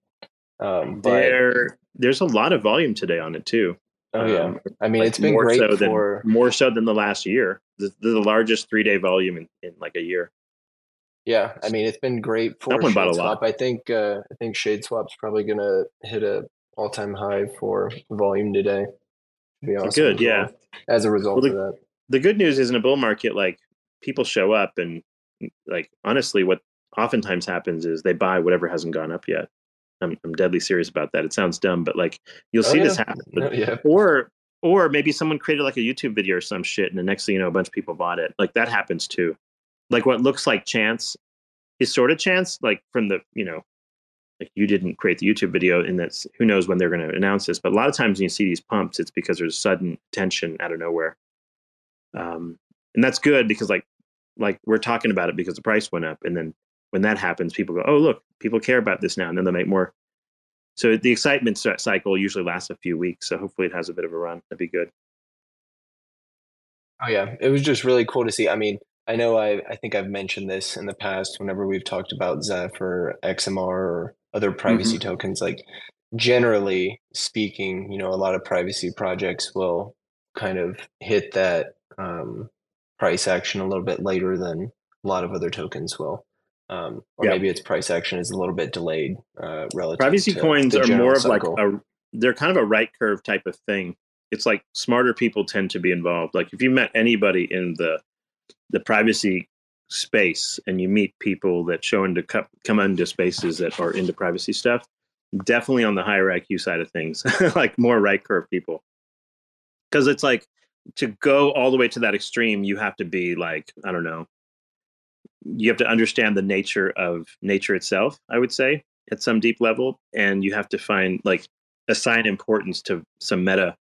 Um, 0.60 1.02
but 1.02 1.12
there, 1.12 1.78
there's 1.96 2.22
a 2.22 2.26
lot 2.26 2.54
of 2.54 2.62
volume 2.62 2.94
today 2.94 3.20
on 3.20 3.36
it 3.36 3.46
too. 3.46 3.78
Oh 4.14 4.26
yeah, 4.26 4.40
um, 4.40 4.60
I 4.82 4.90
mean, 4.90 5.02
like 5.02 5.10
it's 5.10 5.20
been 5.20 5.36
great 5.38 5.60
so 5.60 5.78
for 5.78 6.22
than, 6.24 6.32
more 6.32 6.52
so 6.52 6.70
than 6.70 6.86
the 6.86 6.94
last 6.94 7.26
year. 7.26 7.62
The, 7.78 7.94
the 8.02 8.20
largest 8.20 8.70
three 8.70 8.84
day 8.84 8.98
volume 8.98 9.38
in, 9.38 9.48
in 9.64 9.74
like 9.80 9.96
a 9.96 10.02
year. 10.02 10.32
Yeah, 11.26 11.54
I 11.64 11.70
mean, 11.70 11.86
it's 11.86 12.00
been 12.00 12.20
great 12.20 12.62
for 12.62 12.72
Someone 12.72 12.92
Shade 12.92 13.16
Swap. 13.16 13.42
I 13.42 13.52
think 13.52 13.90
uh, 13.90 14.20
I 14.32 14.36
think 14.36 14.56
Shade 14.56 14.84
Swap's 14.84 15.16
probably 15.18 15.44
gonna 15.44 15.84
hit 16.04 16.24
a 16.24 16.46
all 16.82 16.90
time 16.90 17.14
high 17.14 17.46
for 17.60 17.92
volume 18.10 18.54
today. 18.54 18.86
To 19.62 19.68
be 19.68 19.76
awesome 19.76 20.04
Good, 20.04 20.20
yeah. 20.20 20.48
As 20.90 21.06
a 21.06 21.12
result 21.12 21.42
well, 21.42 21.52
the, 21.52 21.60
of 21.60 21.74
that, 21.74 21.80
the 22.10 22.20
good 22.20 22.38
news 22.38 22.58
is 22.58 22.70
in 22.70 22.76
a 22.76 22.80
bull 22.80 22.98
market, 22.98 23.36
like 23.36 23.60
people 24.02 24.24
show 24.24 24.52
up 24.52 24.74
and 24.78 25.04
like 25.68 25.92
honestly, 26.04 26.44
what 26.44 26.60
oftentimes 26.98 27.46
happens 27.46 27.86
is 27.86 28.02
they 28.02 28.14
buy 28.14 28.40
whatever 28.40 28.68
hasn't 28.68 28.94
gone 28.94 29.12
up 29.12 29.28
yet. 29.28 29.48
I'm, 30.02 30.18
I'm 30.24 30.34
deadly 30.34 30.60
serious 30.60 30.90
about 30.90 31.12
that. 31.14 31.24
It 31.24 31.34
sounds 31.34 31.60
dumb, 31.60 31.84
but 31.84 31.96
like 31.96 32.20
you'll 32.52 32.66
oh, 32.66 32.72
see 32.72 32.80
yeah. 32.80 32.84
this 32.86 32.98
happen. 32.98 33.22
But, 33.34 33.56
yeah. 33.56 33.76
Or 33.84 34.32
or 34.64 34.90
maybe 34.90 35.12
someone 35.12 35.38
created 35.38 35.64
like 35.64 35.78
a 35.78 35.82
YouTube 35.82 36.16
video 36.16 36.38
or 36.38 36.42
some 36.42 36.64
shit, 36.64 36.90
and 36.90 36.98
the 36.98 37.04
next 37.04 37.26
thing 37.26 37.34
you 37.34 37.42
know, 37.42 37.48
a 37.48 37.52
bunch 37.52 37.68
of 37.68 37.74
people 37.74 37.94
bought 37.94 38.18
it. 38.18 38.34
Like 38.40 38.54
that 38.54 38.70
happens 38.70 39.08
too. 39.08 39.36
Like 39.92 40.08
what 40.08 40.22
looks 40.22 40.48
like 40.48 40.66
chance 40.66 41.16
is 41.80 41.94
sort 41.94 42.10
of 42.10 42.18
chance. 42.18 42.58
Like 42.64 42.82
from 42.92 43.10
the 43.10 43.20
you 43.36 43.46
know, 43.46 43.64
like 44.42 44.52
you 44.56 44.66
didn't 44.66 44.98
create 44.98 45.20
the 45.20 45.28
YouTube 45.28 45.52
video, 45.52 45.84
and 45.84 46.00
that's 46.00 46.26
who 46.38 46.46
knows 46.46 46.68
when 46.68 46.80
they're 46.80 46.90
going 46.90 47.08
to 47.08 47.16
announce 47.16 47.46
this. 47.46 47.60
But 47.60 47.74
a 47.74 47.76
lot 47.76 47.88
of 47.88 47.96
times 47.96 48.18
when 48.18 48.24
you 48.24 48.30
see 48.30 48.44
these 48.44 48.60
pumps, 48.60 49.00
it's 49.00 49.12
because 49.12 49.38
there's 49.38 49.58
sudden 49.58 50.00
tension 50.12 50.58
out 50.60 50.72
of 50.72 50.80
nowhere. 50.80 51.16
Um, 52.18 52.58
and 52.96 53.04
that's 53.04 53.20
good 53.20 53.48
because 53.48 53.70
like 53.70 53.86
like 54.38 54.60
we're 54.66 54.80
talking 54.80 55.12
about 55.12 55.30
it 55.30 55.36
because 55.36 55.56
the 55.56 55.62
price 55.62 55.92
went 55.92 56.06
up, 56.06 56.18
and 56.24 56.36
then 56.36 56.56
when 56.90 57.04
that 57.04 57.20
happens, 57.20 57.54
people 57.54 57.76
go, 57.76 57.84
"Oh, 57.88 57.98
look, 57.98 58.24
people 58.40 58.60
care 58.60 58.80
about 58.80 59.00
this 59.00 59.16
now," 59.16 59.30
and 59.30 59.38
then 59.38 59.46
they'll 59.46 59.54
make 59.54 59.68
more. 59.68 59.94
So 60.76 60.98
the 60.98 61.12
excitement 61.12 61.60
cycle 61.78 62.18
usually 62.18 62.44
lasts 62.44 62.72
a 62.72 62.76
few 62.78 62.98
weeks. 62.98 63.30
So 63.30 63.38
hopefully 63.38 63.68
it 63.68 63.74
has 63.76 63.90
a 63.90 63.94
bit 63.94 64.06
of 64.06 64.14
a 64.14 64.18
run. 64.18 64.42
That'd 64.50 64.58
be 64.58 64.68
good. 64.68 64.90
Oh 67.04 67.10
yeah, 67.10 67.36
it 67.40 67.50
was 67.50 67.62
just 67.62 67.84
really 67.84 68.06
cool 68.06 68.26
to 68.26 68.32
see. 68.32 68.50
I 68.50 68.56
mean, 68.56 68.80
I 69.08 69.16
know 69.16 69.38
I 69.38 69.62
I 69.70 69.76
think 69.76 69.94
I've 69.94 70.08
mentioned 70.08 70.50
this 70.50 70.78
in 70.78 70.88
the 70.88 70.96
past 70.96 71.40
whenever 71.40 71.68
we've 71.68 71.86
talked 71.86 72.12
about 72.12 72.44
Zeph 72.44 72.82
or 72.82 73.20
XMR 73.24 73.58
or 73.58 74.16
other 74.34 74.52
privacy 74.52 74.98
mm-hmm. 74.98 75.10
tokens. 75.10 75.42
Like 75.42 75.64
generally 76.16 77.02
speaking, 77.14 77.92
you 77.92 77.98
know, 77.98 78.10
a 78.10 78.16
lot 78.16 78.36
of 78.36 78.44
privacy 78.44 78.92
projects 78.96 79.54
will 79.56 79.96
kind 80.36 80.58
of 80.58 80.78
hit 81.00 81.34
that 81.34 81.74
um, 81.98 82.50
price 83.00 83.28
action 83.28 83.62
a 83.62 83.68
little 83.68 83.84
bit 83.84 84.02
later 84.02 84.38
than 84.38 84.72
a 85.04 85.08
lot 85.08 85.24
of 85.24 85.32
other 85.32 85.50
tokens 85.50 85.98
will. 85.98 86.26
Um, 86.70 87.02
or 87.18 87.28
maybe 87.28 87.50
its 87.50 87.60
price 87.60 87.90
action 87.90 88.18
is 88.18 88.32
a 88.32 88.38
little 88.38 88.56
bit 88.56 88.72
delayed 88.72 89.18
uh, 89.42 89.68
relative. 89.74 90.00
Privacy 90.00 90.34
coins 90.34 90.74
are 90.74 90.88
more 90.88 91.14
of 91.14 91.22
cycle. 91.22 91.56
like 91.58 91.66
a 91.66 91.82
they're 92.14 92.34
kind 92.34 92.52
of 92.52 92.58
a 92.58 92.66
right 92.66 92.90
curve 92.98 93.24
type 93.24 93.46
of 93.46 93.58
thing. 93.68 93.96
It's 94.32 94.46
like 94.46 94.64
smarter 94.74 95.14
people 95.14 95.46
tend 95.46 95.72
to 95.72 95.80
be 95.80 95.92
involved. 95.92 96.34
Like 96.34 96.54
if 96.54 96.62
you 96.62 96.70
met 96.70 96.92
anybody 96.96 97.46
in 97.50 97.76
the 97.78 98.00
the 98.70 98.80
privacy 98.80 99.50
space 99.92 100.60
and 100.68 100.80
you 100.80 100.88
meet 100.88 101.18
people 101.20 101.66
that 101.66 101.84
show 101.84 102.04
into 102.04 102.24
come 102.24 102.80
into 102.80 103.06
spaces 103.06 103.58
that 103.58 103.80
are 103.80 103.92
into 103.92 104.14
privacy 104.14 104.54
stuff, 104.54 104.88
definitely 105.44 105.84
on 105.84 105.96
the 105.96 106.04
higher 106.04 106.28
IQ 106.28 106.62
side 106.62 106.80
of 106.80 106.90
things, 106.92 107.24
like 107.56 107.78
more 107.78 108.00
right 108.00 108.24
curve 108.24 108.50
people. 108.50 108.84
Because 109.90 110.08
it's 110.08 110.24
like 110.24 110.48
to 110.96 111.08
go 111.22 111.52
all 111.52 111.72
the 111.72 111.78
way 111.78 111.88
to 111.90 112.00
that 112.00 112.16
extreme, 112.16 112.64
you 112.64 112.78
have 112.78 112.96
to 112.96 113.06
be 113.06 113.36
like, 113.36 113.72
I 113.84 113.92
don't 113.92 114.04
know, 114.04 114.28
you 115.46 115.70
have 115.70 115.78
to 115.78 115.88
understand 115.88 116.38
the 116.38 116.42
nature 116.42 116.92
of 116.92 117.28
nature 117.42 117.76
itself, 117.76 118.20
I 118.30 118.40
would 118.40 118.52
say, 118.52 118.84
at 119.12 119.22
some 119.22 119.40
deep 119.40 119.58
level. 119.60 120.00
And 120.16 120.44
you 120.44 120.54
have 120.54 120.70
to 120.70 120.78
find 120.78 121.20
like 121.24 121.48
assign 121.88 122.26
importance 122.26 122.82
to 122.84 123.04
some 123.20 123.44
meta 123.44 123.76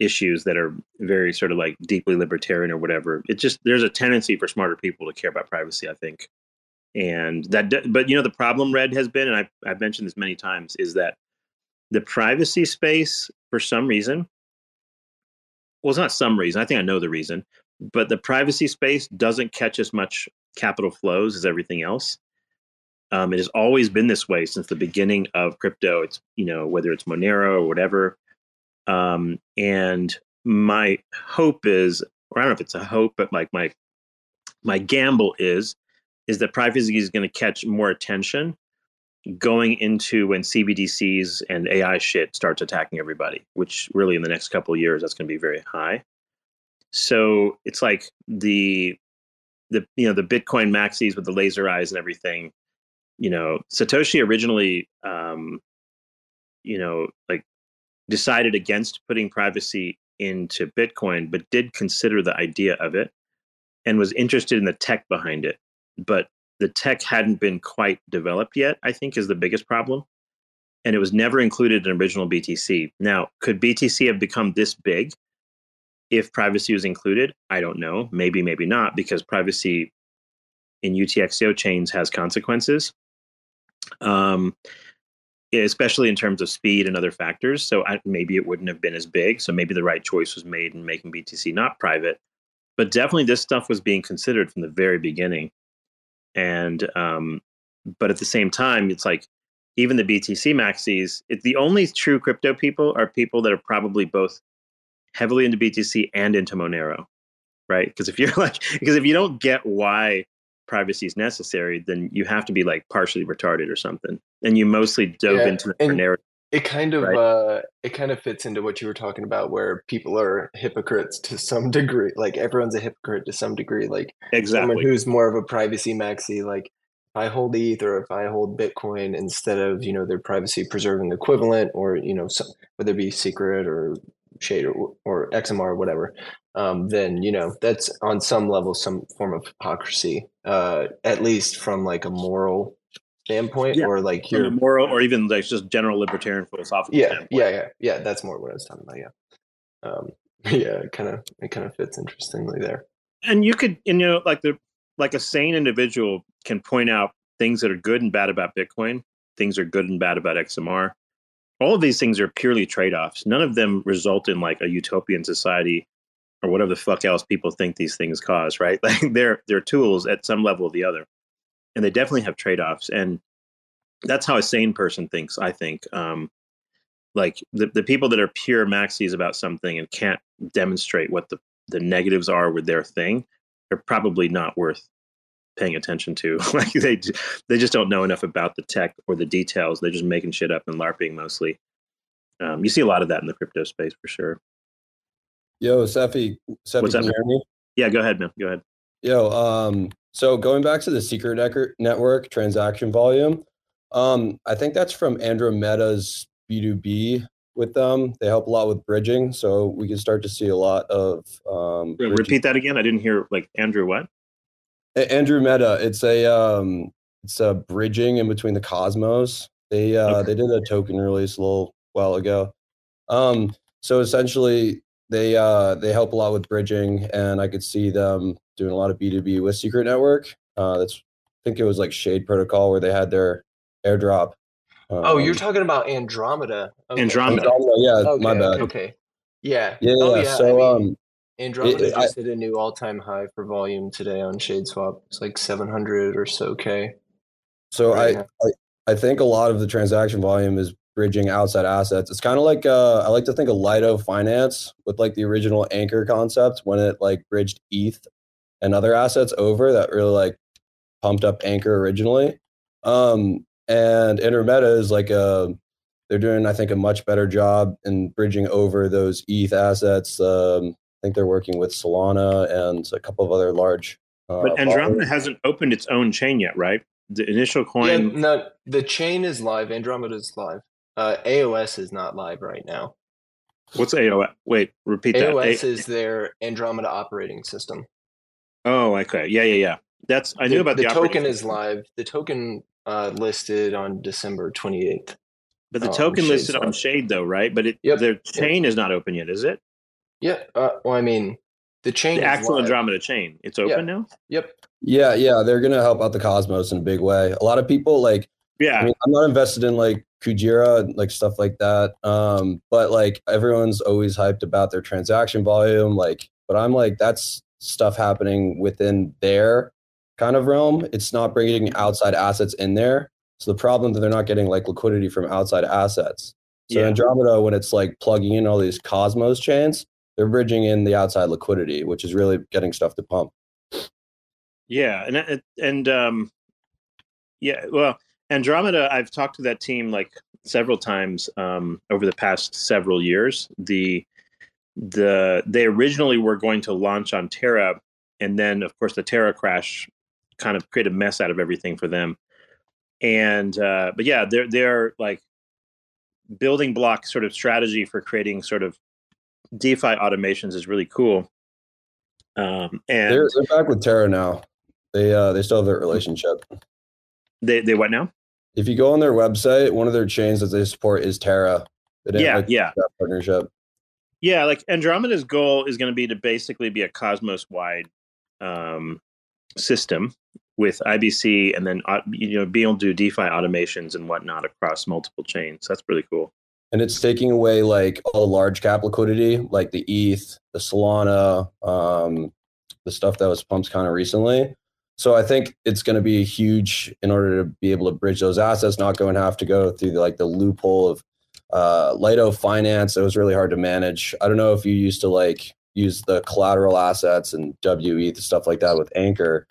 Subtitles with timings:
[0.00, 3.22] issues that are very sort of like deeply libertarian or whatever.
[3.28, 6.28] It just there's a tendency for smarter people to care about privacy, I think.
[6.94, 10.16] And that but you know the problem red has been and I've I've mentioned this
[10.16, 11.14] many times is that
[11.90, 14.26] the privacy space for some reason
[15.82, 17.44] well it's not some reason, I think I know the reason,
[17.92, 22.18] but the privacy space doesn't catch as much capital flows as everything else.
[23.10, 26.02] Um, it has always been this way since the beginning of crypto.
[26.02, 28.18] It's you know whether it's Monero or whatever,
[28.88, 33.52] um, and my hope is, or I don't know if it's a hope, but like
[33.52, 33.70] my
[34.64, 35.76] my gamble is,
[36.26, 38.56] is that privacy is going to catch more attention
[39.36, 44.48] going into when CBDCs and AI shit starts attacking everybody, which really in the next
[44.48, 46.02] couple years that's going to be very high.
[46.92, 48.96] So it's like the
[49.70, 52.52] the you know the Bitcoin maxis with the laser eyes and everything.
[53.18, 55.60] You know, Satoshi originally, um,
[56.62, 57.44] you know, like
[58.08, 63.10] decided against putting privacy into Bitcoin, but did consider the idea of it
[63.86, 65.58] and was interested in the tech behind it.
[65.96, 66.28] But
[66.60, 70.04] the tech hadn't been quite developed yet, I think, is the biggest problem.
[70.84, 72.92] And it was never included in original BTC.
[73.00, 75.12] Now, could BTC have become this big
[76.10, 77.34] if privacy was included?
[77.50, 78.08] I don't know.
[78.12, 79.92] Maybe, maybe not, because privacy
[80.82, 82.92] in UTXO chains has consequences.
[84.00, 84.54] Um,
[85.52, 87.64] especially in terms of speed and other factors.
[87.64, 89.40] So I, maybe it wouldn't have been as big.
[89.40, 92.20] So maybe the right choice was made in making BTC not private.
[92.76, 95.50] But definitely, this stuff was being considered from the very beginning.
[96.34, 97.40] And um,
[97.98, 99.26] but at the same time, it's like
[99.76, 101.22] even the BTC maxis.
[101.28, 104.40] It, the only true crypto people are people that are probably both
[105.14, 107.06] heavily into BTC and into Monero,
[107.68, 107.88] right?
[107.88, 110.24] Because if you're like, because if you don't get why
[110.68, 114.20] privacy is necessary, then you have to be like partially retarded or something.
[114.42, 116.24] And you mostly dove yeah, into the narrative.
[116.50, 117.16] It kind of right?
[117.16, 121.18] uh, it kind of fits into what you were talking about, where people are hypocrites
[121.20, 122.12] to some degree.
[122.16, 123.88] Like everyone's a hypocrite to some degree.
[123.88, 124.60] Like exactly.
[124.60, 128.28] someone who's more of a privacy maxi, like if I hold ETH or if I
[128.28, 132.46] hold Bitcoin instead of you know their privacy preserving equivalent, or you know some,
[132.76, 133.96] whether it be secret or
[134.40, 136.14] shade or, or XMR or whatever,
[136.54, 141.56] um, then you know that's on some level some form of hypocrisy, uh, at least
[141.56, 142.76] from like a moral
[143.24, 143.84] standpoint, yeah.
[143.84, 146.98] or like your moral, or even like just general libertarian philosophical.
[146.98, 147.28] Yeah, standpoint.
[147.30, 147.98] yeah, yeah, yeah.
[147.98, 148.96] That's more what I was talking about.
[148.96, 150.08] Yeah, um,
[150.44, 150.80] yeah.
[150.80, 152.86] It kind of it kind of fits interestingly there.
[153.24, 154.56] And you could, you know, like the
[154.96, 159.02] like a sane individual can point out things that are good and bad about Bitcoin.
[159.36, 160.90] Things are good and bad about XMR.
[161.60, 163.26] All of these things are purely trade offs.
[163.26, 165.86] None of them result in like a utopian society
[166.42, 168.78] or whatever the fuck else people think these things cause, right?
[168.82, 171.06] Like they're they're tools at some level or the other,
[171.74, 172.88] and they definitely have trade offs.
[172.88, 173.20] And
[174.02, 175.38] that's how a sane person thinks.
[175.38, 176.30] I think, um,
[177.14, 180.20] like the the people that are pure maxis about something and can't
[180.52, 183.24] demonstrate what the the negatives are with their thing,
[183.68, 184.88] they're probably not worth
[185.58, 186.38] paying attention to.
[186.54, 187.00] like they
[187.48, 189.80] they just don't know enough about the tech or the details.
[189.80, 191.58] They're just making shit up and larping mostly.
[192.40, 194.40] Um, you see a lot of that in the crypto space for sure.
[195.60, 197.42] Yo, Cephii What's can me?
[197.76, 198.30] Yeah, go ahead, man.
[198.38, 198.62] Go ahead.
[199.02, 203.44] Yo, um, so going back to the secret network transaction volume,
[203.92, 208.14] um, I think that's from Andromeda's B2B with them.
[208.20, 211.24] They help a lot with bridging, so we can start to see a lot of.
[211.50, 212.76] Um, Repeat that again.
[212.76, 214.08] I didn't hear like Andrew what?
[214.96, 215.78] Andromeda.
[215.80, 216.90] It's a um,
[217.24, 219.48] it's a bridging in between the cosmos.
[219.70, 220.26] They uh, okay.
[220.26, 222.52] they did a token release a little while ago.
[223.08, 227.90] Um, so essentially, they uh, they help a lot with bridging, and I could see
[227.90, 230.34] them doing a lot of B two B with Secret Network.
[230.56, 233.44] Uh, that's I think it was like Shade Protocol where they had their
[233.86, 234.32] airdrop.
[234.90, 236.72] Um, oh, you're um, talking about Andromeda.
[236.90, 237.02] Okay.
[237.02, 237.42] Andromeda.
[237.42, 237.72] Andromeda.
[237.76, 238.60] Yeah, okay, my bad.
[238.62, 238.94] Okay.
[239.42, 239.76] Yeah.
[239.80, 239.94] Yeah.
[239.98, 240.34] Oh, yeah.
[240.34, 240.96] So I mean, um,
[241.38, 245.00] Andromeda it, just I, hit a new all time high for volume today on ShadeSwap.
[245.06, 246.94] It's like 700 or so k.
[247.70, 251.64] So right I, I I think a lot of the transaction volume is bridging outside
[251.64, 252.10] assets.
[252.10, 255.24] It's kind of like uh, I like to think of Lido Finance with like the
[255.24, 258.00] original Anchor concept when it like bridged ETH
[258.60, 260.36] and other assets over that really like
[261.02, 262.38] pumped up Anchor originally.
[262.82, 265.54] Um, and Andromeda is like a
[266.08, 270.18] they're doing I think a much better job in bridging over those ETH assets.
[270.18, 273.98] Um, think they're working with Solana and a couple of other large.
[274.28, 276.82] Uh, but Andromeda hasn't opened its own chain yet, right?
[277.10, 278.10] The initial coin.
[278.10, 279.70] Yeah, no, the chain is live.
[279.72, 280.60] Andromeda is live.
[280.96, 282.94] Uh, AOS is not live right now.
[283.76, 284.32] What's AOS?
[284.44, 285.34] Wait, repeat AOS that.
[285.34, 287.86] AOS is their Andromeda operating system.
[288.64, 289.26] Oh, okay.
[289.28, 289.76] Yeah, yeah, yeah.
[290.08, 291.86] That's I the, knew about the, the token is live.
[291.96, 295.16] The token uh, listed on December twenty eighth.
[295.70, 297.54] But the um, token listed on Shade though, right?
[297.54, 297.98] But it yep.
[297.98, 298.70] their chain yep.
[298.70, 299.60] is not open yet, is it?
[300.20, 300.38] Yeah.
[300.54, 301.36] Uh, well, I mean,
[301.84, 302.64] the chain, the actual live.
[302.64, 303.94] Andromeda chain, it's open yeah.
[303.94, 304.06] now.
[304.28, 304.52] Yep.
[304.80, 307.32] Yeah, yeah, they're gonna help out the Cosmos in a big way.
[307.40, 308.28] A lot of people like.
[308.60, 311.94] Yeah, I mean, I'm not invested in like Kujira, like stuff like that.
[312.02, 315.94] Um, but like everyone's always hyped about their transaction volume.
[315.94, 319.72] Like, but I'm like, that's stuff happening within their
[320.16, 320.86] kind of realm.
[320.92, 323.10] It's not bringing outside assets in there.
[323.38, 326.34] So the problem that they're not getting like liquidity from outside assets.
[326.70, 326.86] So yeah.
[326.86, 329.86] Andromeda, when it's like plugging in all these Cosmos chains,
[330.18, 333.30] they're bridging in the outside liquidity, which is really getting stuff to pump.
[334.66, 336.32] Yeah, and and um,
[337.40, 337.96] yeah, well,
[338.28, 340.10] Andromeda, I've talked to that team like
[340.44, 343.48] several times um, over the past several years.
[343.58, 344.04] The
[344.76, 347.80] the they originally were going to launch on Terra,
[348.18, 349.88] and then of course the Terra crash
[350.36, 352.16] kind of created a mess out of everything for them.
[353.00, 355.22] And uh, but yeah, they're they're like
[356.40, 358.76] building block sort of strategy for creating sort of
[359.56, 361.30] DeFi automations is really cool.
[362.36, 364.42] Um, and they're, they're back with Terra now.
[364.92, 366.44] They uh, they still have their relationship.
[367.42, 368.12] They they what now?
[368.58, 371.64] if you go on their website, one of their chains that they support is Terra.
[372.12, 373.48] yeah, like yeah, partnership.
[374.20, 377.86] Yeah, like Andromeda's goal is going to be to basically be a Cosmos wide
[378.40, 379.00] um,
[379.56, 380.12] system
[380.56, 384.44] with IBC, and then uh, you know be able to do DeFi automations and whatnot
[384.44, 385.66] across multiple chains.
[385.68, 386.32] That's really cool.
[386.70, 391.50] And it's taking away like all the large cap liquidity, like the ETH, the Solana,
[391.62, 392.32] um,
[392.84, 394.54] the stuff that was pumped kind of recently,
[394.98, 398.18] so I think it's going to be huge in order to be able to bridge
[398.18, 401.04] those assets, not go and have to go through the, like the loophole of
[401.52, 402.96] uh, Lido finance.
[402.96, 404.12] It was really hard to manage.
[404.20, 408.20] I don't know if you used to like use the collateral assets and WE the
[408.20, 409.46] stuff like that with Anchor.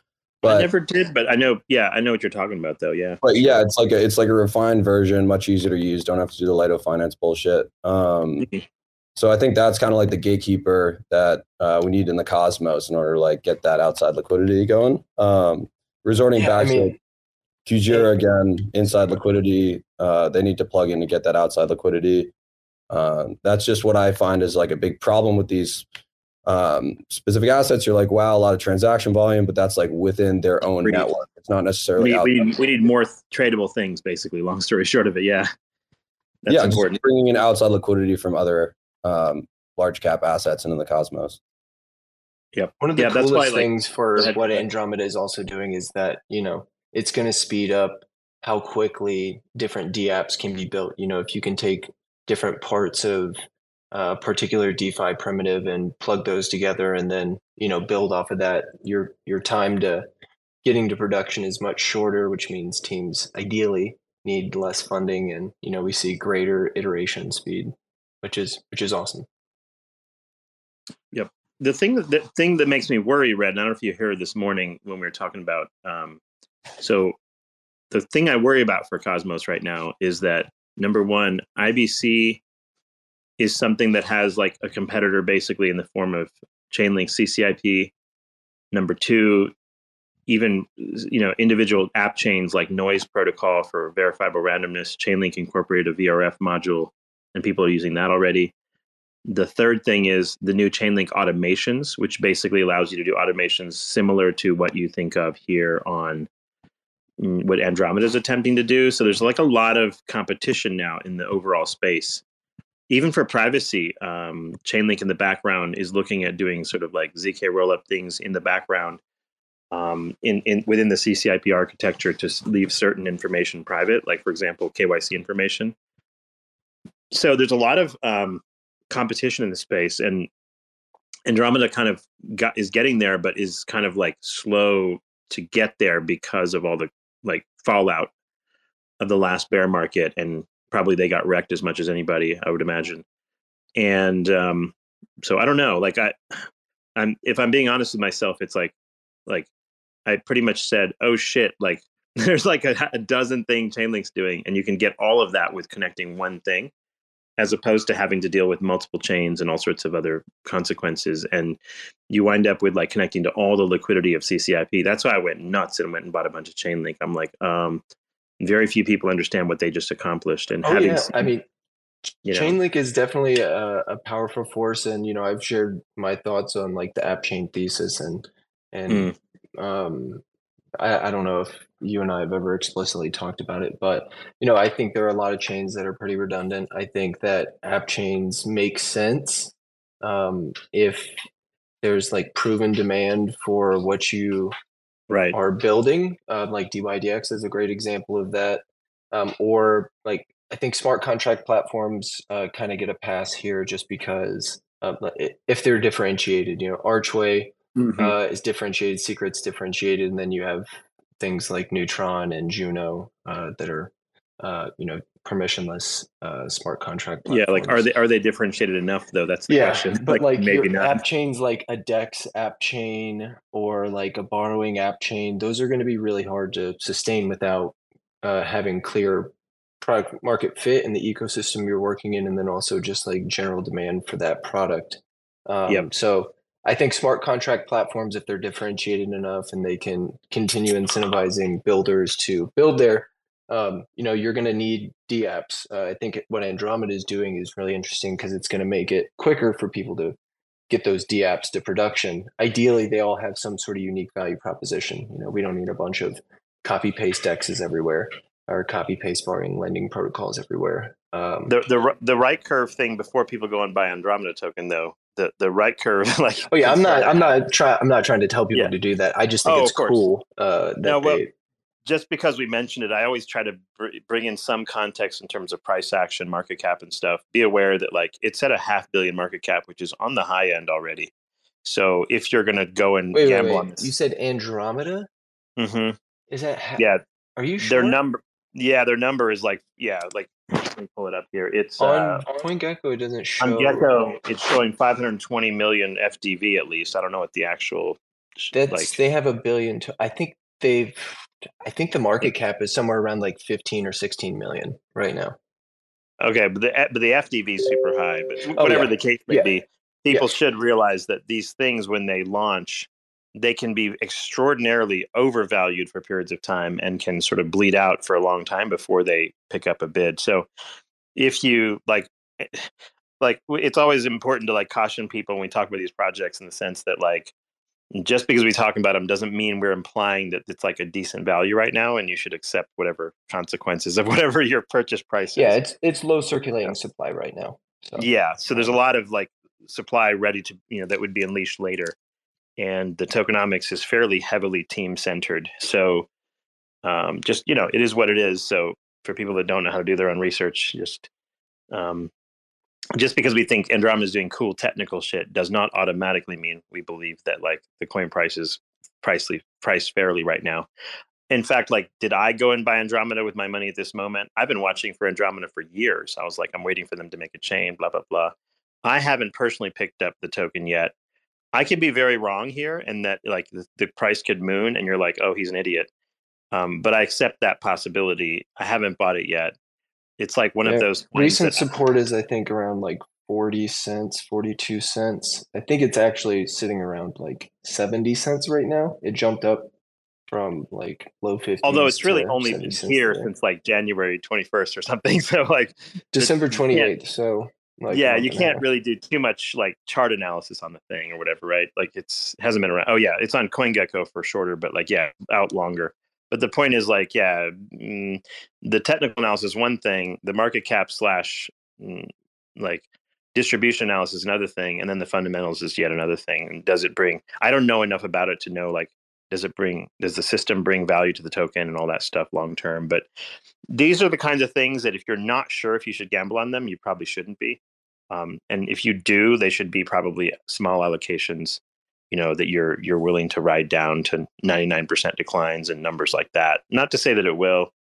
[0.48, 1.60] But, I never did, but I know.
[1.68, 2.92] Yeah, I know what you're talking about, though.
[2.92, 3.18] Yeah.
[3.22, 6.04] But yeah, it's like a, it's like a refined version, much easier to use.
[6.04, 7.72] Don't have to do the Lido finance bullshit.
[7.84, 8.60] Um, mm-hmm.
[9.16, 12.24] So I think that's kind of like the gatekeeper that uh, we need in the
[12.24, 15.04] cosmos in order to like get that outside liquidity going.
[15.18, 15.70] Um,
[16.06, 17.00] resorting yeah, back I mean,
[17.68, 21.70] to Kujira again, inside liquidity, uh, they need to plug in to get that outside
[21.70, 22.32] liquidity.
[22.92, 25.86] Uh, that's just what I find is like a big problem with these
[26.48, 30.42] um, specific assets, you're like, wow, a lot of transaction volume, but that's like within
[30.42, 31.30] their own we network.
[31.36, 32.14] It's not necessarily.
[32.14, 34.42] We, we, need, we need more th- tradable things, basically.
[34.42, 35.48] Long story short of it, yeah.
[36.44, 37.02] That's yeah, important.
[37.02, 39.46] bringing in outside liquidity from other um,
[39.78, 41.42] large cap assets into the cosmos.
[42.56, 42.74] Yep.
[42.80, 45.74] One of the yeah, coolest that's why, things like, for what Andromeda is also doing
[45.74, 48.06] is that you know it's going to speed up
[48.42, 50.94] how quickly different DApps can be built.
[50.98, 51.92] You know, if you can take
[52.26, 53.36] different parts of
[53.92, 58.40] a particular DeFi primitive and plug those together, and then you know build off of
[58.40, 58.66] that.
[58.84, 60.04] Your your time to
[60.66, 63.96] getting to production is much shorter, which means teams ideally
[64.26, 67.72] need less funding, and you know we see greater iteration speed,
[68.22, 69.26] which is which is awesome.
[71.12, 71.30] Yep.
[71.60, 73.52] The thing that the thing that makes me worry, Red.
[73.52, 75.68] And I don't know if you heard this morning when we were talking about.
[75.86, 76.20] Um,
[76.80, 77.14] so
[77.92, 82.42] the thing I worry about for Cosmos right now is that number one, IBC
[83.38, 86.32] is something that has like a competitor basically in the form of
[86.74, 87.92] Chainlink CCIP.
[88.72, 89.52] Number two,
[90.28, 94.98] even you know individual app chains like Nois Protocol for verifiable randomness.
[94.98, 96.90] Chainlink incorporated a VRF module,
[97.34, 98.54] and people are using that already.
[99.24, 103.74] The third thing is the new Chainlink automations, which basically allows you to do automations
[103.74, 106.30] similar to what you think of here on
[107.22, 108.90] mm, what Andromeda is attempting to do.
[108.90, 112.24] So there's like a lot of competition now in the overall space
[112.90, 117.14] even for privacy, um, Chainlink in the background is looking at doing sort of like
[117.16, 119.00] zk rollup things in the background
[119.72, 124.70] um, in, in within the CCIP architecture to leave certain information private, like for example
[124.70, 125.76] KYC information.
[127.12, 128.42] So there's a lot of um,
[128.90, 130.28] competition in the space, and
[131.26, 132.02] Andromeda kind of
[132.36, 135.00] got, is getting there, but is kind of like slow
[135.32, 136.90] to get there because of all the
[137.24, 138.12] like fallout
[139.00, 142.50] of the last bear market and probably they got wrecked as much as anybody, I
[142.50, 143.04] would imagine.
[143.76, 144.74] And um,
[145.24, 145.80] so I don't know.
[145.80, 146.14] Like I,
[146.96, 148.74] I'm if I'm being honest with myself, it's like
[149.26, 149.48] like
[150.06, 151.82] I pretty much said, oh shit, like
[152.16, 155.54] there's like a, a dozen thing Chainlink's doing, and you can get all of that
[155.54, 156.72] with connecting one thing,
[157.38, 161.26] as opposed to having to deal with multiple chains and all sorts of other consequences.
[161.32, 161.58] And
[162.10, 164.84] you wind up with like connecting to all the liquidity of CCIP.
[164.84, 166.98] That's why I went nuts and went and bought a bunch of Chainlink.
[167.02, 167.84] I'm like, um,
[168.42, 171.00] very few people understand what they just accomplished and oh, having yeah.
[171.14, 171.44] i mean
[172.24, 176.16] you know, chainlink is definitely a, a, powerful force and you know i've shared my
[176.16, 178.28] thoughts on like the app chain thesis and
[178.72, 178.92] and
[179.58, 179.62] mm.
[179.62, 180.22] um
[180.80, 181.50] I, I don't know if
[181.82, 185.06] you and i have ever explicitly talked about it but you know i think there
[185.06, 188.78] are a lot of chains that are pretty redundant i think that app chains make
[188.80, 189.52] sense
[190.04, 191.08] um if
[191.82, 194.52] there's like proven demand for what you
[195.10, 195.34] right.
[195.34, 196.18] are building.
[196.30, 198.62] Uh, like DYDX is a great example of that.
[199.12, 203.66] Um, or like I think smart contract platforms uh, kind of get a pass here
[203.66, 204.98] just because um,
[205.48, 208.04] if they're differentiated, you know, Archway mm-hmm.
[208.04, 210.66] uh, is differentiated, Secret's differentiated, and then you have
[211.20, 213.92] things like Neutron and Juno uh, that are,
[214.42, 217.26] uh, you know, permissionless uh, smart contract.
[217.26, 217.46] Platforms.
[217.48, 219.26] Yeah, like are they are they differentiated enough though?
[219.26, 219.98] That's the yeah, question.
[220.04, 220.86] But like, like maybe not.
[220.86, 225.68] App chains like a Dex app chain or like a borrowing app chain, those are
[225.68, 227.76] going to be really hard to sustain without
[228.24, 229.32] uh, having clear
[229.80, 233.62] product market fit in the ecosystem you're working in, and then also just like general
[233.62, 235.02] demand for that product.
[235.46, 235.94] Um, yep.
[235.94, 236.34] So
[236.66, 242.18] I think smart contract platforms, if they're differentiated enough and they can continue incentivizing builders
[242.18, 243.08] to build their
[243.50, 245.66] um, you know, you're going to need DApps.
[245.72, 248.92] Uh, I think what Andromeda is doing is really interesting because it's going to make
[248.92, 250.16] it quicker for people to
[250.70, 252.26] get those DApps to production.
[252.40, 255.08] Ideally, they all have some sort of unique value proposition.
[255.12, 256.20] You know, we don't need a bunch of
[256.64, 258.10] copy paste dexes everywhere
[258.48, 260.96] or copy paste borrowing lending protocols everywhere.
[261.14, 264.96] Um, the the the right curve thing before people go and buy Andromeda token though.
[265.16, 268.20] The, the right curve like oh yeah i'm not i'm not trying i'm not trying
[268.20, 268.70] to tell people yeah.
[268.70, 271.30] to do that i just think oh, it's cool uh, that no, well, they,
[271.88, 275.28] just because we mentioned it, I always try to br- bring in some context in
[275.28, 277.22] terms of price action, market cap, and stuff.
[277.34, 280.24] Be aware that like it's at a half billion market cap, which is on the
[280.24, 281.12] high end already.
[281.64, 283.60] So if you're going to go and wait, gamble wait, wait.
[283.60, 285.08] on this, you said Andromeda.
[285.58, 285.96] Mm-hmm.
[286.30, 286.98] Is that ha- yeah?
[287.38, 287.82] Are you sure?
[287.82, 288.22] Their number,
[288.54, 291.48] yeah, their number is like yeah, like let me pull it up here.
[291.48, 292.94] It's on uh, CoinGecko.
[292.94, 293.46] It doesn't show.
[293.46, 296.96] On Gecko, it's showing 520 million FDV at least.
[296.96, 297.98] I don't know what the actual.
[298.54, 299.80] That's like, they have a billion.
[299.82, 300.96] To, I think they've
[301.66, 305.36] I think the market cap is somewhere around like 15 or 16 million right now.
[306.24, 308.24] Okay, but the eh, but the FDV is super high.
[308.28, 308.90] But oh, whatever yeah.
[308.90, 309.44] the case may yeah.
[309.44, 309.64] be,
[310.04, 310.34] people yeah.
[310.34, 312.90] should realize that these things, when they launch,
[313.36, 318.04] they can be extraordinarily overvalued for periods of time and can sort of bleed out
[318.04, 320.20] for a long time before they pick up a bid.
[320.20, 320.48] So,
[321.16, 322.08] if you like,
[322.40, 322.46] eh,
[323.22, 326.48] like it's always important to like caution people when we talk about these projects in
[326.48, 327.32] the sense that like
[328.04, 331.26] just because we talk about them doesn't mean we're implying that it's like a decent
[331.26, 335.38] value right now and you should accept whatever consequences of whatever your purchase price is.
[335.38, 337.60] Yeah, it's it's low circulating supply right now.
[337.84, 337.98] So.
[338.02, 339.30] Yeah, so there's a lot of like
[339.68, 341.88] supply ready to you know that would be unleashed later,
[342.58, 345.50] and the tokenomics is fairly heavily team centered.
[345.60, 346.10] So
[346.84, 348.44] um, just you know, it is what it is.
[348.44, 348.74] So
[349.04, 351.10] for people that don't know how to do their own research, just
[351.72, 352.10] um,
[352.96, 356.82] just because we think Andromeda is doing cool technical shit does not automatically mean we
[356.82, 358.60] believe that like the coin price is
[359.06, 360.68] pricely priced fairly right now.
[361.30, 364.30] In fact, like, did I go and buy Andromeda with my money at this moment?
[364.38, 366.16] I've been watching for Andromeda for years.
[366.18, 368.32] I was like, I'm waiting for them to make a chain, blah blah blah.
[368.84, 370.92] I haven't personally picked up the token yet.
[371.52, 374.86] I could be very wrong here, and that like the, the price could moon, and
[374.86, 375.92] you're like, oh, he's an idiot.
[376.52, 378.48] Um, but I accept that possibility.
[378.58, 379.58] I haven't bought it yet.
[380.18, 384.22] It's like one yeah, of those recent support is I think around like 40 cents,
[384.22, 385.46] 42 cents.
[385.56, 388.98] I think it's actually sitting around like 70 cents right now.
[389.02, 389.70] It jumped up
[390.28, 391.60] from like low 50s.
[391.64, 395.22] Although it's really only been here since like January 21st or something.
[395.22, 395.74] So like
[396.12, 397.08] December 28th.
[397.08, 397.48] So
[397.80, 401.18] like yeah, you can't really do too much like chart analysis on the thing or
[401.18, 401.68] whatever, right?
[401.78, 402.88] Like it's hasn't been around.
[402.90, 405.94] Oh yeah, it's on CoinGecko for shorter, but like yeah, out longer
[406.30, 408.22] but the point is like yeah mm,
[408.62, 411.50] the technical analysis one thing the market cap slash
[411.82, 412.08] mm,
[412.58, 412.84] like
[413.36, 416.84] distribution analysis is another thing and then the fundamentals is yet another thing and does
[416.84, 418.90] it bring i don't know enough about it to know like
[419.30, 422.28] does it bring does the system bring value to the token and all that stuff
[422.32, 422.88] long term?
[422.88, 423.04] But
[423.68, 426.38] these are the kinds of things that if you're not sure if you should gamble
[426.38, 427.62] on them you probably shouldn't be.
[428.10, 431.60] Um, and if you do they should be probably small allocations
[432.12, 436.32] you know that you're you're willing to ride down to 99% declines and numbers like
[436.34, 436.62] that.
[436.70, 437.74] Not to say that it will.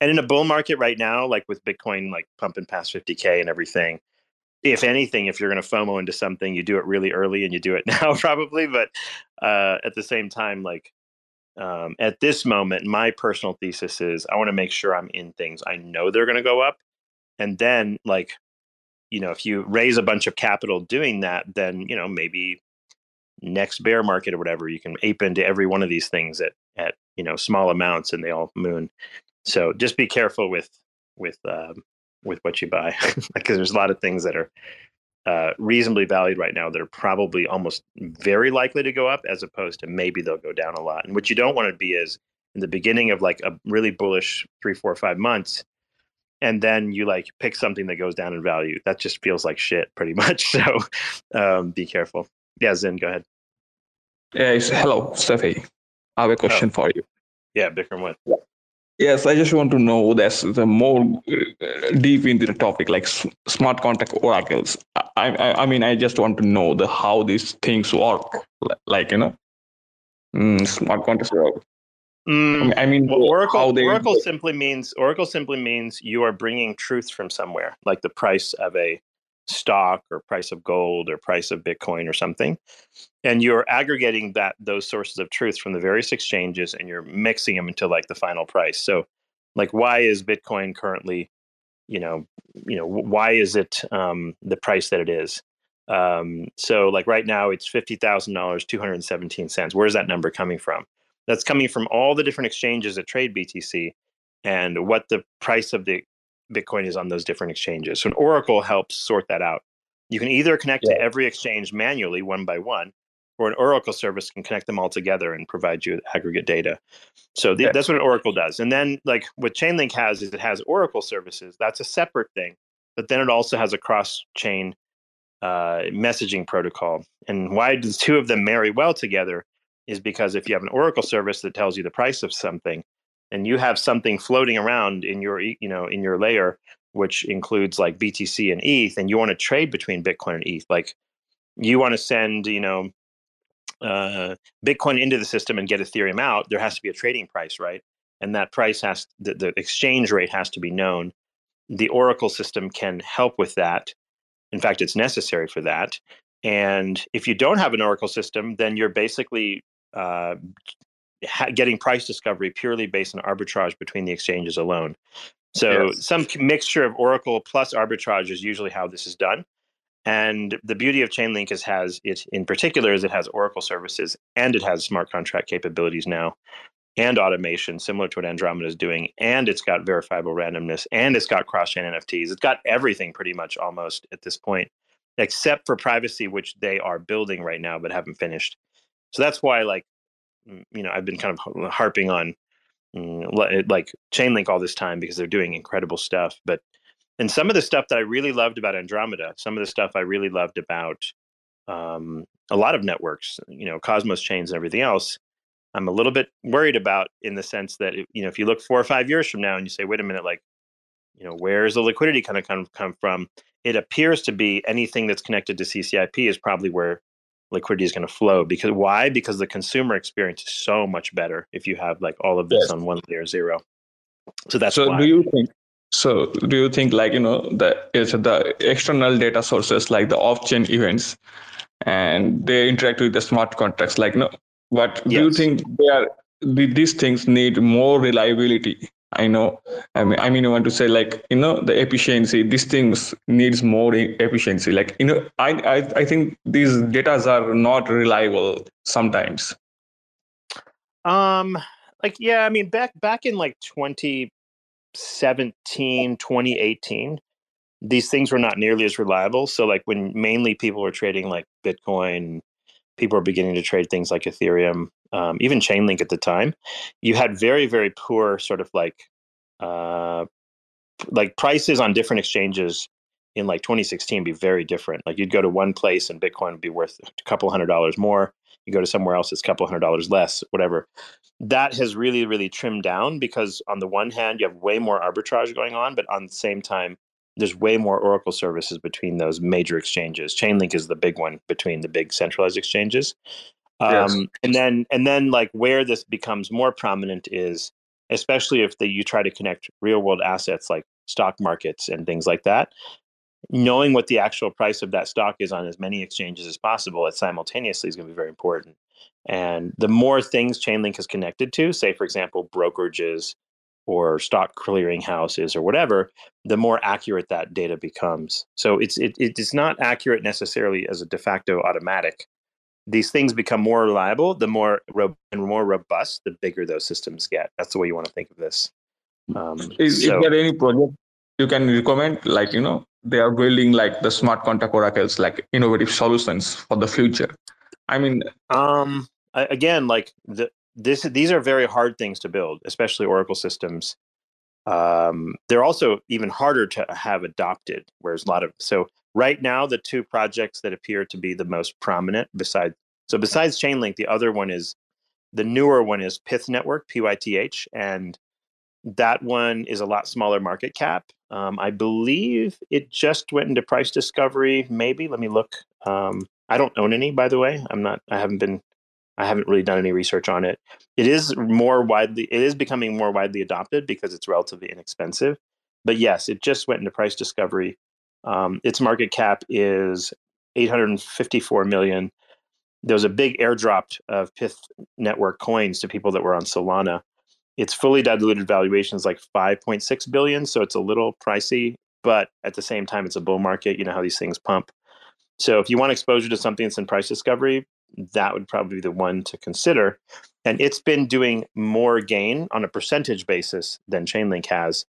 [0.00, 3.48] And in a bull market right now like with bitcoin like pumping past 50k and
[3.48, 3.98] everything
[4.62, 7.52] if anything if you're going to fomo into something you do it really early and
[7.52, 8.90] you do it now probably but
[9.42, 10.92] uh, at the same time like
[11.56, 15.32] um, at this moment my personal thesis is i want to make sure i'm in
[15.32, 16.78] things i know they're going to go up.
[17.40, 18.32] And then like
[19.10, 22.60] you know if you raise a bunch of capital doing that then you know maybe
[23.42, 26.52] next bear market or whatever, you can ape into every one of these things at
[26.76, 28.90] at you know small amounts, and they all moon.
[29.44, 30.68] So just be careful with
[31.16, 31.82] with um,
[32.24, 32.94] with what you buy
[33.34, 34.50] because there's a lot of things that are
[35.26, 39.42] uh, reasonably valued right now that are probably almost very likely to go up as
[39.42, 41.04] opposed to maybe they'll go down a lot.
[41.04, 42.18] And what you don't want to be is
[42.54, 45.64] in the beginning of like a really bullish three, four, five months,
[46.40, 48.78] and then you like pick something that goes down in value.
[48.84, 50.46] That just feels like shit pretty much.
[50.50, 50.78] So
[51.34, 52.26] um, be careful.
[52.60, 53.24] Yeah, Zen, go ahead.
[54.34, 55.64] Yes, hello, Steffi.
[56.16, 56.72] I have a question oh.
[56.72, 57.02] for you.
[57.54, 58.44] Yeah, Bikram, what?
[58.98, 63.06] Yes, I just want to know that's the more uh, deep into the topic, like
[63.06, 64.76] smart contract oracles.
[65.16, 68.44] I, I, I mean, I just want to know the how these things work,
[68.86, 69.36] like you know,
[70.34, 71.62] mm, smart contracts work.
[72.28, 76.74] Mm, I mean, well, Oracle, they, Oracle simply means Oracle simply means you are bringing
[76.74, 79.00] truth from somewhere, like the price of a
[79.50, 82.58] stock or price of gold or price of bitcoin or something
[83.24, 87.56] and you're aggregating that those sources of truth from the various exchanges and you're mixing
[87.56, 88.80] them into like the final price.
[88.80, 89.06] So
[89.56, 91.30] like why is bitcoin currently
[91.88, 95.42] you know you know why is it um, the price that it is?
[95.88, 99.74] Um, so like right now it's $50000 217 cents.
[99.74, 100.84] Where's that number coming from?
[101.26, 103.92] That's coming from all the different exchanges that trade btc
[104.44, 106.02] and what the price of the
[106.52, 108.00] Bitcoin is on those different exchanges.
[108.00, 109.62] So an Oracle helps sort that out.
[110.08, 110.94] You can either connect yeah.
[110.94, 112.92] to every exchange manually, one by one,
[113.38, 116.78] or an Oracle service can connect them all together and provide you aggregate data.
[117.34, 117.72] So the, yeah.
[117.72, 118.58] that's what an Oracle does.
[118.58, 121.56] And then, like what Chainlink has is it has Oracle services.
[121.60, 122.56] That's a separate thing,
[122.96, 124.74] but then it also has a cross-chain
[125.42, 127.04] uh, messaging protocol.
[127.28, 129.44] And why the two of them marry well together
[129.86, 132.82] is because if you have an Oracle service that tells you the price of something,
[133.30, 136.58] and you have something floating around in your you know in your layer
[136.92, 140.64] which includes like btc and eth and you want to trade between bitcoin and eth
[140.70, 140.94] like
[141.56, 142.90] you want to send you know
[143.80, 144.34] uh,
[144.66, 147.58] bitcoin into the system and get ethereum out there has to be a trading price
[147.60, 147.82] right?
[148.20, 151.12] And that price has the, the exchange rate has to be known.
[151.68, 153.94] The oracle system can help with that.
[154.50, 155.98] In fact it's necessary for that.
[156.42, 159.62] And if you don't have an oracle system then you're basically
[159.94, 160.34] uh,
[161.26, 164.96] ha- getting price discovery purely based on arbitrage between the exchanges alone.
[165.54, 166.06] So yes.
[166.06, 169.44] some mixture of Oracle plus arbitrage is usually how this is done.
[170.04, 174.16] And the beauty of Chainlink is has it in particular is it has Oracle services
[174.36, 176.34] and it has smart contract capabilities now.
[176.98, 181.26] and automation, similar to what Andromeda is doing, and it's got verifiable randomness, and it's
[181.26, 182.32] got cross-chain NFTs.
[182.32, 184.68] It's got everything pretty much almost at this point,
[185.16, 188.56] except for privacy, which they are building right now but haven't finished.
[189.12, 189.86] So that's why, like,
[190.72, 192.34] you know, I've been kind of harping on
[192.96, 196.38] mm, like Chainlink all this time because they're doing incredible stuff.
[196.44, 196.60] But
[197.18, 199.92] and some of the stuff that I really loved about Andromeda, some of the stuff
[199.94, 201.02] I really loved about
[201.66, 205.18] um, a lot of networks, you know, Cosmos chains and everything else,
[205.74, 208.60] I'm a little bit worried about in the sense that you know if you look
[208.60, 210.42] four or five years from now and you say, wait a minute, like,
[211.16, 213.28] you know, where's the liquidity kind of come come from?
[213.64, 217.02] It appears to be anything that's connected to CCIP is probably where
[217.50, 218.44] liquidity is going to flow.
[218.44, 219.08] Because why?
[219.08, 222.62] Because the consumer experience is so much better if you have like all of this
[222.62, 222.70] yes.
[222.70, 223.58] on one layer zero.
[224.48, 224.88] So that's so.
[224.88, 225.00] Why.
[225.00, 225.50] Do you think?
[225.90, 230.18] So do you think like you know the is the external data sources like the
[230.18, 231.16] off-chain events
[231.86, 234.28] and they interact with the smart contracts like no
[234.70, 235.18] but yes.
[235.18, 236.08] do you think they are
[236.40, 238.88] these things need more reliability?
[239.12, 239.60] I know.
[239.94, 242.42] I mean, I mean, I want to say like you know the efficiency.
[242.42, 244.70] These things needs more efficiency.
[244.70, 249.56] Like you know, I I I think these datas are not reliable sometimes.
[251.06, 251.56] Um,
[252.02, 257.18] like yeah, I mean back back in like 2017, 2018,
[257.80, 259.46] these things were not nearly as reliable.
[259.46, 262.40] So like when mainly people were trading like Bitcoin,
[262.98, 266.54] people are beginning to trade things like Ethereum, um, even Chainlink at the time.
[267.00, 269.04] You had very, very poor sort of like
[269.60, 270.26] uh,
[271.10, 272.88] like prices on different exchanges
[273.34, 275.02] in like 2016 be very different.
[275.06, 277.96] Like you'd go to one place and Bitcoin would be worth a couple hundred dollars
[277.96, 278.32] more.
[278.66, 280.86] You go to somewhere else, it's a couple hundred dollars less, whatever.
[281.40, 285.00] That has really, really trimmed down because on the one hand, you have way more
[285.00, 286.98] arbitrage going on, but on the same time,
[287.38, 290.34] there's way more Oracle services between those major exchanges.
[290.34, 293.14] Chainlink is the big one between the big centralized exchanges.
[293.80, 294.16] Um, yes.
[294.42, 297.72] And then, and then, like where this becomes more prominent is,
[298.10, 302.26] especially if the, you try to connect real world assets like stock markets and things
[302.26, 302.72] like that.
[303.50, 307.06] Knowing what the actual price of that stock is on as many exchanges as possible,
[307.06, 308.76] it simultaneously is going to be very important.
[309.28, 313.36] And the more things Chainlink is connected to, say for example, brokerages,
[313.88, 316.10] or stock clearing houses or whatever,
[316.44, 318.44] the more accurate that data becomes.
[318.54, 322.26] So it's it, it is not accurate necessarily as a de facto automatic.
[322.86, 327.26] These things become more reliable the more ro- and more robust the bigger those systems
[327.26, 327.50] get.
[327.56, 328.70] That's the way you want to think of this.
[329.34, 330.94] Um, is, so, is there any project
[331.38, 332.24] you can recommend?
[332.26, 336.76] Like you know, they are building like the smart contract oracles, like innovative solutions for
[336.76, 337.34] the future.
[337.88, 343.04] I mean, um, again, like the this these are very hard things to build, especially
[343.04, 343.96] Oracle systems.
[344.66, 347.84] Um, they're also even harder to have adopted.
[348.00, 351.44] Whereas a lot of so right now, the two projects that appear to be the
[351.44, 352.74] most prominent, besides
[353.08, 354.76] so besides Chainlink, the other one is
[355.32, 358.18] the newer one is Pyth Network, PYTH, and
[358.84, 361.06] that one is a lot smaller market cap.
[361.30, 364.66] Um, I believe it just went into price discovery.
[364.70, 365.56] Maybe let me look.
[365.84, 367.64] Um, I don't own any, by the way.
[367.70, 368.00] I'm not.
[368.10, 368.62] I haven't been
[369.18, 370.60] I haven't really done any research on it.
[370.96, 375.36] It is more widely, it is becoming more widely adopted because it's relatively inexpensive.
[375.84, 377.76] But yes, it just went into price discovery.
[378.24, 380.14] Um, its market cap is
[380.54, 382.10] 854 million.
[382.84, 384.56] There was a big airdrop of Pyth
[384.96, 387.02] network coins to people that were on Solana.
[387.56, 391.74] Its fully diluted valuation is like 5.6 billion, so it's a little pricey,
[392.04, 393.78] but at the same time, it's a bull market.
[393.80, 394.70] You know how these things pump.
[395.40, 397.66] So if you want exposure to something that's in price discovery,
[398.14, 399.98] that would probably be the one to consider.
[400.44, 404.86] And it's been doing more gain on a percentage basis than Chainlink has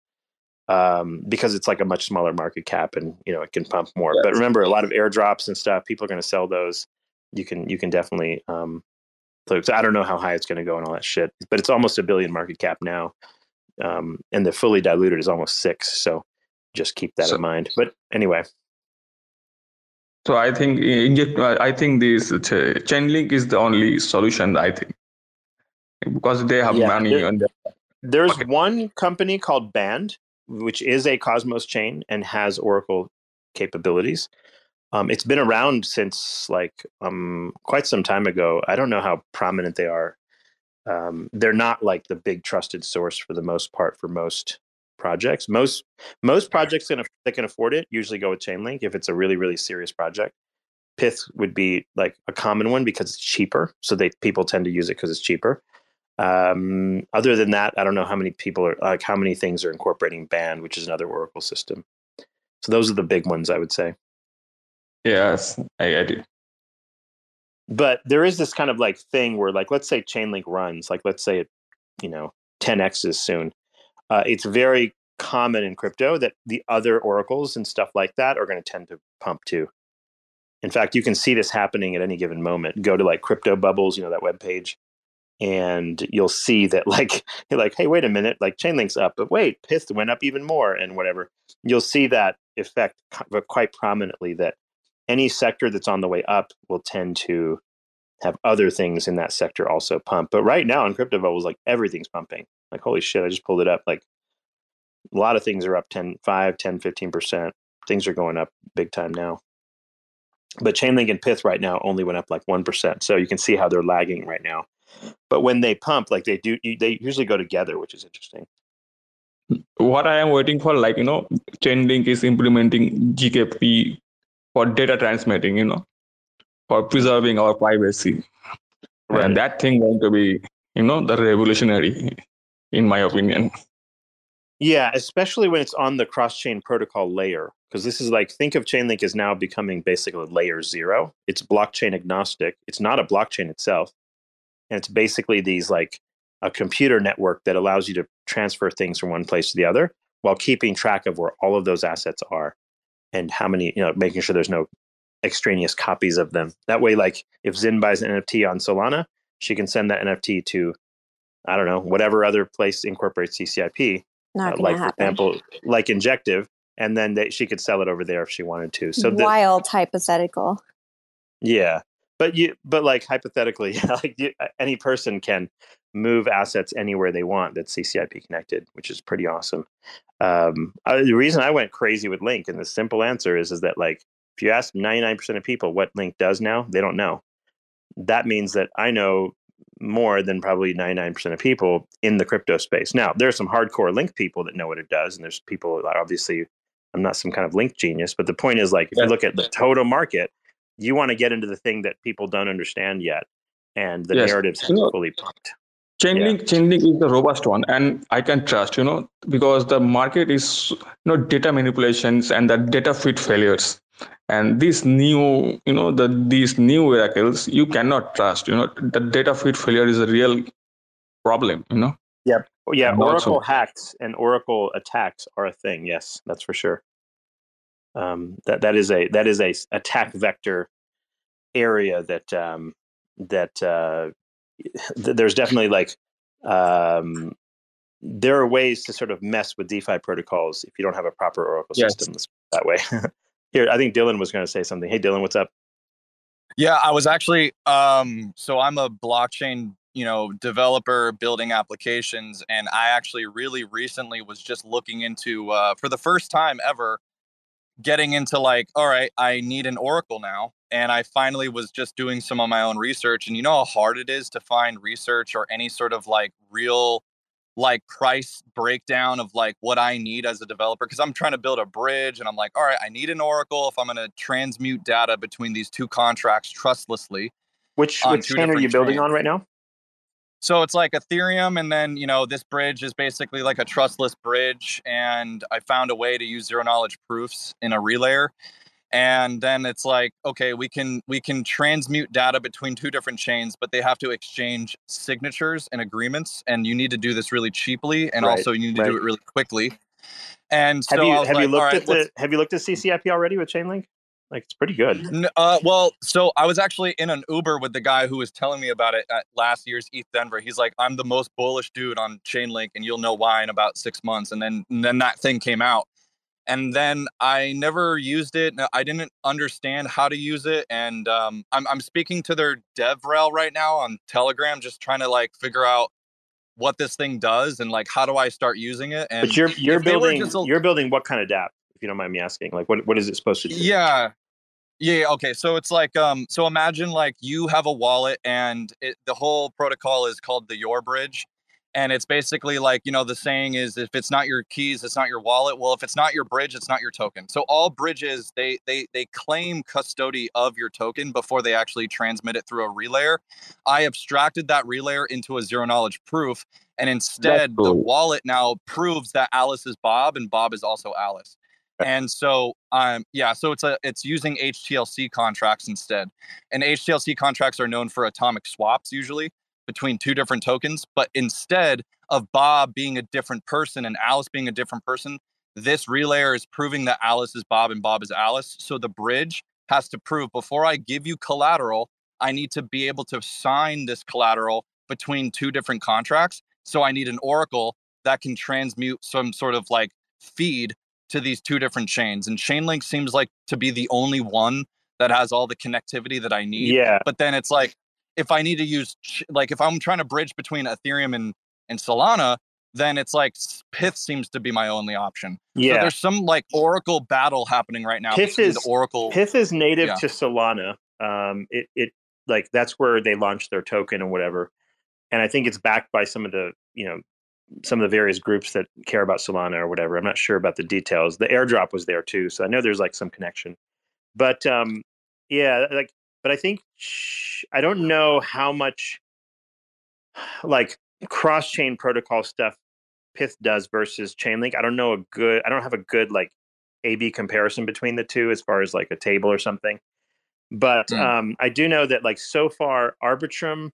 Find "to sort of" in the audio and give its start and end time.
238.84-239.22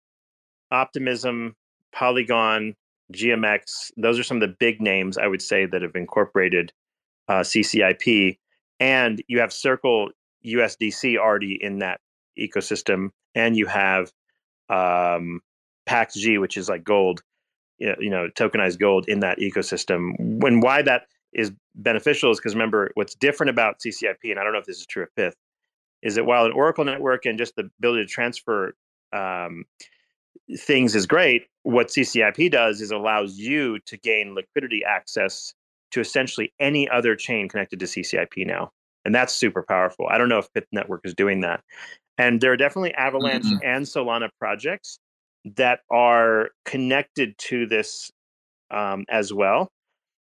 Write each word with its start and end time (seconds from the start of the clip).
Optimism, 0.71 1.55
Polygon, 1.93 2.75
GMX, 3.12 3.93
those 3.97 4.19
are 4.19 4.25
some 4.25 4.39
of 4.39 4.49
the 4.49 4.57
big 4.59 4.81
names 4.81 5.19
I 5.19 5.27
would 5.27 5.43
say 5.43 5.66
that 5.66 5.83
have 5.83 5.95
incorporated 5.95 6.73
uh, 7.29 7.41
CCIP. 7.41 8.39
And 8.81 9.23
you 9.29 9.41
have 9.41 9.53
Circle 9.53 10.11
USDC 10.45 11.16
already 11.16 11.59
in 11.61 11.79
that 11.79 12.01
ecosystem, 12.39 13.11
and 13.35 13.56
you 13.56 13.66
have 13.66 14.12
um, 14.69 15.40
G, 16.15 16.39
which 16.39 16.56
is 16.56 16.69
like 16.69 16.85
gold, 16.85 17.23
you 17.78 18.11
know, 18.11 18.28
tokenized 18.28 18.78
gold 18.78 19.09
in 19.09 19.20
that 19.20 19.39
ecosystem. 19.39 20.15
When 20.19 20.61
why 20.61 20.82
that 20.82 21.06
is 21.32 21.52
beneficial 21.74 22.31
is 22.31 22.39
because 22.39 22.55
remember 22.55 22.90
what's 22.94 23.15
different 23.15 23.51
about 23.51 23.81
CCIP, 23.81 24.16
and 24.24 24.39
I 24.39 24.44
don't 24.44 24.52
know 24.52 24.59
if 24.59 24.66
this 24.66 24.78
is 24.78 24.86
true 24.86 25.02
of 25.02 25.15
Pyth, 25.16 25.35
is 26.02 26.15
that 26.15 26.24
while 26.24 26.44
an 26.44 26.52
Oracle 26.52 26.85
network 26.85 27.27
and 27.27 27.39
just 27.39 27.56
the 27.56 27.70
ability 27.78 28.05
to 28.05 28.09
transfer 28.09 28.74
um, 29.12 29.65
things 30.56 30.94
is 30.94 31.06
great, 31.06 31.47
what 31.62 31.89
CCIP 31.89 32.51
does 32.51 32.81
is 32.81 32.90
allows 32.90 33.36
you 33.39 33.78
to 33.81 33.97
gain 33.97 34.35
liquidity 34.35 34.82
access 34.85 35.55
to 35.90 36.01
essentially 36.01 36.52
any 36.61 36.89
other 36.89 37.16
chain 37.16 37.48
connected 37.48 37.81
to 37.81 37.86
CCIP 37.86 38.47
now. 38.47 38.70
And 39.05 39.15
that's 39.15 39.35
super 39.35 39.62
powerful. 39.62 40.06
I 40.09 40.19
don't 40.19 40.28
know 40.28 40.39
if 40.39 40.52
Pyth 40.52 40.66
Network 40.73 41.02
is 41.05 41.15
doing 41.15 41.40
that. 41.43 41.62
And 42.19 42.41
there 42.41 42.53
are 42.53 42.57
definitely 42.57 42.95
Avalanche 42.95 43.45
mm-hmm. 43.45 43.65
and 43.65 43.85
Solana 43.85 44.28
projects 44.39 44.99
that 45.57 45.81
are 45.91 46.51
connected 46.65 47.36
to 47.39 47.66
this 47.66 48.11
um, 48.70 49.05
as 49.09 49.32
well. 49.32 49.70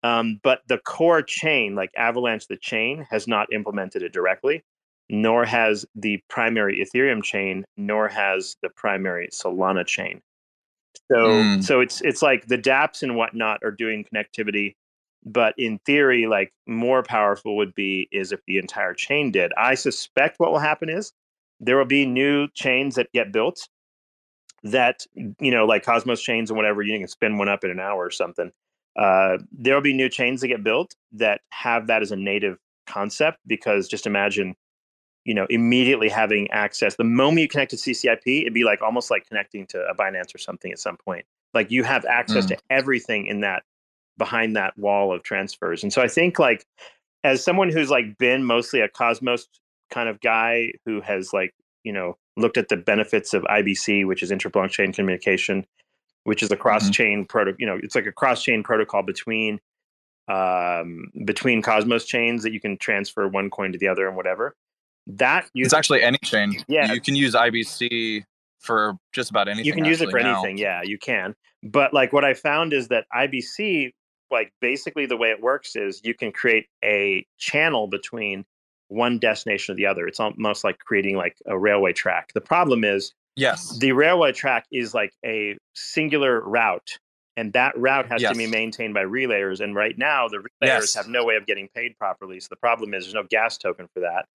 Um, 0.03 0.41
but 0.43 0.61
the 0.69 0.79
core 0.79 1.23
chain, 1.23 1.75
like 1.75 1.91
Avalanche, 1.97 2.47
the 2.47 2.57
chain, 2.57 3.07
has 3.11 3.27
not 3.27 3.53
implemented 3.53 4.03
it 4.03 4.13
directly, 4.13 4.63
nor 5.09 5.45
has 5.45 5.85
the 5.95 6.23
primary 6.29 6.85
Ethereum 6.85 7.23
chain, 7.23 7.65
nor 7.77 8.09
has 8.09 8.57
the 8.63 8.69
primary 8.71 9.29
Solana 9.33 9.85
chain. 9.85 10.21
So, 11.11 11.17
mm. 11.17 11.65
so 11.65 11.81
it's 11.81 12.01
it's 12.03 12.23
like 12.23 12.47
the 12.47 12.59
DApps 12.59 13.03
and 13.03 13.17
whatnot 13.17 13.61
are 13.65 13.71
doing 13.71 14.05
connectivity, 14.05 14.75
but 15.25 15.55
in 15.57 15.79
theory, 15.87 16.27
like 16.27 16.53
more 16.67 17.03
powerful 17.03 17.57
would 17.57 17.75
be 17.75 18.09
is 18.13 18.31
if 18.31 18.41
the 18.47 18.59
entire 18.59 18.95
chain 18.95 19.31
did. 19.31 19.53
I 19.57 19.75
suspect 19.75 20.39
what 20.39 20.53
will 20.53 20.59
happen 20.59 20.89
is 20.89 21.13
there 21.61 21.77
will 21.77 21.85
be 21.85 22.07
new 22.07 22.49
chains 22.55 22.95
that 22.95 23.11
get 23.13 23.33
built 23.33 23.69
that 24.65 25.07
you 25.15 25.51
know 25.51 25.65
like 25.65 25.85
cosmos 25.85 26.21
chains 26.21 26.51
and 26.51 26.57
whatever 26.57 26.83
you 26.83 26.99
can 26.99 27.09
spin 27.09 27.39
one 27.39 27.49
up 27.49 27.65
in 27.65 27.71
an 27.71 27.81
hour 27.81 28.05
or 28.05 28.11
something. 28.11 28.51
Uh, 28.99 29.39
there 29.53 29.75
will 29.75 29.83
be 29.83 29.93
new 29.93 30.09
chains 30.09 30.41
that 30.41 30.49
get 30.49 30.65
built 30.65 30.95
that 31.13 31.41
have 31.51 31.87
that 31.87 32.03
as 32.03 32.11
a 32.11 32.17
native 32.17 32.59
concept 32.87 33.39
because 33.47 33.87
just 33.87 34.07
imagine 34.07 34.55
you 35.25 35.35
know 35.35 35.47
immediately 35.51 36.09
having 36.09 36.51
access 36.51 36.97
the 36.97 37.05
moment 37.05 37.41
you 37.41 37.49
connect 37.49 37.71
to 37.71 37.77
ccip 37.77 38.19
it'd 38.27 38.55
be 38.55 38.65
like 38.65 38.83
almost 38.83 39.11
like 39.11 39.27
connecting 39.27 39.67
to 39.67 39.79
a 39.83 39.95
binance 39.95 40.35
or 40.35 40.39
something 40.39 40.73
at 40.73 40.79
some 40.79 40.97
point. 40.97 41.25
Like 41.55 41.71
you 41.71 41.85
have 41.85 42.05
access 42.05 42.45
mm. 42.45 42.49
to 42.49 42.59
everything 42.71 43.27
in 43.27 43.41
that 43.41 43.63
behind 44.17 44.57
that 44.57 44.77
wall 44.77 45.15
of 45.15 45.23
transfers. 45.23 45.83
And 45.83 45.93
so 45.93 46.03
i 46.03 46.09
think 46.09 46.39
like 46.39 46.67
as 47.25 47.45
someone 47.45 47.71
who's 47.71 47.91
like 47.91 48.19
been 48.19 48.45
mostly 48.45 48.81
a 48.81 48.89
cosmos 48.89 49.47
kind 49.91 50.09
of 50.09 50.21
guy 50.21 50.73
who 50.85 51.01
has 51.01 51.33
like 51.33 51.55
you 51.85 51.93
know 51.93 52.17
looked 52.37 52.57
at 52.57 52.69
the 52.69 52.77
benefits 52.77 53.35
of 53.35 53.43
IBC, 53.45 54.07
which 54.07 54.23
is 54.23 54.31
inter-blockchain 54.31 54.95
communication, 54.95 55.67
which 56.25 56.43
is 56.43 56.53
a 56.53 56.57
cross-chain 56.57 57.21
mm-hmm. 57.21 57.27
proto. 57.27 57.55
You 57.59 57.67
know, 57.67 57.79
it's 57.83 57.95
like 57.95 58.07
a 58.07 58.13
cross-chain 58.13 58.63
protocol 58.63 59.03
between 59.03 59.61
um, 60.29 61.11
between 61.25 61.63
Cosmos 61.63 62.05
chains 62.05 62.43
that 62.43 62.53
you 62.53 62.61
can 62.61 62.77
transfer 62.77 63.27
one 63.27 63.51
coin 63.51 63.73
to 63.73 63.79
the 63.79 63.89
other 63.89 64.07
and 64.07 64.17
whatever. 64.17 64.55
That 65.07 65.49
uses, 65.55 65.73
it's 65.73 65.79
actually 65.79 66.03
any 66.03 66.19
chain. 66.23 66.63
Yeah, 66.69 66.93
you 66.93 67.01
can 67.01 67.15
use 67.15 67.35
IBC 67.35 68.25
for 68.59 68.97
just 69.13 69.31
about 69.31 69.49
anything. 69.49 69.67
You 69.67 69.73
can 69.73 69.85
use 69.85 70.03
it 70.03 70.11
for 70.11 70.21
now. 70.21 70.41
anything. 70.41 70.59
Yeah, 70.59 70.83
you 70.85 70.99
can. 70.99 71.35
But 71.63 71.95
like 71.95 72.13
what 72.13 72.25
I 72.25 72.35
found 72.35 72.73
is 72.73 72.89
that 72.89 73.07
IBC, 73.15 73.93
like 74.31 74.53
basically 74.61 75.07
the 75.07 75.17
way 75.17 75.31
it 75.31 75.41
works 75.41 75.77
is 75.77 76.01
you 76.05 76.15
can 76.15 76.31
create 76.31 76.67
a 76.85 77.27
channel 77.39 77.89
between 77.89 78.45
one 78.89 79.19
destination 79.19 79.73
or 79.73 79.77
the 79.77 79.87
other. 79.87 80.07
It's 80.07 80.21
almost 80.21 80.65
like 80.65 80.79
creating 80.79 81.17
like 81.17 81.37
a 81.47 81.59
railway 81.59 81.93
track. 81.93 82.33
The 82.35 82.41
problem 82.41 82.85
is, 82.85 83.13
yes, 83.37 83.79
the 83.79 83.93
railway 83.93 84.33
track 84.33 84.67
is 84.73 84.95
like 84.95 85.13
a 85.25 85.57
singular 85.75 86.41
route, 86.41 86.99
and 87.37 87.53
that 87.53 87.79
route 87.79 88.07
has 88.07 88.23
yes. 88.23 88.33
to 88.33 88.39
be 88.39 88.47
maintained 88.47 88.95
by 88.95 89.05
relayers. 89.05 89.61
And 89.61 89.75
right 89.75 89.97
now, 89.97 90.29
the 90.29 90.39
relayers 90.39 90.45
yes. 90.63 90.95
have 90.95 91.09
no 91.09 91.25
way 91.25 91.37
of 91.37 91.47
getting 91.47 91.69
paid 91.75 91.97
properly. 91.99 92.41
So 92.41 92.49
the 92.51 92.57
problem 92.57 92.95
is, 92.95 93.05
there's 93.05 93.15
no 93.15 93.25
gas 93.29 93.59
token 93.59 93.89
for 93.95 94.01
that. 94.01 94.27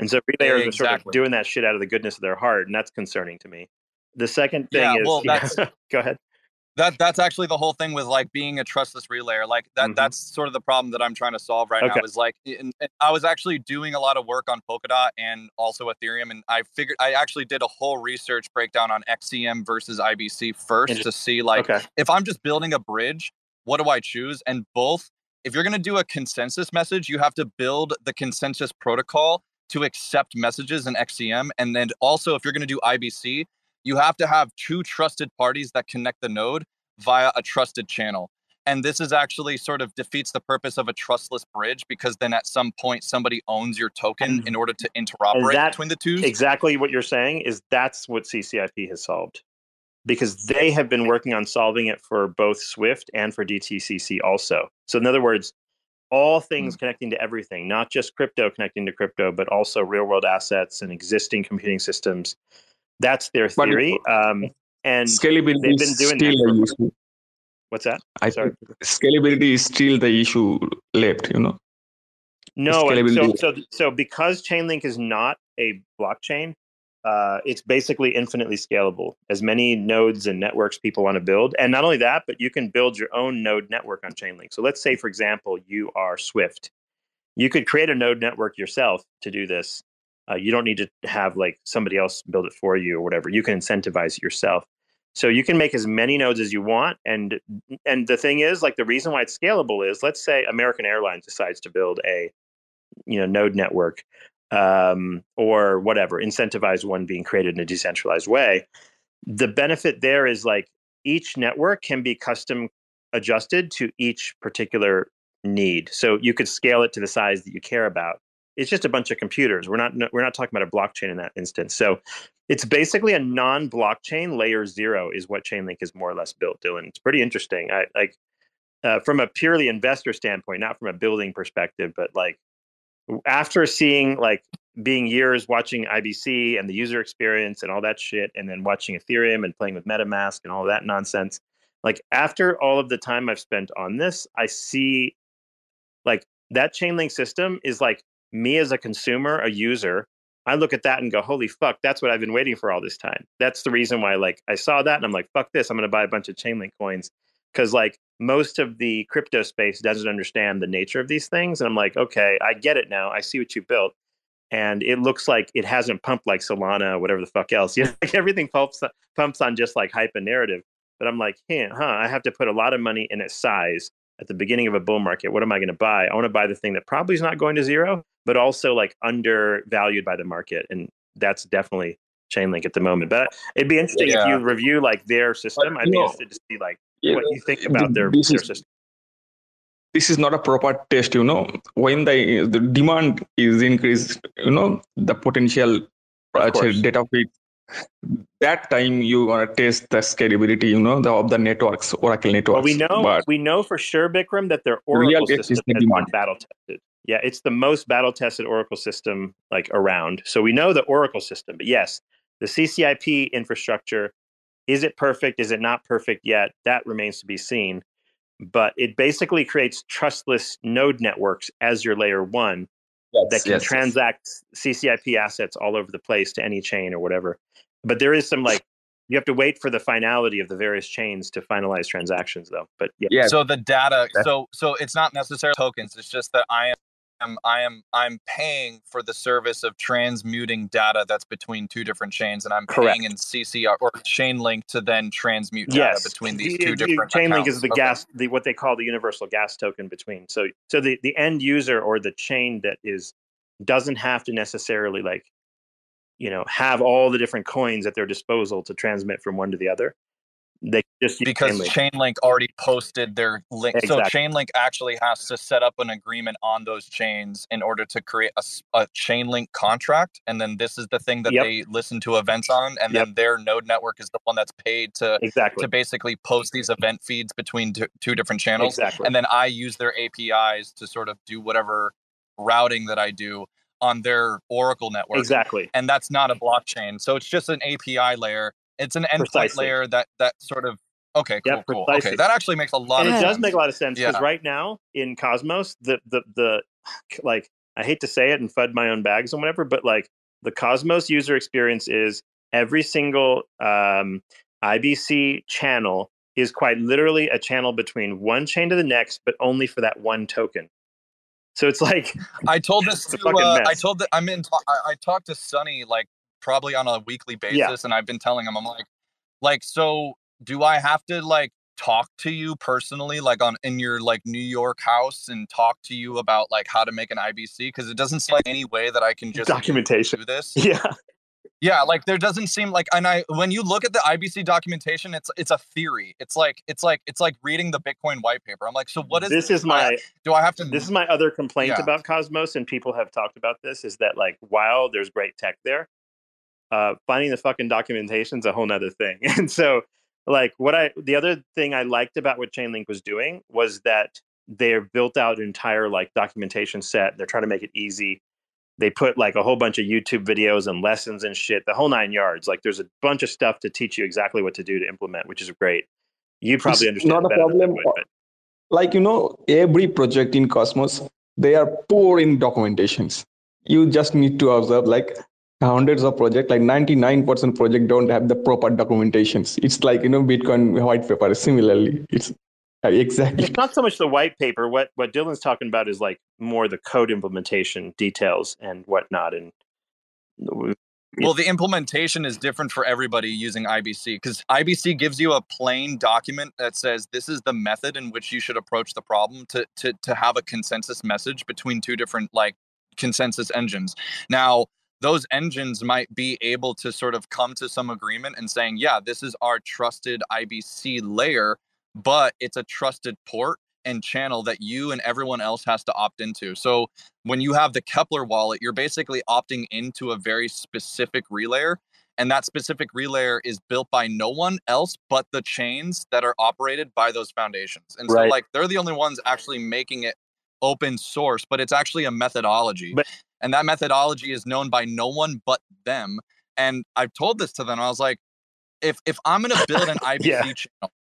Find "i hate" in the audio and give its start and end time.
297.76-298.00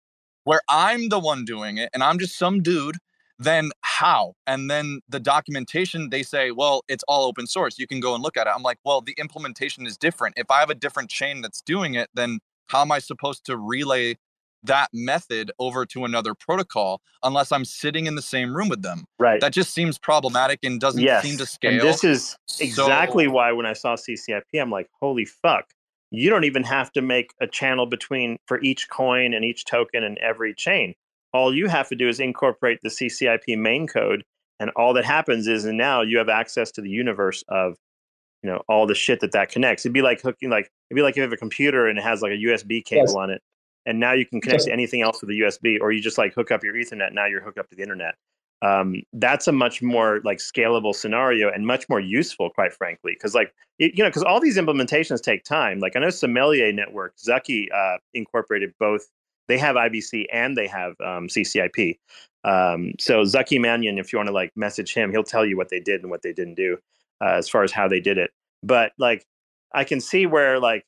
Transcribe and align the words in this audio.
where 0.44 0.62
I'm 0.70 1.10
the 1.10 1.20
one 1.20 1.46
doing 1.46 1.78
it 1.78 1.90
and 1.94 2.04
I'm 2.04 2.20
just 2.20 2.38
some 2.38 2.62
dude, 2.62 2.98
then 3.40 3.72
how? 3.82 4.34
And 4.48 4.70
then 4.70 5.02
the 5.10 5.20
documentation, 5.20 6.10
they 6.10 6.24
say, 6.24 6.52
well, 6.52 6.84
it's 6.88 7.04
all 7.08 7.26
open 7.26 7.48
source. 7.48 7.78
You 7.78 7.88
can 7.88 8.00
go 8.00 8.16
and 8.16 8.24
look 8.24 8.38
at 8.38 8.48
it. 8.48 8.54
I'm 8.56 8.64
like, 8.64 8.80
well, 8.84 9.02
the 9.02 9.16
implementation 9.18 9.86
is 9.86 9.98
different. 9.98 10.36
If 10.38 10.50
I 10.50 10.60
have 10.60 10.70
a 10.70 10.76
different 10.76 11.10
chain 11.10 11.42
that's 11.42 11.62
doing 11.62 11.96
it, 11.96 12.10
then 12.14 12.40
how 12.68 12.82
am 12.82 12.92
I 12.92 13.00
supposed 13.00 13.46
to 13.46 13.58
relay 13.58 14.18
that 14.64 14.90
method 14.94 15.52
over 15.60 15.86
to 15.88 16.06
another 16.06 16.34
protocol 16.34 17.02
unless 17.24 17.52
I'm 17.52 17.66
sitting 17.66 18.06
in 18.06 18.16
the 18.16 18.22
same 18.22 18.56
room 18.56 18.70
with 18.70 18.82
them. 18.82 19.06
Right. 19.20 19.40
That 19.42 19.54
just 19.54 19.74
seems 19.74 19.98
problematic 19.98 20.60
and 20.64 20.80
doesn't 20.80 21.02
yes. 21.02 21.24
seem 21.24 21.38
to 21.38 21.46
scale. 21.46 21.74
And 21.74 21.82
this 21.82 22.04
is 22.04 22.38
exactly 22.60 23.26
so, 23.26 23.32
why 23.32 23.52
when 23.52 23.66
I 23.66 23.74
saw 23.74 23.96
CCIP, 23.96 24.60
I'm 24.60 24.72
like, 24.72 24.90
holy 25.00 25.26
fuck. 25.26 25.66
You 26.10 26.30
don't 26.30 26.46
even 26.46 26.64
have 26.64 26.92
to 26.94 27.02
make 27.02 27.32
a 27.42 27.48
channel 27.48 27.86
between 27.86 28.38
for 28.46 28.62
each 28.62 28.90
coin 28.90 29.34
and 29.34 29.44
each 29.44 29.66
token 29.66 30.04
and 30.04 30.18
every 30.20 30.54
chain. 30.54 30.94
All 31.34 31.54
you 31.54 31.68
have 31.68 31.90
to 31.90 31.96
do 31.96 32.08
is 32.08 32.20
incorporate 32.20 32.80
the 32.82 32.90
CCIP 32.90 33.58
main 33.58 33.88
code. 33.88 34.24
And 34.60 34.72
all 34.76 34.94
that 34.94 35.06
happens 35.06 35.48
is 35.48 35.66
and 35.66 35.78
now 35.78 36.02
you 36.02 36.18
have 36.18 36.30
access 36.30 36.72
to 36.72 36.82
the 36.82 36.90
universe 36.90 37.44
of 37.50 37.76
you 38.42 38.50
know 38.50 38.64
all 38.70 38.88
the 38.88 38.96
shit 38.96 39.20
that 39.20 39.34
that 39.34 39.50
connects. 39.50 39.86
It'd 39.86 39.94
be 39.94 40.02
like 40.02 40.22
hooking 40.22 40.50
like 40.50 40.72
it'd 40.90 40.96
be 40.96 41.02
like 41.02 41.16
you 41.16 41.22
have 41.22 41.34
a 41.34 41.38
computer 41.38 41.88
and 41.88 42.00
it 42.00 42.02
has 42.04 42.22
like 42.22 42.32
a 42.32 42.38
USB 42.38 42.84
cable 42.84 43.04
yes. 43.08 43.16
on 43.16 43.30
it 43.30 43.42
and 43.88 44.00
now 44.00 44.12
you 44.12 44.26
can 44.26 44.42
connect 44.42 44.66
to 44.66 44.72
anything 44.72 45.02
else 45.02 45.22
with 45.22 45.30
a 45.32 45.34
USB, 45.34 45.78
or 45.82 45.92
you 45.92 46.02
just 46.02 46.18
like 46.18 46.36
hook 46.36 46.52
up 46.52 46.64
your 46.64 46.74
Ethernet. 46.74 47.14
Now 47.14 47.26
you're 47.26 47.42
hooked 47.42 47.58
up 47.58 47.70
to 47.70 47.76
the 47.76 47.82
internet. 47.82 48.16
Um, 48.62 49.02
that's 49.14 49.48
a 49.48 49.52
much 49.52 49.82
more 49.82 50.20
like 50.24 50.40
scalable 50.40 50.94
scenario 50.94 51.50
and 51.50 51.66
much 51.66 51.88
more 51.90 52.00
useful, 52.00 52.50
quite 52.50 52.74
frankly, 52.74 53.14
because 53.14 53.34
like 53.34 53.54
it, 53.80 53.94
you 53.96 54.04
know, 54.04 54.10
because 54.10 54.24
all 54.24 54.40
these 54.40 54.58
implementations 54.58 55.22
take 55.22 55.44
time. 55.44 55.80
Like 55.80 55.96
I 55.96 56.00
know 56.00 56.10
Sommelier 56.10 56.72
Network, 56.74 57.18
Zaki 57.18 57.72
uh, 57.72 57.98
incorporated 58.14 58.74
both. 58.80 59.08
They 59.48 59.58
have 59.58 59.78
IBC 59.78 60.26
and 60.34 60.58
they 60.58 60.68
have 60.68 60.92
um, 61.00 61.28
CCIP. 61.28 61.98
Um, 62.44 62.92
so 63.00 63.24
Zaki 63.24 63.58
Manian, 63.58 64.00
if 64.00 64.12
you 64.12 64.20
want 64.20 64.28
to 64.28 64.34
like 64.34 64.52
message 64.58 64.94
him, 64.94 65.12
he'll 65.12 65.24
tell 65.24 65.46
you 65.46 65.56
what 65.56 65.70
they 65.70 65.80
did 65.80 66.02
and 66.02 66.10
what 66.10 66.22
they 66.22 66.34
didn't 66.34 66.56
do 66.56 66.78
uh, 67.22 67.36
as 67.36 67.48
far 67.48 67.64
as 67.64 67.72
how 67.72 67.88
they 67.88 68.02
did 68.02 68.18
it. 68.18 68.32
But 68.64 68.92
like 68.98 69.26
I 69.74 69.86
can 69.86 70.02
see 70.02 70.26
where 70.26 70.60
like 70.60 70.84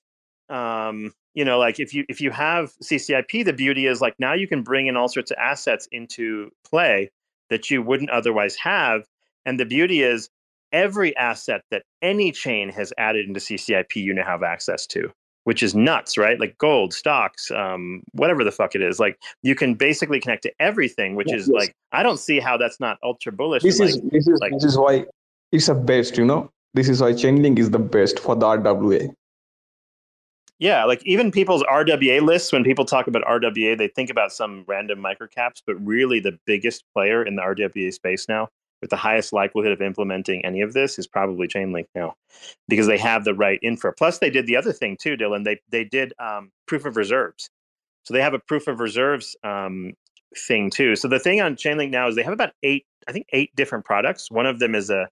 um, 0.49 1.13
you 1.33 1.45
know 1.45 1.59
like 1.59 1.79
if 1.79 1.93
you 1.93 2.05
if 2.09 2.19
you 2.19 2.31
have 2.31 2.73
ccip 2.83 3.45
the 3.45 3.53
beauty 3.53 3.85
is 3.85 4.01
like 4.01 4.15
now 4.19 4.33
you 4.33 4.47
can 4.47 4.63
bring 4.63 4.87
in 4.87 4.97
all 4.97 5.07
sorts 5.07 5.31
of 5.31 5.37
assets 5.37 5.87
into 5.91 6.49
play 6.69 7.09
that 7.49 7.69
you 7.69 7.81
wouldn't 7.81 8.09
otherwise 8.09 8.55
have. 8.55 9.03
And 9.45 9.59
the 9.59 9.65
beauty 9.65 10.01
is 10.01 10.29
every 10.71 11.15
asset 11.17 11.63
that 11.71 11.83
any 12.01 12.31
chain 12.31 12.69
has 12.69 12.93
added 12.97 13.27
into 13.27 13.39
ccip 13.39 13.95
you 13.95 14.13
now 14.13 14.23
have 14.23 14.43
access 14.43 14.85
to 14.85 15.11
which 15.45 15.63
is 15.63 15.73
nuts 15.73 16.15
right? 16.15 16.39
Like 16.39 16.55
gold 16.59 16.93
stocks 16.93 17.49
um, 17.49 18.03
whatever 18.11 18.43
the 18.43 18.51
fuck 18.51 18.75
it 18.75 18.83
is. 18.83 18.99
Like 18.99 19.17
you 19.41 19.55
can 19.55 19.73
basically 19.73 20.19
connect 20.19 20.43
to 20.43 20.51
everything 20.59 21.15
which 21.15 21.29
yes, 21.31 21.41
is 21.41 21.47
yes. 21.47 21.55
like 21.55 21.75
i 21.91 22.03
don't 22.03 22.19
see 22.19 22.39
how 22.39 22.55
that's 22.55 22.79
not 22.79 22.97
ultra 23.03 23.31
bullish 23.31 23.63
this 23.63 23.79
is 23.79 23.95
like, 23.95 24.11
this 24.11 24.27
is 24.27 24.39
like, 24.39 24.51
this 24.51 24.63
is 24.63 24.77
why 24.77 25.05
it's 25.51 25.65
the 25.65 25.73
best 25.73 26.17
you 26.17 26.25
know? 26.25 26.51
This 26.75 26.87
is 26.87 27.01
why 27.01 27.13
chainlink 27.13 27.57
is 27.57 27.71
the 27.71 27.79
best 27.79 28.19
for 28.19 28.35
the 28.35 28.45
rwa 28.45 29.09
yeah, 30.59 30.83
like 30.83 31.01
even 31.05 31.31
people's 31.31 31.63
RWA 31.63 32.21
lists, 32.21 32.51
when 32.51 32.65
people 32.65 32.83
talk 32.83 33.07
about 33.07 33.23
RWA, 33.23 33.77
they 33.77 33.87
think 33.87 34.09
about 34.09 34.33
some 34.33 34.65
random 34.67 34.99
microcaps, 35.01 35.61
but 35.65 35.75
really 35.75 36.19
the 36.19 36.37
biggest 36.45 36.83
player 36.93 37.23
in 37.23 37.37
the 37.37 37.41
RWA 37.41 37.93
space 37.93 38.27
now, 38.27 38.49
with 38.81 38.89
the 38.89 38.97
highest 38.97 39.31
likelihood 39.31 39.71
of 39.71 39.81
implementing 39.81 40.43
any 40.43 40.59
of 40.59 40.73
this, 40.73 40.99
is 40.99 41.07
probably 41.07 41.47
Chainlink 41.47 41.85
now, 41.95 42.15
because 42.67 42.87
they 42.87 42.97
have 42.97 43.23
the 43.23 43.33
right 43.33 43.57
infra. 43.63 43.93
Plus, 43.93 44.19
they 44.19 44.29
did 44.29 44.47
the 44.47 44.57
other 44.57 44.73
thing 44.73 44.97
too, 44.99 45.15
Dylan. 45.15 45.45
They 45.45 45.61
they 45.69 45.85
did 45.85 46.13
um, 46.19 46.51
proof 46.67 46.85
of 46.85 46.97
reserves, 46.97 47.49
so 48.03 48.13
they 48.13 48.21
have 48.21 48.33
a 48.33 48.39
proof 48.39 48.67
of 48.67 48.81
reserves 48.81 49.37
um, 49.45 49.93
thing 50.35 50.69
too. 50.69 50.97
So 50.97 51.07
the 51.07 51.19
thing 51.19 51.39
on 51.39 51.55
Chainlink 51.55 51.89
now 51.89 52.09
is 52.09 52.17
they 52.17 52.23
have 52.23 52.33
about 52.33 52.51
eight, 52.63 52.85
I 53.07 53.13
think 53.13 53.27
eight 53.31 53.55
different 53.55 53.85
products. 53.85 54.29
One 54.29 54.45
of 54.45 54.59
them 54.59 54.75
is 54.75 54.89
a 54.89 55.07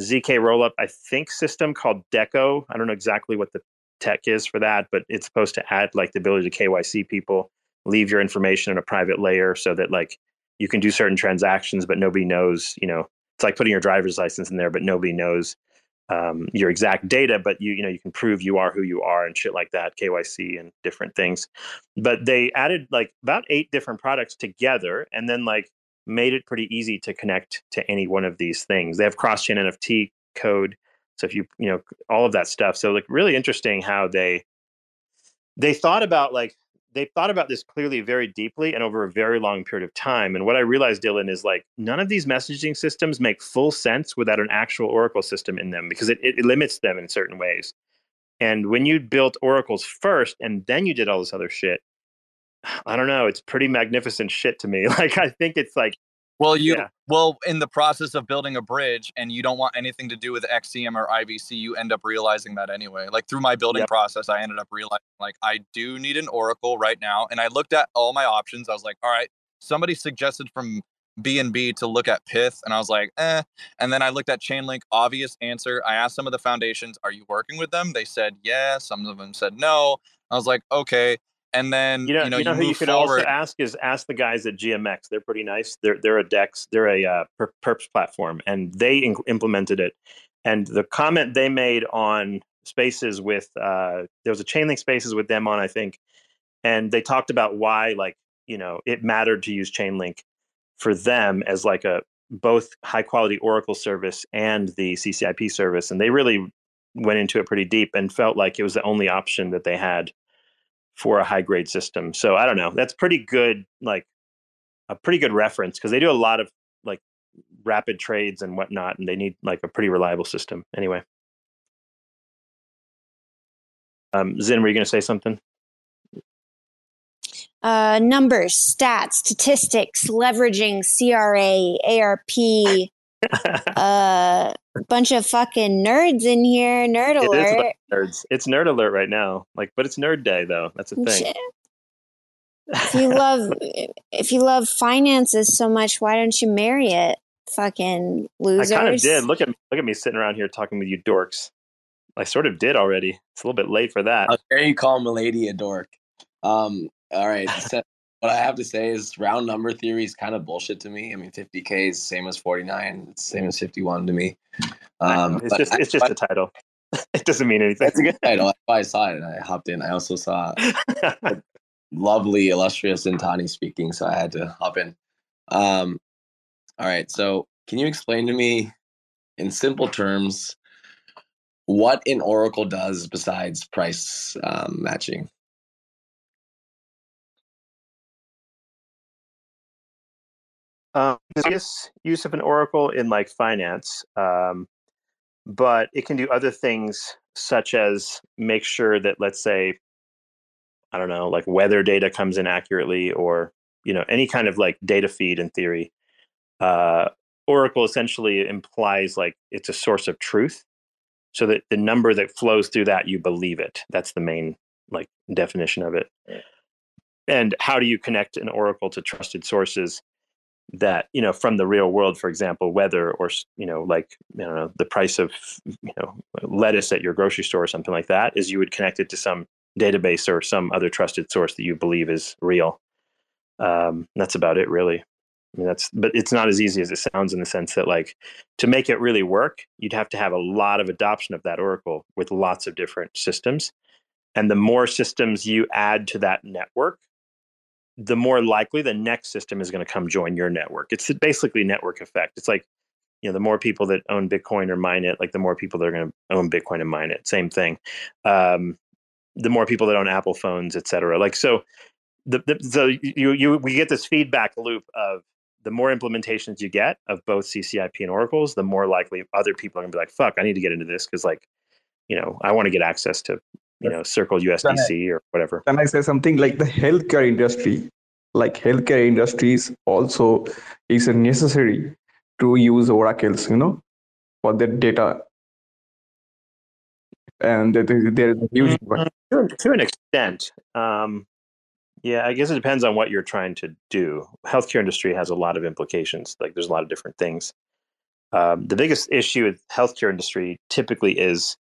ZK 0.00 0.40
rollup, 0.40 0.72
I 0.78 0.88
think, 0.88 1.30
system 1.30 1.72
called 1.72 2.02
Deco. 2.12 2.64
I 2.68 2.76
don't 2.76 2.86
know 2.86 2.92
exactly 2.92 3.36
what 3.36 3.52
the 3.54 3.60
tech 4.00 4.20
is 4.26 4.46
for 4.46 4.60
that, 4.60 4.86
but 4.92 5.02
it's 5.08 5.26
supposed 5.26 5.54
to 5.54 5.64
add 5.72 5.90
like 5.94 6.12
the 6.12 6.18
ability 6.18 6.48
to 6.50 6.64
KYC 6.64 7.08
people, 7.08 7.50
leave 7.86 8.10
your 8.10 8.20
information 8.20 8.70
in 8.70 8.78
a 8.78 8.82
private 8.82 9.18
layer 9.18 9.54
so 9.54 9.74
that 9.74 9.90
like 9.90 10.18
you 10.58 10.68
can 10.68 10.80
do 10.80 10.90
certain 10.90 11.16
transactions, 11.16 11.86
but 11.86 11.98
nobody 11.98 12.24
knows, 12.24 12.74
you 12.80 12.88
know, 12.88 13.06
it's 13.36 13.44
like 13.44 13.56
putting 13.56 13.70
your 13.70 13.80
driver's 13.80 14.18
license 14.18 14.50
in 14.50 14.56
there, 14.56 14.70
but 14.70 14.82
nobody 14.82 15.12
knows 15.12 15.56
um, 16.08 16.48
your 16.52 16.70
exact 16.70 17.08
data, 17.08 17.38
but 17.38 17.56
you, 17.60 17.72
you 17.72 17.82
know, 17.82 17.88
you 17.88 17.98
can 17.98 18.12
prove 18.12 18.42
you 18.42 18.58
are 18.58 18.72
who 18.72 18.82
you 18.82 19.02
are 19.02 19.26
and 19.26 19.36
shit 19.36 19.54
like 19.54 19.70
that, 19.72 19.94
KYC 20.00 20.60
and 20.60 20.70
different 20.82 21.14
things. 21.14 21.48
But 21.96 22.26
they 22.26 22.52
added 22.52 22.86
like 22.90 23.12
about 23.22 23.44
eight 23.48 23.70
different 23.70 24.00
products 24.00 24.36
together 24.36 25.06
and 25.12 25.28
then 25.28 25.44
like 25.44 25.70
made 26.06 26.34
it 26.34 26.46
pretty 26.46 26.68
easy 26.70 26.98
to 27.00 27.14
connect 27.14 27.62
to 27.72 27.90
any 27.90 28.06
one 28.06 28.24
of 28.24 28.36
these 28.36 28.64
things. 28.64 28.98
They 28.98 29.04
have 29.04 29.16
cross 29.16 29.44
chain 29.44 29.56
NFT 29.56 30.10
code 30.34 30.76
so 31.16 31.26
if 31.26 31.34
you 31.34 31.46
you 31.58 31.68
know 31.68 31.80
all 32.08 32.26
of 32.26 32.32
that 32.32 32.46
stuff, 32.46 32.76
so 32.76 32.92
like 32.92 33.04
really 33.08 33.36
interesting 33.36 33.82
how 33.82 34.08
they 34.08 34.44
they 35.56 35.74
thought 35.74 36.02
about 36.02 36.32
like 36.32 36.56
they 36.94 37.10
thought 37.14 37.30
about 37.30 37.48
this 37.48 37.62
clearly 37.62 38.00
very 38.00 38.28
deeply 38.28 38.72
and 38.72 38.82
over 38.82 39.04
a 39.04 39.10
very 39.10 39.40
long 39.40 39.64
period 39.64 39.84
of 39.84 39.92
time. 39.94 40.36
And 40.36 40.46
what 40.46 40.56
I 40.56 40.60
realized, 40.60 41.02
Dylan, 41.02 41.28
is 41.28 41.44
like 41.44 41.66
none 41.76 42.00
of 42.00 42.08
these 42.08 42.24
messaging 42.24 42.76
systems 42.76 43.20
make 43.20 43.42
full 43.42 43.72
sense 43.72 44.16
without 44.16 44.40
an 44.40 44.48
actual 44.50 44.88
Oracle 44.88 45.22
system 45.22 45.58
in 45.58 45.70
them 45.70 45.88
because 45.88 46.08
it, 46.08 46.18
it 46.22 46.44
limits 46.44 46.78
them 46.78 46.98
in 46.98 47.08
certain 47.08 47.36
ways. 47.36 47.74
And 48.40 48.66
when 48.66 48.86
you 48.86 49.00
built 49.00 49.36
oracles 49.42 49.84
first 49.84 50.36
and 50.40 50.64
then 50.66 50.86
you 50.86 50.94
did 50.94 51.08
all 51.08 51.18
this 51.18 51.32
other 51.32 51.48
shit, 51.48 51.80
I 52.86 52.96
don't 52.96 53.08
know, 53.08 53.26
it's 53.26 53.40
pretty 53.40 53.68
magnificent 53.68 54.30
shit 54.30 54.58
to 54.60 54.68
me. 54.68 54.86
Like 54.98 55.18
I 55.18 55.30
think 55.30 55.56
it's 55.56 55.76
like 55.76 55.96
well, 56.38 56.56
you 56.56 56.74
yeah. 56.76 56.88
well 57.06 57.38
in 57.46 57.58
the 57.58 57.68
process 57.68 58.14
of 58.14 58.26
building 58.26 58.56
a 58.56 58.62
bridge, 58.62 59.12
and 59.16 59.30
you 59.30 59.42
don't 59.42 59.58
want 59.58 59.76
anything 59.76 60.08
to 60.08 60.16
do 60.16 60.32
with 60.32 60.44
XCM 60.44 60.94
or 60.96 61.06
IBC. 61.08 61.52
You 61.52 61.76
end 61.76 61.92
up 61.92 62.00
realizing 62.04 62.54
that 62.56 62.70
anyway. 62.70 63.08
Like 63.10 63.28
through 63.28 63.40
my 63.40 63.56
building 63.56 63.80
yep. 63.80 63.88
process, 63.88 64.28
I 64.28 64.42
ended 64.42 64.58
up 64.58 64.68
realizing 64.70 64.98
like 65.20 65.36
I 65.42 65.60
do 65.72 65.98
need 65.98 66.16
an 66.16 66.28
Oracle 66.28 66.76
right 66.78 66.98
now, 67.00 67.26
and 67.30 67.40
I 67.40 67.48
looked 67.48 67.72
at 67.72 67.88
all 67.94 68.12
my 68.12 68.24
options. 68.24 68.68
I 68.68 68.72
was 68.72 68.82
like, 68.82 68.96
all 69.02 69.10
right, 69.10 69.28
somebody 69.60 69.94
suggested 69.94 70.48
from 70.52 70.82
BNB 71.20 71.76
to 71.76 71.86
look 71.86 72.08
at 72.08 72.26
Pyth, 72.26 72.58
and 72.64 72.74
I 72.74 72.78
was 72.78 72.88
like, 72.88 73.12
eh. 73.16 73.42
And 73.78 73.92
then 73.92 74.02
I 74.02 74.08
looked 74.08 74.28
at 74.28 74.40
Chainlink. 74.40 74.80
Obvious 74.90 75.36
answer. 75.40 75.82
I 75.86 75.94
asked 75.94 76.16
some 76.16 76.26
of 76.26 76.32
the 76.32 76.38
foundations, 76.40 76.98
"Are 77.04 77.12
you 77.12 77.24
working 77.28 77.58
with 77.58 77.70
them?" 77.70 77.92
They 77.92 78.04
said 78.04 78.36
yes. 78.42 78.88
Some 78.88 79.06
of 79.06 79.18
them 79.18 79.34
said 79.34 79.54
no. 79.56 79.98
I 80.30 80.36
was 80.36 80.46
like, 80.46 80.62
okay 80.72 81.18
and 81.54 81.72
then 81.72 82.08
you 82.08 82.14
know, 82.14 82.24
you 82.24 82.30
know, 82.30 82.38
you 82.38 82.44
know 82.44 82.52
you 82.52 82.56
who 82.56 82.68
you 82.68 82.74
could 82.74 82.88
forward. 82.88 83.20
also 83.20 83.28
ask 83.28 83.56
is 83.58 83.76
ask 83.82 84.06
the 84.06 84.14
guys 84.14 84.44
at 84.46 84.56
GMX. 84.56 85.08
They're 85.10 85.20
pretty 85.20 85.44
nice. 85.44 85.76
They're 85.82 85.98
they're 86.02 86.18
a 86.18 86.28
Dex. 86.28 86.66
They're 86.70 86.88
a 86.88 87.04
uh, 87.04 87.24
perps 87.64 87.90
platform, 87.92 88.40
and 88.46 88.74
they 88.74 88.98
in- 88.98 89.16
implemented 89.26 89.80
it. 89.80 89.94
And 90.44 90.66
the 90.66 90.84
comment 90.84 91.34
they 91.34 91.48
made 91.48 91.84
on 91.92 92.40
Spaces 92.64 93.20
with 93.20 93.48
uh, 93.60 94.02
there 94.24 94.30
was 94.30 94.40
a 94.40 94.44
Chainlink 94.44 94.78
Spaces 94.78 95.14
with 95.14 95.28
them 95.28 95.46
on, 95.46 95.58
I 95.58 95.68
think, 95.68 95.98
and 96.62 96.90
they 96.90 97.00
talked 97.00 97.30
about 97.30 97.56
why 97.56 97.94
like 97.96 98.16
you 98.46 98.58
know 98.58 98.80
it 98.84 99.04
mattered 99.04 99.42
to 99.44 99.52
use 99.52 99.70
Chainlink 99.70 100.20
for 100.78 100.94
them 100.94 101.42
as 101.46 101.64
like 101.64 101.84
a 101.84 102.02
both 102.30 102.70
high 102.84 103.02
quality 103.02 103.38
Oracle 103.38 103.74
service 103.74 104.26
and 104.32 104.68
the 104.76 104.94
CCIP 104.94 105.50
service, 105.52 105.90
and 105.90 106.00
they 106.00 106.10
really 106.10 106.52
went 106.94 107.18
into 107.18 107.38
it 107.38 107.46
pretty 107.46 107.64
deep 107.64 107.90
and 107.94 108.12
felt 108.12 108.36
like 108.36 108.58
it 108.58 108.62
was 108.62 108.74
the 108.74 108.82
only 108.82 109.08
option 109.08 109.50
that 109.50 109.64
they 109.64 109.76
had 109.76 110.12
for 110.94 111.18
a 111.18 111.24
high 111.24 111.42
grade 111.42 111.68
system. 111.68 112.14
So 112.14 112.36
I 112.36 112.46
don't 112.46 112.56
know. 112.56 112.70
That's 112.70 112.92
pretty 112.92 113.18
good, 113.18 113.64
like 113.80 114.06
a 114.88 114.94
pretty 114.94 115.18
good 115.18 115.32
reference 115.32 115.78
because 115.78 115.90
they 115.90 116.00
do 116.00 116.10
a 116.10 116.12
lot 116.12 116.40
of 116.40 116.48
like 116.84 117.00
rapid 117.64 117.98
trades 117.98 118.42
and 118.42 118.56
whatnot, 118.56 118.98
and 118.98 119.08
they 119.08 119.16
need 119.16 119.36
like 119.42 119.60
a 119.62 119.68
pretty 119.68 119.88
reliable 119.88 120.24
system. 120.24 120.64
Anyway, 120.76 121.02
um, 124.12 124.40
Zin, 124.40 124.62
were 124.62 124.68
you 124.68 124.74
going 124.74 124.84
to 124.84 124.88
say 124.88 125.00
something? 125.00 125.38
Uh, 127.62 127.98
numbers, 128.02 128.54
stats, 128.54 129.14
statistics, 129.14 130.04
leveraging, 130.08 130.84
CRA, 130.84 131.78
ARP, 131.98 132.90
a 133.32 133.78
uh, 133.78 134.52
bunch 134.88 135.12
of 135.12 135.26
fucking 135.26 135.84
nerds 135.84 136.24
in 136.24 136.44
here. 136.44 136.86
Nerd 136.86 137.16
alert. 137.16 137.66
It 137.66 137.76
nerds. 137.92 138.24
It's 138.30 138.46
nerd 138.46 138.66
alert 138.66 138.90
right 138.90 139.08
now. 139.08 139.46
Like, 139.54 139.72
but 139.76 139.86
it's 139.86 139.96
nerd 139.96 140.24
day 140.24 140.44
though. 140.44 140.70
That's 140.74 140.92
a 140.92 140.96
thing. 140.96 141.34
if 142.68 142.94
you 142.94 143.08
love, 143.14 143.52
if 144.12 144.32
you 144.32 144.42
love 144.42 144.68
finances 144.68 145.56
so 145.56 145.68
much, 145.68 146.00
why 146.00 146.16
don't 146.16 146.40
you 146.40 146.48
marry 146.48 146.88
it? 146.88 147.18
Fucking 147.54 148.28
losers. 148.38 148.72
I 148.72 148.76
kind 148.76 148.94
of 148.94 149.00
did. 149.00 149.24
Look 149.24 149.40
at 149.40 149.48
look 149.48 149.78
at 149.78 149.84
me 149.84 149.94
sitting 149.94 150.18
around 150.18 150.36
here 150.36 150.48
talking 150.48 150.78
with 150.78 150.88
you 150.88 151.02
dorks. 151.02 151.50
I 152.16 152.24
sort 152.24 152.46
of 152.46 152.58
did 152.58 152.76
already. 152.76 153.18
It's 153.32 153.42
a 153.42 153.46
little 153.46 153.56
bit 153.56 153.68
late 153.68 153.92
for 153.92 154.02
that. 154.02 154.28
How 154.30 154.36
dare 154.50 154.62
you 154.62 154.74
call 154.74 155.00
Milady 155.00 155.48
a 155.48 155.52
dork? 155.52 155.88
Um, 156.42 156.88
all 157.10 157.28
right. 157.28 157.48
So 157.60 157.82
what 158.24 158.32
I 158.32 158.36
have 158.36 158.54
to 158.54 158.64
say 158.64 158.88
is 158.88 159.18
round 159.18 159.46
number 159.46 159.70
theory 159.74 160.02
is 160.02 160.14
kind 160.14 160.34
of 160.34 160.46
bullshit 160.46 160.80
to 160.80 160.88
me. 160.88 161.12
I 161.12 161.16
mean, 161.16 161.30
50K 161.30 161.90
is 161.90 162.02
same 162.02 162.26
as 162.26 162.38
49. 162.38 163.08
It's 163.10 163.22
same 163.22 163.44
as 163.44 163.58
51 163.58 164.06
to 164.06 164.14
me. 164.14 164.38
Um, 165.02 165.42
it's 165.44 165.54
just, 165.58 165.74
it's 165.74 165.92
just 165.92 166.08
a 166.08 166.14
title. 166.14 166.50
it 167.12 167.26
doesn't 167.26 167.46
mean 167.46 167.60
anything. 167.60 167.86
It's 167.86 167.98
a 167.98 168.02
good 168.02 168.16
title. 168.24 168.54
I 168.66 168.80
saw 168.80 169.10
it 169.10 169.16
and 169.16 169.26
I 169.26 169.40
hopped 169.40 169.68
in. 169.68 169.82
I 169.82 169.90
also 169.90 170.16
saw 170.16 170.54
lovely, 171.92 172.48
illustrious 172.48 173.04
Xintani 173.04 173.46
speaking, 173.46 173.92
so 173.92 174.06
I 174.06 174.14
had 174.14 174.32
to 174.32 174.56
hop 174.58 174.78
in. 174.78 174.96
Um, 175.48 175.98
all 176.78 176.86
right. 176.86 177.10
So 177.10 177.46
can 177.66 177.78
you 177.78 177.86
explain 177.86 178.26
to 178.28 178.32
me 178.32 178.72
in 179.36 179.50
simple 179.50 179.88
terms 179.88 180.56
what 181.66 182.02
an 182.06 182.22
Oracle 182.22 182.64
does 182.64 183.06
besides 183.06 183.66
price 183.66 184.34
um, 184.42 184.78
matching? 184.80 185.28
Um, 190.94 191.18
biggest 191.34 191.90
use 192.04 192.24
of 192.24 192.34
an 192.34 192.40
Oracle 192.40 192.90
in 192.90 193.08
like 193.08 193.28
finance, 193.28 194.04
um, 194.16 194.68
but 195.44 195.88
it 195.92 196.06
can 196.06 196.16
do 196.16 196.28
other 196.28 196.52
things 196.52 197.16
such 197.34 197.74
as 197.74 198.20
make 198.38 198.62
sure 198.62 199.00
that, 199.00 199.16
let's 199.18 199.42
say, 199.42 199.78
I 200.92 200.98
don't 200.98 201.08
know, 201.08 201.28
like 201.28 201.46
weather 201.48 201.82
data 201.82 202.10
comes 202.10 202.38
in 202.38 202.46
accurately, 202.46 203.12
or 203.12 203.52
you 203.84 203.92
know, 203.92 204.04
any 204.08 204.28
kind 204.28 204.46
of 204.46 204.56
like 204.56 204.78
data 204.84 205.08
feed 205.08 205.40
in 205.40 205.50
theory. 205.50 205.92
Uh, 206.60 207.08
Oracle 207.48 207.84
essentially 207.84 208.46
implies 208.46 209.16
like 209.16 209.34
it's 209.50 209.68
a 209.68 209.72
source 209.72 210.06
of 210.06 210.18
truth, 210.20 210.64
so 211.32 211.46
that 211.46 211.62
the 211.70 211.76
number 211.76 212.14
that 212.14 212.36
flows 212.36 212.68
through 212.68 212.84
that 212.84 213.08
you 213.08 213.18
believe 213.18 213.58
it. 213.58 213.80
That's 213.90 214.12
the 214.12 214.20
main 214.20 214.54
like 214.92 215.08
definition 215.34 215.82
of 215.82 215.94
it. 215.94 216.06
And 217.26 217.54
how 217.58 217.80
do 217.80 217.86
you 217.86 217.98
connect 217.98 218.36
an 218.36 218.48
Oracle 218.48 218.90
to 218.90 219.02
trusted 219.02 219.44
sources? 219.44 220.00
That 220.72 221.08
you 221.12 221.20
know 221.20 221.32
from 221.32 221.56
the 221.56 221.66
real 221.66 221.90
world 221.92 222.18
for 222.18 222.28
example 222.28 222.72
weather 222.72 223.12
or 223.12 223.28
you 223.56 223.66
know 223.66 223.82
like 223.82 224.16
you 224.36 224.44
know 224.44 224.72
the 224.78 224.84
price 224.84 225.18
of 225.18 225.30
you 225.64 225.92
know 225.96 226.14
lettuce 226.42 226.90
at 226.90 227.02
your 227.02 227.12
grocery 227.12 227.44
store 227.44 227.62
or 227.62 227.66
something 227.66 227.92
like 227.92 228.06
that 228.06 228.32
is 228.36 228.50
you 228.50 228.58
would 228.58 228.70
connect 228.70 228.98
it 228.98 229.08
to 229.08 229.16
some 229.16 229.46
database 229.78 230.28
or 230.28 230.40
some 230.40 230.70
other 230.72 230.88
trusted 230.88 231.30
source 231.30 231.54
that 231.54 231.64
you 231.64 231.74
believe 231.74 232.08
is 232.08 232.36
real. 232.40 232.80
Um, 233.58 234.08
that's 234.16 234.34
about 234.34 234.58
it 234.58 234.68
really. 234.68 235.00
I 235.00 235.58
mean, 235.58 235.66
that's 235.66 235.90
but 235.92 236.10
it's 236.14 236.32
not 236.32 236.48
as 236.48 236.60
easy 236.60 236.80
as 236.80 236.90
it 236.90 236.98
sounds 237.12 237.32
in 237.32 237.40
the 237.40 237.46
sense 237.46 237.74
that 237.74 237.86
like 237.86 238.16
to 238.58 238.66
make 238.66 238.88
it 238.88 239.00
really 239.00 239.22
work 239.22 239.62
you'd 239.78 239.92
have 239.92 240.08
to 240.10 240.16
have 240.16 240.32
a 240.32 240.38
lot 240.38 240.80
of 240.80 240.88
adoption 240.88 241.34
of 241.34 241.42
that 241.44 241.60
oracle 241.60 242.04
with 242.16 242.30
lots 242.30 242.66
of 242.66 242.74
different 242.74 243.16
systems. 243.16 243.72
And 244.34 244.50
the 244.50 244.56
more 244.56 244.88
systems 244.88 245.46
you 245.46 245.66
add 245.72 246.08
to 246.08 246.18
that 246.20 246.40
network 246.42 246.98
the 247.96 248.16
more 248.16 248.42
likely 248.42 248.82
the 248.82 248.94
next 248.94 249.30
system 249.30 249.60
is 249.60 249.70
going 249.70 249.84
to 249.84 249.90
come 249.90 250.08
join 250.08 250.36
your 250.36 250.50
network. 250.50 250.92
It's 250.92 251.10
basically 251.20 251.64
network 251.64 252.00
effect. 252.00 252.32
It's 252.36 252.48
like, 252.48 252.66
you 253.22 253.28
know, 253.28 253.32
the 253.32 253.40
more 253.40 253.58
people 253.58 253.86
that 253.86 254.02
own 254.08 254.28
Bitcoin 254.28 254.68
or 254.68 254.76
mine 254.76 255.04
it, 255.04 255.18
like 255.20 255.32
the 255.32 255.38
more 255.38 255.54
people 255.54 255.78
that 255.78 255.86
are 255.86 255.92
going 255.92 256.08
to 256.08 256.36
own 256.36 256.50
Bitcoin 256.50 256.80
and 256.80 256.90
mine 256.90 257.10
it. 257.10 257.26
Same 257.26 257.48
thing. 257.48 257.78
Um, 258.24 258.78
the 259.36 259.50
more 259.50 259.66
people 259.66 259.86
that 259.86 259.96
own 259.96 260.08
Apple 260.08 260.34
phones, 260.34 260.76
et 260.76 260.86
cetera. 260.86 261.18
Like 261.18 261.36
so, 261.36 261.62
the, 262.26 262.42
the 262.46 262.58
so 262.62 262.86
you 262.86 263.32
you 263.32 263.58
we 263.58 263.74
get 263.74 263.88
this 263.88 264.06
feedback 264.06 264.52
loop 264.56 264.84
of 264.94 265.22
the 265.64 265.70
more 265.70 265.94
implementations 265.94 266.60
you 266.60 266.68
get 266.68 266.98
of 267.08 267.24
both 267.26 267.46
CCIP 267.46 268.00
and 268.00 268.10
Oracles, 268.10 268.54
the 268.54 268.62
more 268.62 268.86
likely 268.86 269.24
other 269.34 269.54
people 269.54 269.80
are 269.80 269.82
going 269.82 269.92
to 269.92 269.96
be 269.96 270.00
like, 270.00 270.10
"Fuck, 270.10 270.34
I 270.38 270.42
need 270.42 270.54
to 270.54 270.60
get 270.60 270.72
into 270.72 270.84
this 270.84 271.06
because 271.06 271.24
like, 271.24 271.48
you 272.08 272.16
know, 272.16 272.38
I 272.42 272.52
want 272.52 272.66
to 272.66 272.70
get 272.70 272.82
access 272.82 273.22
to 273.22 273.40
you 273.80 273.90
know 273.90 274.02
circle 274.02 274.38
usdc 274.38 275.10
or 275.10 275.22
whatever. 275.30 275.62
can 275.66 275.78
i 275.78 275.84
say 275.84 276.00
something 276.02 276.36
like 276.36 276.58
the 276.58 276.64
healthcare 276.64 277.26
industry 277.26 277.88
like 278.34 278.54
healthcare 278.54 279.06
industries 279.06 279.72
also 279.86 280.44
is 280.88 281.08
necessary 281.08 281.94
to 282.40 282.56
use 282.56 282.90
oracles 282.90 283.48
you 283.50 283.56
know 283.56 283.80
for 284.42 284.52
their 284.52 284.68
data. 284.68 285.20
And 287.40 287.74
there 287.74 287.84
is 287.84 288.36
a 288.42 288.48
huge 288.52 288.78
mm-hmm. 288.80 289.46
to 289.58 289.72
an 289.72 289.80
extent 289.80 290.52
um, 290.74 291.26
yeah 292.02 292.26
i 292.26 292.32
guess 292.32 292.50
it 292.50 292.54
depends 292.54 292.84
on 292.84 292.94
what 292.94 293.10
you're 293.10 293.22
trying 293.22 293.54
to 293.56 293.74
do. 293.90 294.26
Healthcare 294.46 294.80
industry 294.80 295.14
has 295.14 295.30
a 295.30 295.34
lot 295.34 295.56
of 295.56 295.64
implications 295.64 296.36
like 296.40 296.54
there's 296.54 296.68
a 296.68 296.72
lot 296.72 296.82
of 296.82 296.88
different 296.88 297.18
things. 297.18 297.52
Um, 298.32 298.66
the 298.66 298.76
biggest 298.76 299.08
issue 299.12 299.44
with 299.44 299.60
healthcare 299.68 300.10
industry 300.10 300.58
typically 300.70 301.18
is 301.18 301.56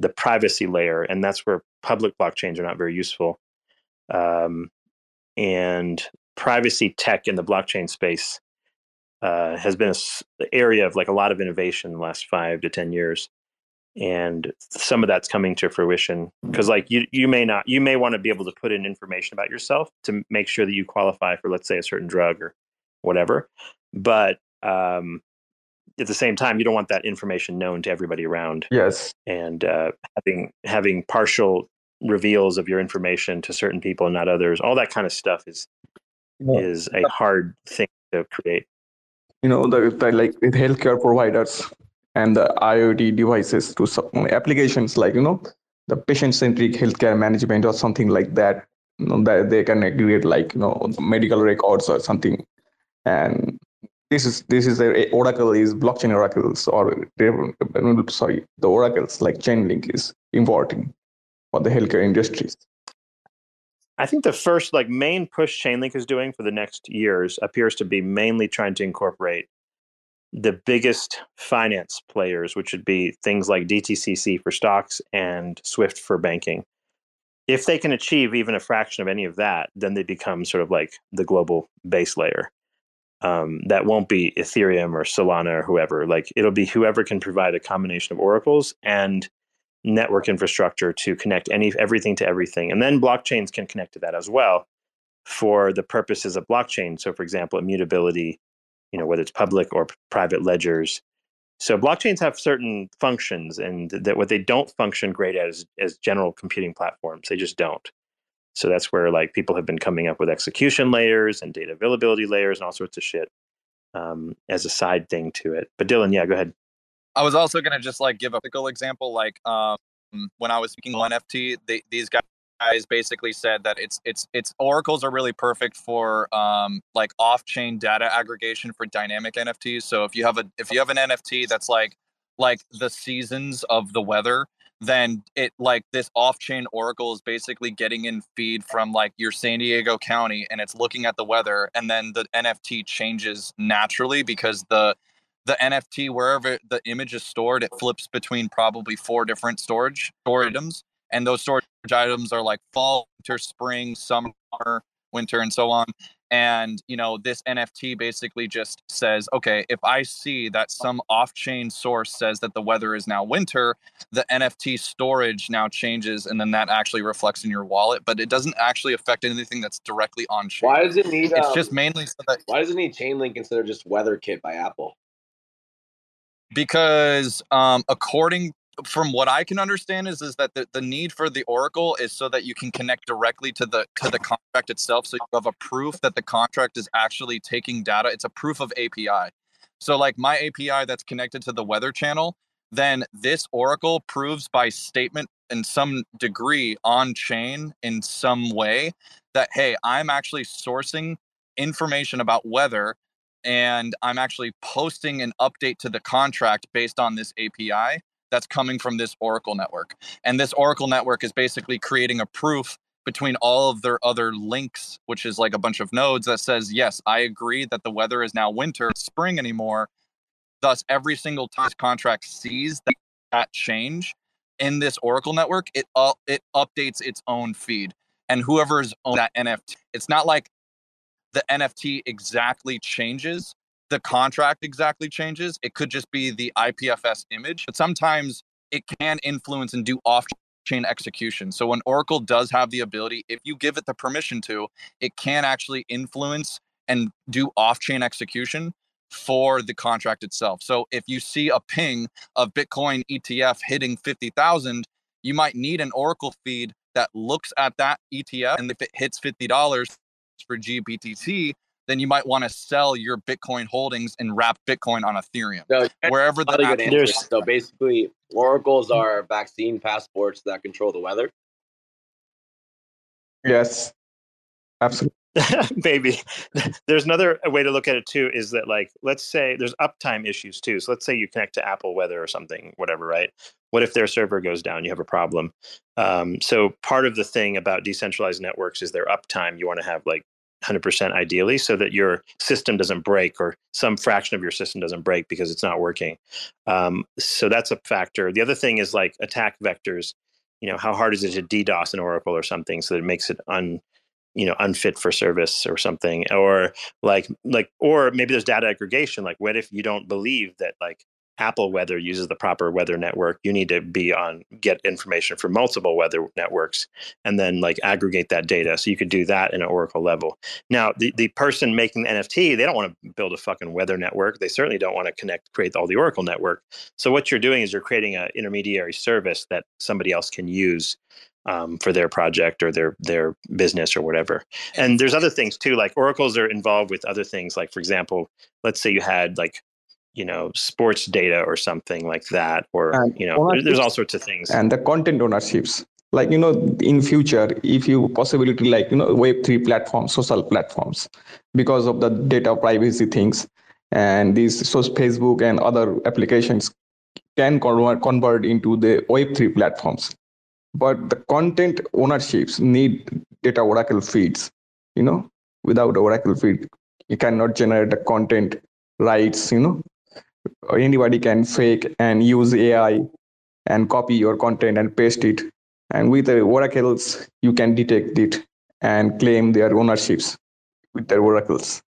the 0.00 0.08
privacy 0.08 0.66
layer, 0.66 1.02
and 1.02 1.22
that's 1.22 1.46
where 1.46 1.62
public 1.82 2.16
blockchains 2.18 2.58
are 2.58 2.62
not 2.62 2.78
very 2.78 2.94
useful. 2.94 3.38
Um, 4.12 4.70
and 5.36 6.02
privacy 6.36 6.94
tech 6.96 7.26
in 7.28 7.34
the 7.34 7.44
blockchain 7.44 7.88
space 7.88 8.40
uh, 9.22 9.56
has 9.56 9.76
been 9.76 9.88
an 9.88 10.46
area 10.52 10.86
of 10.86 10.94
like 10.94 11.08
a 11.08 11.12
lot 11.12 11.32
of 11.32 11.40
innovation 11.40 11.90
in 11.90 11.96
the 11.96 12.02
last 12.02 12.26
five 12.26 12.60
to 12.60 12.68
ten 12.68 12.92
years, 12.92 13.28
and 13.96 14.52
some 14.58 15.02
of 15.02 15.08
that's 15.08 15.28
coming 15.28 15.54
to 15.56 15.70
fruition 15.70 16.30
because 16.44 16.68
like 16.68 16.86
you 16.90 17.06
you 17.12 17.26
may 17.26 17.44
not 17.44 17.66
you 17.66 17.80
may 17.80 17.96
want 17.96 18.12
to 18.12 18.18
be 18.18 18.28
able 18.28 18.44
to 18.44 18.52
put 18.60 18.72
in 18.72 18.84
information 18.84 19.34
about 19.34 19.50
yourself 19.50 19.88
to 20.04 20.22
make 20.30 20.48
sure 20.48 20.66
that 20.66 20.74
you 20.74 20.84
qualify 20.84 21.36
for 21.36 21.50
let's 21.50 21.66
say 21.66 21.78
a 21.78 21.82
certain 21.82 22.06
drug 22.06 22.40
or 22.40 22.54
whatever, 23.02 23.48
but 23.94 24.38
um, 24.62 25.22
at 25.98 26.06
the 26.06 26.14
same 26.14 26.36
time, 26.36 26.58
you 26.58 26.64
don't 26.64 26.74
want 26.74 26.88
that 26.88 27.04
information 27.04 27.58
known 27.58 27.82
to 27.82 27.90
everybody 27.90 28.26
around. 28.26 28.66
Yes. 28.70 29.12
And 29.26 29.64
uh, 29.64 29.92
having 30.16 30.52
having 30.64 31.04
partial 31.04 31.68
reveals 32.02 32.58
of 32.58 32.68
your 32.68 32.80
information 32.80 33.40
to 33.42 33.52
certain 33.52 33.80
people 33.80 34.06
and 34.06 34.14
not 34.14 34.28
others, 34.28 34.60
all 34.60 34.74
that 34.74 34.90
kind 34.90 35.06
of 35.06 35.12
stuff 35.12 35.44
is 35.46 35.66
yeah. 36.38 36.60
is 36.60 36.88
a 36.92 37.08
hard 37.08 37.54
thing 37.66 37.88
to 38.12 38.24
create. 38.24 38.66
You 39.42 39.48
know, 39.48 39.66
the, 39.66 39.90
the 39.90 40.12
like 40.12 40.34
with 40.40 40.54
healthcare 40.54 41.00
providers 41.00 41.62
and 42.14 42.36
the 42.36 42.52
IoT 42.60 43.16
devices 43.16 43.74
to 43.74 43.86
some 43.86 44.10
applications 44.30 44.96
like 44.96 45.14
you 45.14 45.22
know 45.22 45.42
the 45.88 45.96
patient-centric 45.96 46.72
healthcare 46.72 47.16
management 47.16 47.64
or 47.64 47.72
something 47.72 48.08
like 48.08 48.34
that. 48.34 48.66
You 48.98 49.06
know, 49.06 49.22
that 49.24 49.50
they 49.50 49.62
can 49.62 49.82
aggregate 49.82 50.24
like 50.24 50.54
you 50.54 50.60
know 50.60 50.90
medical 50.98 51.40
records 51.40 51.88
or 51.88 52.00
something, 52.00 52.44
and 53.04 53.58
this 54.10 54.24
is 54.24 54.42
this 54.48 54.66
is 54.66 54.80
a, 54.80 55.10
oracle 55.10 55.52
is 55.52 55.74
blockchain 55.74 56.14
oracles 56.14 56.68
or 56.68 57.06
sorry 58.08 58.44
the 58.58 58.68
oracles 58.68 59.20
like 59.20 59.38
chainlink 59.38 59.92
is 59.94 60.14
important 60.32 60.94
for 61.50 61.60
the 61.60 61.70
healthcare 61.70 62.04
industries. 62.04 62.56
I 63.98 64.06
think 64.06 64.24
the 64.24 64.32
first 64.32 64.72
like 64.72 64.88
main 64.88 65.26
push 65.26 65.62
chainlink 65.64 65.96
is 65.96 66.06
doing 66.06 66.32
for 66.32 66.42
the 66.42 66.50
next 66.50 66.88
years 66.88 67.38
appears 67.42 67.74
to 67.76 67.84
be 67.84 68.00
mainly 68.00 68.46
trying 68.46 68.74
to 68.74 68.84
incorporate 68.84 69.48
the 70.32 70.60
biggest 70.66 71.22
finance 71.36 72.02
players 72.08 72.54
which 72.54 72.72
would 72.72 72.84
be 72.84 73.16
things 73.24 73.48
like 73.48 73.66
dtcc 73.66 74.40
for 74.42 74.50
stocks 74.50 75.00
and 75.12 75.60
swift 75.64 75.98
for 75.98 76.18
banking. 76.18 76.64
If 77.48 77.66
they 77.66 77.78
can 77.78 77.92
achieve 77.92 78.34
even 78.34 78.54
a 78.54 78.60
fraction 78.60 79.02
of 79.02 79.08
any 79.08 79.24
of 79.24 79.36
that 79.36 79.70
then 79.74 79.94
they 79.94 80.02
become 80.04 80.44
sort 80.44 80.62
of 80.62 80.70
like 80.70 80.92
the 81.10 81.24
global 81.24 81.70
base 81.88 82.16
layer 82.16 82.50
um, 83.22 83.60
that 83.68 83.86
won't 83.86 84.08
be 84.08 84.32
Ethereum 84.36 84.94
or 84.94 85.04
Solana 85.04 85.60
or 85.60 85.62
whoever. 85.62 86.06
Like 86.06 86.32
it'll 86.36 86.50
be 86.50 86.66
whoever 86.66 87.04
can 87.04 87.20
provide 87.20 87.54
a 87.54 87.60
combination 87.60 88.14
of 88.14 88.20
oracles 88.20 88.74
and 88.82 89.28
network 89.84 90.28
infrastructure 90.28 90.92
to 90.92 91.16
connect 91.16 91.48
any 91.50 91.72
everything 91.78 92.16
to 92.16 92.26
everything, 92.26 92.72
and 92.72 92.82
then 92.82 93.00
blockchains 93.00 93.52
can 93.52 93.66
connect 93.66 93.94
to 93.94 93.98
that 94.00 94.14
as 94.14 94.28
well 94.30 94.66
for 95.24 95.72
the 95.72 95.82
purposes 95.82 96.36
of 96.36 96.46
blockchain. 96.48 97.00
So, 97.00 97.12
for 97.12 97.22
example, 97.22 97.58
immutability, 97.58 98.38
you 98.92 98.98
know, 98.98 99.06
whether 99.06 99.22
it's 99.22 99.30
public 99.32 99.72
or 99.72 99.86
private 100.10 100.42
ledgers, 100.44 101.02
So 101.58 101.78
blockchains 101.78 102.20
have 102.20 102.38
certain 102.38 102.90
functions, 103.00 103.58
and 103.58 103.90
that 103.90 104.16
what 104.16 104.28
they 104.28 104.38
don't 104.38 104.70
function 104.76 105.12
great 105.12 105.36
as 105.36 105.64
as 105.80 105.96
general 105.98 106.32
computing 106.32 106.74
platforms. 106.74 107.28
They 107.28 107.36
just 107.36 107.56
don't. 107.56 107.90
So 108.56 108.68
that's 108.70 108.90
where 108.90 109.10
like 109.10 109.34
people 109.34 109.54
have 109.54 109.66
been 109.66 109.78
coming 109.78 110.08
up 110.08 110.18
with 110.18 110.30
execution 110.30 110.90
layers 110.90 111.42
and 111.42 111.52
data 111.52 111.72
availability 111.72 112.26
layers 112.26 112.58
and 112.58 112.64
all 112.64 112.72
sorts 112.72 112.96
of 112.96 113.04
shit 113.04 113.30
um, 113.92 114.34
as 114.48 114.64
a 114.64 114.70
side 114.70 115.10
thing 115.10 115.30
to 115.32 115.52
it. 115.52 115.70
But 115.76 115.88
Dylan, 115.88 116.12
yeah, 116.12 116.24
go 116.24 116.34
ahead. 116.34 116.54
I 117.14 117.22
was 117.22 117.34
also 117.34 117.60
gonna 117.60 117.78
just 117.78 118.00
like 118.00 118.18
give 118.18 118.32
a 118.32 118.38
typical 118.38 118.66
example, 118.66 119.12
like 119.12 119.40
um, 119.46 119.76
when 120.38 120.50
I 120.50 120.58
was 120.58 120.72
speaking 120.72 120.94
on 120.94 121.10
NFT, 121.10 121.58
they, 121.66 121.82
these 121.90 122.08
guys 122.08 122.22
guys 122.58 122.86
basically 122.86 123.34
said 123.34 123.64
that 123.64 123.78
it's 123.78 124.00
it's 124.06 124.26
it's 124.32 124.54
oracles 124.58 125.04
are 125.04 125.10
really 125.10 125.32
perfect 125.32 125.76
for 125.76 126.34
um 126.34 126.80
like 126.94 127.12
off-chain 127.18 127.78
data 127.78 128.10
aggregation 128.14 128.72
for 128.72 128.86
dynamic 128.86 129.34
nfts 129.34 129.82
so 129.82 130.04
if 130.04 130.16
you 130.16 130.24
have 130.24 130.38
a 130.38 130.44
if 130.56 130.72
you 130.72 130.78
have 130.78 130.88
an 130.88 130.96
nft 130.96 131.46
that's 131.48 131.68
like 131.68 131.96
like 132.38 132.62
the 132.72 132.88
seasons 132.88 133.62
of 133.64 133.92
the 133.92 134.00
weather 134.00 134.46
then 134.80 135.22
it 135.34 135.52
like 135.58 135.84
this 135.92 136.10
off-chain 136.14 136.66
oracle 136.72 137.12
is 137.12 137.20
basically 137.22 137.70
getting 137.70 138.04
in 138.04 138.22
feed 138.36 138.62
from 138.64 138.92
like 138.92 139.12
your 139.16 139.32
san 139.32 139.58
diego 139.58 139.96
county 139.96 140.46
and 140.50 140.60
it's 140.60 140.74
looking 140.74 141.06
at 141.06 141.16
the 141.16 141.24
weather 141.24 141.70
and 141.74 141.88
then 141.88 142.12
the 142.14 142.26
nft 142.34 142.84
changes 142.86 143.54
naturally 143.56 144.22
because 144.22 144.64
the 144.68 144.94
the 145.46 145.56
nft 145.62 146.10
wherever 146.10 146.58
the 146.68 146.80
image 146.84 147.14
is 147.14 147.22
stored 147.22 147.62
it 147.62 147.70
flips 147.78 148.06
between 148.06 148.48
probably 148.50 148.96
four 148.96 149.24
different 149.24 149.58
storage 149.58 150.12
store 150.24 150.44
items 150.44 150.84
and 151.12 151.26
those 151.26 151.40
storage 151.40 151.64
items 151.92 152.32
are 152.32 152.42
like 152.42 152.60
fall, 152.72 153.08
winter, 153.18 153.38
spring, 153.38 153.94
summer, 153.94 154.32
winter, 155.12 155.40
and 155.40 155.52
so 155.52 155.70
on. 155.70 155.86
And 156.30 156.82
you 156.86 156.96
know, 156.96 157.18
this 157.18 157.42
NFT 157.42 157.98
basically 157.98 158.48
just 158.48 158.82
says, 158.88 159.28
okay, 159.32 159.64
if 159.68 159.82
I 159.84 160.02
see 160.02 160.48
that 160.50 160.70
some 160.70 161.00
off-chain 161.08 161.70
source 161.70 162.16
says 162.16 162.40
that 162.40 162.54
the 162.54 162.62
weather 162.62 162.94
is 162.94 163.06
now 163.06 163.24
winter, 163.24 163.76
the 164.12 164.24
NFT 164.30 164.78
storage 164.78 165.48
now 165.50 165.68
changes, 165.68 166.26
and 166.26 166.40
then 166.40 166.50
that 166.52 166.68
actually 166.68 167.02
reflects 167.02 167.44
in 167.44 167.50
your 167.50 167.64
wallet. 167.64 168.02
But 168.04 168.20
it 168.20 168.28
doesn't 168.28 168.54
actually 168.58 168.94
affect 168.94 169.24
anything 169.24 169.60
that's 169.60 169.78
directly 169.80 170.26
on 170.28 170.48
chain. 170.48 170.68
Why 170.68 170.82
does 170.82 170.96
it 170.96 171.06
need? 171.06 171.32
It's 171.32 171.48
um, 171.48 171.54
just 171.54 171.72
mainly 171.72 172.06
so 172.06 172.14
that. 172.26 172.42
Why 172.46 172.60
does 172.60 172.70
it 172.70 172.76
need 172.76 172.94
Chainlink 172.94 173.36
instead 173.36 173.58
of 173.58 173.66
just 173.66 173.88
WeatherKit 173.88 174.40
by 174.42 174.54
Apple? 174.54 174.96
because 176.54 177.42
um, 177.50 177.84
according 177.88 178.52
from 178.84 179.12
what 179.12 179.28
I 179.28 179.44
can 179.44 179.58
understand 179.58 180.08
is 180.08 180.20
is 180.20 180.36
that 180.36 180.54
the, 180.54 180.68
the 180.72 180.80
need 180.80 181.12
for 181.12 181.30
the 181.30 181.44
Oracle 181.44 181.96
is 181.96 182.12
so 182.12 182.28
that 182.28 182.44
you 182.44 182.54
can 182.54 182.70
connect 182.70 183.06
directly 183.06 183.52
to 183.52 183.66
the 183.66 183.86
to 183.96 184.10
the 184.10 184.18
contract 184.18 184.70
itself. 184.70 185.06
So 185.06 185.16
you 185.16 185.26
have 185.32 185.46
a 185.46 185.52
proof 185.52 186.00
that 186.00 186.14
the 186.14 186.22
contract 186.22 186.76
is 186.76 186.88
actually 186.94 187.40
taking 187.40 187.82
data. 187.82 188.08
It's 188.08 188.24
a 188.24 188.28
proof 188.28 188.60
of 188.60 188.72
API. 188.76 189.30
So 189.80 189.96
like 189.96 190.18
my 190.18 190.36
API 190.38 190.84
that's 190.86 191.02
connected 191.02 191.42
to 191.42 191.52
the 191.52 191.64
weather 191.64 191.92
channel, 191.92 192.36
then 192.70 193.04
this 193.12 193.46
Oracle 193.52 194.00
proves 194.06 194.48
by 194.48 194.68
statement 194.68 195.28
in 195.50 195.64
some 195.64 196.04
degree 196.18 196.76
on 196.84 197.14
chain 197.14 197.72
in 197.82 198.02
some 198.02 198.50
way 198.50 198.92
that 199.34 199.48
hey, 199.52 199.76
I'm 199.84 200.10
actually 200.10 200.44
sourcing 200.44 201.16
information 201.56 202.20
about 202.20 202.46
weather 202.46 202.96
and 203.44 203.94
I'm 204.02 204.18
actually 204.18 204.52
posting 204.60 205.22
an 205.22 205.32
update 205.40 205.78
to 205.78 205.88
the 205.88 206.00
contract 206.00 206.66
based 206.74 206.98
on 206.98 207.14
this 207.14 207.32
API 207.38 208.02
that's 208.30 208.46
coming 208.46 208.78
from 208.78 208.96
this 208.96 209.16
Oracle 209.20 209.54
network. 209.54 209.96
And 210.24 210.38
this 210.38 210.52
Oracle 210.52 210.86
network 210.86 211.24
is 211.24 211.32
basically 211.32 211.78
creating 211.78 212.20
a 212.20 212.26
proof 212.26 212.78
between 213.04 213.36
all 213.36 213.70
of 213.70 213.82
their 213.82 213.98
other 214.04 214.34
links, 214.34 214.98
which 215.06 215.24
is 215.24 215.38
like 215.38 215.54
a 215.54 215.58
bunch 215.58 215.80
of 215.80 215.92
nodes 215.92 216.26
that 216.26 216.40
says, 216.40 216.72
yes, 216.72 217.00
I 217.06 217.20
agree 217.20 217.64
that 217.66 217.84
the 217.84 217.90
weather 217.90 218.22
is 218.22 218.34
now 218.34 218.50
winter, 218.50 218.90
spring 218.96 219.38
anymore. 219.38 219.88
Thus, 220.60 220.84
every 220.88 221.16
single 221.16 221.48
time 221.48 221.70
contract 221.78 222.24
sees 222.24 222.80
that, 222.84 222.94
that 223.30 223.52
change 223.52 224.14
in 224.58 224.80
this 224.80 224.98
Oracle 225.02 225.34
network, 225.34 225.68
it 225.74 225.86
uh, 225.94 226.14
it 226.26 226.42
updates 226.54 227.00
its 227.00 227.22
own 227.28 227.54
feed. 227.54 227.94
And 228.28 228.42
whoever's 228.42 228.92
on 229.04 229.16
that 229.16 229.32
NFT, 229.36 229.76
it's 229.92 230.08
not 230.08 230.26
like 230.26 230.50
the 231.32 231.44
NFT 231.48 232.02
exactly 232.06 232.78
changes 232.80 233.54
the 233.90 234.00
contract 234.00 234.64
exactly 234.64 235.08
changes. 235.08 235.58
It 235.62 235.74
could 235.74 235.90
just 235.90 236.10
be 236.10 236.30
the 236.30 236.52
IPFS 236.56 237.26
image, 237.30 237.66
but 237.66 237.76
sometimes 237.76 238.42
it 238.70 238.84
can 239.00 239.18
influence 239.22 239.72
and 239.74 239.84
do 239.84 239.98
off 240.04 240.26
chain 240.64 240.84
execution. 240.84 241.52
So 241.52 241.68
when 241.68 241.80
Oracle 241.86 242.20
does 242.20 242.50
have 242.50 242.70
the 242.70 242.80
ability, 242.80 243.24
if 243.28 243.38
you 243.44 243.56
give 243.56 243.76
it 243.76 243.86
the 243.86 243.94
permission 243.94 244.40
to, 244.42 244.66
it 245.00 245.16
can 245.16 245.44
actually 245.44 245.84
influence 245.88 246.58
and 246.88 247.10
do 247.30 247.50
off 247.56 247.78
chain 247.80 248.02
execution 248.02 248.72
for 249.10 249.62
the 249.62 249.74
contract 249.74 250.24
itself. 250.24 250.62
So 250.62 250.86
if 250.90 251.04
you 251.06 251.20
see 251.20 251.48
a 251.48 251.60
ping 251.60 252.08
of 252.34 252.52
Bitcoin 252.52 253.04
ETF 253.10 253.60
hitting 253.64 253.96
50,000, 253.96 254.84
you 255.22 255.34
might 255.34 255.54
need 255.54 255.80
an 255.80 255.92
Oracle 255.94 256.34
feed 256.44 256.72
that 256.94 257.10
looks 257.14 257.52
at 257.56 257.76
that 257.78 258.00
ETF. 258.12 258.58
And 258.58 258.70
if 258.70 258.82
it 258.82 258.90
hits 258.94 259.20
$50 259.20 259.96
for 260.46 260.58
GBTC, 260.58 261.54
then 261.86 261.98
you 261.98 262.06
might 262.06 262.26
want 262.26 262.44
to 262.44 262.50
sell 262.50 262.96
your 262.96 263.18
Bitcoin 263.18 263.66
holdings 263.66 264.14
and 264.18 264.36
wrap 264.36 264.58
Bitcoin 264.66 265.04
on 265.04 265.14
Ethereum. 265.14 265.64
So, 265.70 265.88
Wherever 266.08 266.44
the 266.44 266.52
actual- 266.64 266.90
so 267.28 267.42
basically, 267.42 268.10
oracles 268.34 268.90
are 268.90 269.22
vaccine 269.24 269.78
passports 269.78 270.42
that 270.46 270.62
control 270.62 270.92
the 270.92 271.00
weather. 271.00 271.30
Yes, 273.44 273.92
absolutely. 274.80 275.14
Maybe 275.84 276.18
there's 276.86 277.04
another 277.04 277.38
way 277.44 277.62
to 277.62 277.70
look 277.70 277.88
at 277.88 277.96
it 277.96 278.06
too. 278.06 278.30
Is 278.32 278.50
that 278.52 278.66
like 278.68 278.90
let's 279.02 279.22
say 279.22 279.54
there's 279.56 279.74
uptime 279.80 280.26
issues 280.26 280.60
too. 280.60 280.80
So 280.80 280.92
let's 280.92 281.04
say 281.04 281.14
you 281.14 281.28
connect 281.28 281.54
to 281.54 281.68
Apple 281.68 281.94
Weather 281.94 282.22
or 282.22 282.26
something, 282.26 282.72
whatever, 282.76 283.06
right? 283.06 283.30
What 283.70 283.82
if 283.82 283.92
their 283.92 284.06
server 284.06 284.40
goes 284.40 284.62
down? 284.62 284.84
You 284.84 284.90
have 284.90 284.98
a 284.98 285.04
problem. 285.04 285.52
Um, 285.98 286.40
so 286.40 286.74
part 286.82 287.06
of 287.06 287.16
the 287.16 287.24
thing 287.24 287.56
about 287.56 287.84
decentralized 287.84 288.40
networks 288.40 288.80
is 288.80 288.92
their 288.92 289.06
uptime. 289.06 289.58
You 289.58 289.66
want 289.66 289.80
to 289.80 289.86
have 289.86 290.02
like 290.06 290.22
100% 290.66 291.12
ideally 291.12 291.58
so 291.58 291.76
that 291.76 291.92
your 291.92 292.22
system 292.40 292.76
doesn't 292.76 293.04
break 293.04 293.40
or 293.40 293.56
some 293.72 293.96
fraction 293.96 294.36
of 294.36 294.42
your 294.42 294.50
system 294.50 294.80
doesn't 294.80 295.02
break 295.02 295.28
because 295.28 295.50
it's 295.50 295.62
not 295.62 295.80
working. 295.80 296.16
Um, 296.66 297.04
so 297.18 297.48
that's 297.48 297.70
a 297.70 297.76
factor. 297.84 298.32
The 298.32 298.40
other 298.40 298.54
thing 298.54 298.78
is 298.78 298.94
like 298.94 299.14
attack 299.20 299.56
vectors. 299.62 300.14
You 300.60 300.70
know 300.70 300.78
how 300.78 300.94
hard 300.94 301.14
is 301.14 301.22
it 301.22 301.32
to 301.32 301.42
ddos 301.42 301.92
an 301.92 302.00
oracle 302.00 302.34
or 302.34 302.42
something 302.42 302.80
so 302.80 302.94
that 302.94 303.00
it 303.00 303.04
makes 303.04 303.28
it 303.28 303.38
un 303.46 303.80
you 304.34 304.46
know 304.46 304.56
unfit 304.58 304.98
for 304.98 305.12
service 305.12 305.66
or 305.66 305.76
something? 305.76 306.24
Or 306.32 306.72
like 307.02 307.28
like 307.44 307.70
or 307.78 308.10
maybe 308.12 308.32
there's 308.32 308.44
data 308.44 308.66
aggregation 308.66 309.22
like 309.22 309.36
what 309.38 309.56
if 309.56 309.70
you 309.70 309.82
don't 309.82 310.08
believe 310.08 310.54
that 310.58 310.74
like 310.80 311.04
Apple 311.38 311.72
Weather 311.72 311.98
uses 311.98 312.28
the 312.28 312.34
proper 312.34 312.70
weather 312.70 312.96
network, 312.96 313.38
you 313.42 313.52
need 313.52 313.68
to 313.68 313.80
be 313.80 314.12
on 314.12 314.42
get 314.60 314.80
information 314.84 315.36
from 315.36 315.52
multiple 315.52 315.96
weather 315.96 316.28
networks 316.36 316.86
and 317.24 317.38
then 317.38 317.60
like 317.60 317.78
aggregate 317.82 318.28
that 318.30 318.46
data. 318.46 318.76
So 318.78 318.90
you 318.90 318.96
could 318.96 319.08
do 319.08 319.24
that 319.26 319.52
in 319.52 319.62
an 319.62 319.68
Oracle 319.68 320.02
level. 320.02 320.38
Now, 320.70 320.92
the, 320.96 321.12
the 321.16 321.28
person 321.28 321.76
making 321.76 322.04
the 322.04 322.10
NFT, 322.10 322.56
they 322.56 322.64
don't 322.64 322.74
want 322.74 322.96
to 323.02 323.12
build 323.14 323.32
a 323.32 323.36
fucking 323.36 323.72
weather 323.72 323.96
network. 323.96 324.38
They 324.38 324.48
certainly 324.48 324.78
don't 324.78 324.94
want 324.94 325.06
to 325.06 325.14
connect, 325.14 325.52
create 325.52 325.76
all 325.76 325.86
the 325.86 325.96
Oracle 325.96 326.22
network. 326.22 326.62
So 326.96 327.10
what 327.10 327.30
you're 327.30 327.40
doing 327.40 327.62
is 327.62 327.72
you're 327.72 327.82
creating 327.82 328.16
an 328.16 328.28
intermediary 328.34 328.92
service 328.92 329.46
that 329.50 329.64
somebody 329.78 330.12
else 330.12 330.30
can 330.30 330.48
use 330.48 330.96
um, 331.46 331.78
for 331.78 331.92
their 331.92 332.08
project 332.08 332.62
or 332.62 332.70
their 332.72 332.96
their 332.98 333.36
business 333.54 333.96
or 333.96 334.02
whatever. 334.02 334.42
And 334.76 334.98
there's 334.98 335.14
other 335.14 335.30
things 335.30 335.56
too, 335.56 335.76
like 335.76 335.92
oracles 335.96 336.36
are 336.36 336.46
involved 336.46 336.90
with 336.90 337.04
other 337.04 337.24
things. 337.24 337.56
Like 337.56 337.72
for 337.72 337.78
example, 337.78 338.30
let's 338.64 338.80
say 338.80 338.90
you 338.90 339.00
had 339.00 339.38
like 339.38 339.62
you 340.16 340.24
know 340.24 340.50
sports 340.54 341.06
data 341.06 341.42
or 341.42 341.56
something 341.56 342.08
like 342.08 342.24
that 342.28 342.66
or 342.72 342.90
and 342.90 343.14
you 343.20 343.26
know 343.26 343.52
there's 343.62 343.78
all 343.78 343.90
sorts 343.90 344.14
of 344.14 344.22
things. 344.22 344.50
And 344.50 344.72
the 344.72 344.78
content 344.78 345.22
ownerships. 345.22 345.84
Like 346.12 346.30
you 346.30 346.38
know 346.38 346.76
in 346.80 347.02
future 347.02 347.48
if 347.62 347.86
you 347.86 348.08
possibility 348.10 348.70
like 348.70 348.90
you 348.90 348.96
know 348.96 349.08
web3 349.08 349.64
platforms 349.64 350.14
social 350.14 350.42
platforms 350.42 351.08
because 351.54 351.86
of 351.86 352.00
the 352.00 352.08
data 352.08 352.54
privacy 352.56 353.06
things 353.06 353.46
and 353.90 354.36
these 354.36 354.66
so 354.68 354.82
facebook 354.82 355.42
and 355.42 355.58
other 355.60 355.96
applications 356.06 356.72
can 357.36 357.58
convert, 357.60 358.02
convert 358.02 358.46
into 358.46 358.76
the 358.76 359.04
web3 359.10 359.54
platforms. 359.54 360.14
But 360.74 361.10
the 361.10 361.16
content 361.28 361.80
ownerships 361.92 362.60
need 362.60 363.10
data 363.42 363.60
oracle 363.60 364.00
feeds 364.00 364.50
you 364.94 365.02
know? 365.02 365.28
Without 365.64 365.96
oracle 365.96 366.36
feed 366.36 366.68
you 367.08 367.16
cannot 367.16 367.56
generate 367.56 367.90
the 367.90 367.96
content 367.96 368.56
rights 369.00 369.52
you 369.52 369.60
know 369.60 369.82
anybody 370.72 371.18
can 371.18 371.44
fake 371.44 371.94
and 371.98 372.26
use 372.26 372.54
AI 372.54 373.00
and 373.66 373.90
copy 373.90 374.14
your 374.14 374.36
content 374.36 374.78
and 374.78 374.96
paste 374.96 375.24
it. 375.24 375.42
And 375.90 376.10
with 376.10 376.26
the 376.26 376.40
oracles, 376.40 377.28
you 377.42 377.52
can 377.52 377.74
detect 377.74 378.18
it 378.18 378.44
and 378.80 379.18
claim 379.18 379.52
their 379.52 379.76
ownerships 379.76 380.36
with 380.94 381.08
their 381.08 381.20
oracles. 381.20 381.82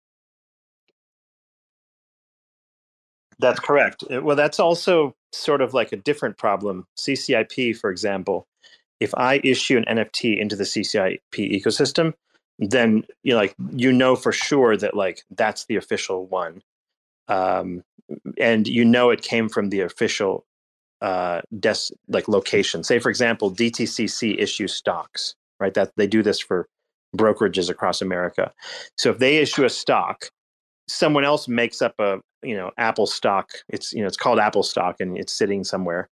That's 3.39 3.61
correct. 3.61 4.05
Uh, 4.13 4.23
well, 4.23 4.37
that's 4.37 4.61
also 4.61 5.15
sort 5.33 5.61
of 5.61 5.75
like 5.75 5.93
a 5.93 5.97
different 5.97 6.39
problem. 6.39 6.87
CCIP, 6.99 7.77
for 7.77 7.91
example, 7.91 8.47
if 9.01 9.15
I 9.17 9.41
issue 9.43 9.77
an 9.77 9.85
NFT 9.99 10.39
into 10.39 10.57
the 10.57 10.65
CCIP 10.65 11.19
ecosystem, 11.37 12.15
then 12.59 13.05
you 13.23 13.33
know, 13.33 13.39
like 13.39 13.55
you 13.73 13.93
know 13.93 14.15
for 14.15 14.33
sure 14.33 14.77
that 14.77 14.97
like 14.97 15.23
that's 15.31 15.67
the 15.67 15.77
official 15.77 16.27
one 16.27 16.63
um, 17.29 17.83
and 18.39 18.69
you 18.69 18.85
know 18.85 19.11
it 19.11 19.23
came 19.23 19.49
from 19.49 19.71
the 19.71 19.81
official 19.81 20.45
uh, 21.01 21.43
des- 21.59 21.93
like 22.09 22.29
location. 22.29 22.85
Say, 22.85 22.99
for 22.99 23.11
example, 23.11 23.51
DTCC 23.51 24.39
issues 24.39 24.75
stocks, 24.75 25.35
right? 25.61 25.75
That 25.75 25.93
they 25.97 26.07
do 26.07 26.23
this 26.23 26.41
for 26.41 26.69
brokerages 27.17 27.71
across 27.71 28.03
America. 28.03 28.53
So 28.99 29.11
if 29.11 29.19
they 29.19 29.37
issue 29.37 29.65
a 29.65 29.71
stock, 29.71 30.31
someone 30.89 31.25
else 31.25 31.49
makes 31.49 31.83
up 31.83 31.95
a 31.99 32.19
you 32.43 32.57
know 32.57 32.71
Apple 32.79 33.07
stock. 33.07 33.51
It's 33.69 33.93
you 33.93 34.01
know 34.01 34.07
it's 34.07 34.17
called 34.17 34.39
Apple 34.39 34.63
stock 34.63 34.97
and 35.01 35.19
it's 35.19 35.33
sitting 35.33 35.65
somewhere. 35.65 36.09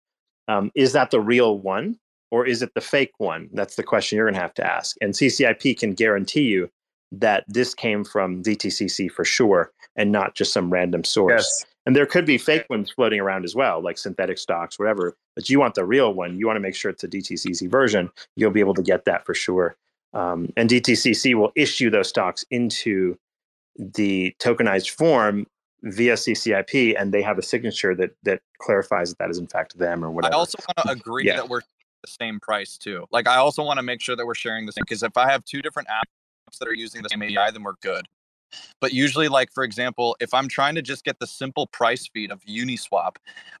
Um, 0.47 0.71
is 0.75 0.93
that 0.93 1.11
the 1.11 1.19
real 1.19 1.57
one 1.57 1.97
or 2.31 2.45
is 2.45 2.61
it 2.61 2.73
the 2.73 2.81
fake 2.81 3.13
one? 3.17 3.49
That's 3.53 3.75
the 3.75 3.83
question 3.83 4.15
you're 4.15 4.25
going 4.25 4.35
to 4.35 4.41
have 4.41 4.53
to 4.55 4.65
ask. 4.65 4.95
And 5.01 5.13
CCIP 5.13 5.77
can 5.77 5.93
guarantee 5.93 6.43
you 6.43 6.69
that 7.11 7.43
this 7.47 7.73
came 7.73 8.03
from 8.03 8.41
DTCC 8.41 9.11
for 9.11 9.25
sure 9.25 9.71
and 9.95 10.11
not 10.11 10.35
just 10.35 10.53
some 10.53 10.71
random 10.71 11.03
source. 11.03 11.43
Yes. 11.43 11.65
And 11.85 11.95
there 11.95 12.05
could 12.05 12.25
be 12.25 12.37
fake 12.37 12.65
ones 12.69 12.91
floating 12.91 13.19
around 13.19 13.43
as 13.43 13.55
well, 13.55 13.81
like 13.81 13.97
synthetic 13.97 14.37
stocks, 14.37 14.77
whatever. 14.77 15.17
But 15.35 15.49
you 15.49 15.59
want 15.59 15.75
the 15.75 15.83
real 15.83 16.13
one. 16.13 16.37
You 16.37 16.45
want 16.45 16.57
to 16.57 16.61
make 16.61 16.75
sure 16.75 16.91
it's 16.91 17.03
a 17.03 17.07
DTCC 17.07 17.69
version. 17.69 18.09
You'll 18.35 18.51
be 18.51 18.59
able 18.59 18.75
to 18.75 18.83
get 18.83 19.05
that 19.05 19.25
for 19.25 19.33
sure. 19.33 19.75
Um, 20.13 20.51
and 20.55 20.69
DTCC 20.69 21.33
will 21.35 21.51
issue 21.55 21.89
those 21.89 22.09
stocks 22.09 22.45
into 22.51 23.17
the 23.77 24.35
tokenized 24.39 24.91
form 24.91 25.47
via 25.83 26.13
CCIP, 26.13 26.99
and 26.99 27.13
they 27.13 27.21
have 27.21 27.37
a 27.37 27.41
signature 27.41 27.95
that 27.95 28.11
that 28.23 28.41
clarifies 28.59 29.09
that 29.09 29.17
that 29.19 29.29
is 29.29 29.37
in 29.37 29.47
fact 29.47 29.77
them 29.77 30.03
or 30.03 30.11
whatever. 30.11 30.35
I 30.35 30.37
also 30.37 30.57
want 30.67 30.87
to 30.87 30.91
agree 30.91 31.25
yeah. 31.25 31.37
that 31.37 31.49
we're 31.49 31.61
the 32.03 32.11
same 32.11 32.39
price 32.39 32.77
too. 32.77 33.05
Like 33.11 33.27
I 33.27 33.37
also 33.37 33.63
want 33.63 33.77
to 33.77 33.83
make 33.83 34.01
sure 34.01 34.15
that 34.15 34.25
we're 34.25 34.35
sharing 34.35 34.65
the 34.65 34.73
same 34.73 34.83
because 34.83 35.03
if 35.03 35.15
I 35.17 35.31
have 35.31 35.45
two 35.45 35.61
different 35.61 35.87
apps 35.87 36.11
that 36.59 36.67
are 36.67 36.73
using 36.73 37.01
the 37.01 37.09
same 37.09 37.23
AI, 37.23 37.51
then 37.51 37.63
we're 37.63 37.73
good. 37.81 38.07
But 38.79 38.93
usually, 38.93 39.27
like 39.27 39.51
for 39.51 39.63
example, 39.63 40.17
if 40.19 40.33
I'm 40.33 40.47
trying 40.47 40.75
to 40.75 40.81
just 40.81 41.03
get 41.03 41.19
the 41.19 41.27
simple 41.27 41.67
price 41.67 42.07
feed 42.07 42.31
of 42.31 42.41
Uniswap, 42.41 43.15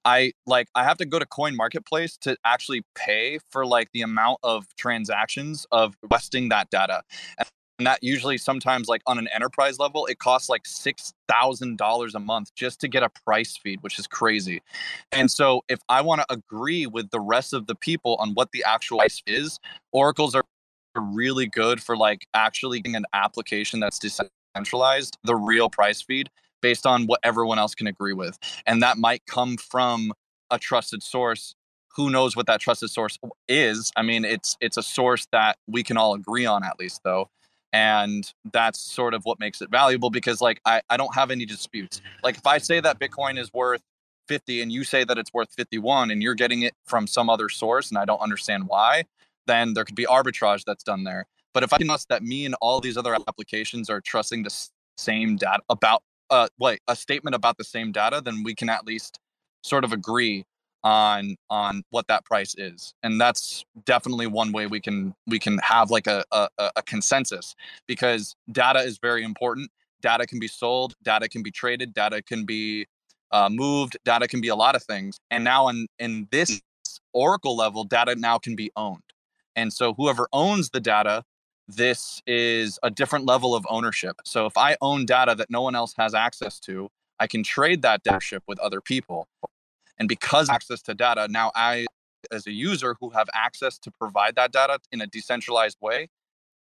I 0.05 0.33
like 0.45 0.67
I 0.75 0.83
have 0.83 0.97
to 0.97 1.05
go 1.05 1.19
to 1.19 1.25
Coin 1.25 1.55
Marketplace 1.55 2.17
to 2.17 2.37
actually 2.45 2.83
pay 2.95 3.39
for 3.49 3.65
like 3.65 3.89
the 3.93 4.01
amount 4.01 4.39
of 4.43 4.65
transactions 4.77 5.65
of 5.71 5.95
requesting 6.01 6.49
that 6.49 6.69
data. 6.69 7.03
And 7.79 7.87
that 7.87 8.03
usually 8.03 8.37
sometimes 8.37 8.87
like 8.87 9.01
on 9.07 9.17
an 9.17 9.27
enterprise 9.33 9.79
level, 9.79 10.05
it 10.05 10.19
costs 10.19 10.49
like 10.49 10.67
six 10.67 11.13
thousand 11.27 11.77
dollars 11.79 12.13
a 12.13 12.19
month 12.19 12.53
just 12.53 12.79
to 12.81 12.87
get 12.87 13.01
a 13.01 13.09
price 13.25 13.57
feed, 13.57 13.81
which 13.81 13.97
is 13.97 14.05
crazy. 14.05 14.61
And 15.11 15.31
so 15.31 15.63
if 15.67 15.79
I 15.89 16.01
want 16.01 16.21
to 16.21 16.31
agree 16.31 16.85
with 16.85 17.09
the 17.09 17.19
rest 17.19 17.53
of 17.53 17.65
the 17.65 17.73
people 17.73 18.17
on 18.19 18.35
what 18.35 18.51
the 18.51 18.63
actual 18.67 18.99
price 18.99 19.23
is, 19.25 19.59
oracles 19.91 20.35
are 20.35 20.43
really 20.95 21.47
good 21.47 21.81
for 21.81 21.95
like 21.95 22.27
actually 22.33 22.79
getting 22.81 22.95
an 22.95 23.05
application 23.13 23.79
that's 23.79 23.99
decentralized, 23.99 25.17
the 25.23 25.35
real 25.35 25.69
price 25.69 26.01
feed 26.01 26.29
based 26.61 26.85
on 26.85 27.05
what 27.05 27.19
everyone 27.23 27.59
else 27.59 27.73
can 27.73 27.87
agree 27.87 28.13
with. 28.13 28.37
And 28.67 28.81
that 28.81 28.97
might 28.97 29.25
come 29.25 29.57
from 29.57 30.13
a 30.49 30.59
trusted 30.59 31.01
source. 31.01 31.55
Who 31.95 32.09
knows 32.09 32.35
what 32.35 32.45
that 32.47 32.59
trusted 32.61 32.89
source 32.89 33.17
is? 33.47 33.91
I 33.95 34.01
mean 34.01 34.25
it's 34.25 34.55
it's 34.61 34.77
a 34.77 34.83
source 34.83 35.27
that 35.31 35.57
we 35.67 35.83
can 35.83 35.97
all 35.97 36.13
agree 36.13 36.45
on 36.45 36.63
at 36.63 36.79
least 36.79 37.01
though. 37.03 37.29
And 37.73 38.31
that's 38.51 38.79
sort 38.79 39.13
of 39.13 39.23
what 39.23 39.39
makes 39.39 39.61
it 39.61 39.69
valuable 39.69 40.09
because 40.09 40.41
like 40.41 40.59
I, 40.65 40.81
I 40.89 40.97
don't 40.97 41.15
have 41.15 41.31
any 41.31 41.45
disputes. 41.45 42.01
Like 42.23 42.37
if 42.37 42.45
i 42.45 42.57
say 42.57 42.79
that 42.79 42.99
bitcoin 42.99 43.39
is 43.39 43.51
worth 43.53 43.81
50 44.27 44.61
and 44.61 44.71
you 44.71 44.83
say 44.83 45.03
that 45.03 45.17
it's 45.17 45.33
worth 45.33 45.49
51 45.57 46.11
and 46.11 46.21
you're 46.23 46.35
getting 46.35 46.61
it 46.61 46.73
from 46.85 47.07
some 47.07 47.29
other 47.29 47.49
source 47.49 47.89
and 47.89 47.97
i 47.97 48.05
don't 48.05 48.21
understand 48.21 48.65
why 48.67 49.03
then 49.47 49.73
there 49.73 49.83
could 49.83 49.95
be 49.95 50.05
arbitrage 50.05 50.63
that's 50.65 50.83
done 50.83 51.03
there. 51.03 51.25
But 51.53 51.63
if 51.63 51.73
i 51.73 51.77
trust 51.77 52.09
that 52.09 52.23
me 52.23 52.45
and 52.45 52.55
all 52.61 52.79
these 52.79 52.97
other 52.97 53.13
applications 53.13 53.89
are 53.89 54.01
trusting 54.01 54.43
the 54.43 54.69
same 54.97 55.35
data 55.35 55.61
about 55.69 56.03
uh 56.29 56.47
wait 56.59 56.79
a 56.87 56.95
statement 56.95 57.35
about 57.35 57.57
the 57.57 57.63
same 57.63 57.91
data 57.91 58.21
then 58.23 58.43
we 58.43 58.53
can 58.53 58.69
at 58.69 58.85
least 58.85 59.19
sort 59.63 59.83
of 59.83 59.91
agree 59.91 60.45
on 60.83 61.35
on 61.49 61.83
what 61.89 62.07
that 62.07 62.25
price 62.25 62.55
is. 62.57 62.93
And 63.03 63.19
that's 63.19 63.63
definitely 63.85 64.27
one 64.27 64.51
way 64.51 64.67
we 64.67 64.79
can 64.79 65.13
we 65.27 65.39
can 65.39 65.59
have 65.59 65.91
like 65.91 66.07
a, 66.07 66.23
a, 66.31 66.49
a 66.75 66.83
consensus 66.83 67.55
because 67.87 68.35
data 68.51 68.79
is 68.79 68.97
very 68.97 69.23
important. 69.23 69.69
Data 70.01 70.25
can 70.25 70.39
be 70.39 70.47
sold 70.47 70.95
data 71.03 71.29
can 71.29 71.43
be 71.43 71.51
traded 71.51 71.93
data 71.93 72.21
can 72.23 72.45
be 72.45 72.87
uh, 73.31 73.49
moved 73.49 73.97
data 74.03 74.27
can 74.27 74.41
be 74.41 74.47
a 74.47 74.55
lot 74.55 74.75
of 74.75 74.83
things. 74.83 75.19
And 75.29 75.43
now 75.43 75.67
in 75.67 75.87
in 75.99 76.27
this 76.31 76.61
oracle 77.13 77.55
level 77.55 77.83
data 77.83 78.15
now 78.15 78.37
can 78.39 78.55
be 78.55 78.71
owned 78.75 79.03
and 79.55 79.71
so 79.73 79.93
whoever 79.93 80.27
owns 80.33 80.69
the 80.69 80.79
data 80.79 81.23
this 81.67 82.21
is 82.27 82.79
a 82.83 82.89
different 82.89 83.25
level 83.25 83.55
of 83.55 83.65
ownership 83.69 84.15
so 84.25 84.45
if 84.45 84.57
i 84.57 84.75
own 84.81 85.05
data 85.05 85.35
that 85.35 85.49
no 85.49 85.61
one 85.61 85.75
else 85.75 85.93
has 85.97 86.13
access 86.13 86.59
to 86.59 86.89
i 87.19 87.27
can 87.27 87.43
trade 87.43 87.81
that 87.81 88.03
data 88.03 88.41
with 88.47 88.59
other 88.59 88.81
people 88.81 89.27
and 90.01 90.09
because 90.09 90.49
access 90.49 90.81
to 90.83 90.95
data, 90.95 91.27
now 91.29 91.51
I, 91.53 91.85
as 92.31 92.47
a 92.47 92.51
user 92.51 92.95
who 92.99 93.11
have 93.11 93.29
access 93.35 93.77
to 93.77 93.91
provide 93.91 94.33
that 94.35 94.51
data 94.51 94.79
in 94.91 94.99
a 94.99 95.05
decentralized 95.05 95.77
way, 95.79 96.09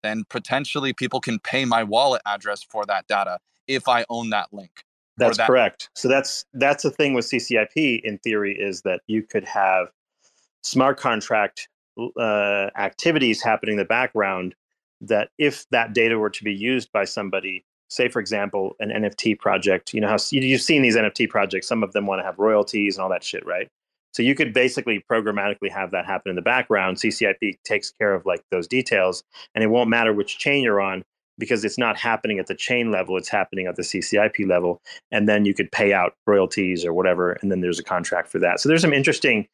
then 0.02 0.24
potentially 0.28 0.92
people 0.92 1.20
can 1.20 1.38
pay 1.38 1.64
my 1.64 1.84
wallet 1.84 2.20
address 2.26 2.64
for 2.64 2.84
that 2.86 3.06
data 3.06 3.38
if 3.68 3.86
I 3.86 4.04
own 4.10 4.30
that 4.30 4.48
link. 4.52 4.82
That's 5.18 5.36
that- 5.36 5.46
correct. 5.46 5.88
So 5.94 6.08
that's 6.08 6.46
that's 6.54 6.82
the 6.82 6.90
thing 6.90 7.14
with 7.14 7.26
CCIP 7.26 8.00
in 8.02 8.18
theory 8.18 8.58
is 8.58 8.82
that 8.82 9.02
you 9.06 9.22
could 9.22 9.44
have 9.44 9.86
smart 10.64 10.98
contract 10.98 11.68
uh, 12.18 12.70
activities 12.76 13.42
happening 13.42 13.74
in 13.74 13.78
the 13.78 13.84
background 13.84 14.54
that 15.00 15.30
if 15.38 15.66
that 15.70 15.92
data 15.92 16.18
were 16.18 16.30
to 16.30 16.44
be 16.44 16.52
used 16.52 16.90
by 16.92 17.04
somebody 17.04 17.64
say 17.90 18.08
for 18.08 18.20
example 18.20 18.76
an 18.80 18.90
nft 18.90 19.38
project 19.38 19.94
you 19.94 20.00
know 20.00 20.08
how 20.08 20.16
you've 20.30 20.60
seen 20.60 20.82
these 20.82 20.96
nft 20.96 21.28
projects 21.30 21.66
some 21.66 21.82
of 21.82 21.92
them 21.92 22.06
want 22.06 22.18
to 22.18 22.24
have 22.24 22.38
royalties 22.38 22.96
and 22.96 23.02
all 23.02 23.10
that 23.10 23.24
shit 23.24 23.44
right? 23.46 23.68
So 24.12 24.22
you 24.22 24.34
could 24.34 24.52
basically 24.52 25.04
programmatically 25.10 25.70
have 25.70 25.90
that 25.92 26.06
happen 26.06 26.30
in 26.30 26.36
the 26.36 26.42
background. 26.42 26.96
Ccip 26.96 27.56
takes 27.64 27.92
care 27.92 28.14
of 28.14 28.26
like 28.26 28.42
those 28.50 28.66
details 28.66 29.22
and 29.54 29.62
it 29.62 29.68
won't 29.68 29.90
matter 29.90 30.12
which 30.12 30.38
chain 30.38 30.62
you're 30.62 30.80
on 30.80 31.04
because 31.38 31.64
it's 31.64 31.78
not 31.78 31.96
happening 31.96 32.40
at 32.40 32.48
the 32.48 32.54
chain 32.54 32.90
level 32.90 33.16
it's 33.16 33.28
happening 33.28 33.66
at 33.66 33.76
the 33.76 33.82
ccip 33.82 34.44
level 34.48 34.80
and 35.12 35.28
then 35.28 35.44
you 35.44 35.54
could 35.54 35.70
pay 35.70 35.92
out 35.92 36.14
royalties 36.26 36.84
or 36.84 36.92
whatever 36.92 37.34
and 37.34 37.52
then 37.52 37.60
there's 37.60 37.78
a 37.78 37.84
contract 37.84 38.28
for 38.28 38.40
that. 38.40 38.58
So 38.58 38.68
there's 38.68 38.82
some 38.82 38.92
interesting 38.92 39.46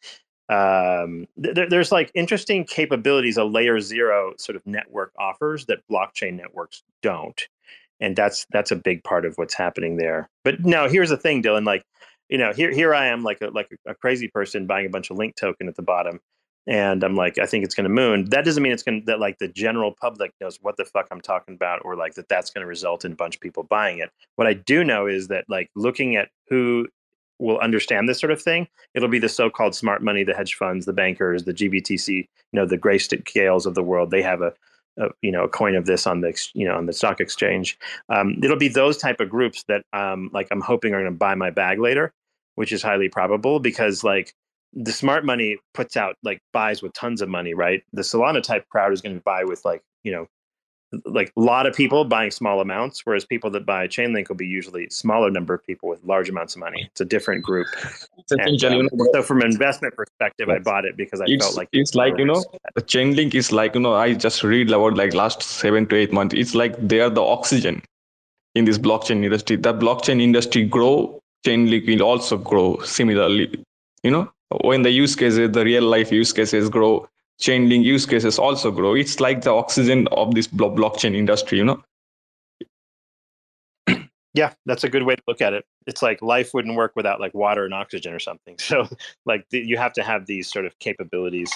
um, 0.48 1.26
th- 1.42 1.70
there's 1.70 1.90
like 1.90 2.10
interesting 2.14 2.64
capabilities 2.64 3.36
a 3.36 3.44
layer 3.44 3.80
zero 3.80 4.34
sort 4.36 4.56
of 4.56 4.66
network 4.66 5.12
offers 5.18 5.66
that 5.66 5.78
blockchain 5.90 6.34
networks 6.34 6.82
don't 7.02 7.48
and 8.00 8.16
that's 8.16 8.46
that's 8.50 8.70
a 8.70 8.76
big 8.76 9.02
part 9.04 9.24
of 9.24 9.36
what's 9.36 9.54
happening 9.54 9.96
there. 9.96 10.28
But 10.44 10.64
now 10.64 10.88
here's 10.88 11.10
the 11.10 11.16
thing, 11.16 11.42
Dylan. 11.42 11.64
Like, 11.64 11.84
you 12.28 12.38
know, 12.38 12.52
here 12.52 12.72
here 12.72 12.94
I 12.94 13.06
am, 13.06 13.22
like 13.22 13.40
a 13.40 13.48
like 13.48 13.68
a, 13.86 13.94
crazy 13.94 14.28
person 14.28 14.66
buying 14.66 14.86
a 14.86 14.90
bunch 14.90 15.10
of 15.10 15.16
link 15.16 15.36
token 15.36 15.68
at 15.68 15.76
the 15.76 15.82
bottom, 15.82 16.20
and 16.66 17.02
I'm 17.04 17.14
like, 17.14 17.38
I 17.38 17.46
think 17.46 17.64
it's 17.64 17.74
going 17.74 17.84
to 17.84 17.90
moon. 17.90 18.28
That 18.30 18.44
doesn't 18.44 18.62
mean 18.62 18.72
it's 18.72 18.82
going 18.82 19.00
to 19.00 19.06
that 19.06 19.20
like 19.20 19.38
the 19.38 19.48
general 19.48 19.94
public 20.00 20.32
knows 20.40 20.58
what 20.60 20.76
the 20.76 20.84
fuck 20.84 21.06
I'm 21.10 21.20
talking 21.20 21.54
about, 21.54 21.80
or 21.84 21.96
like 21.96 22.14
that 22.14 22.28
that's 22.28 22.50
going 22.50 22.62
to 22.62 22.68
result 22.68 23.04
in 23.04 23.12
a 23.12 23.16
bunch 23.16 23.36
of 23.36 23.40
people 23.40 23.62
buying 23.62 23.98
it. 23.98 24.10
What 24.36 24.46
I 24.46 24.54
do 24.54 24.84
know 24.84 25.06
is 25.06 25.28
that 25.28 25.44
like 25.48 25.70
looking 25.74 26.16
at 26.16 26.28
who 26.48 26.86
will 27.38 27.58
understand 27.58 28.08
this 28.08 28.20
sort 28.20 28.30
of 28.30 28.40
thing. 28.40 28.68
It'll 28.94 29.08
be 29.08 29.18
the 29.18 29.28
so-called 29.28 29.74
smart 29.74 30.02
money, 30.02 30.24
the 30.24 30.34
hedge 30.34 30.54
funds, 30.54 30.86
the 30.86 30.92
bankers, 30.92 31.44
the 31.44 31.54
GBTC, 31.54 32.08
you 32.08 32.26
know, 32.52 32.66
the 32.66 32.78
grayscales 32.78 33.66
of 33.66 33.74
the 33.74 33.82
world. 33.82 34.10
They 34.10 34.22
have 34.22 34.40
a 34.40 34.52
a, 34.96 35.08
you 35.22 35.32
know 35.32 35.44
a 35.44 35.48
coin 35.48 35.74
of 35.74 35.86
this 35.86 36.06
on 36.06 36.20
the 36.20 36.38
you 36.54 36.66
know 36.66 36.76
on 36.76 36.86
the 36.86 36.92
stock 36.92 37.20
exchange. 37.20 37.78
Um, 38.08 38.36
it'll 38.42 38.56
be 38.56 38.68
those 38.68 38.96
type 38.96 39.20
of 39.20 39.28
groups 39.28 39.64
that 39.68 39.84
um, 39.92 40.30
like 40.32 40.48
I'm 40.50 40.60
hoping 40.60 40.94
are 40.94 41.00
going 41.00 41.12
to 41.12 41.18
buy 41.18 41.34
my 41.34 41.50
bag 41.50 41.80
later, 41.80 42.12
which 42.54 42.72
is 42.72 42.82
highly 42.82 43.08
probable 43.08 43.60
because 43.60 44.04
like 44.04 44.34
the 44.72 44.92
smart 44.92 45.24
money 45.24 45.58
puts 45.72 45.96
out 45.96 46.16
like 46.22 46.40
buys 46.52 46.82
with 46.82 46.92
tons 46.92 47.22
of 47.22 47.28
money, 47.28 47.54
right? 47.54 47.82
The 47.92 48.02
Solana 48.02 48.42
type 48.42 48.68
crowd 48.68 48.92
is 48.92 49.00
going 49.00 49.16
to 49.16 49.22
buy 49.22 49.44
with 49.44 49.64
like 49.64 49.82
you 50.02 50.12
know 50.12 50.26
like 51.04 51.32
a 51.36 51.40
lot 51.40 51.66
of 51.66 51.74
people 51.74 52.04
buying 52.04 52.30
small 52.30 52.60
amounts, 52.60 53.04
whereas 53.04 53.24
people 53.24 53.50
that 53.50 53.64
buy 53.64 53.86
Chainlink 53.86 54.28
will 54.28 54.36
be 54.36 54.46
usually 54.46 54.88
smaller 54.90 55.30
number 55.30 55.54
of 55.54 55.64
people 55.64 55.88
with 55.88 56.02
large 56.04 56.28
amounts 56.28 56.54
of 56.54 56.60
money. 56.60 56.88
It's 56.90 57.00
a 57.00 57.04
different 57.04 57.42
group. 57.42 57.66
and, 58.30 58.64
um, 58.64 58.88
so 59.12 59.22
from 59.22 59.40
an 59.40 59.46
investment 59.46 59.94
perspective, 59.94 60.48
I 60.48 60.58
bought 60.58 60.84
it 60.84 60.96
because 60.96 61.20
I 61.20 61.24
it's, 61.28 61.44
felt 61.44 61.56
like 61.56 61.68
it's 61.72 61.94
like 61.94 62.18
you 62.18 62.24
know 62.24 62.44
the 62.74 62.82
Chainlink 62.82 63.34
is 63.34 63.52
like 63.52 63.74
you 63.74 63.80
know 63.80 63.94
I 63.94 64.14
just 64.14 64.42
read 64.42 64.70
about 64.70 64.96
like 64.96 65.14
last 65.14 65.42
seven 65.42 65.86
to 65.86 65.96
eight 65.96 66.12
months. 66.12 66.34
It's 66.34 66.54
like 66.54 66.76
they 66.78 67.00
are 67.00 67.10
the 67.10 67.22
oxygen 67.22 67.82
in 68.54 68.64
this 68.64 68.78
blockchain 68.78 69.24
industry. 69.24 69.56
The 69.56 69.74
blockchain 69.74 70.20
industry 70.20 70.64
grow, 70.64 71.20
Chainlink 71.46 71.86
will 71.86 72.02
also 72.02 72.36
grow 72.38 72.78
similarly. 72.80 73.64
You 74.02 74.10
know 74.10 74.30
when 74.62 74.82
the 74.82 74.90
use 74.90 75.16
cases, 75.16 75.50
the 75.50 75.64
real 75.64 75.84
life 75.84 76.12
use 76.12 76.32
cases 76.32 76.68
grow, 76.68 77.08
Chainlink 77.40 77.82
use 77.82 78.06
cases 78.06 78.38
also 78.38 78.70
grow. 78.70 78.94
It's 78.94 79.20
like 79.20 79.42
the 79.42 79.50
oxygen 79.50 80.06
of 80.08 80.34
this 80.34 80.46
blockchain 80.46 81.14
industry, 81.16 81.58
you 81.58 81.64
know? 81.64 81.82
Yeah, 84.36 84.52
that's 84.66 84.82
a 84.82 84.88
good 84.88 85.04
way 85.04 85.14
to 85.14 85.22
look 85.28 85.40
at 85.40 85.52
it. 85.52 85.64
It's 85.86 86.02
like 86.02 86.20
life 86.20 86.50
wouldn't 86.54 86.74
work 86.74 86.94
without 86.96 87.20
like 87.20 87.34
water 87.34 87.64
and 87.64 87.72
oxygen 87.72 88.12
or 88.12 88.18
something. 88.18 88.56
So, 88.60 88.88
like, 89.24 89.46
the, 89.50 89.60
you 89.60 89.76
have 89.76 89.92
to 89.92 90.02
have 90.02 90.26
these 90.26 90.50
sort 90.50 90.66
of 90.66 90.76
capabilities. 90.80 91.52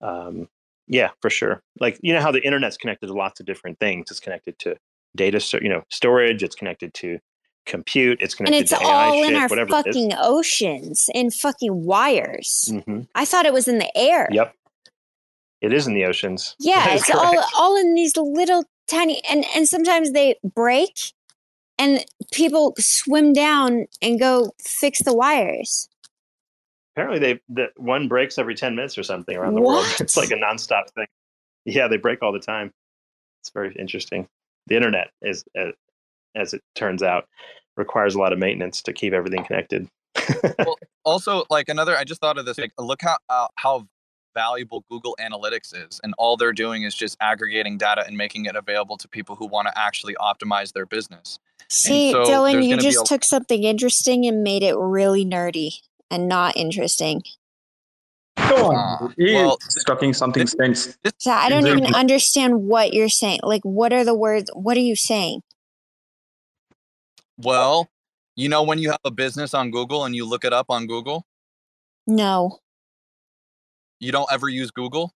Um, 0.00 0.48
yeah, 0.88 1.10
for 1.22 1.30
sure. 1.30 1.62
Like, 1.78 2.00
you 2.02 2.12
know 2.12 2.20
how 2.20 2.32
the 2.32 2.42
internet's 2.42 2.76
connected 2.76 3.06
to 3.06 3.12
lots 3.12 3.38
of 3.38 3.46
different 3.46 3.78
things. 3.78 4.10
It's 4.10 4.18
connected 4.18 4.58
to 4.60 4.76
data, 5.14 5.60
you 5.62 5.68
know, 5.68 5.84
storage. 5.90 6.42
It's 6.42 6.56
connected 6.56 6.92
to 6.94 7.20
compute. 7.68 8.18
It's 8.20 8.34
connected 8.34 8.66
to 8.68 8.74
whatever. 8.76 8.86
and 8.86 8.86
it's 8.86 8.88
to 8.88 8.88
all 8.88 9.14
AI 9.14 9.26
in 9.26 9.48
shit, 9.48 9.58
our 9.58 9.68
fucking 9.68 10.12
oceans 10.18 11.10
in 11.14 11.30
fucking 11.30 11.84
wires. 11.84 12.70
Mm-hmm. 12.72 13.02
I 13.14 13.24
thought 13.24 13.46
it 13.46 13.52
was 13.52 13.68
in 13.68 13.78
the 13.78 13.96
air. 13.96 14.28
Yep, 14.32 14.54
it 15.60 15.72
is 15.72 15.86
in 15.86 15.94
the 15.94 16.04
oceans. 16.04 16.54
Yeah, 16.60 16.94
it's 16.94 17.06
correct. 17.06 17.24
all 17.24 17.44
all 17.56 17.76
in 17.76 17.94
these 17.94 18.16
little 18.16 18.64
tiny 18.86 19.22
and 19.28 19.44
and 19.54 19.68
sometimes 19.68 20.12
they 20.12 20.36
break, 20.42 21.12
and 21.78 22.04
people 22.32 22.74
swim 22.78 23.32
down 23.32 23.86
and 24.02 24.18
go 24.18 24.52
fix 24.60 25.02
the 25.02 25.14
wires. 25.14 25.88
Apparently, 26.94 27.18
they 27.18 27.40
the 27.48 27.68
one 27.76 28.08
breaks 28.08 28.38
every 28.38 28.54
ten 28.54 28.74
minutes 28.74 28.98
or 28.98 29.02
something 29.02 29.36
around 29.36 29.54
the 29.54 29.60
what? 29.60 29.84
world. 29.84 29.86
It's 30.00 30.16
like 30.16 30.30
a 30.30 30.34
nonstop 30.34 30.90
thing. 30.90 31.06
Yeah, 31.64 31.88
they 31.88 31.96
break 31.96 32.22
all 32.22 32.32
the 32.32 32.40
time. 32.40 32.72
It's 33.42 33.50
very 33.50 33.74
interesting. 33.78 34.28
The 34.66 34.76
internet 34.76 35.10
is, 35.22 35.44
uh, 35.58 35.72
as 36.34 36.54
it 36.54 36.62
turns 36.74 37.02
out, 37.02 37.26
requires 37.76 38.14
a 38.14 38.18
lot 38.18 38.32
of 38.32 38.38
maintenance 38.38 38.82
to 38.82 38.92
keep 38.92 39.12
everything 39.12 39.44
connected. 39.44 39.88
well, 40.58 40.76
also, 41.04 41.44
like 41.48 41.68
another, 41.68 41.96
I 41.96 42.04
just 42.04 42.20
thought 42.20 42.38
of 42.38 42.44
this. 42.44 42.58
Like, 42.58 42.72
look 42.78 43.00
how 43.02 43.16
uh, 43.28 43.46
how 43.56 43.86
valuable 44.38 44.84
Google 44.88 45.16
Analytics 45.20 45.74
is, 45.74 46.00
and 46.04 46.14
all 46.16 46.36
they're 46.36 46.52
doing 46.52 46.84
is 46.84 46.94
just 46.94 47.16
aggregating 47.20 47.76
data 47.76 48.04
and 48.06 48.16
making 48.16 48.44
it 48.44 48.54
available 48.54 48.96
to 48.96 49.08
people 49.08 49.34
who 49.34 49.48
want 49.48 49.66
to 49.66 49.76
actually 49.76 50.14
optimize 50.20 50.72
their 50.72 50.86
business. 50.86 51.40
See, 51.68 52.12
so 52.12 52.22
Dylan, 52.24 52.64
you 52.64 52.76
just 52.76 53.02
a- 53.02 53.08
took 53.08 53.24
something 53.24 53.64
interesting 53.64 54.26
and 54.26 54.44
made 54.44 54.62
it 54.62 54.76
really 54.76 55.24
nerdy 55.24 55.80
and 56.08 56.28
not 56.28 56.56
interesting. 56.56 57.22
Go 58.36 58.66
on. 58.66 58.76
Uh, 58.76 59.08
well, 59.18 59.58
talking 59.84 60.14
something 60.14 60.46
sense. 60.46 60.96
So 61.18 61.32
I 61.32 61.48
don't 61.48 61.66
even 61.66 61.92
understand 61.96 62.68
what 62.68 62.92
you're 62.92 63.08
saying. 63.08 63.40
Like, 63.42 63.62
what 63.64 63.92
are 63.92 64.04
the 64.04 64.14
words? 64.14 64.48
What 64.54 64.76
are 64.76 64.86
you 64.92 64.94
saying? 64.94 65.42
Well, 67.36 67.90
you 68.36 68.48
know 68.48 68.62
when 68.62 68.78
you 68.78 68.90
have 68.90 69.00
a 69.04 69.10
business 69.10 69.52
on 69.52 69.72
Google 69.72 70.04
and 70.04 70.14
you 70.14 70.24
look 70.24 70.44
it 70.44 70.52
up 70.52 70.66
on 70.70 70.86
Google? 70.86 71.26
No. 72.06 72.60
You 74.00 74.12
don't 74.12 74.28
ever 74.30 74.48
use 74.48 74.70
Google? 74.70 75.12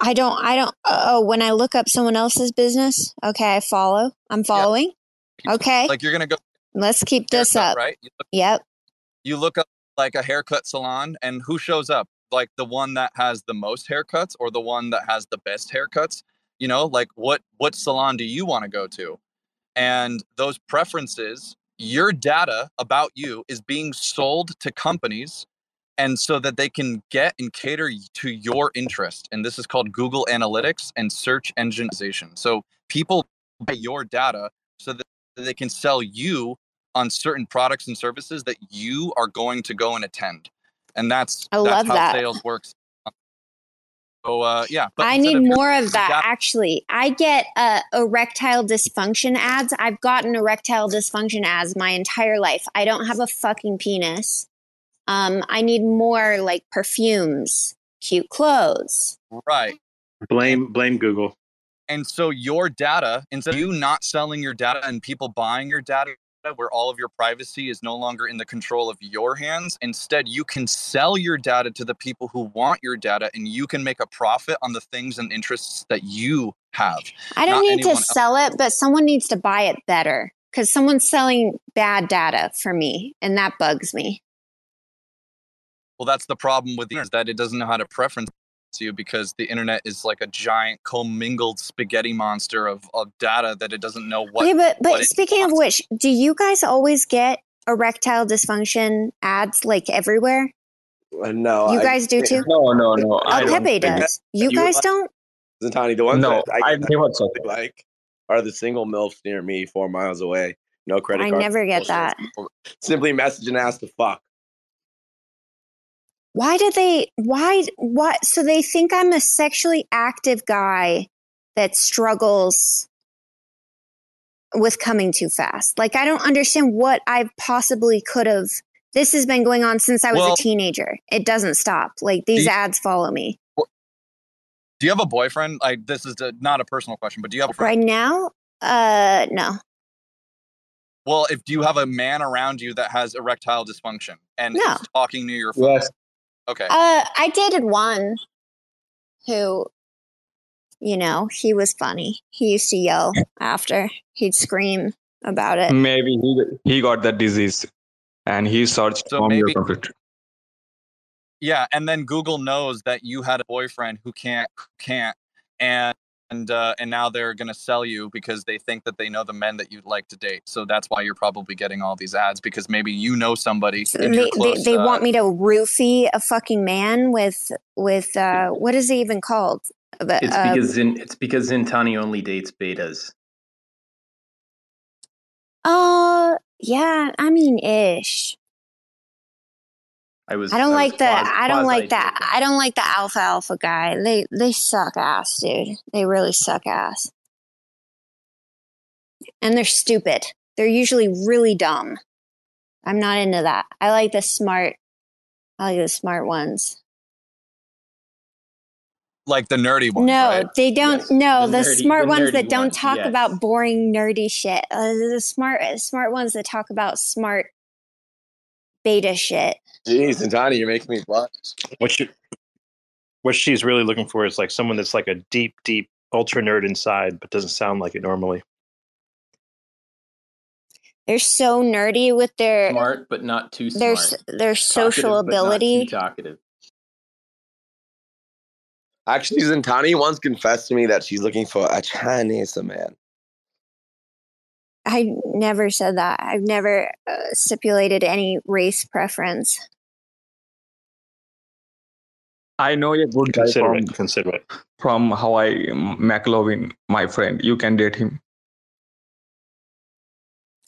I 0.00 0.12
don't 0.12 0.44
I 0.44 0.56
don't 0.56 0.74
uh, 0.84 1.04
oh 1.08 1.20
when 1.24 1.40
I 1.40 1.52
look 1.52 1.74
up 1.74 1.88
someone 1.88 2.16
else's 2.16 2.52
business, 2.52 3.14
okay, 3.24 3.56
I 3.56 3.60
follow. 3.60 4.12
I'm 4.28 4.44
following. 4.44 4.92
Okay. 5.48 5.86
Like 5.88 6.02
you're 6.02 6.12
going 6.12 6.20
to 6.20 6.26
go 6.26 6.36
Let's 6.74 7.04
keep 7.04 7.30
this 7.30 7.54
up. 7.54 7.76
Right? 7.76 7.96
You 8.02 8.10
look, 8.18 8.28
yep. 8.32 8.62
You 9.22 9.36
look 9.36 9.58
up 9.58 9.68
like 9.96 10.14
a 10.14 10.22
haircut 10.22 10.66
salon 10.66 11.16
and 11.22 11.42
who 11.46 11.58
shows 11.58 11.88
up? 11.88 12.08
Like 12.32 12.50
the 12.56 12.64
one 12.64 12.94
that 12.94 13.12
has 13.14 13.44
the 13.46 13.54
most 13.54 13.88
haircuts 13.88 14.34
or 14.40 14.50
the 14.50 14.60
one 14.60 14.90
that 14.90 15.02
has 15.08 15.26
the 15.30 15.38
best 15.38 15.72
haircuts? 15.72 16.22
You 16.58 16.68
know, 16.68 16.86
like 16.86 17.08
what 17.14 17.42
what 17.58 17.74
salon 17.74 18.16
do 18.16 18.24
you 18.24 18.44
want 18.44 18.64
to 18.64 18.68
go 18.68 18.86
to? 18.88 19.18
And 19.76 20.22
those 20.36 20.58
preferences, 20.58 21.56
your 21.78 22.12
data 22.12 22.68
about 22.78 23.12
you 23.14 23.44
is 23.48 23.60
being 23.60 23.92
sold 23.92 24.58
to 24.60 24.72
companies 24.72 25.46
and 25.98 26.18
so 26.18 26.38
that 26.40 26.56
they 26.56 26.68
can 26.68 27.02
get 27.10 27.34
and 27.38 27.52
cater 27.52 27.90
to 28.14 28.30
your 28.30 28.70
interest. 28.74 29.28
And 29.32 29.44
this 29.44 29.58
is 29.58 29.66
called 29.66 29.92
Google 29.92 30.26
Analytics 30.30 30.92
and 30.96 31.12
search 31.12 31.52
engineization. 31.56 32.36
So 32.38 32.62
people 32.88 33.26
buy 33.60 33.74
your 33.74 34.04
data 34.04 34.50
so 34.78 34.92
that 34.92 35.04
they 35.36 35.54
can 35.54 35.68
sell 35.68 36.02
you 36.02 36.56
on 36.94 37.10
certain 37.10 37.46
products 37.46 37.86
and 37.88 37.96
services 37.96 38.44
that 38.44 38.56
you 38.70 39.12
are 39.16 39.26
going 39.26 39.62
to 39.64 39.74
go 39.74 39.96
and 39.96 40.04
attend. 40.04 40.50
And 40.94 41.10
that's 41.10 41.48
I 41.50 41.56
that's 41.56 41.66
love 41.66 41.86
how 41.86 41.94
that. 41.94 42.12
sales 42.12 42.42
works. 42.44 42.74
So 44.24 44.40
uh, 44.40 44.64
yeah, 44.70 44.88
I 44.98 45.18
need 45.18 45.36
of 45.36 45.42
more 45.42 45.70
of 45.72 45.92
that. 45.92 46.22
actually, 46.24 46.86
I 46.88 47.10
get 47.10 47.46
uh, 47.56 47.80
erectile 47.92 48.64
dysfunction 48.64 49.36
ads. 49.36 49.74
I've 49.78 50.00
gotten 50.00 50.34
erectile 50.34 50.88
dysfunction 50.88 51.44
ads 51.44 51.76
my 51.76 51.90
entire 51.90 52.38
life. 52.40 52.64
I 52.74 52.86
don't 52.86 53.06
have 53.06 53.20
a 53.20 53.26
fucking 53.26 53.78
penis. 53.78 54.46
Um, 55.06 55.42
I 55.48 55.62
need 55.62 55.82
more 55.82 56.38
like 56.38 56.64
perfumes, 56.70 57.74
cute 58.00 58.28
clothes. 58.28 59.18
Right. 59.46 59.74
Blame 60.28 60.72
blame 60.72 60.98
Google. 60.98 61.34
And 61.88 62.06
so 62.06 62.30
your 62.30 62.70
data, 62.70 63.24
instead 63.30 63.54
of 63.54 63.60
you 63.60 63.72
not 63.72 64.04
selling 64.04 64.42
your 64.42 64.54
data 64.54 64.80
and 64.84 65.02
people 65.02 65.28
buying 65.28 65.68
your 65.68 65.82
data, 65.82 66.12
where 66.56 66.70
all 66.70 66.90
of 66.90 66.98
your 66.98 67.08
privacy 67.08 67.70
is 67.70 67.82
no 67.82 67.96
longer 67.96 68.26
in 68.26 68.36
the 68.36 68.44
control 68.44 68.90
of 68.90 68.98
your 69.00 69.34
hands, 69.34 69.78
instead 69.80 70.28
you 70.28 70.44
can 70.44 70.66
sell 70.66 71.16
your 71.16 71.38
data 71.38 71.70
to 71.70 71.84
the 71.84 71.94
people 71.94 72.28
who 72.28 72.50
want 72.54 72.80
your 72.82 72.96
data, 72.96 73.30
and 73.34 73.48
you 73.48 73.66
can 73.66 73.82
make 73.82 74.00
a 74.00 74.06
profit 74.06 74.56
on 74.62 74.72
the 74.72 74.80
things 74.80 75.18
and 75.18 75.32
interests 75.32 75.86
that 75.88 76.04
you 76.04 76.54
have. 76.72 77.00
I 77.36 77.46
don't 77.46 77.62
need 77.62 77.82
to 77.82 77.90
else. 77.90 78.06
sell 78.12 78.36
it, 78.36 78.54
but 78.58 78.72
someone 78.72 79.04
needs 79.04 79.26
to 79.28 79.36
buy 79.36 79.62
it 79.62 79.76
better 79.86 80.32
because 80.50 80.70
someone's 80.70 81.08
selling 81.08 81.58
bad 81.74 82.08
data 82.08 82.50
for 82.54 82.72
me, 82.72 83.14
and 83.22 83.36
that 83.36 83.54
bugs 83.58 83.94
me. 83.94 84.22
Well, 85.98 86.06
that's 86.06 86.26
the 86.26 86.36
problem 86.36 86.76
with 86.76 86.88
the 86.88 86.96
internet 86.96 87.12
that 87.12 87.28
it 87.28 87.36
doesn't 87.36 87.58
know 87.58 87.66
how 87.66 87.76
to 87.76 87.86
preference 87.86 88.30
you 88.80 88.92
because 88.92 89.34
the 89.38 89.44
internet 89.44 89.80
is 89.84 90.04
like 90.04 90.20
a 90.20 90.26
giant 90.26 90.82
commingled 90.82 91.60
spaghetti 91.60 92.12
monster 92.12 92.66
of, 92.66 92.84
of 92.92 93.16
data 93.18 93.56
that 93.60 93.72
it 93.72 93.80
doesn't 93.80 94.08
know 94.08 94.26
what. 94.32 94.46
Yeah, 94.46 94.54
but 94.54 94.78
but 94.80 95.04
speaking 95.04 95.40
wants. 95.40 95.52
of 95.52 95.58
which, 95.58 96.00
do 96.00 96.08
you 96.08 96.34
guys 96.34 96.62
always 96.62 97.04
get 97.04 97.40
erectile 97.68 98.26
dysfunction 98.26 99.10
ads 99.22 99.64
like 99.64 99.88
everywhere? 99.88 100.50
Uh, 101.22 101.30
no, 101.30 101.72
you 101.72 101.80
guys 101.80 102.06
do 102.06 102.22
too. 102.22 102.42
No, 102.48 102.72
no, 102.72 102.94
no. 102.94 103.20
Oh, 103.24 103.46
Pepe 103.46 103.78
does. 103.78 104.20
You, 104.32 104.50
you 104.50 104.56
guys 104.56 104.76
don't. 104.80 105.10
Xintani, 105.62 105.96
the 105.96 106.04
ones 106.04 106.20
no, 106.20 106.42
that 106.44 106.52
I, 106.52 106.72
I, 106.72 106.74
I 106.74 107.46
like 107.46 107.84
are 108.28 108.42
the 108.42 108.52
single 108.52 108.86
milfs 108.86 109.20
near 109.24 109.40
me, 109.40 109.66
four 109.66 109.88
miles 109.88 110.20
away. 110.20 110.56
No 110.86 111.00
credit. 111.00 111.30
Card. 111.30 111.34
I 111.34 111.38
never 111.38 111.64
get 111.64 111.86
that. 111.86 112.16
Simply 112.82 113.12
message 113.12 113.46
and 113.46 113.56
ask 113.56 113.80
to 113.80 113.86
fuck 113.86 114.20
why 116.34 116.56
do 116.56 116.70
they 116.74 117.10
why 117.14 117.64
what 117.76 118.22
so 118.24 118.42
they 118.42 118.60
think 118.60 118.92
i'm 118.92 119.12
a 119.12 119.20
sexually 119.20 119.86
active 119.90 120.44
guy 120.44 121.06
that 121.56 121.74
struggles 121.74 122.88
with 124.56 124.78
coming 124.78 125.12
too 125.12 125.28
fast. 125.28 125.78
Like 125.78 125.96
i 125.96 126.04
don't 126.04 126.22
understand 126.22 126.74
what 126.74 127.00
i 127.06 127.28
possibly 127.38 128.02
could 128.06 128.26
have 128.26 128.48
this 128.92 129.12
has 129.12 129.26
been 129.26 129.42
going 129.42 129.64
on 129.64 129.78
since 129.78 130.04
i 130.04 130.12
was 130.12 130.20
well, 130.20 130.34
a 130.34 130.36
teenager. 130.36 130.98
It 131.10 131.24
doesn't 131.24 131.54
stop. 131.54 131.92
Like 132.02 132.26
these 132.26 132.44
you, 132.44 132.50
ads 132.50 132.78
follow 132.78 133.10
me. 133.10 133.38
Do 133.56 134.86
you 134.86 134.90
have 134.90 135.00
a 135.00 135.06
boyfriend? 135.06 135.60
Like 135.62 135.86
this 135.86 136.04
is 136.04 136.20
a, 136.20 136.32
not 136.40 136.60
a 136.60 136.64
personal 136.64 136.96
question 136.96 137.22
but 137.22 137.30
do 137.30 137.36
you 137.36 137.42
have 137.42 137.50
a 137.50 137.54
friend? 137.54 137.80
right 137.80 137.86
now? 137.86 138.30
Uh 138.60 139.26
no. 139.30 139.58
Well 141.06 141.26
if 141.30 141.44
do 141.44 141.52
you 141.52 141.62
have 141.62 141.76
a 141.76 141.86
man 141.86 142.22
around 142.22 142.60
you 142.60 142.74
that 142.74 142.90
has 142.90 143.14
erectile 143.14 143.64
dysfunction 143.64 144.16
and 144.36 144.54
no. 144.54 144.72
is 144.72 144.88
talking 144.92 145.28
to 145.28 145.32
your 145.32 145.52
phone? 145.52 145.74
yes. 145.74 145.90
Okay. 146.48 146.66
Uh, 146.68 147.04
I 147.16 147.30
dated 147.34 147.64
one 147.64 148.16
who, 149.26 149.66
you 150.80 150.96
know, 150.96 151.28
he 151.32 151.54
was 151.54 151.72
funny. 151.72 152.20
He 152.30 152.52
used 152.52 152.68
to 152.70 152.76
yell 152.76 153.12
after 153.40 153.88
he'd 154.12 154.34
scream 154.34 154.92
about 155.24 155.58
it. 155.58 155.72
Maybe 155.72 156.18
he 156.20 156.44
he 156.64 156.80
got 156.80 157.02
that 157.02 157.18
disease, 157.18 157.66
and 158.26 158.46
he 158.46 158.66
searched 158.66 159.08
so 159.08 159.26
maybe, 159.26 159.38
your 159.38 159.52
computer. 159.54 159.92
Yeah, 161.40 161.66
and 161.72 161.88
then 161.88 162.04
Google 162.04 162.38
knows 162.38 162.82
that 162.82 163.02
you 163.02 163.22
had 163.22 163.40
a 163.40 163.44
boyfriend 163.44 163.98
who 164.04 164.12
can't 164.12 164.50
can't, 164.78 165.16
and 165.58 165.96
and 166.34 166.50
uh, 166.50 166.74
and 166.78 166.90
now 166.90 167.08
they're 167.08 167.34
going 167.34 167.48
to 167.48 167.54
sell 167.54 167.84
you 167.84 168.10
because 168.10 168.44
they 168.44 168.58
think 168.58 168.84
that 168.84 168.98
they 168.98 169.08
know 169.08 169.24
the 169.24 169.32
men 169.32 169.56
that 169.58 169.72
you'd 169.72 169.86
like 169.86 170.08
to 170.08 170.16
date. 170.16 170.42
So 170.46 170.64
that's 170.64 170.88
why 170.88 171.02
you're 171.02 171.14
probably 171.14 171.54
getting 171.54 171.82
all 171.82 171.96
these 171.96 172.14
ads 172.14 172.40
because 172.40 172.68
maybe 172.68 172.92
you 172.92 173.16
know 173.16 173.34
somebody. 173.34 173.84
So 173.84 173.98
they, 173.98 174.30
close, 174.30 174.64
they, 174.64 174.72
they 174.72 174.76
uh, 174.76 174.84
want 174.84 175.02
me 175.02 175.12
to 175.12 175.20
roofie 175.20 176.08
a 176.12 176.20
fucking 176.20 176.64
man 176.64 177.12
with 177.12 177.52
with 177.76 178.16
uh, 178.16 178.50
what 178.50 178.74
is 178.74 178.90
it 178.90 178.94
even 178.94 179.20
called? 179.20 179.62
It's 180.00 180.34
uh, 180.34 180.52
because 180.52 180.70
Zin, 180.70 180.98
it's 180.98 181.14
because 181.14 181.50
Xintani 181.50 182.00
only 182.00 182.20
dates 182.20 182.50
betas. 182.50 183.12
Uh, 185.64 186.36
yeah, 186.58 187.12
I 187.18 187.30
mean, 187.30 187.58
ish. 187.58 188.36
I 190.26 190.36
was. 190.36 190.52
I 190.52 190.58
don't 190.58 190.72
I 190.72 190.76
like 190.76 190.98
the. 190.98 191.08
I 191.08 191.48
don't 191.48 191.66
like 191.66 191.90
that. 191.90 192.18
I 192.32 192.40
don't 192.40 192.56
like 192.56 192.74
the 192.74 192.86
alpha 192.86 193.20
alpha 193.20 193.58
guy. 193.58 193.96
They 194.02 194.26
they 194.30 194.52
suck 194.52 194.96
ass, 194.96 195.38
dude. 195.40 195.76
They 195.92 196.06
really 196.06 196.32
suck 196.32 196.66
ass, 196.66 197.10
and 199.42 199.56
they're 199.56 199.64
stupid. 199.64 200.24
They're 200.56 200.66
usually 200.66 201.08
really 201.08 201.54
dumb. 201.54 201.98
I'm 202.84 202.98
not 202.98 203.18
into 203.18 203.42
that. 203.42 203.66
I 203.80 203.90
like 203.90 204.12
the 204.12 204.22
smart. 204.22 204.76
I 205.58 205.72
like 205.72 205.78
the 205.78 205.88
smart 205.88 206.26
ones. 206.26 206.80
Like 209.26 209.48
the 209.48 209.56
nerdy 209.56 209.92
ones. 209.92 210.06
No, 210.06 210.28
right? 210.28 210.46
they 210.56 210.70
don't. 210.70 211.00
Yes. 211.00 211.10
No, 211.10 211.46
the, 211.46 211.52
the 211.52 211.58
nerdy, 211.58 211.76
smart 211.76 212.04
the 212.04 212.08
ones 212.08 212.32
that 212.32 212.48
don't 212.48 212.72
talk 212.72 212.96
yes. 212.96 213.08
about 213.08 213.40
boring 213.40 213.92
nerdy 213.92 214.30
shit. 214.30 214.64
Uh, 214.70 214.92
the 214.94 215.20
smart 215.20 215.60
smart 215.80 216.12
ones 216.12 216.32
that 216.32 216.46
talk 216.46 216.70
about 216.70 216.98
smart 216.98 217.53
beta 218.84 219.14
shit. 219.14 219.56
Jeez, 219.86 220.20
and 220.22 220.30
Donnie, 220.30 220.56
you're 220.56 220.68
making 220.68 220.88
me 220.88 221.02
blush. 221.06 221.28
What 221.78 221.90
she, 221.90 222.08
what 223.22 223.34
she's 223.34 223.64
really 223.64 223.84
looking 223.84 224.08
for 224.08 224.24
is 224.24 224.38
like 224.38 224.50
someone 224.50 224.76
that's 224.76 224.94
like 224.94 225.08
a 225.08 225.16
deep, 225.30 225.54
deep 225.64 225.90
ultra 226.12 226.42
nerd 226.42 226.66
inside, 226.66 227.18
but 227.20 227.30
doesn't 227.30 227.50
sound 227.50 227.80
like 227.80 227.94
it 227.94 228.02
normally. 228.02 228.42
They're 231.06 231.18
so 231.18 231.62
nerdy 231.62 232.16
with 232.16 232.34
their 232.38 232.70
smart, 232.70 233.08
but 233.10 233.22
not 233.22 233.52
too 233.52 233.70
smart. 233.70 233.98
Their 234.26 234.38
their 234.38 234.54
social 234.54 235.10
talkative, 235.10 235.28
ability. 235.28 235.86
talkative. 235.86 236.38
Actually, 239.06 239.42
Xintani 239.42 239.98
once 239.98 240.18
confessed 240.18 240.68
to 240.68 240.74
me 240.74 240.86
that 240.86 241.04
she's 241.04 241.20
looking 241.20 241.44
for 241.44 241.68
a 241.70 241.82
Chinese 241.82 242.56
man. 242.56 242.96
I 244.86 245.14
never 245.24 245.70
said 245.70 245.96
that. 245.96 246.20
I've 246.22 246.42
never 246.42 246.90
uh, 247.08 247.16
stipulated 247.32 248.04
any 248.04 248.38
race 248.46 248.84
preference. 248.84 249.58
I 252.58 252.74
know 252.76 252.92
a 252.92 253.06
good 253.06 253.32
guy 253.32 253.42
consider 253.42 253.66
from, 253.66 253.76
it, 253.76 253.94
consider 253.94 254.30
it. 254.36 254.52
from 254.78 255.10
Hawaii, 255.10 255.68
McLovin, 255.68 256.72
my 256.88 257.06
friend. 257.06 257.40
You 257.42 257.56
can 257.56 257.76
date 257.76 257.96
him. 257.96 258.20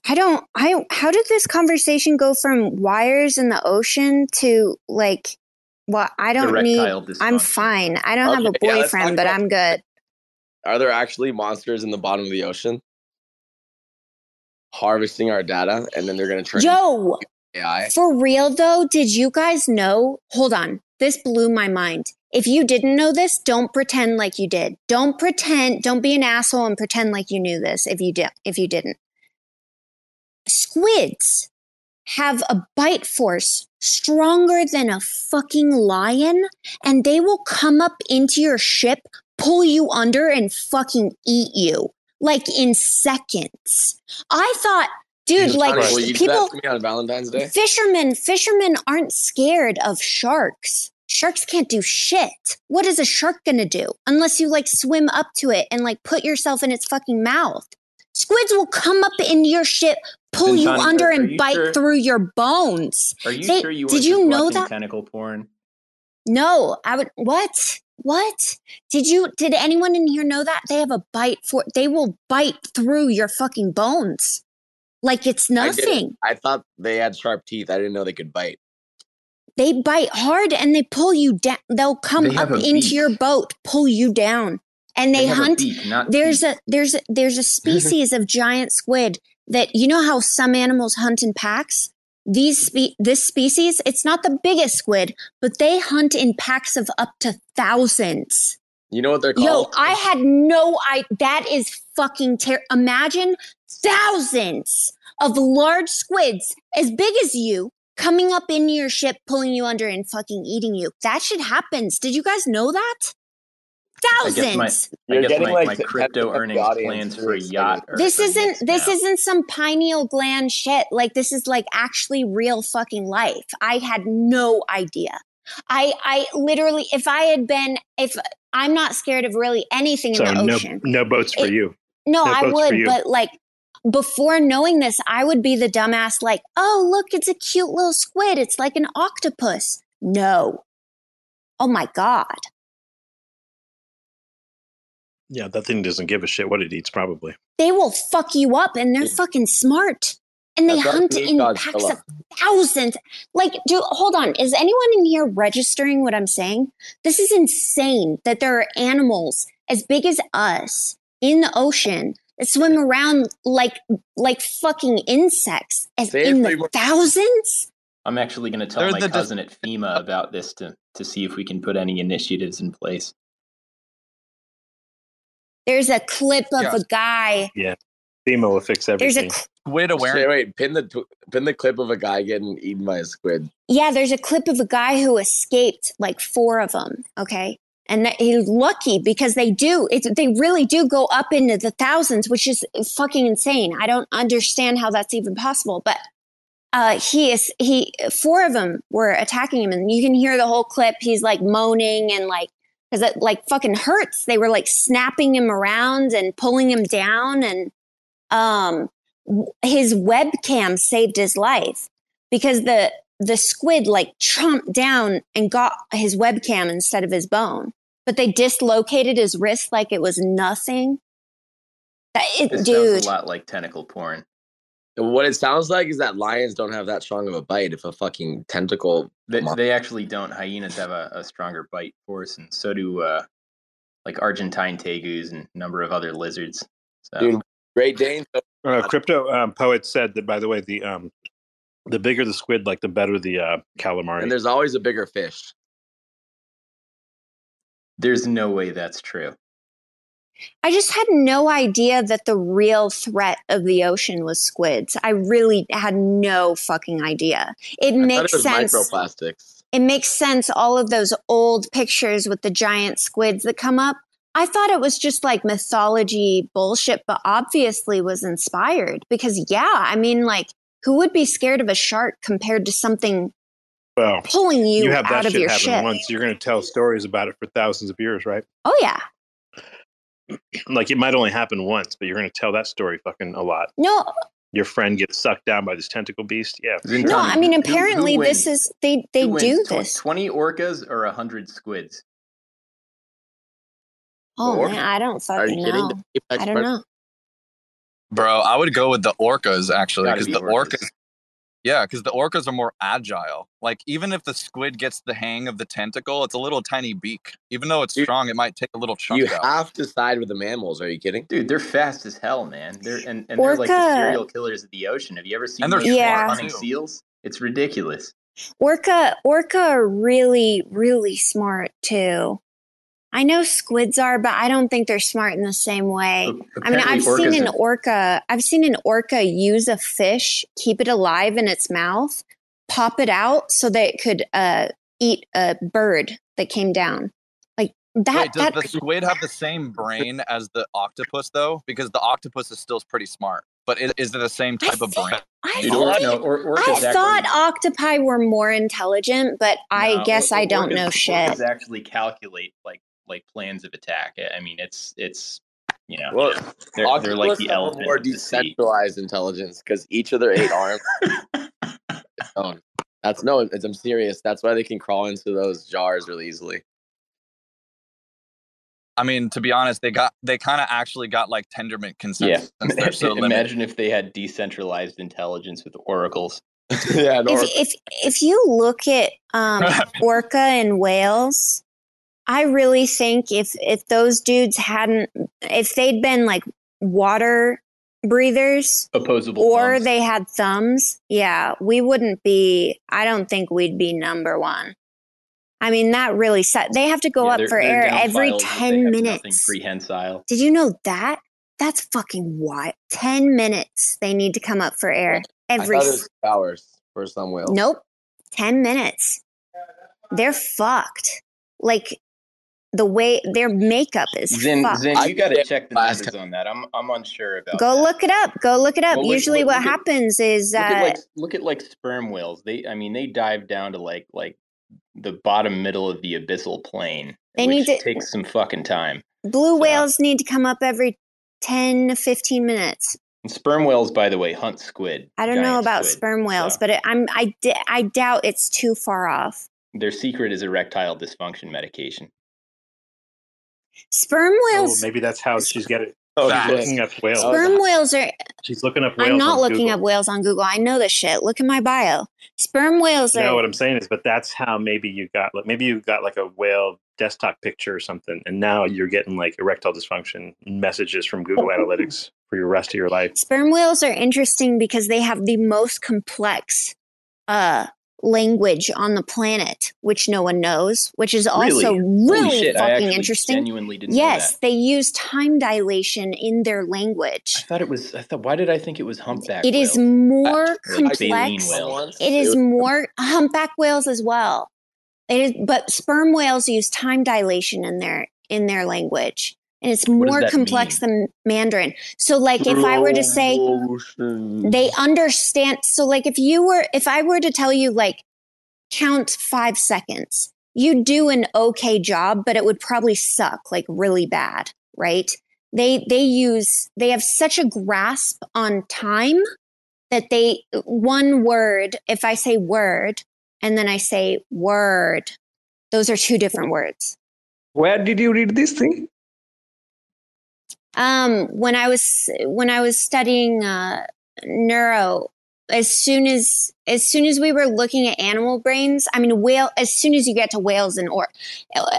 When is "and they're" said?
148.76-149.08, 313.28-313.56, 315.64-315.82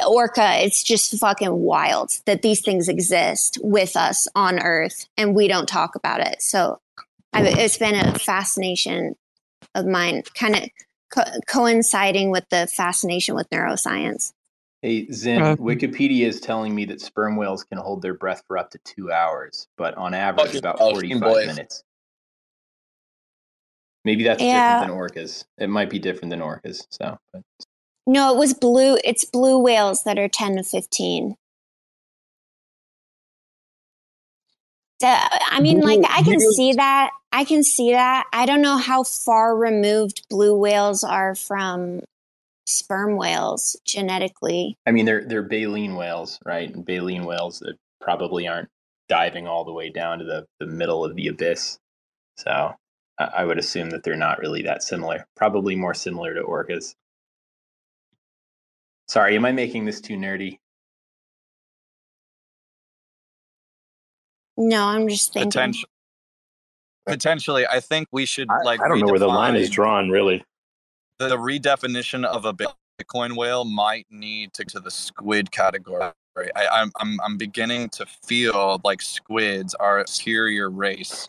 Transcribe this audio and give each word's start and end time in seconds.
orca, 0.07 0.63
it's 0.63 0.83
just 0.83 1.17
fucking 1.19 1.53
wild 1.53 2.11
that 2.25 2.41
these 2.41 2.61
things 2.61 2.87
exist 2.87 3.57
with 3.61 3.95
us 3.95 4.27
on 4.35 4.59
Earth 4.59 5.07
and 5.17 5.35
we 5.35 5.47
don't 5.47 5.67
talk 5.67 5.95
about 5.95 6.21
it. 6.21 6.41
So 6.41 6.79
I've, 7.33 7.45
it's 7.45 7.77
been 7.77 7.95
a 7.95 8.17
fascination 8.17 9.15
of 9.75 9.85
mine, 9.85 10.23
kind 10.33 10.55
of 10.55 10.63
co- 11.13 11.39
coinciding 11.47 12.31
with 12.31 12.47
the 12.49 12.67
fascination 12.67 13.35
with 13.35 13.49
neuroscience. 13.49 14.33
Hey, 14.81 15.09
Zen, 15.11 15.41
uh, 15.41 15.55
Wikipedia 15.55 16.27
is 16.27 16.39
telling 16.39 16.75
me 16.75 16.85
that 16.85 17.01
sperm 17.01 17.35
whales 17.35 17.63
can 17.63 17.79
hold 17.79 18.01
their 18.01 18.13
breath 18.13 18.43
for 18.47 18.57
up 18.57 18.69
to 18.71 18.79
two 18.83 19.11
hours, 19.11 19.67
but 19.75 19.95
on 19.95 20.13
average, 20.13 20.55
about 20.55 20.77
45 20.77 21.47
minutes. 21.47 21.83
Maybe 24.05 24.23
that's 24.23 24.41
yeah. 24.41 24.79
different 24.79 24.91
than 24.91 25.23
orcas. 25.25 25.45
It 25.57 25.69
might 25.69 25.89
be 25.89 25.99
different 25.99 26.29
than 26.29 26.41
orcas. 26.41 26.85
So, 26.91 27.17
but. 27.33 27.41
no, 28.05 28.33
it 28.33 28.37
was 28.37 28.53
blue. 28.53 28.97
It's 29.03 29.25
blue 29.25 29.57
whales 29.57 30.03
that 30.03 30.19
are 30.19 30.29
10 30.29 30.57
to 30.57 30.63
15. 30.63 31.35
I 35.03 35.59
mean, 35.59 35.81
like 35.81 36.01
I 36.09 36.23
can 36.23 36.39
see 36.39 36.73
that. 36.73 37.11
I 37.31 37.43
can 37.43 37.63
see 37.63 37.91
that. 37.91 38.25
I 38.31 38.45
don't 38.45 38.61
know 38.61 38.77
how 38.77 39.03
far 39.03 39.55
removed 39.55 40.27
blue 40.29 40.55
whales 40.55 41.03
are 41.03 41.35
from 41.35 42.01
sperm 42.67 43.15
whales 43.15 43.79
genetically. 43.85 44.77
I 44.85 44.91
mean, 44.91 45.05
they're 45.05 45.25
they're 45.25 45.41
baleen 45.41 45.95
whales, 45.95 46.39
right? 46.45 46.73
And 46.73 46.85
baleen 46.85 47.25
whales 47.25 47.59
that 47.59 47.75
probably 48.01 48.47
aren't 48.47 48.69
diving 49.09 49.47
all 49.47 49.63
the 49.63 49.73
way 49.73 49.89
down 49.89 50.19
to 50.19 50.25
the, 50.25 50.45
the 50.59 50.67
middle 50.67 51.03
of 51.03 51.15
the 51.15 51.27
abyss. 51.27 51.79
So 52.35 52.73
I, 53.19 53.23
I 53.23 53.45
would 53.45 53.57
assume 53.57 53.89
that 53.91 54.03
they're 54.03 54.15
not 54.15 54.39
really 54.39 54.61
that 54.63 54.83
similar. 54.83 55.25
Probably 55.35 55.75
more 55.75 55.93
similar 55.93 56.33
to 56.33 56.41
orcas. 56.43 56.93
Sorry, 59.07 59.35
am 59.37 59.45
I 59.45 59.53
making 59.53 59.85
this 59.85 60.01
too 60.01 60.17
nerdy? 60.17 60.59
No, 64.57 64.85
I'm 64.85 65.07
just 65.07 65.31
thinking. 65.33 65.51
Potentially, 65.51 65.91
potentially 67.05 67.67
I 67.67 67.79
think 67.79 68.09
we 68.11 68.25
should 68.25 68.49
like. 68.65 68.81
I 68.81 68.87
don't 68.87 68.99
know 68.99 69.07
where 69.07 69.19
the 69.19 69.27
line 69.27 69.55
is 69.55 69.69
drawn, 69.69 70.09
really. 70.09 70.43
The, 71.19 71.29
the 71.29 71.37
redefinition 71.37 72.25
of 72.25 72.45
a 72.45 72.53
Bitcoin 72.53 73.35
whale 73.35 73.65
might 73.65 74.05
need 74.11 74.53
to 74.53 74.65
to 74.65 74.79
the 74.79 74.91
squid 74.91 75.51
category. 75.51 76.11
I, 76.55 76.67
I'm 76.71 76.91
I'm 76.99 77.19
I'm 77.21 77.37
beginning 77.37 77.89
to 77.89 78.05
feel 78.05 78.79
like 78.83 79.01
squids 79.01 79.73
are 79.75 79.99
a 79.99 80.07
superior 80.07 80.69
race. 80.69 81.27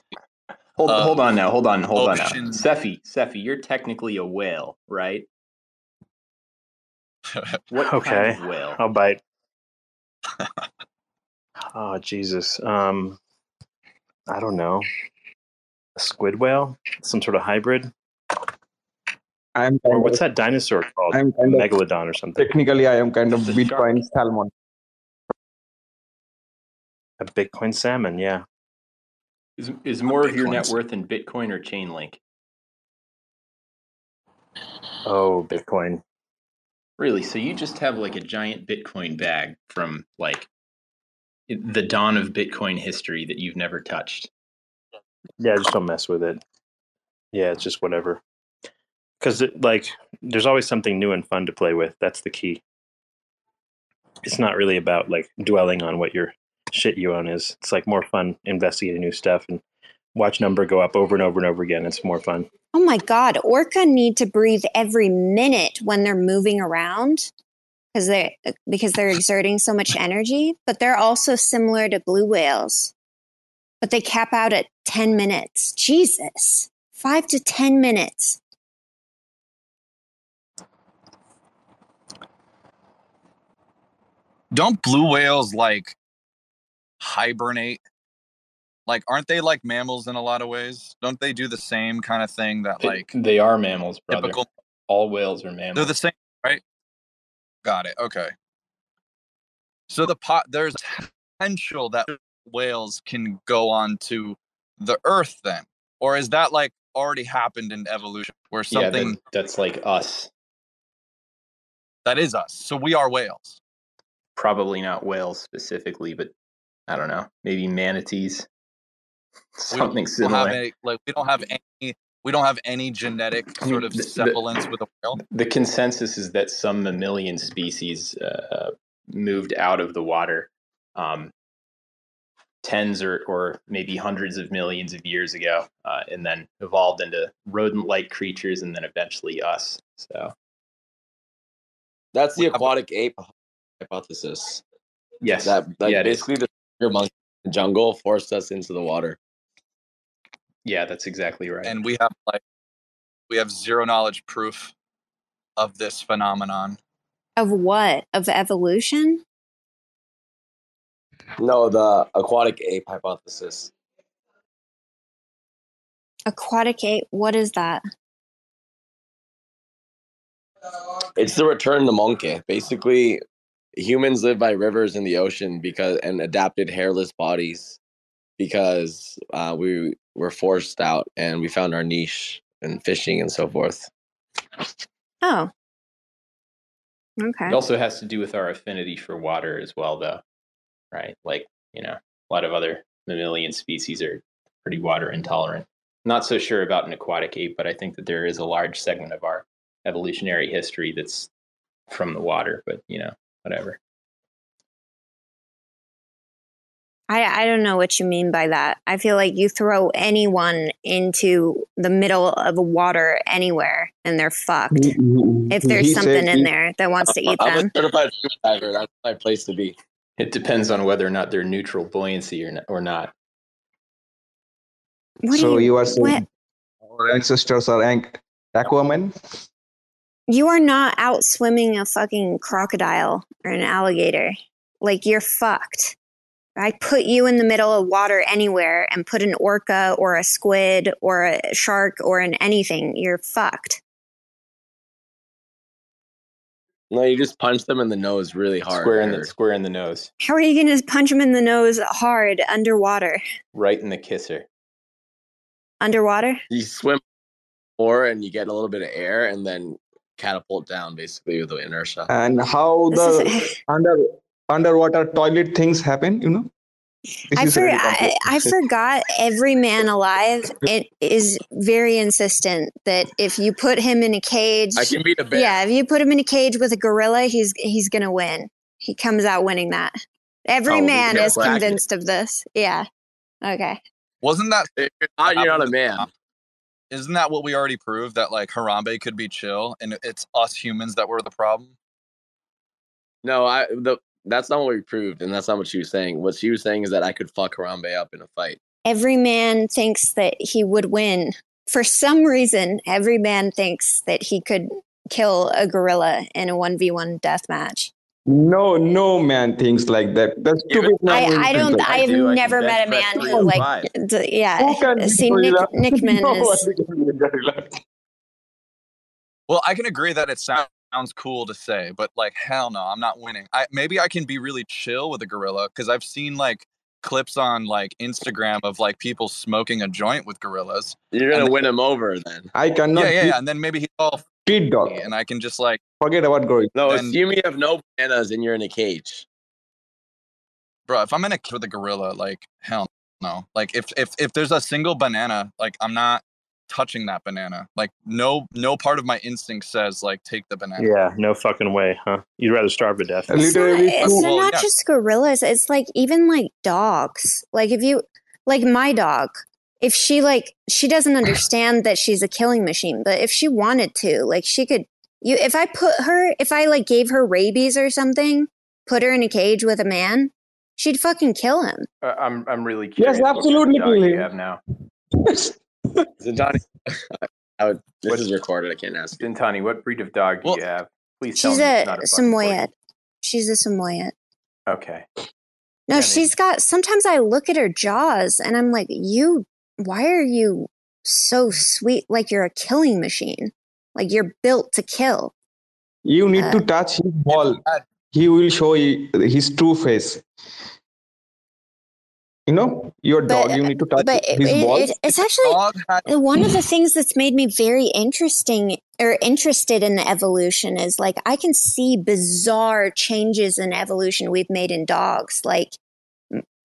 Hold 0.76 0.90
uh, 0.90 1.02
hold 1.02 1.20
on 1.20 1.34
now, 1.34 1.50
hold 1.50 1.66
on, 1.66 1.82
hold 1.82 2.08
ocean. 2.08 2.38
on 2.38 2.44
now. 2.44 2.50
Seffi, 2.50 3.00
Cephii, 3.04 3.40
you're 3.40 3.56
technically 3.56 4.18
a 4.18 4.24
whale, 4.24 4.76
right? 4.86 5.26
what 7.70 7.92
okay. 7.94 8.10
Kind 8.10 8.42
of 8.42 8.48
whale? 8.48 8.76
I'll 8.78 8.88
bite. 8.90 9.22
oh 11.74 11.98
Jesus. 11.98 12.60
Um 12.62 13.18
I 14.28 14.40
don't 14.40 14.56
know. 14.56 14.82
A 15.96 16.00
squid 16.00 16.38
whale? 16.38 16.76
Some 17.02 17.22
sort 17.22 17.34
of 17.34 17.42
hybrid? 17.42 17.90
I'm 19.58 19.80
or 19.84 20.00
what's 20.00 20.18
that 20.20 20.34
dinosaur 20.36 20.84
called? 20.94 21.14
I'm 21.14 21.32
kind 21.32 21.54
Megalodon 21.54 22.06
or 22.06 22.14
something. 22.14 22.46
Technically 22.46 22.86
I 22.86 22.96
am 22.96 23.10
kind 23.10 23.32
of 23.32 23.40
Bitcoin 23.40 24.02
salmon. 24.14 24.50
A 27.20 27.24
Bitcoin 27.24 27.74
salmon, 27.74 28.18
yeah. 28.18 28.44
Is 29.56 29.72
is 29.84 30.02
more 30.02 30.26
of 30.26 30.36
your 30.36 30.46
net 30.46 30.68
worth 30.68 30.92
in 30.92 31.06
Bitcoin 31.06 31.50
or 31.50 31.58
Chainlink? 31.58 32.14
Oh, 35.04 35.44
Bitcoin. 35.48 36.02
Really? 36.98 37.22
So 37.22 37.38
you 37.38 37.54
just 37.54 37.78
have 37.78 37.98
like 37.98 38.14
a 38.14 38.20
giant 38.20 38.66
Bitcoin 38.66 39.16
bag 39.18 39.56
from 39.70 40.04
like 40.18 40.48
the 41.48 41.82
dawn 41.82 42.16
of 42.16 42.28
Bitcoin 42.28 42.78
history 42.78 43.24
that 43.24 43.38
you've 43.38 43.56
never 43.56 43.80
touched. 43.80 44.30
Yeah, 45.38 45.56
just 45.56 45.72
don't 45.72 45.86
mess 45.86 46.08
with 46.08 46.22
it. 46.22 46.44
Yeah, 47.32 47.52
it's 47.52 47.62
just 47.62 47.82
whatever. 47.82 48.22
Because 49.18 49.42
like, 49.60 49.88
there's 50.22 50.46
always 50.46 50.66
something 50.66 50.98
new 50.98 51.12
and 51.12 51.26
fun 51.26 51.46
to 51.46 51.52
play 51.52 51.74
with. 51.74 51.96
That's 52.00 52.20
the 52.20 52.30
key. 52.30 52.62
It's 54.24 54.38
not 54.38 54.56
really 54.56 54.76
about 54.76 55.10
like 55.10 55.30
dwelling 55.42 55.82
on 55.82 55.98
what 55.98 56.14
your 56.14 56.34
shit 56.72 56.98
you 56.98 57.14
own 57.14 57.28
is. 57.28 57.56
It's 57.60 57.72
like 57.72 57.86
more 57.86 58.02
fun 58.02 58.36
investigating 58.44 59.00
new 59.00 59.12
stuff 59.12 59.44
and 59.48 59.60
watch 60.14 60.40
number 60.40 60.66
go 60.66 60.80
up 60.80 60.96
over 60.96 61.14
and 61.14 61.22
over 61.22 61.38
and 61.38 61.46
over 61.46 61.62
again. 61.62 61.86
It's 61.86 62.04
more 62.04 62.20
fun. 62.20 62.50
Oh 62.74 62.84
my 62.84 62.98
god, 62.98 63.38
orca 63.42 63.86
need 63.86 64.16
to 64.18 64.26
breathe 64.26 64.64
every 64.74 65.08
minute 65.08 65.78
when 65.82 66.04
they're 66.04 66.14
moving 66.14 66.60
around 66.60 67.32
because 67.92 68.08
they 68.08 68.36
uh, 68.44 68.52
because 68.68 68.92
they're 68.92 69.08
exerting 69.08 69.58
so 69.58 69.72
much 69.72 69.96
energy, 69.96 70.54
but 70.66 70.78
they're 70.78 70.96
also 70.96 71.34
similar 71.34 71.88
to 71.88 72.00
blue 72.00 72.26
whales. 72.26 72.94
But 73.80 73.90
they 73.90 74.00
cap 74.00 74.32
out 74.32 74.52
at 74.52 74.66
10 74.84 75.16
minutes. 75.16 75.72
Jesus. 75.72 76.70
5 76.92 77.26
to 77.28 77.38
10 77.38 77.80
minutes. 77.80 78.40
Don't 84.52 84.80
blue 84.82 85.10
whales 85.10 85.54
like 85.54 85.94
hibernate? 87.00 87.80
Like, 88.86 89.04
aren't 89.06 89.26
they 89.26 89.40
like 89.42 89.64
mammals 89.64 90.06
in 90.06 90.16
a 90.16 90.22
lot 90.22 90.40
of 90.40 90.48
ways? 90.48 90.96
Don't 91.02 91.20
they 91.20 91.34
do 91.34 91.46
the 91.46 91.58
same 91.58 92.00
kind 92.00 92.22
of 92.22 92.30
thing 92.30 92.62
that 92.62 92.82
like 92.82 93.10
they 93.14 93.38
are 93.38 93.58
mammals, 93.58 94.00
brother? 94.00 94.28
Typical, 94.28 94.46
All 94.86 95.10
whales 95.10 95.44
are 95.44 95.52
mammals. 95.52 95.76
They're 95.76 95.84
the 95.84 95.94
same, 95.94 96.12
right? 96.44 96.62
Got 97.64 97.86
it. 97.86 97.94
Okay. 98.00 98.28
So 99.90 100.06
the 100.06 100.16
pot 100.16 100.46
there's 100.48 100.74
potential 101.38 101.90
that 101.90 102.06
whales 102.50 103.02
can 103.04 103.40
go 103.46 103.68
on 103.68 103.98
to 103.98 104.36
the 104.78 104.98
Earth 105.04 105.38
then, 105.44 105.64
or 106.00 106.16
is 106.16 106.30
that 106.30 106.52
like 106.52 106.72
already 106.94 107.24
happened 107.24 107.72
in 107.72 107.86
evolution 107.88 108.34
where 108.48 108.64
something 108.64 109.08
yeah, 109.08 109.14
that, 109.14 109.32
that's 109.32 109.58
like 109.58 109.80
us? 109.84 110.30
That 112.06 112.18
is 112.18 112.34
us. 112.34 112.54
So 112.54 112.76
we 112.76 112.94
are 112.94 113.10
whales. 113.10 113.60
Probably 114.38 114.80
not 114.80 115.04
whales 115.04 115.40
specifically, 115.40 116.14
but 116.14 116.28
I 116.86 116.94
don't 116.94 117.08
know, 117.08 117.26
maybe 117.42 117.66
manatees. 117.66 118.46
Something 119.56 120.04
we 120.04 120.06
similar. 120.06 120.48
Any, 120.48 120.72
like 120.84 121.00
we 121.08 121.12
don't 121.12 121.28
have 121.28 121.42
any 121.50 121.94
we 122.24 122.30
don't 122.30 122.44
have 122.44 122.60
any 122.64 122.92
genetic 122.92 123.58
sort 123.64 123.82
of 123.82 123.92
semblance 123.92 124.68
with 124.68 124.80
a 124.80 124.86
whale. 125.02 125.18
The 125.32 125.44
consensus 125.44 126.16
is 126.16 126.30
that 126.32 126.50
some 126.50 126.84
mammalian 126.84 127.36
species 127.36 128.16
uh, 128.18 128.70
moved 129.12 129.54
out 129.56 129.80
of 129.80 129.92
the 129.92 130.04
water 130.04 130.50
um, 130.94 131.32
tens 132.62 133.02
or, 133.02 133.24
or 133.26 133.60
maybe 133.66 133.96
hundreds 133.96 134.36
of 134.36 134.52
millions 134.52 134.94
of 134.94 135.04
years 135.04 135.34
ago, 135.34 135.66
uh, 135.84 136.02
and 136.12 136.24
then 136.24 136.46
evolved 136.60 137.00
into 137.00 137.30
rodent-like 137.46 138.10
creatures, 138.10 138.62
and 138.62 138.76
then 138.76 138.84
eventually 138.84 139.42
us. 139.42 139.80
So 139.96 140.32
that's 142.14 142.36
the 142.36 142.46
aquatic 142.46 142.92
ape 142.92 143.18
hypothesis. 143.80 144.62
Yes, 145.20 145.44
that, 145.44 145.78
that 145.78 145.90
yeah, 145.90 146.02
basically 146.02 146.36
the 146.80 146.90
monkey 146.90 147.10
jungle 147.50 147.94
forced 147.94 148.32
us 148.32 148.50
into 148.50 148.72
the 148.72 148.82
water. 148.82 149.18
Yeah, 150.64 150.84
that's 150.84 151.06
exactly 151.06 151.48
right. 151.48 151.66
And 151.66 151.84
we 151.84 151.96
have 152.00 152.12
like 152.32 152.42
we 153.30 153.36
have 153.36 153.50
zero 153.50 153.84
knowledge 153.84 154.24
proof 154.26 154.74
of 155.56 155.78
this 155.78 156.00
phenomenon. 156.00 156.78
Of 157.36 157.50
what? 157.50 158.04
Of 158.12 158.28
evolution? 158.28 159.24
No, 161.38 161.68
the 161.68 162.06
aquatic 162.14 162.60
ape 162.60 162.84
hypothesis. 162.88 163.70
Aquatic 166.26 166.82
ape, 166.84 167.04
what 167.10 167.34
is 167.34 167.52
that? 167.52 167.82
It's 171.16 171.36
the 171.36 171.44
return 171.44 171.86
to 171.86 171.92
monkey. 171.92 172.42
Basically, 172.46 173.20
humans 173.78 174.24
live 174.24 174.38
by 174.38 174.50
rivers 174.50 174.96
in 174.96 175.04
the 175.04 175.16
ocean 175.16 175.60
because 175.60 175.98
and 175.98 176.20
adapted 176.20 176.68
hairless 176.68 177.12
bodies 177.12 177.78
because 178.38 179.18
uh, 179.32 179.54
we 179.58 179.94
were 180.14 180.30
forced 180.30 180.80
out 180.80 181.06
and 181.16 181.40
we 181.40 181.48
found 181.48 181.74
our 181.74 181.84
niche 181.84 182.42
in 182.60 182.80
fishing 182.80 183.20
and 183.20 183.30
so 183.30 183.48
forth. 183.48 183.88
Oh. 185.22 185.50
Okay. 187.20 187.48
It 187.48 187.54
also 187.54 187.76
has 187.76 187.98
to 188.00 188.06
do 188.06 188.18
with 188.18 188.34
our 188.34 188.50
affinity 188.50 188.96
for 188.96 189.16
water 189.16 189.60
as 189.60 189.74
well, 189.76 189.98
though, 189.98 190.20
right? 190.92 191.14
Like, 191.24 191.46
you 191.72 191.82
know, 191.82 191.94
a 191.94 192.34
lot 192.34 192.44
of 192.44 192.52
other 192.52 192.84
mammalian 193.06 193.52
species 193.52 194.02
are 194.02 194.22
pretty 194.64 194.80
water 194.80 195.10
intolerant. 195.10 195.66
Not 196.04 196.24
so 196.24 196.38
sure 196.38 196.62
about 196.62 196.86
an 196.86 196.92
aquatic 196.92 197.36
ape, 197.36 197.56
but 197.56 197.66
I 197.66 197.74
think 197.74 197.96
that 197.96 198.06
there 198.06 198.24
is 198.24 198.38
a 198.38 198.44
large 198.44 198.80
segment 198.80 199.12
of 199.12 199.24
our 199.24 199.44
evolutionary 199.84 200.48
history 200.48 200.92
that's 200.96 201.28
from 201.90 202.14
the 202.14 202.20
water, 202.20 202.62
but, 202.66 202.80
you 202.88 202.98
know, 202.98 203.12
whatever. 203.48 203.80
I, 207.10 207.42
I 207.42 207.46
don't 207.46 207.62
know 207.62 207.78
what 207.78 207.98
you 207.98 208.04
mean 208.04 208.30
by 208.30 208.48
that. 208.48 208.78
I 208.86 208.98
feel 208.98 209.16
like 209.16 209.34
you 209.34 209.48
throw 209.48 209.88
anyone 209.94 210.70
into 210.84 211.66
the 211.78 211.88
middle 211.88 212.28
of 212.28 212.56
water 212.56 213.18
anywhere 213.26 213.90
and 214.04 214.20
they're 214.20 214.30
fucked. 214.30 214.74
Mm-hmm. 214.74 215.50
If 215.50 215.62
there's 215.62 215.86
he 215.86 215.94
something 215.94 216.26
in 216.26 216.42
there 216.42 216.74
that 216.76 216.90
wants 216.90 217.14
to 217.14 217.22
eat 217.22 217.38
I'm 217.40 217.48
them. 217.48 217.58
I'm 217.58 217.66
a 217.66 217.70
certified 217.74 218.10
scuba 218.12 218.34
diver. 218.44 218.72
That's 218.72 218.92
my 219.04 219.14
place 219.14 219.44
to 219.44 219.54
be. 219.54 219.74
It 220.18 220.32
depends 220.32 220.70
on 220.70 220.84
whether 220.84 221.06
or 221.06 221.10
not 221.10 221.30
they're 221.30 221.44
neutral 221.44 221.86
buoyancy 221.86 222.44
or 222.44 222.52
not. 222.52 222.64
Or 222.68 222.82
not. 222.82 223.14
What 225.20 225.38
so 225.38 225.56
you, 225.56 225.64
you, 225.64 225.76
are 225.76 225.86
saying 225.86 226.28
our 226.82 227.10
ancestors 227.10 227.70
are 227.70 227.80
aquaman? 228.54 229.48
You 230.30 230.48
are 230.48 230.60
not 230.60 230.94
out 230.98 231.24
swimming 231.24 231.78
a 231.78 231.86
fucking 231.86 232.40
crocodile 232.40 233.24
or 233.46 233.50
an 233.50 233.62
alligator. 233.62 234.34
Like 234.78 235.06
you're 235.06 235.22
fucked. 235.22 235.96
I 236.54 236.72
put 236.72 237.04
you 237.04 237.26
in 237.26 237.38
the 237.38 237.44
middle 237.44 237.72
of 237.72 237.86
water 237.86 238.22
anywhere 238.28 238.86
and 238.92 239.06
put 239.06 239.22
an 239.22 239.32
orca 239.40 239.96
or 239.96 240.16
a 240.16 240.24
squid 240.24 240.92
or 241.00 241.24
a 241.24 241.40
shark 241.54 241.96
or 242.04 242.20
an 242.20 242.34
anything, 242.34 242.94
you're 242.94 243.16
fucked. 243.16 243.80
No, 246.90 247.04
you 247.04 247.16
just 247.16 247.38
punch 247.38 247.64
them 247.64 247.80
in 247.80 247.88
the 247.88 247.96
nose 247.96 248.34
really 248.34 248.60
hard. 248.60 248.82
Square 248.82 249.00
in 249.00 249.12
the 249.12 249.24
square 249.24 249.52
in 249.52 249.62
the 249.62 249.70
nose. 249.70 250.12
How 250.20 250.34
are 250.34 250.40
you 250.40 250.62
going 250.62 250.76
to 250.76 250.84
punch 250.84 251.08
them 251.08 251.22
in 251.22 251.32
the 251.32 251.40
nose 251.40 251.78
hard 251.78 252.42
underwater? 252.50 253.22
Right 253.54 253.80
in 253.80 253.88
the 253.88 253.98
kisser. 253.98 254.46
Underwater? 255.80 256.38
You 256.50 256.62
swim 256.62 256.98
more 257.78 258.06
and 258.06 258.22
you 258.22 258.30
get 258.30 258.48
a 258.48 258.52
little 258.52 258.68
bit 258.68 258.82
of 258.82 258.88
air 258.92 259.26
and 259.26 259.46
then 259.46 259.78
catapult 260.18 260.66
down 260.66 260.94
basically 260.94 261.40
with 261.40 261.48
the 261.48 261.56
inertia. 261.56 262.06
And 262.08 262.40
how 262.42 262.90
the 262.90 263.56
under 263.68 263.96
underwater 264.48 265.06
toilet 265.06 265.54
things 265.56 265.80
happen, 265.80 266.20
you 266.20 266.30
know? 266.30 266.50
I, 267.36 267.46
for, 267.46 267.66
I, 267.70 268.12
I, 268.26 268.40
forgot 268.40 269.04
every 269.20 269.54
man 269.54 269.88
alive 269.88 270.50
it 270.62 270.88
is 271.00 271.38
very 271.52 271.96
insistent 271.96 272.70
that 272.86 273.08
if 273.18 273.38
you 273.38 273.52
put 273.54 273.78
him 273.78 274.02
in 274.02 274.14
a 274.14 274.20
cage 274.20 274.72
I 274.76 274.84
can 274.84 275.02
beat 275.04 275.20
a 275.20 275.24
bear. 275.24 275.38
Yeah, 275.38 275.62
if 275.62 275.70
you 275.70 275.86
put 275.86 276.00
him 276.00 276.10
in 276.10 276.18
a 276.18 276.24
cage 276.24 276.58
with 276.58 276.72
a 276.72 276.76
gorilla, 276.76 277.22
he's 277.22 277.54
he's 277.56 277.88
gonna 277.88 278.10
win. 278.10 278.48
He 278.78 278.96
comes 278.96 279.24
out 279.24 279.44
winning 279.44 279.70
that. 279.70 279.92
Every 280.44 280.80
oh, 280.80 280.84
man 280.84 281.16
is 281.16 281.34
convinced 281.34 281.92
of 281.92 282.04
this. 282.04 282.44
Yeah. 282.52 282.86
Okay. 283.44 283.80
Wasn't 284.20 284.50
that 284.50 284.66
not 285.16 285.36
you're 285.36 285.46
not 285.46 285.66
a 285.66 285.70
man. 285.70 285.98
Isn't 286.90 287.12
that 287.14 287.30
what 287.30 287.44
we 287.44 287.54
already 287.54 287.76
proved 287.76 288.14
that 288.16 288.32
like 288.32 288.50
Harambe 288.50 289.00
could 289.00 289.16
be 289.16 289.28
chill 289.28 289.76
and 289.80 289.98
it's 290.02 290.26
us 290.34 290.54
humans 290.54 290.94
that 290.94 291.08
were 291.08 291.20
the 291.20 291.30
problem? 291.30 291.76
No, 293.24 293.46
I 293.46 293.66
the 293.66 293.98
that's 294.24 294.50
not 294.50 294.60
what 294.60 294.68
we 294.68 294.80
proved, 294.80 295.22
and 295.22 295.32
that's 295.32 295.48
not 295.48 295.58
what 295.58 295.66
she 295.66 295.78
was 295.78 295.90
saying. 295.90 296.20
What 296.20 296.34
she 296.34 296.50
was 296.50 296.62
saying 296.62 296.84
is 296.84 296.90
that 296.90 297.02
I 297.02 297.12
could 297.12 297.30
fuck 297.30 297.56
Harambe 297.56 297.96
up 297.96 298.14
in 298.14 298.22
a 298.22 298.26
fight. 298.34 298.58
Every 298.84 299.16
man 299.16 299.68
thinks 299.68 300.12
that 300.12 300.34
he 300.38 300.64
would 300.64 300.86
win. 300.86 301.32
For 301.66 301.84
some 301.84 302.24
reason, 302.24 302.80
every 302.86 303.18
man 303.18 303.50
thinks 303.50 304.02
that 304.06 304.22
he 304.22 304.40
could 304.40 304.68
kill 305.10 305.50
a 305.50 305.66
gorilla 305.66 306.26
in 306.34 306.48
a 306.48 306.54
1v1 306.54 307.20
death 307.20 307.42
match. 307.48 307.92
No, 308.30 308.76
no 308.76 309.22
man 309.22 309.56
thinks 309.56 309.88
like 309.88 310.12
that. 310.12 310.44
That's 310.44 310.62
stupid. 310.68 310.96
I, 311.08 311.24
I 311.24 311.52
don't. 311.54 311.80
I 311.80 311.96
have 312.00 312.10
I 312.10 312.34
never 312.34 312.60
met 312.60 312.86
a 312.86 312.90
man 312.90 313.20
who 313.20 313.40
like. 313.40 313.90
D- 314.06 314.28
yeah. 314.38 314.74
See, 315.06 315.30
Nick, 315.30 315.54
Nickman 315.72 316.20
is. 316.42 317.80
Well, 319.48 319.62
I 319.66 319.74
can 319.74 319.86
agree 319.86 320.12
that 320.12 320.28
it 320.28 320.38
sounds 320.38 320.68
sounds 320.92 321.14
cool 321.14 321.46
to 321.46 321.54
say, 321.54 321.90
but 321.96 322.10
like 322.18 322.34
hell 322.36 322.70
no, 322.70 322.82
I'm 322.82 323.00
not 323.00 323.18
winning. 323.18 323.46
I 323.54 323.64
maybe 323.72 323.98
I 323.98 324.08
can 324.08 324.24
be 324.24 324.38
really 324.38 324.64
chill 324.68 325.08
with 325.08 325.22
a 325.22 325.26
gorilla 325.26 325.70
because 325.70 325.88
I've 325.88 326.04
seen 326.04 326.36
like 326.36 326.66
clips 327.02 327.38
on 327.38 327.64
like 327.64 327.94
Instagram 327.98 328.60
of 328.62 328.78
like 328.78 328.98
people 328.98 329.28
smoking 329.28 329.80
a 329.80 329.88
joint 329.88 330.26
with 330.26 330.38
gorillas. 330.40 330.96
You're 331.12 331.30
gonna 331.30 331.50
win 331.50 331.64
him 331.64 331.80
over 331.80 332.18
then. 332.18 332.50
I 332.54 332.68
cannot. 332.68 333.04
Yeah, 333.04 333.10
yeah, 333.10 333.24
yeah. 333.24 333.38
And 333.38 333.48
then 333.48 333.58
maybe 333.58 333.80
he's 333.80 333.88
all 333.98 334.20
feed 334.48 334.70
dog, 334.70 334.92
and 334.92 335.14
I 335.14 335.24
can 335.24 335.40
just 335.40 335.58
like 335.58 335.80
forget 336.00 336.24
about 336.24 336.46
gorilla. 336.46 336.68
No, 336.74 336.90
then, 336.90 337.06
assume 337.06 337.32
you 337.32 337.40
have 337.44 337.56
no 337.56 337.80
bananas 337.96 338.30
and 338.30 338.42
you're 338.42 338.54
in 338.54 338.62
a 338.62 338.68
cage. 338.68 339.26
Bro, 340.86 341.02
if 341.02 341.12
I'm 341.12 341.24
in 341.24 341.32
a 341.32 341.38
with 341.52 341.62
a 341.64 341.68
gorilla, 341.68 342.12
like 342.12 342.46
hell 342.60 342.88
no. 343.20 343.46
Like 343.54 343.74
if 343.74 343.86
if 343.96 344.10
if 344.18 344.32
there's 344.32 344.52
a 344.52 344.60
single 344.60 344.94
banana, 344.94 345.52
like 345.58 345.76
I'm 345.80 345.94
not 345.94 346.22
touching 346.68 347.06
that 347.06 347.24
banana. 347.24 347.66
Like 347.76 347.90
no 348.06 348.46
no 348.54 348.76
part 348.76 348.98
of 348.98 349.04
my 349.04 349.18
instinct 349.18 349.66
says 349.66 350.02
like 350.02 350.22
take 350.22 350.48
the 350.48 350.56
banana. 350.56 350.86
Yeah, 350.86 351.14
no 351.16 351.34
fucking 351.34 351.72
way, 351.72 351.98
huh? 352.04 352.22
You'd 352.36 352.52
rather 352.52 352.68
starve 352.68 352.98
to 352.98 353.04
death. 353.04 353.26
It's 353.28 353.54
not, 353.54 353.80
it's 353.80 354.12
well, 354.12 354.36
not 354.38 354.54
yeah. 354.54 354.60
just 354.60 354.84
gorillas. 354.86 355.42
It's 355.42 355.68
like 355.68 355.86
even 355.94 356.28
like 356.28 356.46
dogs. 356.62 357.44
Like 357.52 357.70
if 357.70 357.82
you 357.82 358.02
like 358.46 358.62
my 358.62 358.92
dog, 358.92 359.30
if 359.80 359.94
she 359.94 360.22
like 360.22 360.54
she 360.68 360.88
doesn't 360.88 361.16
understand 361.22 361.84
that 361.84 361.98
she's 361.98 362.22
a 362.22 362.28
killing 362.28 362.64
machine, 362.64 363.02
but 363.04 363.20
if 363.20 363.30
she 363.30 363.48
wanted 363.48 363.94
to, 363.96 364.24
like 364.24 364.44
she 364.44 364.66
could 364.66 364.84
you 365.20 365.36
if 365.36 365.54
I 365.54 365.66
put 365.66 365.94
her 365.98 366.34
if 366.38 366.52
I 366.52 366.66
like 366.66 366.86
gave 366.86 367.10
her 367.10 367.26
rabies 367.26 367.76
or 367.76 367.90
something, 367.90 368.46
put 368.86 369.02
her 369.02 369.12
in 369.12 369.22
a 369.22 369.28
cage 369.28 369.64
with 369.64 369.80
a 369.80 369.84
man, 369.84 370.30
she'd 370.76 371.00
fucking 371.00 371.34
kill 371.34 371.62
him. 371.62 371.86
Uh, 372.02 372.14
I'm 372.18 372.44
I'm 372.48 372.64
really 372.64 372.88
curious. 372.88 373.18
Yes, 373.18 373.26
absolutely. 373.26 373.80
What 373.80 374.00
you 374.00 374.18
have 374.18 374.34
now. 374.34 374.60
Xintani, 376.22 376.60
would, 377.60 377.80
this 378.02 378.10
what, 378.10 378.20
is 378.20 378.32
recorded. 378.32 378.70
I 378.70 378.74
can't 378.74 378.96
ask. 378.96 379.18
Xintani, 379.20 379.62
what 379.62 379.84
breed 379.84 380.00
of 380.00 380.12
dog 380.12 380.42
do 380.42 380.48
well, 380.48 380.58
you 380.58 380.64
have? 380.64 380.88
Please 381.20 381.40
tell 381.40 381.52
she's 381.52 381.60
a, 381.60 381.82
a 381.84 382.06
Samoyed. 382.06 382.68
She's 383.20 383.48
a 383.48 383.56
Samoyed. 383.56 384.12
Okay. 384.68 385.04
No, 385.88 385.96
yeah, 385.96 386.00
she's 386.00 386.34
got. 386.34 386.62
Sometimes 386.62 387.06
I 387.06 387.18
look 387.18 387.48
at 387.48 387.56
her 387.56 387.68
jaws 387.68 388.40
and 388.40 388.56
I'm 388.56 388.70
like, 388.70 388.86
you. 388.90 389.46
Why 389.78 390.06
are 390.06 390.22
you 390.22 390.68
so 391.04 391.50
sweet? 391.50 392.04
Like 392.08 392.30
you're 392.30 392.44
a 392.44 392.50
killing 392.50 393.00
machine. 393.00 393.52
Like 393.94 394.12
you're 394.12 394.34
built 394.42 394.72
to 394.72 394.82
kill. 394.82 395.34
You 396.04 396.28
need 396.28 396.44
uh, 396.44 396.52
to 396.52 396.60
touch 396.60 396.96
his 396.96 397.12
ball. 397.12 397.56
He 398.12 398.28
will 398.28 398.48
show 398.48 398.74
his 398.74 399.54
true 399.54 399.74
face 399.74 400.22
you 402.48 402.54
know 402.54 402.94
your 403.02 403.20
dog 403.20 403.50
you 403.50 403.62
need 403.62 403.78
to 403.78 403.84
touch 403.84 404.06
but 404.06 404.24
his 404.24 404.50
it, 404.50 404.66
balls. 404.66 404.90
It, 404.90 404.98
it's 405.02 405.18
actually 405.18 406.16
one 406.16 406.42
of 406.42 406.52
the 406.52 406.62
things 406.62 406.94
that's 406.94 407.14
made 407.14 407.34
me 407.34 407.46
very 407.46 407.88
interesting 407.88 408.78
or 408.98 409.18
interested 409.20 409.82
in 409.82 409.96
the 409.96 410.08
evolution 410.08 410.78
is 410.78 410.98
like 410.98 411.16
i 411.26 411.36
can 411.36 411.52
see 411.52 411.98
bizarre 411.98 412.90
changes 412.90 413.58
in 413.58 413.74
evolution 413.74 414.30
we've 414.30 414.48
made 414.48 414.70
in 414.70 414.86
dogs 414.86 415.42
like 415.44 415.76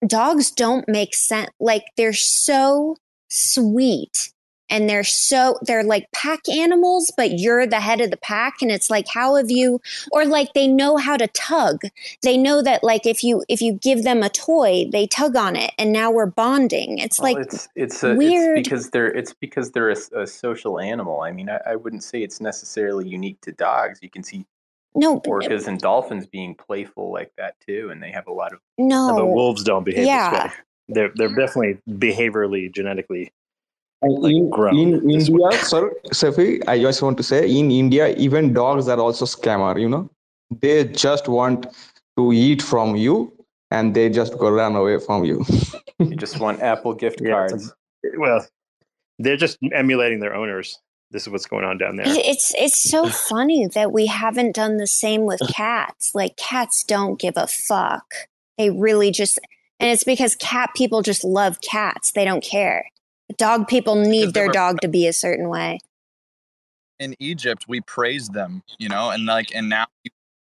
dogs 0.06 0.50
don't 0.50 0.88
make 0.88 1.14
sense 1.14 1.50
like 1.60 1.84
they're 1.98 2.14
so 2.14 2.96
sweet. 3.28 4.30
And 4.70 4.88
they're 4.88 5.04
so 5.04 5.58
they're 5.62 5.84
like 5.84 6.10
pack 6.12 6.48
animals 6.48 7.12
but 7.18 7.38
you're 7.38 7.66
the 7.66 7.80
head 7.80 8.00
of 8.00 8.10
the 8.10 8.16
pack. 8.16 8.62
And 8.62 8.70
it's 8.70 8.88
like 8.88 9.06
how 9.06 9.36
have 9.36 9.50
you 9.50 9.80
or 10.10 10.24
like 10.24 10.54
they 10.54 10.66
know 10.66 10.96
how 10.96 11.18
to 11.18 11.26
tug. 11.28 11.82
They 12.22 12.38
know 12.38 12.62
that 12.62 12.82
like 12.82 13.04
if 13.04 13.22
you 13.22 13.44
if 13.48 13.60
you 13.60 13.74
give 13.74 14.04
them 14.04 14.22
a 14.22 14.30
toy 14.30 14.86
they 14.90 15.06
tug 15.06 15.36
on 15.36 15.54
it. 15.54 15.72
And 15.78 15.92
now 15.92 16.10
we're 16.10 16.26
bonding. 16.26 16.98
It's 16.98 17.20
well, 17.20 17.34
like 17.34 17.46
it's 17.46 17.68
it's, 17.76 18.02
a, 18.02 18.14
weird. 18.14 18.58
it's 18.58 18.68
because 18.68 18.90
they're 18.90 19.12
it's 19.12 19.34
because 19.34 19.70
they're 19.72 19.90
a, 19.90 19.96
a 20.16 20.26
social 20.26 20.80
animal. 20.80 21.20
I 21.20 21.30
mean 21.30 21.50
I, 21.50 21.60
I, 21.66 21.76
wouldn't 21.76 22.02
say 22.02 22.22
it's 22.22 22.40
necessarily 22.40 23.06
unique 23.06 23.42
to 23.42 23.52
dogs. 23.52 23.98
You 24.02 24.08
can 24.08 24.22
see 24.22 24.46
no 24.94 25.20
orcas 25.20 25.66
and 25.66 25.78
dolphins 25.78 26.26
being 26.26 26.54
playful 26.54 27.12
like 27.12 27.32
that 27.36 27.56
too 27.60 27.90
and 27.90 28.02
they 28.02 28.10
have 28.10 28.26
a 28.26 28.32
lot 28.32 28.52
of 28.52 28.60
no. 28.78 29.14
but 29.16 29.26
wolves 29.26 29.64
don't 29.64 29.84
behave 29.84 30.06
yeah. 30.06 30.52
This 30.88 30.96
way 30.96 31.10
they're 31.12 31.12
they're 31.14 31.34
definitely 31.34 31.78
behaviorally 31.88 32.72
genetically 32.72 33.32
like 34.06 34.74
in, 34.74 34.94
in 34.94 35.10
India, 35.10 35.52
sir, 35.62 35.92
Cephii, 36.12 36.60
I 36.66 36.80
just 36.80 37.02
want 37.02 37.16
to 37.16 37.22
say 37.22 37.48
in 37.48 37.70
India, 37.70 38.14
even 38.16 38.52
dogs 38.52 38.88
are 38.88 38.98
also 38.98 39.24
scammer, 39.24 39.80
you 39.80 39.88
know. 39.88 40.10
They 40.60 40.84
just 40.84 41.28
want 41.28 41.66
to 42.18 42.32
eat 42.32 42.62
from 42.62 42.96
you 42.96 43.32
and 43.70 43.94
they 43.94 44.10
just 44.10 44.38
go 44.38 44.50
run 44.50 44.76
away 44.76 44.98
from 44.98 45.24
you. 45.24 45.44
you 45.98 46.16
just 46.16 46.38
want 46.38 46.60
Apple 46.60 46.94
gift 46.94 47.20
yeah, 47.20 47.30
cards. 47.30 47.72
well, 48.16 48.46
they're 49.18 49.36
just 49.36 49.58
emulating 49.72 50.20
their 50.20 50.34
owners. 50.34 50.78
This 51.10 51.22
is 51.22 51.28
what's 51.28 51.46
going 51.46 51.64
on 51.64 51.78
down 51.78 51.96
there. 51.96 52.06
It's 52.06 52.52
it's 52.56 52.78
so 52.78 53.08
funny 53.08 53.68
that 53.68 53.92
we 53.92 54.06
haven't 54.06 54.54
done 54.54 54.78
the 54.78 54.86
same 54.86 55.26
with 55.26 55.40
cats. 55.54 56.12
Like 56.14 56.36
cats 56.36 56.82
don't 56.82 57.20
give 57.20 57.34
a 57.36 57.46
fuck. 57.46 58.14
They 58.58 58.70
really 58.70 59.12
just 59.12 59.38
and 59.84 59.92
it's 59.92 60.02
because 60.02 60.34
cat 60.36 60.70
people 60.74 61.02
just 61.02 61.24
love 61.24 61.60
cats. 61.60 62.12
They 62.12 62.24
don't 62.24 62.42
care. 62.42 62.86
Dog 63.36 63.68
people 63.68 63.96
need 63.96 64.32
their 64.32 64.48
dog 64.48 64.80
to 64.80 64.88
be 64.88 65.06
a 65.06 65.12
certain 65.12 65.50
way. 65.50 65.78
In 66.98 67.14
Egypt, 67.18 67.66
we 67.68 67.82
praise 67.82 68.28
them, 68.28 68.62
you 68.78 68.88
know, 68.88 69.10
and 69.10 69.26
like, 69.26 69.54
and 69.54 69.68
now 69.68 69.84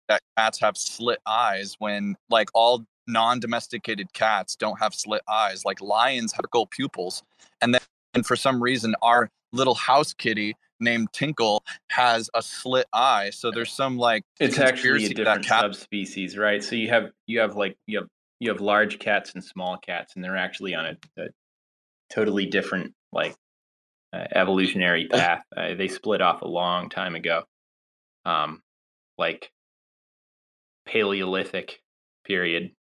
that 0.08 0.20
cats 0.36 0.60
have 0.60 0.76
slit 0.76 1.18
eyes 1.26 1.74
when 1.80 2.14
like 2.30 2.50
all 2.54 2.84
non-domesticated 3.08 4.12
cats 4.12 4.54
don't 4.54 4.78
have 4.78 4.94
slit 4.94 5.22
eyes. 5.28 5.64
Like 5.64 5.80
lions 5.80 6.32
have 6.34 6.48
gold 6.52 6.70
pupils, 6.70 7.24
and 7.60 7.74
then 7.74 7.80
and 8.14 8.24
for 8.24 8.36
some 8.36 8.62
reason 8.62 8.94
our 9.02 9.28
little 9.52 9.74
house 9.74 10.14
kitty 10.14 10.54
named 10.78 11.12
Tinkle 11.12 11.64
has 11.88 12.30
a 12.32 12.42
slit 12.42 12.86
eye. 12.92 13.30
So 13.30 13.50
there's 13.50 13.72
some 13.72 13.98
like 13.98 14.22
it's 14.38 14.60
actually 14.60 15.06
a 15.06 15.08
different 15.08 15.44
cat- 15.44 15.62
subspecies, 15.62 16.38
right? 16.38 16.62
So 16.62 16.76
you 16.76 16.90
have 16.90 17.10
you 17.26 17.40
have 17.40 17.56
like 17.56 17.76
you 17.88 17.98
have 17.98 18.08
you 18.42 18.48
have 18.48 18.60
large 18.60 18.98
cats 18.98 19.34
and 19.34 19.44
small 19.44 19.76
cats, 19.76 20.16
and 20.16 20.24
they're 20.24 20.36
actually 20.36 20.74
on 20.74 20.86
a, 20.86 21.22
a 21.22 21.26
totally 22.12 22.44
different 22.44 22.92
like 23.12 23.36
uh, 24.12 24.24
evolutionary 24.34 25.06
path. 25.12 25.44
Uh, 25.56 25.74
they 25.74 25.86
split 25.86 26.20
off 26.20 26.42
a 26.42 26.48
long 26.48 26.88
time 26.88 27.14
ago, 27.14 27.44
um, 28.24 28.60
like 29.16 29.52
Paleolithic 30.86 31.80
period, 32.24 32.72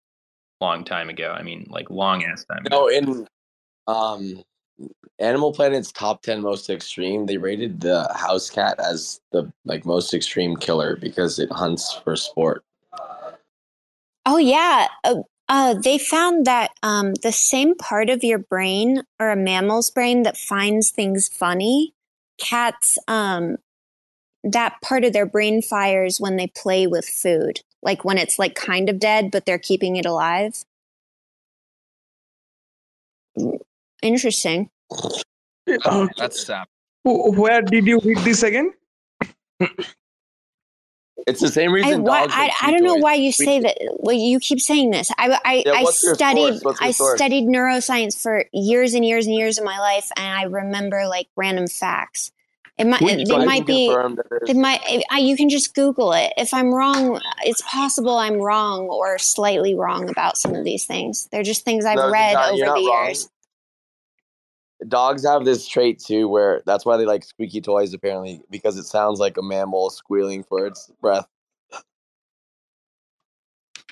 long 0.59 0.83
time 0.83 1.09
ago. 1.09 1.30
I 1.30 1.43
mean, 1.43 1.67
like 1.69 1.91
long 1.91 2.23
ass 2.23 2.43
time. 2.45 2.64
No, 2.72 2.88
in 2.88 3.27
um, 3.85 4.41
Animal 5.19 5.53
Planet's 5.53 5.91
top 5.91 6.23
ten 6.23 6.41
most 6.41 6.72
extreme, 6.72 7.27
they 7.27 7.38
rated 7.38 7.81
the 7.81 8.11
house 8.15 8.49
cat 8.49 8.80
as 8.80 9.22
the 9.31 9.53
like 9.65 9.85
most 9.85 10.15
extreme 10.15 10.56
killer 10.56 10.95
because 10.95 11.38
it 11.38 11.51
hunts 11.51 11.93
for 12.03 12.15
sport. 12.15 12.64
Oh 14.25 14.38
yeah, 14.38 14.88
uh, 15.03 15.15
uh, 15.51 15.73
they 15.73 15.97
found 15.97 16.45
that 16.45 16.71
um, 16.81 17.13
the 17.15 17.31
same 17.33 17.75
part 17.75 18.09
of 18.09 18.23
your 18.23 18.38
brain 18.38 19.03
or 19.19 19.31
a 19.31 19.35
mammal's 19.35 19.91
brain 19.91 20.23
that 20.23 20.38
finds 20.38 20.91
things 20.91 21.27
funny, 21.27 21.93
cats, 22.38 22.97
um, 23.09 23.57
that 24.45 24.80
part 24.81 25.03
of 25.03 25.11
their 25.11 25.25
brain 25.25 25.61
fires 25.61 26.21
when 26.21 26.38
they 26.38 26.47
play 26.47 26.88
with 26.88 27.05
food, 27.05 27.59
like 27.83 28.05
when 28.05 28.17
it's 28.17 28.39
like 28.39 28.55
kind 28.55 28.88
of 28.88 28.97
dead, 28.97 29.30
but 29.30 29.45
they're 29.45 29.59
keeping 29.59 29.97
it 29.97 30.05
alive. 30.05 30.63
Interesting. 34.01 34.69
Oh, 35.83 36.07
that's 36.17 36.45
sad. 36.45 36.65
Where 37.03 37.61
did 37.61 37.85
you 37.88 37.99
read 37.99 38.19
this 38.19 38.41
again? 38.43 38.71
It's 41.27 41.40
the 41.40 41.48
same 41.48 41.72
reason. 41.72 41.93
I, 41.93 41.98
why, 41.98 42.27
I, 42.30 42.51
I, 42.61 42.72
don't 42.72 42.83
know 42.83 42.95
why 42.95 43.16
you 43.16 43.32
say 43.32 43.59
that. 43.59 43.77
Well, 44.00 44.16
you 44.16 44.40
keep 44.40 44.59
saying 44.59 44.91
this. 44.91 45.11
I 45.17 45.40
I, 45.43 45.64
yeah, 45.66 45.74
I 45.74 45.83
studied 45.85 46.61
I 46.80 46.91
studied 46.91 47.45
neuroscience 47.45 48.22
for 48.22 48.45
years 48.51 48.93
and 48.93 49.06
years 49.06 49.27
and 49.27 49.35
years 49.35 49.58
of 49.58 49.64
my 49.64 49.80
life, 49.80 50.09
and 50.16 50.25
I 50.25 50.43
remember 50.43 51.08
like 51.08 51.27
random 51.35 51.67
facts. 51.67 52.32
It 52.77 52.88
might 52.88 53.01
it, 53.01 53.30
it 53.30 53.45
might 53.45 53.66
be 53.66 53.95
it 54.48 54.56
might 54.56 54.82
I, 55.11 55.19
you 55.19 55.38
can 55.38 55.50
just 55.50 55.75
Google 55.75 56.14
it. 56.14 56.33
If 56.38 56.53
I'm 56.53 56.74
wrong, 56.74 57.22
it's 57.43 57.61
possible 57.61 58.17
I'm 58.17 58.41
wrong 58.41 58.88
or 58.88 59.19
slightly 59.19 59.75
wrong 59.75 60.09
about 60.09 60.38
some 60.38 60.56
of 60.56 60.64
these 60.64 60.85
things. 60.85 61.27
They're 61.32 61.43
just 61.43 61.64
things 61.64 61.85
I've 61.85 61.98
no, 61.98 62.09
read 62.09 62.33
not, 62.33 62.53
over 62.53 62.58
the 62.58 62.88
wrong. 62.88 63.06
years. 63.08 63.30
Dogs 64.88 65.26
have 65.26 65.45
this 65.45 65.68
trait 65.68 66.00
too, 66.00 66.27
where 66.27 66.61
that's 66.66 66.85
why 66.85 66.98
they 66.98 67.06
like 67.06 67.24
squeaky 67.24 67.61
toys 67.61 67.93
apparently 67.93 68.42
because 68.50 68.77
it 68.77 68.85
sounds 68.85 69.19
like 69.19 69.38
a 69.38 69.42
mammal 69.42 69.90
squealing 69.90 70.43
for 70.43 70.66
its 70.66 70.92
breath. 71.01 71.27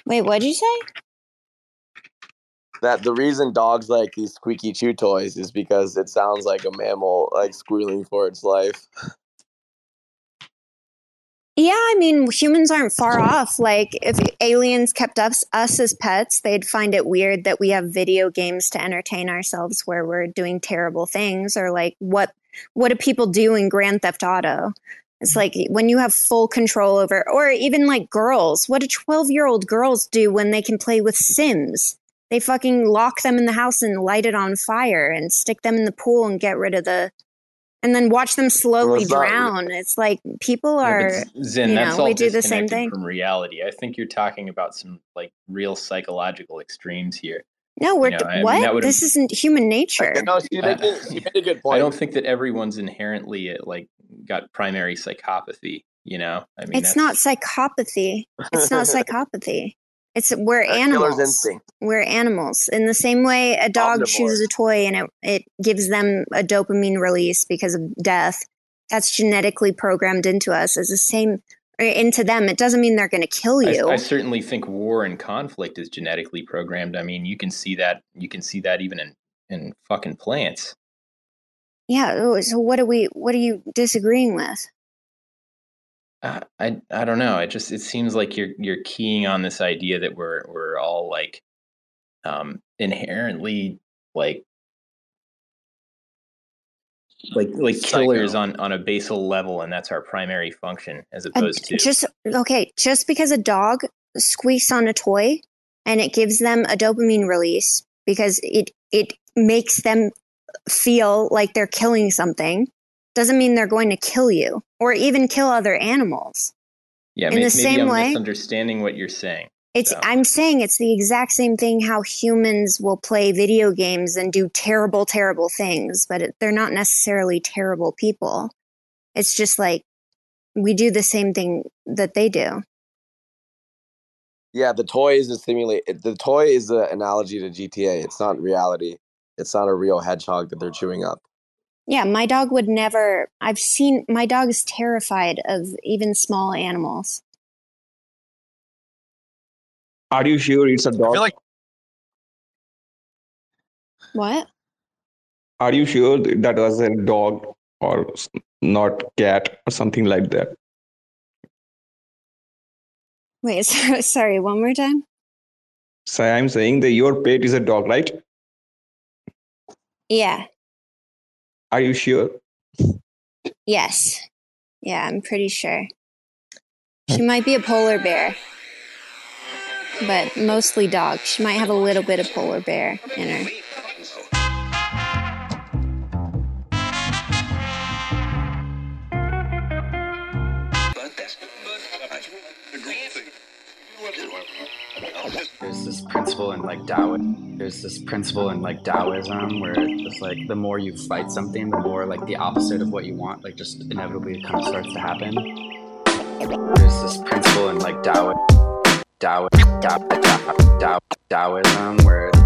Wait, 0.05 0.21
what'd 0.21 0.43
you 0.43 0.53
say? 0.53 0.79
That 2.81 3.03
the 3.03 3.13
reason 3.13 3.53
dogs 3.53 3.89
like 3.89 4.13
these 4.15 4.33
squeaky 4.33 4.73
chew 4.73 4.93
toys 4.93 5.37
is 5.37 5.51
because 5.51 5.97
it 5.97 6.09
sounds 6.09 6.45
like 6.45 6.65
a 6.65 6.75
mammal 6.75 7.29
like 7.33 7.53
squealing 7.53 8.05
for 8.05 8.27
its 8.27 8.43
life. 8.43 8.87
Yeah, 11.61 11.73
I 11.73 11.95
mean, 11.97 12.31
humans 12.31 12.71
aren't 12.71 12.93
far 12.93 13.19
off. 13.19 13.59
Like, 13.59 13.89
if 14.01 14.17
aliens 14.39 14.93
kept 14.93 15.19
us 15.19 15.43
us 15.51 15.77
as 15.81 15.93
pets, 15.93 16.39
they'd 16.39 16.65
find 16.65 16.95
it 16.95 17.05
weird 17.05 17.43
that 17.43 17.59
we 17.59 17.67
have 17.71 17.93
video 17.93 18.29
games 18.29 18.69
to 18.69 18.81
entertain 18.81 19.29
ourselves 19.29 19.81
where 19.83 20.05
we're 20.05 20.27
doing 20.27 20.61
terrible 20.61 21.05
things, 21.05 21.57
or 21.57 21.69
like 21.71 21.97
what 21.99 22.33
what 22.75 22.89
do 22.89 22.95
people 22.95 23.27
do 23.27 23.55
in 23.55 23.67
Grand 23.67 24.01
Theft 24.01 24.23
Auto? 24.23 24.71
It's 25.19 25.35
like 25.35 25.53
when 25.69 25.89
you 25.89 25.97
have 25.97 26.13
full 26.13 26.47
control 26.47 26.95
over, 26.95 27.29
or 27.29 27.49
even 27.49 27.87
like 27.87 28.09
girls. 28.09 28.69
What 28.69 28.79
do 28.79 28.87
12 28.87 29.29
year 29.29 29.45
old 29.45 29.67
girls 29.67 30.07
do 30.07 30.31
when 30.31 30.51
they 30.51 30.61
can 30.61 30.77
play 30.77 31.01
with 31.01 31.17
Sims? 31.17 31.97
They 32.29 32.39
fucking 32.39 32.87
lock 32.87 33.21
them 33.21 33.37
in 33.37 33.45
the 33.47 33.51
house 33.51 33.81
and 33.81 34.01
light 34.01 34.25
it 34.25 34.33
on 34.33 34.55
fire 34.55 35.11
and 35.11 35.29
stick 35.29 35.63
them 35.63 35.75
in 35.75 35.83
the 35.83 35.91
pool 35.91 36.25
and 36.25 36.39
get 36.39 36.57
rid 36.57 36.73
of 36.73 36.85
the, 36.85 37.11
and 37.81 37.95
then 37.95 38.09
watch 38.09 38.35
them 38.35 38.49
slowly 38.49 39.05
well, 39.09 39.21
drown. 39.21 39.65
Not, 39.65 39.73
it's 39.73 39.97
like 39.97 40.19
people 40.39 40.79
are, 40.79 41.09
yeah, 41.09 41.43
Zen, 41.43 41.69
you 41.69 41.75
know, 41.75 42.03
we 42.03 42.13
do 42.13 42.29
the 42.29 42.41
same 42.41 42.67
thing 42.67 42.89
from 42.89 43.03
reality. 43.03 43.63
I 43.63 43.71
think 43.71 43.97
you're 43.97 44.07
talking 44.07 44.49
about 44.49 44.75
some 44.75 44.99
like 45.15 45.31
real 45.47 45.75
psychological 45.75 46.59
extremes 46.59 47.15
here. 47.15 47.43
No, 47.79 47.95
we're 47.95 48.11
you 48.11 48.17
know, 48.17 48.43
what? 48.43 48.67
I 48.67 48.71
mean, 48.71 48.81
this 48.81 49.01
isn't 49.03 49.31
human 49.31 49.69
nature. 49.69 50.13
No, 50.25 50.39
she 50.39 50.59
made, 50.59 50.79
she 51.07 51.15
made, 51.15 51.35
a 51.35 51.41
good 51.41 51.61
point. 51.61 51.77
I 51.77 51.79
don't 51.79 51.95
think 51.95 52.11
that 52.13 52.25
everyone's 52.25 52.77
inherently 52.77 53.51
uh, 53.51 53.57
like 53.63 53.87
got 54.25 54.51
primary 54.51 54.95
psychopathy. 54.95 55.85
You 56.03 56.17
know, 56.17 56.43
I 56.57 56.65
mean, 56.65 56.77
it's 56.77 56.95
not 56.95 57.15
psychopathy. 57.15 58.25
It's 58.51 58.71
not 58.71 58.85
psychopathy. 58.87 59.75
It's 60.15 60.33
we're 60.35 60.63
animals. 60.63 61.47
We're 61.79 62.01
animals. 62.01 62.69
In 62.71 62.87
the 62.87 62.93
same 62.93 63.23
way, 63.23 63.55
a 63.55 63.69
dog 63.69 64.01
Omnivore. 64.01 64.17
chooses 64.17 64.41
a 64.41 64.47
toy 64.47 64.85
and 64.85 64.95
it 64.95 65.09
it 65.21 65.43
gives 65.63 65.89
them 65.89 66.25
a 66.33 66.43
dopamine 66.43 66.99
release 66.99 67.45
because 67.45 67.75
of 67.75 67.95
death. 67.95 68.43
That's 68.89 69.15
genetically 69.15 69.71
programmed 69.71 70.25
into 70.25 70.51
us. 70.51 70.77
As 70.77 70.87
the 70.87 70.97
same 70.97 71.43
eh, 71.77 71.91
into 71.91 72.23
them. 72.23 72.49
It 72.49 72.57
doesn't 72.57 72.81
mean 72.81 72.95
they're 72.95 73.07
going 73.07 73.21
to 73.21 73.27
kill 73.27 73.61
you. 73.61 73.87
I, 73.87 73.93
I, 73.93 73.95
certainly 73.97 74.41
think 74.41 74.67
war 74.67 75.05
and 75.05 75.19
conflict 75.19 75.77
is 75.77 75.89
genetically 75.89 76.41
programmed. 76.41 76.95
I 76.95 77.03
mean, 77.03 77.25
you 77.25 77.37
can 77.37 77.51
see 77.51 77.75
that. 77.75 78.01
You 78.15 78.27
can 78.27 78.41
see 78.41 78.61
that 78.61 78.81
even 78.81 78.99
in 78.99 79.15
in 79.49 79.73
fucking 79.87 80.15
plants. 80.15 80.73
Yeah. 81.87 82.15
Oh, 82.17 82.41
so 82.41 82.57
what 82.57 82.79
are 82.79 82.85
we? 82.85 83.05
What 83.13 83.35
are 83.35 83.39
you 83.39 83.61
disagreeing 83.75 84.33
with? 84.33 84.67
Uh, 86.21 86.41
I 86.59 86.81
I 86.91 87.05
don't 87.05 87.19
know. 87.19 87.39
It 87.39 87.47
just 87.47 87.71
it 87.71 87.81
seems 87.81 88.15
like 88.15 88.35
you're 88.35 88.49
you're 88.57 88.83
keying 88.83 89.25
on 89.25 89.41
this 89.41 89.61
idea 89.61 89.99
that 89.99 90.15
we're 90.15 90.43
we're 90.47 90.77
all 90.77 91.09
like 91.09 91.41
um 92.25 92.61
inherently 92.77 93.79
like 94.13 94.43
like 97.35 97.49
like 97.53 97.81
killers 97.81 98.35
on 98.35 98.55
on 98.57 98.71
a 98.71 98.77
basal 98.77 99.27
level 99.27 99.61
and 99.61 99.71
that's 99.71 99.91
our 99.91 100.01
primary 100.01 100.51
function 100.51 101.03
as 101.11 101.25
opposed 101.25 101.65
to 101.65 101.77
just 101.77 102.05
okay 102.33 102.71
just 102.77 103.07
because 103.07 103.31
a 103.31 103.37
dog 103.37 103.81
squeaks 104.17 104.71
on 104.71 104.87
a 104.87 104.93
toy 104.93 105.39
and 105.85 105.99
it 105.99 106.13
gives 106.13 106.39
them 106.39 106.61
a 106.65 106.77
dopamine 106.77 107.27
release 107.27 107.85
because 108.05 108.39
it 108.43 108.71
it 108.91 109.13
makes 109.35 109.81
them 109.83 110.11
feel 110.69 111.27
like 111.31 111.53
they're 111.53 111.67
killing 111.67 112.09
something 112.09 112.67
doesn't 113.19 113.37
mean 113.37 113.55
they're 113.55 113.67
going 113.67 113.89
to 113.89 113.97
kill 113.97 114.31
you 114.31 114.61
or 114.79 114.93
even 114.93 115.27
kill 115.27 115.47
other 115.47 115.75
animals 115.75 116.53
yeah 117.15 117.27
in 117.27 117.35
maybe, 117.35 117.43
the 117.43 117.51
same 117.51 117.81
I'm 117.81 117.89
way 117.89 118.07
misunderstanding 118.07 118.81
what 118.81 118.95
you're 118.95 119.09
saying 119.09 119.49
it's 119.75 119.91
so. 119.91 119.99
I'm 120.01 120.23
saying 120.23 120.61
it's 120.61 120.77
the 120.77 120.93
exact 120.93 121.31
same 121.31 121.55
thing 121.55 121.79
how 121.79 122.01
humans 122.01 122.79
will 122.81 122.97
play 122.97 123.31
video 123.31 123.71
games 123.71 124.15
and 124.15 124.33
do 124.33 124.49
terrible 124.49 125.05
terrible 125.05 125.47
things, 125.47 126.07
but 126.09 126.21
it, 126.21 126.35
they're 126.39 126.51
not 126.51 126.73
necessarily 126.73 127.39
terrible 127.39 127.91
people. 127.91 128.49
It's 129.13 129.35
just 129.35 129.59
like 129.59 129.83
we 130.55 130.73
do 130.73 130.89
the 130.89 131.03
same 131.03 131.33
thing 131.33 131.65
that 131.85 132.15
they 132.15 132.29
do. 132.29 132.63
Yeah, 134.53 134.73
the 134.73 134.83
toy 134.83 135.13
is 135.13 135.29
a 135.29 135.37
simulate. 135.37 135.83
The 135.85 136.15
toy 136.15 136.45
is 136.45 136.71
an 136.71 136.87
analogy 136.91 137.39
to 137.39 137.49
GTA. 137.49 138.03
It's 138.03 138.19
not 138.19 138.41
reality. 138.41 138.97
It's 139.37 139.53
not 139.53 139.67
a 139.67 139.73
real 139.73 139.99
hedgehog 139.99 140.49
that 140.49 140.59
they're 140.59 140.71
chewing 140.71 141.03
up. 141.03 141.21
Yeah, 141.89 142.03
my 142.03 142.27
dog 142.27 142.51
would 142.51 142.67
never. 142.67 143.31
I've 143.41 143.57
seen 143.57 144.05
my 144.07 144.27
dog 144.27 144.49
is 144.49 144.63
terrified 144.63 145.41
of 145.45 145.69
even 145.83 146.13
small 146.13 146.53
animals. 146.53 147.23
Are 150.11 150.27
you 150.27 150.37
sure 150.37 150.67
it's 150.67 150.85
a 150.85 150.91
dog? 150.91 151.09
I 151.09 151.13
feel 151.13 151.21
like 151.21 151.35
what? 154.13 154.47
Are 155.59 155.73
you 155.73 155.87
sure 155.87 156.19
that 156.19 156.57
was 156.57 156.79
a 156.79 156.95
dog 156.95 157.55
or 157.81 158.13
not 158.61 159.01
cat 159.17 159.57
or 159.65 159.71
something 159.71 160.05
like 160.05 160.29
that? 160.29 160.49
Wait, 163.41 163.65
sorry, 164.01 164.39
one 164.39 164.59
more 164.59 164.75
time. 164.75 165.05
So 166.05 166.23
I'm 166.23 166.49
saying 166.49 166.81
that 166.81 166.91
your 166.91 167.23
pet 167.23 167.43
is 167.43 167.53
a 167.53 167.59
dog, 167.59 167.87
right? 167.87 168.11
Yeah. 170.07 170.45
Are 171.71 171.81
you 171.81 171.93
sure? 171.93 172.31
Yes. 173.65 174.19
Yeah, 174.81 175.05
I'm 175.05 175.21
pretty 175.21 175.49
sure. 175.49 175.87
She 177.09 177.21
might 177.21 177.45
be 177.45 177.55
a 177.55 177.59
polar 177.59 177.99
bear 177.99 178.35
but 180.07 180.35
mostly 180.37 180.87
dog. 180.87 181.19
She 181.19 181.43
might 181.43 181.53
have 181.53 181.69
a 181.69 181.73
little 181.73 182.03
bit 182.03 182.19
of 182.19 182.31
polar 182.31 182.61
bear 182.61 182.99
in 183.15 183.29
her. 183.29 183.51
There's 195.61 195.83
this 195.85 196.01
principle 196.01 196.53
in 196.53 196.61
like 196.61 196.85
Taoism. 196.85 197.57
There's 197.57 197.81
this 197.81 197.99
principle 197.99 198.49
in 198.49 198.61
like 198.61 198.83
Taoism 198.83 199.59
where 199.59 199.73
it's 199.77 200.21
like 200.21 200.37
the 200.47 200.55
more 200.55 200.79
you 200.79 200.95
fight 200.95 201.31
something, 201.31 201.69
the 201.69 201.79
more 201.79 202.05
like 202.05 202.25
the 202.25 202.37
opposite 202.37 202.81
of 202.81 202.89
what 202.89 203.05
you 203.05 203.15
want, 203.15 203.43
like 203.43 203.55
just 203.55 203.81
inevitably 203.91 204.41
kind 204.41 204.55
of 204.55 204.67
starts 204.67 204.93
to 204.93 204.99
happen. 204.99 205.35
There's 206.75 207.01
this 207.01 207.17
principle 207.25 207.69
in 207.69 207.79
like 207.79 208.01
Taoism 208.03 208.39
Taoism, 209.19 209.81
Taoism, 211.29 211.97
where 212.05 212.31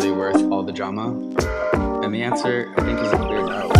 Really 0.00 0.12
worth 0.12 0.50
all 0.50 0.62
the 0.62 0.72
drama? 0.72 1.08
And 2.02 2.14
the 2.14 2.22
answer, 2.22 2.72
I 2.74 2.84
think, 2.84 2.98
is 3.00 3.10
clear 3.10 3.44
no. 3.44 3.79